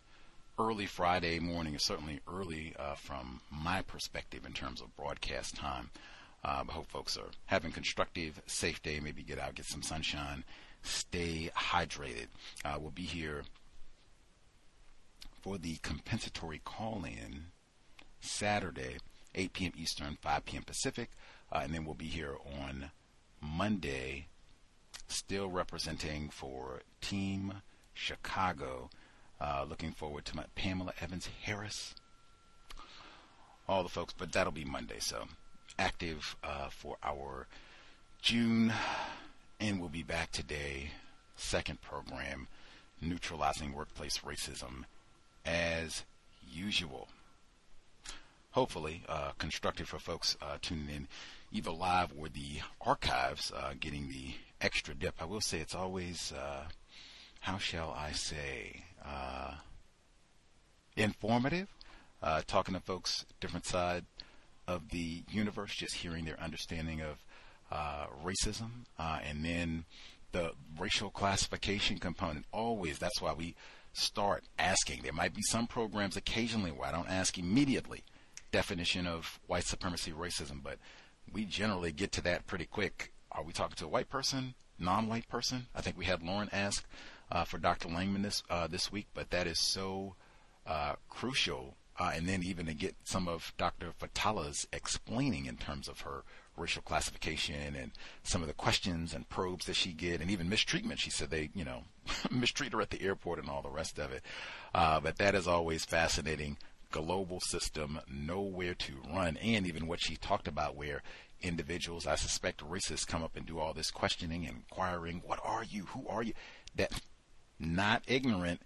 early 0.60 0.86
Friday 0.86 1.40
morning 1.40 1.78
certainly 1.80 2.20
early 2.32 2.76
uh, 2.78 2.94
from 2.94 3.42
my 3.50 3.82
perspective 3.82 4.46
in 4.46 4.54
terms 4.54 4.80
of 4.80 4.96
broadcast 4.96 5.56
time. 5.56 5.90
Uh, 6.44 6.64
I 6.68 6.72
hope 6.72 6.88
folks 6.88 7.18
are 7.18 7.32
having 7.46 7.72
constructive, 7.72 8.42
safe 8.46 8.82
day. 8.84 9.00
Maybe 9.00 9.24
get 9.24 9.40
out, 9.40 9.56
get 9.56 9.66
some 9.66 9.82
sunshine, 9.82 10.44
stay 10.84 11.50
hydrated. 11.56 12.28
Uh, 12.64 12.78
we'll 12.80 12.92
be 12.92 13.04
here 13.04 13.44
for 15.42 15.58
the 15.58 15.78
compensatory 15.78 16.62
call-in 16.64 17.46
Saturday, 18.20 18.98
8 19.34 19.54
p.m. 19.54 19.72
Eastern, 19.76 20.18
5 20.22 20.46
p.m. 20.46 20.64
Pacific, 20.64 21.10
uh, 21.52 21.62
and 21.64 21.74
then 21.74 21.86
we'll 21.86 21.96
be 21.96 22.06
here 22.06 22.36
on 22.62 22.92
Monday, 23.42 24.28
still 25.08 25.50
representing 25.50 26.30
for 26.30 26.82
Team 27.02 27.62
Chicago 28.02 28.90
uh, 29.40 29.66
looking 29.68 29.92
forward 29.92 30.26
to 30.26 30.36
my 30.36 30.46
Pamela 30.56 30.94
Evans 31.00 31.30
Harris. 31.44 31.94
All 33.68 33.84
the 33.84 33.90
folks, 33.90 34.14
but 34.18 34.32
that'll 34.32 34.52
be 34.52 34.66
Monday. 34.66 35.00
So 35.00 35.26
active 35.78 36.36
uh, 36.44 36.70
for 36.70 36.98
our 37.04 37.48
June, 38.22 38.74
and 39.60 39.80
we'll 39.80 39.90
be 39.90 40.04
back 40.04 40.32
today. 40.32 40.92
Second 41.36 41.82
program, 41.82 42.48
neutralizing 43.02 43.74
workplace 43.74 44.20
racism, 44.20 44.84
as 45.46 46.04
usual. 46.52 47.08
Hopefully, 48.52 49.04
uh, 49.08 49.32
constructive 49.38 49.88
for 49.88 50.00
folks 50.00 50.38
uh, 50.42 50.58
tuning 50.62 50.90
in, 50.90 51.08
either 51.52 51.72
live 51.72 52.12
or 52.20 52.28
the 52.30 52.62
archives, 52.82 53.52
uh, 53.56 53.74
getting 53.80 54.10
the 54.10 54.34
extra 54.60 54.94
dip. 54.94 55.16
I 55.22 55.26
will 55.26 55.42
say 55.42 55.60
it's 55.60 55.74
always, 55.76 56.34
uh, 56.34 56.66
how 57.42 57.58
shall 57.58 57.94
I 57.98 58.12
say, 58.12 58.84
uh, 59.04 59.56
informative, 60.96 61.68
uh, 62.22 62.42
talking 62.46 62.76
to 62.76 62.80
folks 62.80 63.26
different 63.40 63.66
side 63.66 64.06
of 64.68 64.90
the 64.90 65.24
universe, 65.30 65.76
just 65.76 65.96
hearing 65.96 66.26
their 66.26 66.40
understanding 66.40 67.02
of 67.02 67.18
uh, 67.72 68.06
racism, 68.24 68.86
uh, 69.00 69.20
and 69.28 69.44
then 69.44 69.86
the 70.32 70.52
racial 70.80 71.10
classification 71.10 71.98
component. 71.98 72.46
Always, 72.52 73.00
that's 73.00 73.22
why 73.22 73.34
we 73.34 73.56
start 73.92 74.44
asking. 74.60 75.02
There 75.02 75.12
might 75.12 75.34
be 75.34 75.42
some 75.42 75.66
programs 75.66 76.16
occasionally 76.16 76.72
where 76.72 76.90
I 76.90 76.92
don't 76.92 77.10
ask 77.10 77.38
immediately 77.40 78.04
definition 78.52 79.08
of 79.08 79.40
white 79.48 79.66
supremacy 79.66 80.12
racism, 80.12 80.62
but 80.64 80.78
we 81.34 81.46
generally 81.46 81.92
get 81.92 82.12
to 82.14 82.22
that 82.22 82.46
pretty 82.46 82.66
quick. 82.66 83.12
Are 83.32 83.44
we 83.44 83.52
talking 83.52 83.78
to 83.78 83.86
a 83.86 83.90
white 83.90 84.10
person, 84.10 84.54
non-white 84.78 85.28
person? 85.28 85.66
I 85.74 85.82
think 85.82 85.98
we 85.98 86.06
had 86.06 86.22
Lauren 86.22 86.50
ask 86.52 86.86
uh, 87.32 87.46
for 87.46 87.58
Dr. 87.58 87.88
Langman 87.90 88.24
this 88.24 88.44
uh, 88.50 88.68
this 88.68 88.92
week, 88.92 89.08
but 89.14 89.30
that 89.32 89.48
is 89.48 89.60
so 89.60 90.16
uh, 90.68 90.96
crucial. 91.10 91.76
Uh, 92.00 92.12
and 92.16 92.28
then 92.28 92.42
even 92.42 92.66
to 92.66 92.74
get 92.74 92.96
some 93.04 93.28
of 93.28 93.54
Dr. 93.58 93.92
Fathallah's 94.00 94.68
explaining 94.74 95.46
in 95.46 95.58
terms 95.58 95.88
of 95.88 96.02
her 96.02 96.24
racial 96.58 96.82
classification 96.82 97.76
and 97.76 97.92
some 98.24 98.42
of 98.42 98.48
the 98.48 98.54
questions 98.54 99.14
and 99.14 99.30
probes 99.30 99.66
that 99.66 99.76
she 99.76 99.92
get, 99.92 100.22
and 100.22 100.32
even 100.32 100.50
mistreatment. 100.50 101.00
She 101.00 101.10
said 101.10 101.30
they, 101.30 101.50
you 101.54 101.64
know, 101.66 101.84
mistreat 102.32 102.74
her 102.74 102.82
at 102.82 102.90
the 102.90 103.02
airport 103.02 103.40
and 103.40 103.50
all 103.50 103.62
the 103.62 103.70
rest 103.70 104.00
of 104.00 104.12
it. 104.12 104.24
Uh, 104.74 105.00
but 105.00 105.18
that 105.18 105.36
is 105.36 105.48
always 105.48 105.86
fascinating. 105.86 106.58
Global 106.92 107.40
system, 107.40 108.00
nowhere 108.10 108.74
to 108.74 108.94
run, 109.14 109.38
and 109.38 109.66
even 109.66 109.88
what 109.88 110.02
she 110.02 110.16
talked 110.16 110.48
about, 110.48 110.76
where 110.76 111.04
individuals, 111.42 112.06
I 112.06 112.16
suspect 112.16 112.68
racists, 112.68 113.08
come 113.08 113.24
up 113.24 113.36
and 113.36 113.46
do 113.46 113.60
all 113.60 113.74
this 113.74 113.92
questioning 113.92 114.46
and 114.46 114.58
inquiring, 114.58 115.22
"What 115.26 115.40
are 115.44 115.64
you? 115.64 115.86
Who 115.88 116.08
are 116.08 116.22
you?" 116.22 116.34
That 116.76 116.92
not 117.62 118.04
ignorant, 118.08 118.62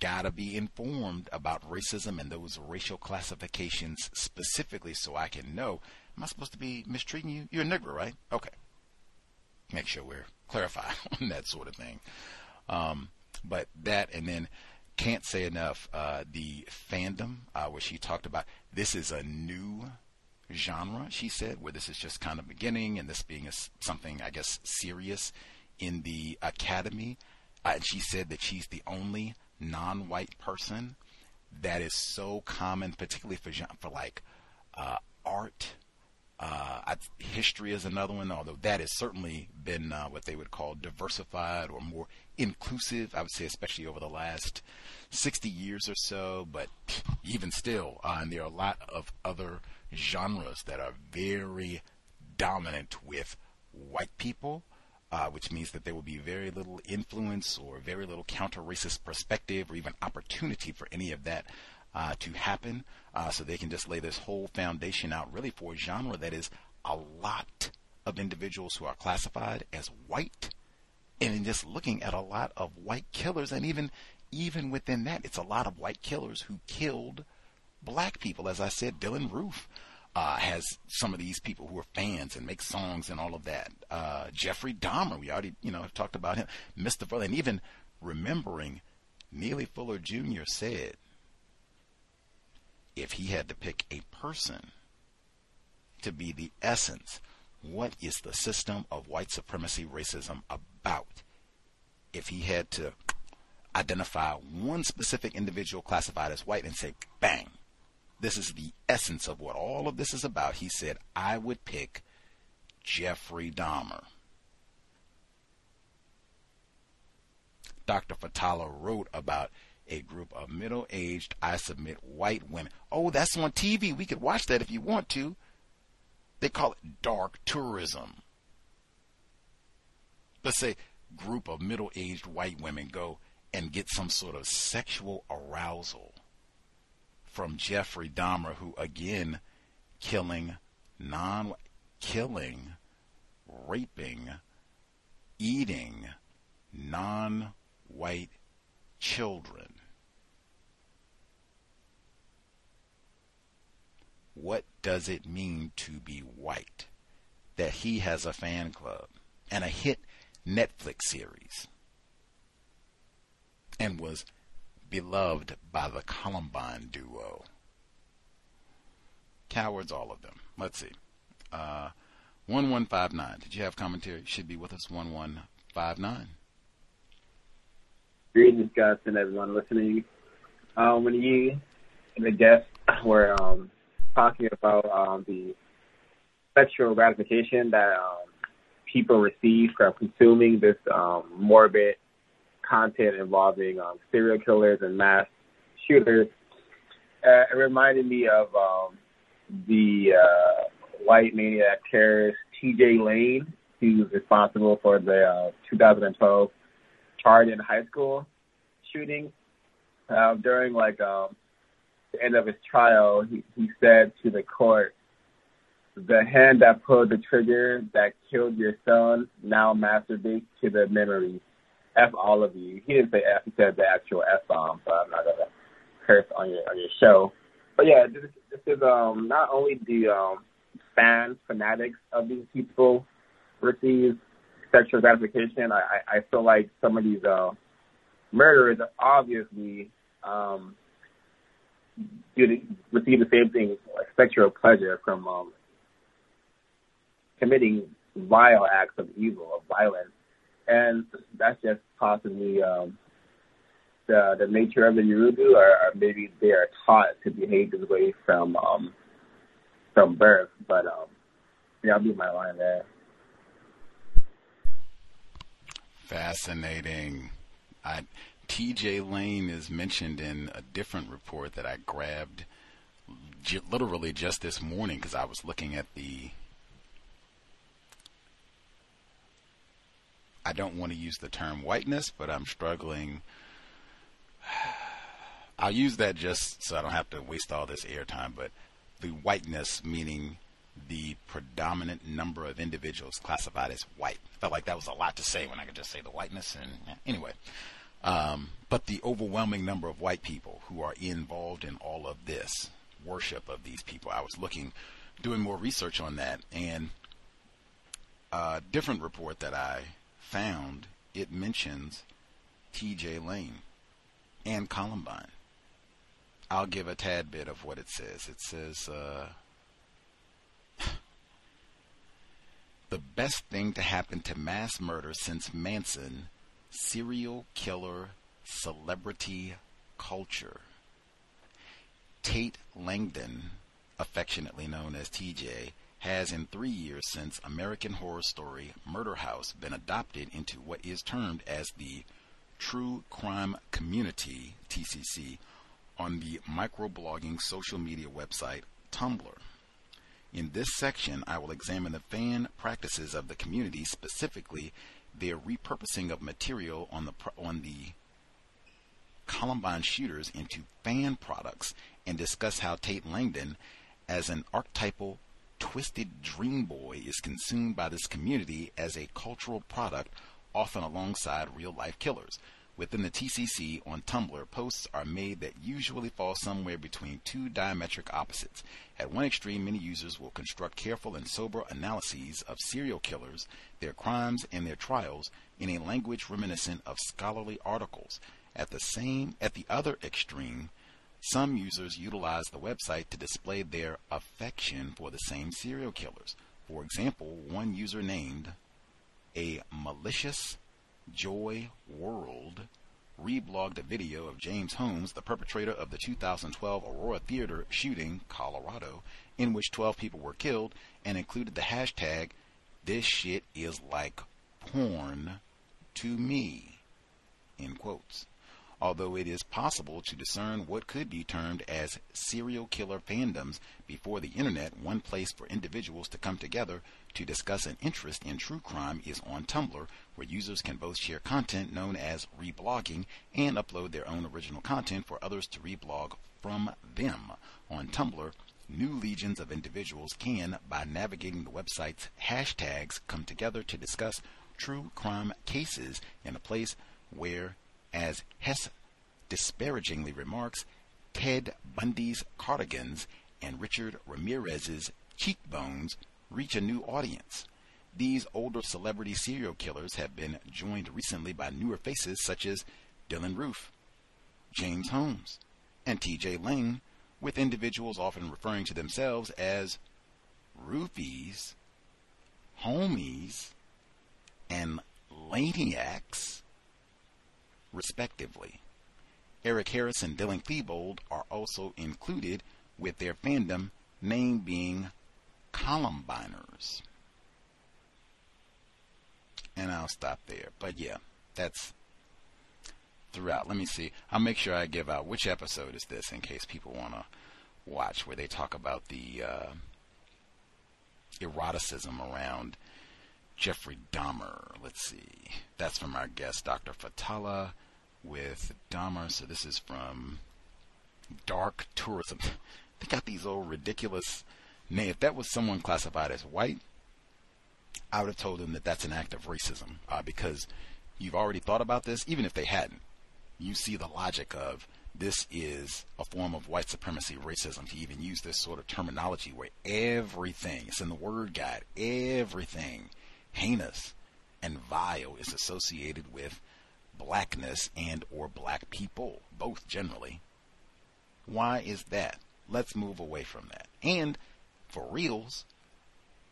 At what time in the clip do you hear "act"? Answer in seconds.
518.92-519.14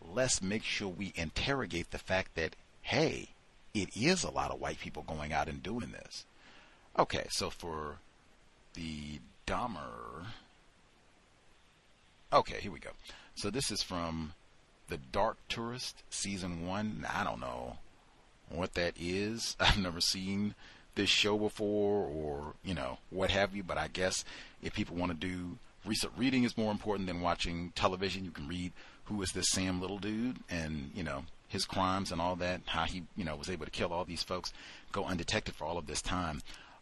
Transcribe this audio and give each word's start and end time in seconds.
let's 0.00 0.42
make 0.42 0.62
sure 0.62 0.88
we 0.88 1.12
interrogate 1.16 1.90
the 1.90 1.98
fact 1.98 2.34
that, 2.36 2.56
hey, 2.82 3.30
it 3.72 3.96
is 3.96 4.22
a 4.22 4.30
lot 4.30 4.50
of 4.50 4.60
white 4.60 4.78
people 4.78 5.02
going 5.02 5.32
out 5.32 5.48
and 5.48 5.62
doing 5.62 5.90
this. 5.90 6.24
Okay, 6.98 7.26
so 7.30 7.50
for 7.50 7.96
the 8.74 9.18
Dahmer. 9.46 10.26
Okay, 12.32 12.60
here 12.60 12.72
we 12.72 12.78
go. 12.78 12.90
So 13.34 13.50
this 13.50 13.70
is 13.70 13.82
from 13.82 14.34
The 14.88 14.98
Dark 14.98 15.36
Tourist, 15.48 16.02
Season 16.10 16.66
1. 16.66 17.06
I 17.12 17.24
don't 17.24 17.40
know 17.40 17.78
what 18.48 18.74
that 18.74 18.94
is. 18.98 19.56
I've 19.60 19.78
never 19.78 20.00
seen 20.00 20.54
this 20.94 21.10
show 21.10 21.36
before 21.38 22.06
or, 22.06 22.54
you 22.64 22.74
know, 22.74 22.98
what 23.10 23.30
have 23.30 23.54
you, 23.54 23.62
but 23.62 23.78
I 23.78 23.88
guess 23.88 24.24
if 24.62 24.74
people 24.74 24.96
want 24.96 25.12
to 25.12 25.26
do 25.26 25.58
research, 25.84 26.12
reading 26.16 26.44
is 26.44 26.56
more 26.56 26.70
important 26.70 27.08
than 27.08 27.20
watching 27.20 27.72
television. 27.74 28.24
You 28.24 28.30
can 28.30 28.48
read 28.48 28.72
who 29.04 29.20
is 29.22 29.32
this 29.32 29.50
Sam 29.50 29.80
Little 29.80 29.98
dude 29.98 30.38
and, 30.48 30.90
you 30.94 31.02
know, 31.02 31.24
his 31.48 31.64
crimes 31.64 32.10
and 32.10 32.20
all 32.20 32.36
that, 32.36 32.62
how 32.66 32.84
he, 32.84 33.04
you 33.16 33.24
know, 33.24 33.36
was 33.36 33.50
able 33.50 33.64
to 33.64 33.70
kill 33.70 33.92
all 33.92 34.04
these 34.04 34.22
folks, 34.22 34.52
go 34.92 35.04
undetected 35.04 35.54
for 35.54 35.64
all 35.64 35.78
of 35.78 35.86
this 35.86 36.02
time. 36.02 36.40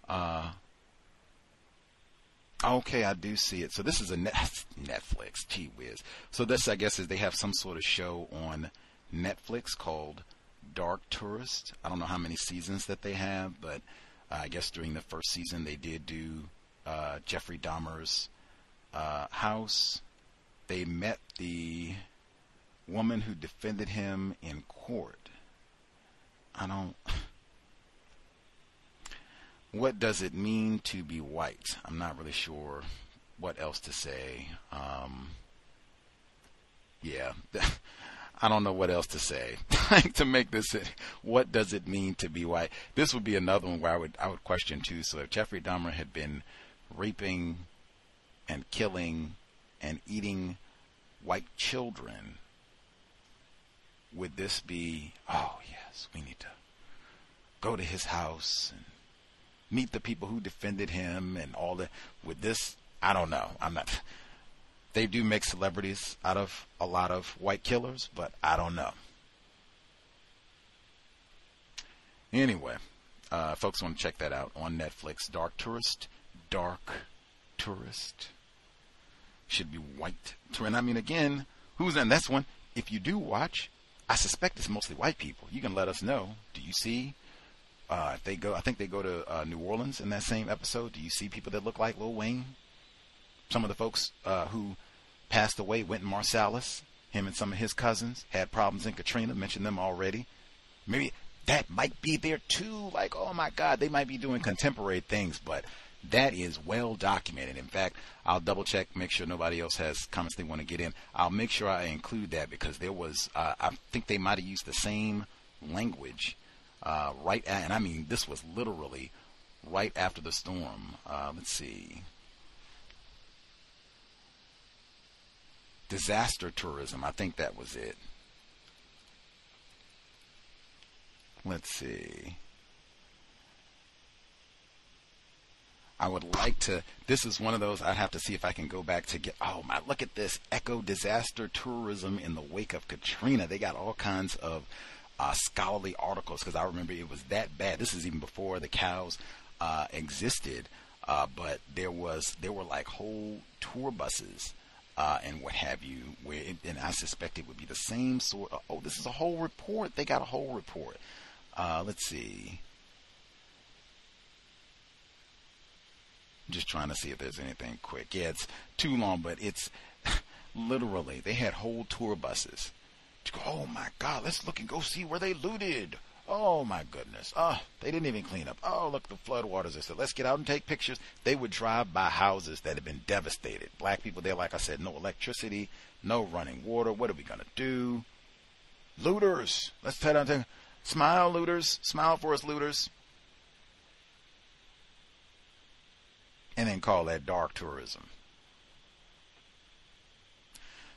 Uh, 0.09 0.53
okay, 2.65 3.05
I 3.05 3.15
do 3.15 3.37
see 3.37 3.63
it. 3.63 3.73
So 3.73 3.83
this 3.83 4.01
is 4.01 4.11
a 4.11 4.17
net, 4.17 4.65
Netflix, 4.83 5.47
gee 5.49 5.71
whiz. 5.77 6.03
So 6.31 6.45
this, 6.45 6.69
I 6.69 6.77
guess, 6.77 6.99
is 6.99 7.09
they 7.09 7.17
have 7.17 7.35
some 7.35 7.53
sort 7.53 7.77
of 7.77 7.83
show 7.83 8.29
on 8.33 8.71
Netflix 9.15 9.77
called 9.77 10.23
Dark 10.75 11.01
Tourist. 11.11 11.73
I 11.85 11.89
don't 11.89 11.99
know 11.99 12.07
how 12.07 12.19
many 12.19 12.37
seasons 12.37 12.87
that 12.87 13.03
they 13.03 13.13
have, 13.13 13.61
but 13.61 13.83
uh, 14.31 14.41
I 14.43 14.49
guess 14.49 14.71
during 14.71 14.95
the 14.95 15.01
first 15.01 15.31
season 15.31 15.65
they 15.65 15.77
did 15.77 16.07
do 16.07 16.45
uh, 16.87 17.19
Jeffrey 17.25 17.59
Dahmer's 17.59 18.29
uh, 18.95 19.27
house. 19.31 20.01
They 20.67 20.85
met 20.85 21.19
the 21.39 21.95
woman 22.89 23.23
who 23.23 23.35
defended 23.35 23.91
him 23.91 24.35
in 24.43 24.63
court. 24.69 25.29
I 26.55 26.67
don't. 26.67 26.95
What 29.75 29.99
does 29.99 30.21
it 30.21 30.35
mean 30.35 30.81
to 30.81 31.03
be 31.03 31.19
white? 31.19 31.79
I'm 31.87 31.97
not 31.97 32.19
really 32.19 32.31
sure 32.31 32.83
what 33.39 33.59
else 33.59 33.81
to 33.81 33.93
say. 33.93 34.49
Um, 34.71 35.29
yeah. 37.01 37.33
I 38.43 38.49
don't 38.49 38.65
know 38.65 38.73
what 38.73 38.91
else 38.91 39.07
to 39.09 39.21
say 39.21 39.57
to 40.15 40.25
make 40.25 40.51
this. 40.51 40.75
What 41.23 41.53
does 41.53 41.73
it 41.73 41.87
mean 41.87 42.17
to 42.17 42.29
be 42.29 42.45
white? 42.45 42.71
This 42.97 43.15
would 43.15 43.23
be 43.23 43.37
another 43.37 43.69
one 43.69 43.81
where 43.81 43.93
I 43.93 43.97
would 43.97 44.17
I 44.21 44.29
would 44.29 44.43
question 44.43 44.81
too. 44.81 45.05
So 45.05 45.21
if 45.21 45.31
Jeffrey 45.31 45.61
Dahmer 45.61 45.93
had 45.93 46.13
been 46.13 46.43
raping 46.95 47.59
and 48.49 48.69
killing 48.73 49.37
and 49.81 50.01
eating 50.09 50.57
white 51.25 51.45
children, 51.57 52.39
would 54.13 54.37
this 54.37 54.61
be, 54.61 55.13
oh, 55.29 55.59
yes, 55.71 56.09
we 56.15 56.21
need 56.21 56.41
to 56.41 56.49
go 57.61 57.77
to 57.77 57.83
his 57.83 58.07
house 58.07 58.73
and 58.75 58.85
meet 59.71 59.93
the 59.93 60.01
people 60.01 60.29
who 60.29 60.41
defended 60.41 60.91
him 60.91 61.37
and 61.37 61.55
all 61.55 61.77
that? 61.77 61.91
Would 62.25 62.43
this, 62.43 62.77
I 63.01 63.13
don't 63.13 63.31
know. 63.31 63.53
I'm 63.61 63.75
not, 63.75 64.01
they 64.93 65.07
do 65.07 65.25
make 65.25 65.45
celebrities 65.45 66.17
out 66.25 66.37
of 66.37 66.67
a 66.81 66.87
lot 66.87 67.11
of 67.11 67.37
white 67.41 67.63
killers, 67.63 68.11
but 68.15 68.33
I 68.43 68.57
don't 68.57 68.75
know. 68.75 68.91
Anyway, 72.33 72.77
uh, 73.31 73.55
folks 73.55 73.83
want 73.83 73.97
to 73.97 74.03
check 74.03 74.19
that 74.19 74.33
out 74.33 74.53
on 74.57 74.79
Netflix. 74.79 75.31
Dark 75.31 75.57
Tourist. 75.57 76.09
Dark 76.51 76.93
Tourist. 77.59 78.29
Should 79.49 79.71
be 79.71 79.79
white. 79.79 80.35
And 80.59 80.77
I 80.77 80.81
mean, 80.81 80.97
again, 80.97 81.47
who's 81.77 81.97
in 81.97 82.09
this 82.09 82.29
one? 82.29 82.47
If 82.75 82.91
you 82.91 82.99
do 83.01 83.19
watch, 83.19 83.71
I 84.09 84.15
suspect 84.15 84.59
it's 84.59 84.69
mostly 84.69 84.97
white 84.97 85.19
people. 85.19 85.49
You 85.51 85.61
can 85.61 85.75
let 85.75 85.89
us 85.89 86.03
know. 86.03 86.31
Do 86.55 86.63
you 86.63 86.73
see? 86.73 87.15
Uh, 87.91 88.13
if 88.15 88.25
they 88.25 88.37
go, 88.37 88.55
I 88.55 88.61
think 88.61 88.79
they 88.79 88.87
go 88.87 89.03
to 89.03 89.31
uh, 89.31 89.45
New 89.45 89.59
Orleans 89.59 90.01
in 90.01 90.09
that 90.11 90.23
same 90.23 90.49
episode. 90.49 90.93
Do 90.93 91.01
you 91.01 91.11
see 91.11 91.29
people 91.29 91.53
that 91.53 91.65
look 91.65 91.79
like 91.79 91.99
Lil 91.99 92.15
Wayne? 92.15 92.45
Some 93.53 93.65
of 93.65 93.69
the 93.69 93.75
folks 93.75 94.13
uh, 94.25 94.47
who 94.47 94.77
passed 95.29 95.59
away, 95.59 95.83
Wynton 95.83 96.09
Marsalis, 96.09 96.81
him 97.11 97.27
and 97.27 97.37
some 97.37 97.53
of 97.53 97.59
his 97.59 97.75
cousins 97.75 98.25
had 98.31 98.51
problems 98.51 98.87
in 98.87 98.95
Katrina. 98.95 99.35
Mentioned 99.35 99.67
them 99.67 99.79
already. 99.79 100.25
Maybe 100.87 101.13
that 101.45 101.69
might 101.69 102.01
be 102.01 102.17
there 102.17 102.41
too. 102.49 102.91
Like, 102.95 103.15
oh 103.15 103.35
my 103.35 103.51
God, 103.51 103.79
they 103.79 103.91
might 103.91 104.09
be 104.09 104.17
doing 104.17 104.41
contemporary 104.41 105.01
things, 105.01 105.39
but 105.39 105.67
that 106.11 106.33
is 106.33 106.65
well 106.65 106.95
documented. 106.95 107.59
In 107.59 107.67
fact, 107.67 107.97
I'll 108.25 108.41
double 108.41 108.65
check, 108.65 108.97
make 108.97 109.11
sure 109.11 109.27
nobody 109.27 109.61
else 109.61 109.77
has 109.77 110.07
comments 110.07 110.35
they 110.35 110.45
want 110.45 110.63
to 110.63 110.67
get 110.67 110.81
in. 110.81 110.95
I'll 111.15 111.29
make 111.29 111.51
sure 111.51 111.69
I 111.69 111.85
include 111.85 112.31
that 112.31 112.49
because 112.49 112.79
there 112.79 112.91
was, 112.91 113.29
uh, 113.37 113.53
I 113.61 113.77
think 113.91 114.07
they 114.07 114.17
might 114.17 114.39
have 114.39 114.49
used 114.49 114.65
the 114.65 114.73
same 114.73 115.27
language 115.61 116.39
uh, 116.83 117.13
right 117.23 117.47
at, 117.47 117.65
and 117.65 117.73
I 117.75 117.81
mean, 117.81 118.07
this 118.09 118.27
was 118.27 118.43
literally 118.57 119.11
right 119.71 119.93
after 119.95 120.23
the 120.23 120.33
storm. 120.33 120.97
Uh, 121.07 121.33
let's 121.37 121.51
see. 121.51 122.03
Disaster 125.93 126.51
tourism, 126.51 127.05
I 127.05 127.11
think 127.11 127.37
that 127.37 127.55
was 127.55 127.77
it. 127.77 127.99
Let's 131.45 131.69
see. 131.69 132.39
I 136.01 136.09
would 136.09 136.35
like 136.35 136.59
to. 136.61 136.83
This 137.07 137.27
is 137.27 137.39
one 137.39 137.53
of 137.53 137.61
those 137.61 137.83
I'd 137.83 137.97
have 137.97 138.11
to 138.13 138.19
see 138.19 138.33
if 138.33 138.43
I 138.43 138.53
can 138.53 138.69
go 138.69 138.83
back 138.83 139.05
to 139.09 139.19
get. 139.19 139.35
Oh 139.39 139.63
my! 139.69 139.83
Look 139.87 140.01
at 140.01 140.15
this 140.15 140.41
eco 140.51 140.81
disaster 140.81 141.47
tourism 141.47 142.19
in 142.19 142.35
the 142.37 142.41
wake 142.41 142.73
of 142.73 142.89
Katrina. 142.89 143.47
They 143.47 143.59
got 143.59 143.77
all 143.77 143.93
kinds 143.93 144.35
of 144.37 144.65
uh, 145.21 145.35
scholarly 145.35 145.95
articles 145.99 146.41
because 146.41 146.57
I 146.57 146.65
remember 146.65 146.95
it 146.95 147.11
was 147.11 147.25
that 147.25 147.59
bad. 147.59 147.79
This 147.79 147.93
is 147.93 148.07
even 148.07 148.19
before 148.19 148.61
the 148.61 148.67
cows 148.67 149.19
uh, 149.61 149.89
existed, 149.93 150.71
uh, 151.07 151.27
but 151.37 151.61
there 151.75 151.91
was 151.91 152.35
there 152.41 152.51
were 152.51 152.65
like 152.65 152.87
whole 152.87 153.43
tour 153.61 153.91
buses 153.91 154.55
uh, 154.97 155.19
and 155.25 155.41
what 155.41 155.53
have 155.53 155.83
you. 155.83 156.17
Where 156.25 156.39
it, 156.39 156.57
and 156.65 156.79
I 156.79 156.91
suspect 156.91 157.39
it 157.39 157.49
would 157.49 157.57
be 157.57 157.65
the 157.65 157.75
same 157.75 158.21
sort. 158.21 158.53
Of, 158.53 158.61
oh, 158.69 158.81
this 158.81 158.99
is 158.99 159.07
a 159.07 159.13
whole 159.13 159.39
report. 159.39 159.97
They 159.97 160.05
got 160.05 160.23
a 160.23 160.27
whole 160.27 160.55
report. 160.55 160.97
Uh, 161.57 161.83
let's 161.87 162.07
see. 162.07 162.61
Just 166.51 166.69
trying 166.69 166.89
to 166.89 166.95
see 166.95 167.11
if 167.11 167.19
there's 167.19 167.39
anything 167.39 167.79
quick. 167.83 168.15
Yeah, 168.15 168.29
it's 168.29 168.47
too 168.77 168.97
long, 168.97 169.21
but 169.21 169.39
it's 169.41 169.71
literally 170.55 171.21
they 171.21 171.35
had 171.35 171.55
whole 171.55 171.85
tour 171.85 172.17
buses. 172.17 172.73
Oh 173.47 173.67
my 173.67 173.89
God, 173.99 174.25
let's 174.25 174.45
look 174.47 174.59
and 174.59 174.69
go 174.69 174.81
see 174.81 175.05
where 175.05 175.21
they 175.21 175.33
looted. 175.33 175.97
Oh 176.29 176.65
my 176.65 176.85
goodness. 176.91 177.33
Oh, 177.37 177.61
they 177.81 177.91
didn't 177.91 178.07
even 178.07 178.23
clean 178.23 178.49
up. 178.49 178.57
Oh, 178.63 178.89
look, 178.91 179.09
the 179.09 179.17
floodwaters. 179.17 179.75
They 179.75 179.81
said, 179.81 179.99
let's 179.99 180.13
get 180.13 180.27
out 180.27 180.39
and 180.39 180.47
take 180.47 180.67
pictures. 180.67 180.99
They 181.25 181.35
would 181.35 181.51
drive 181.51 181.93
by 181.93 182.09
houses 182.09 182.61
that 182.61 182.75
had 182.75 182.85
been 182.85 183.03
devastated. 183.07 183.71
Black 183.79 184.03
people 184.03 184.23
there, 184.23 184.35
like 184.35 184.55
I 184.55 184.59
said, 184.59 184.81
no 184.81 184.97
electricity, 184.97 185.69
no 186.03 186.25
running 186.25 186.65
water. 186.65 186.93
What 186.93 187.11
are 187.11 187.15
we 187.15 187.25
going 187.25 187.41
to 187.41 187.47
do? 187.57 188.05
Looters. 188.99 189.73
Let's 189.83 190.05
out 190.05 190.27
to 190.29 190.47
Smile, 190.85 191.31
looters. 191.31 191.79
Smile 191.83 192.17
for 192.17 192.35
us, 192.35 192.45
looters. 192.45 192.91
And 196.57 196.69
then 196.69 196.81
call 196.81 197.05
that 197.07 197.25
dark 197.27 197.55
tourism. 197.55 198.09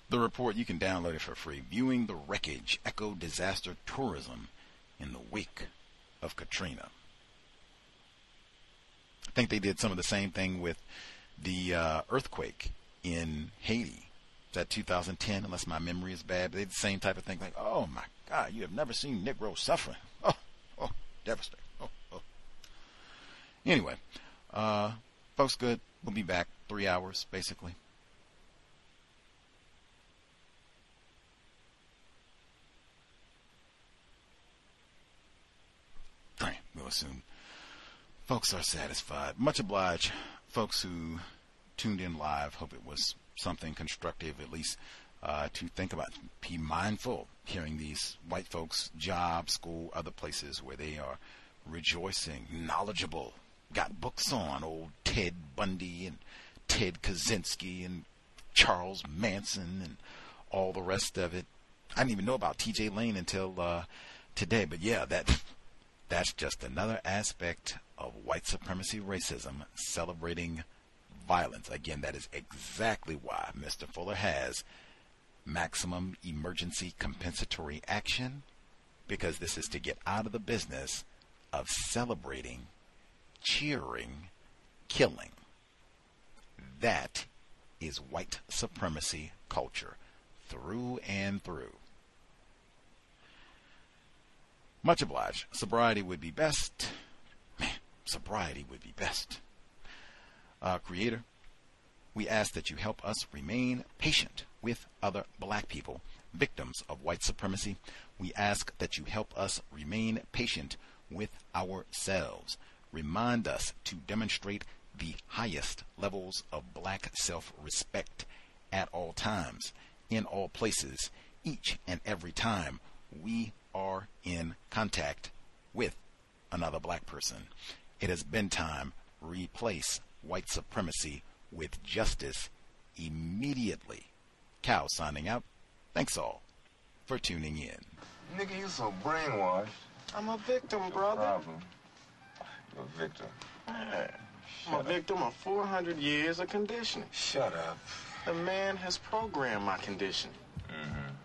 The 0.10 0.19
report, 0.19 0.56
you 0.56 0.65
can 0.65 0.77
download 0.77 1.15
it 1.15 1.22
for 1.22 1.34
free. 1.34 1.64
Viewing 1.69 2.06
the 2.06 2.15
wreckage, 2.15 2.80
eco 2.85 3.15
disaster 3.15 3.76
tourism 3.85 4.49
in 4.99 5.13
the 5.13 5.19
wake 5.31 5.67
of 6.22 6.35
Katrina. 6.35 6.89
I 9.27 9.31
think 9.31 9.49
they 9.49 9.59
did 9.59 9.80
some 9.80 9.91
of 9.91 9.97
the 9.97 10.03
same 10.03 10.31
thing 10.31 10.61
with 10.61 10.81
the 11.41 11.76
uh, 11.76 12.01
earthquake 12.09 12.72
in 13.03 13.51
Haiti. 13.61 14.09
That 14.53 14.69
2010, 14.69 15.43
unless 15.43 15.67
my 15.67 15.80
memory 15.80 16.13
is 16.13 16.23
bad. 16.23 16.53
They 16.53 16.59
did 16.59 16.69
the 16.69 16.76
same 16.76 16.99
type 16.99 17.17
of 17.17 17.23
thing. 17.23 17.39
Like, 17.41 17.55
oh 17.59 17.88
my 17.93 18.03
God, 18.30 18.53
you 18.53 18.61
have 18.61 18.72
never 18.72 18.93
seen 18.93 19.23
Negroes 19.23 19.61
suffering. 19.61 19.97
Oh, 20.23 20.35
oh, 20.80 20.89
devastating. 21.23 21.65
Oh, 21.80 21.89
oh. 22.11 22.22
Anyway, 23.63 23.93
uh, 24.51 24.93
folks, 25.38 25.55
good. 25.55 25.80
We'll 26.03 26.15
be 26.15 26.23
back 26.23 26.47
three 26.67 26.88
hours, 26.88 27.27
basically. 27.31 27.76
We'll 36.76 36.88
assume 36.88 37.24
folks 38.26 38.53
are 38.53 38.64
satisfied. 38.64 39.40
Much 39.40 39.60
obliged, 39.60 40.12
folks 40.48 40.84
who 40.84 41.20
tuned 41.78 42.02
in 42.02 42.18
live. 42.18 42.56
Hope 42.56 42.74
it 42.74 42.86
was 42.86 43.16
something 43.36 43.74
constructive, 43.74 44.40
at 44.41 44.52
least 44.52 44.78
uh, 45.24 45.48
to 45.53 45.68
think 45.70 45.94
about. 45.94 46.14
Be 46.48 46.57
mindful 46.57 47.28
hearing 47.45 47.78
these 47.78 48.18
white 48.28 48.48
folks, 48.48 48.91
job, 48.98 49.49
school, 49.49 49.90
other 49.94 50.12
places 50.12 50.62
where 50.62 50.76
they 50.76 50.98
are 50.98 51.18
rejoicing, 51.66 52.48
knowledgeable, 52.52 53.34
got 53.74 53.99
books 53.99 54.32
on 54.32 54.64
old 54.64 54.90
Ted 55.03 55.34
Bundy 55.56 56.06
and 56.06 56.18
Ted 56.68 57.02
Kaczynski 57.02 57.86
and 57.86 58.06
Charles 58.53 59.03
Manson 59.07 59.82
and 59.84 59.98
all 60.52 60.74
the 60.74 60.82
rest 60.82 61.18
of 61.18 61.34
it. 61.34 61.45
I 61.95 61.99
didn't 62.02 62.12
even 62.12 62.26
know 62.26 62.34
about 62.34 62.57
T.J. 62.57 62.90
Lane 62.90 63.16
until 63.16 63.56
uh, 63.60 63.84
today, 64.36 64.66
but 64.66 64.82
yeah, 64.82 65.06
that 65.06 65.41
that's 66.10 66.34
just 66.34 66.64
another 66.64 67.02
aspect 67.03 67.77
of 67.98 68.14
white 68.23 68.45
supremacy 68.45 68.99
racism 68.99 69.65
celebrating 69.76 70.64
violence. 71.27 71.69
Again, 71.69 72.02
that 72.02 72.15
is 72.15 72.30
exactly 72.32 73.15
why 73.15 73.52
Mr. 73.57 73.88
Fuller 73.88 74.15
has 74.15 74.64
maximum 75.45 76.18
emergency 76.23 76.94
compensatory 76.99 77.82
action 77.88 78.44
because 79.07 79.38
this 79.38 79.57
is 79.57 79.68
to 79.68 79.80
get 79.80 79.98
out 80.06 80.26
of 80.26 80.32
the 80.32 80.40
business 80.40 81.03
of 81.53 81.69
celebrating, 81.69 82.68
cheering, 83.41 84.30
killing. 84.88 85.32
That 86.82 87.26
is 87.80 87.98
white 87.98 88.40
supremacy 88.49 89.32
culture 89.49 89.98
through 90.48 90.99
and 91.07 91.44
through. 91.44 91.73
Much 94.86 95.02
obliged. 95.02 95.45
Sobriety 95.52 96.03
would 96.03 96.22
be 96.22 96.30
best. 96.30 96.90
Man, 97.60 97.72
sobriety 98.06 98.68
would 98.70 98.82
be 98.82 98.94
best. 98.95 99.40
Uh, 100.62 100.78
creator, 100.78 101.24
we 102.14 102.30
ask 102.30 102.53
that 102.53 102.70
you 102.70 102.76
help 102.76 103.03
us 103.03 103.26
remain 103.34 103.84
patient 103.98 104.45
with 104.62 104.86
other 105.02 105.24
black 105.40 105.68
people, 105.70 106.02
victims 106.36 106.84
of 106.88 107.02
white 107.02 107.24
supremacy. 107.24 107.78
We 108.20 108.32
ask 108.36 108.78
that 108.78 108.95
you 108.95 109.06
help 109.06 109.36
us 109.36 109.60
remain 109.74 110.20
patient 110.32 110.78
with 111.10 111.32
ourselves. 111.56 112.56
Remind 112.91 113.48
us 113.48 113.74
to 113.86 113.95
demonstrate 113.95 114.66
the 114.95 115.16
highest 115.30 115.84
levels 115.98 116.44
of 116.52 116.76
black 116.76 117.10
self 117.16 117.52
respect 117.64 118.26
at 118.72 118.88
all 118.91 119.14
times, 119.14 119.74
in 120.12 120.26
all 120.26 120.48
places, 120.48 121.10
each 121.44 121.80
and 121.88 122.02
every 122.06 122.32
time 122.32 122.80
we 123.20 123.52
are 123.76 124.07
in 124.23 124.56
contact 124.69 125.31
with 125.73 125.95
another 126.52 126.80
black 126.80 127.06
person. 127.06 127.49
It 127.99 128.10
has 128.10 128.23
been 128.23 128.49
time. 128.49 128.93
Replace 129.22 129.99
white 130.22 130.49
supremacy 130.49 131.23
with 131.52 131.84
justice 131.84 132.49
immediately. 132.95 134.07
Cal 134.61 134.88
signing 134.89 135.27
out. 135.27 135.43
Thanks 135.93 136.18
all 136.18 136.41
for 137.06 137.19
tuning 137.19 137.57
in. 137.57 137.77
Nigga, 138.38 138.57
you 138.57 138.68
so 138.68 138.93
brainwashed. 139.03 139.68
I'm 140.15 140.30
a 140.30 140.38
victim, 140.38 140.89
brother. 140.91 141.22
Problem. 141.22 141.57
You're 142.73 142.84
a 142.84 142.99
victim. 142.99 143.27
Man, 143.68 144.11
I'm 144.68 144.73
a 144.80 144.84
victim 144.84 145.22
of 145.22 145.34
400 145.34 145.97
years 145.97 146.39
of 146.39 146.49
conditioning. 146.49 147.10
Shut 147.11 147.53
up. 147.53 147.77
The 148.26 148.34
man 148.34 148.77
has 148.77 148.97
programmed 148.97 149.65
my 149.65 149.77
conditioning. 149.77 150.35
Mm-hmm. 150.69 151.24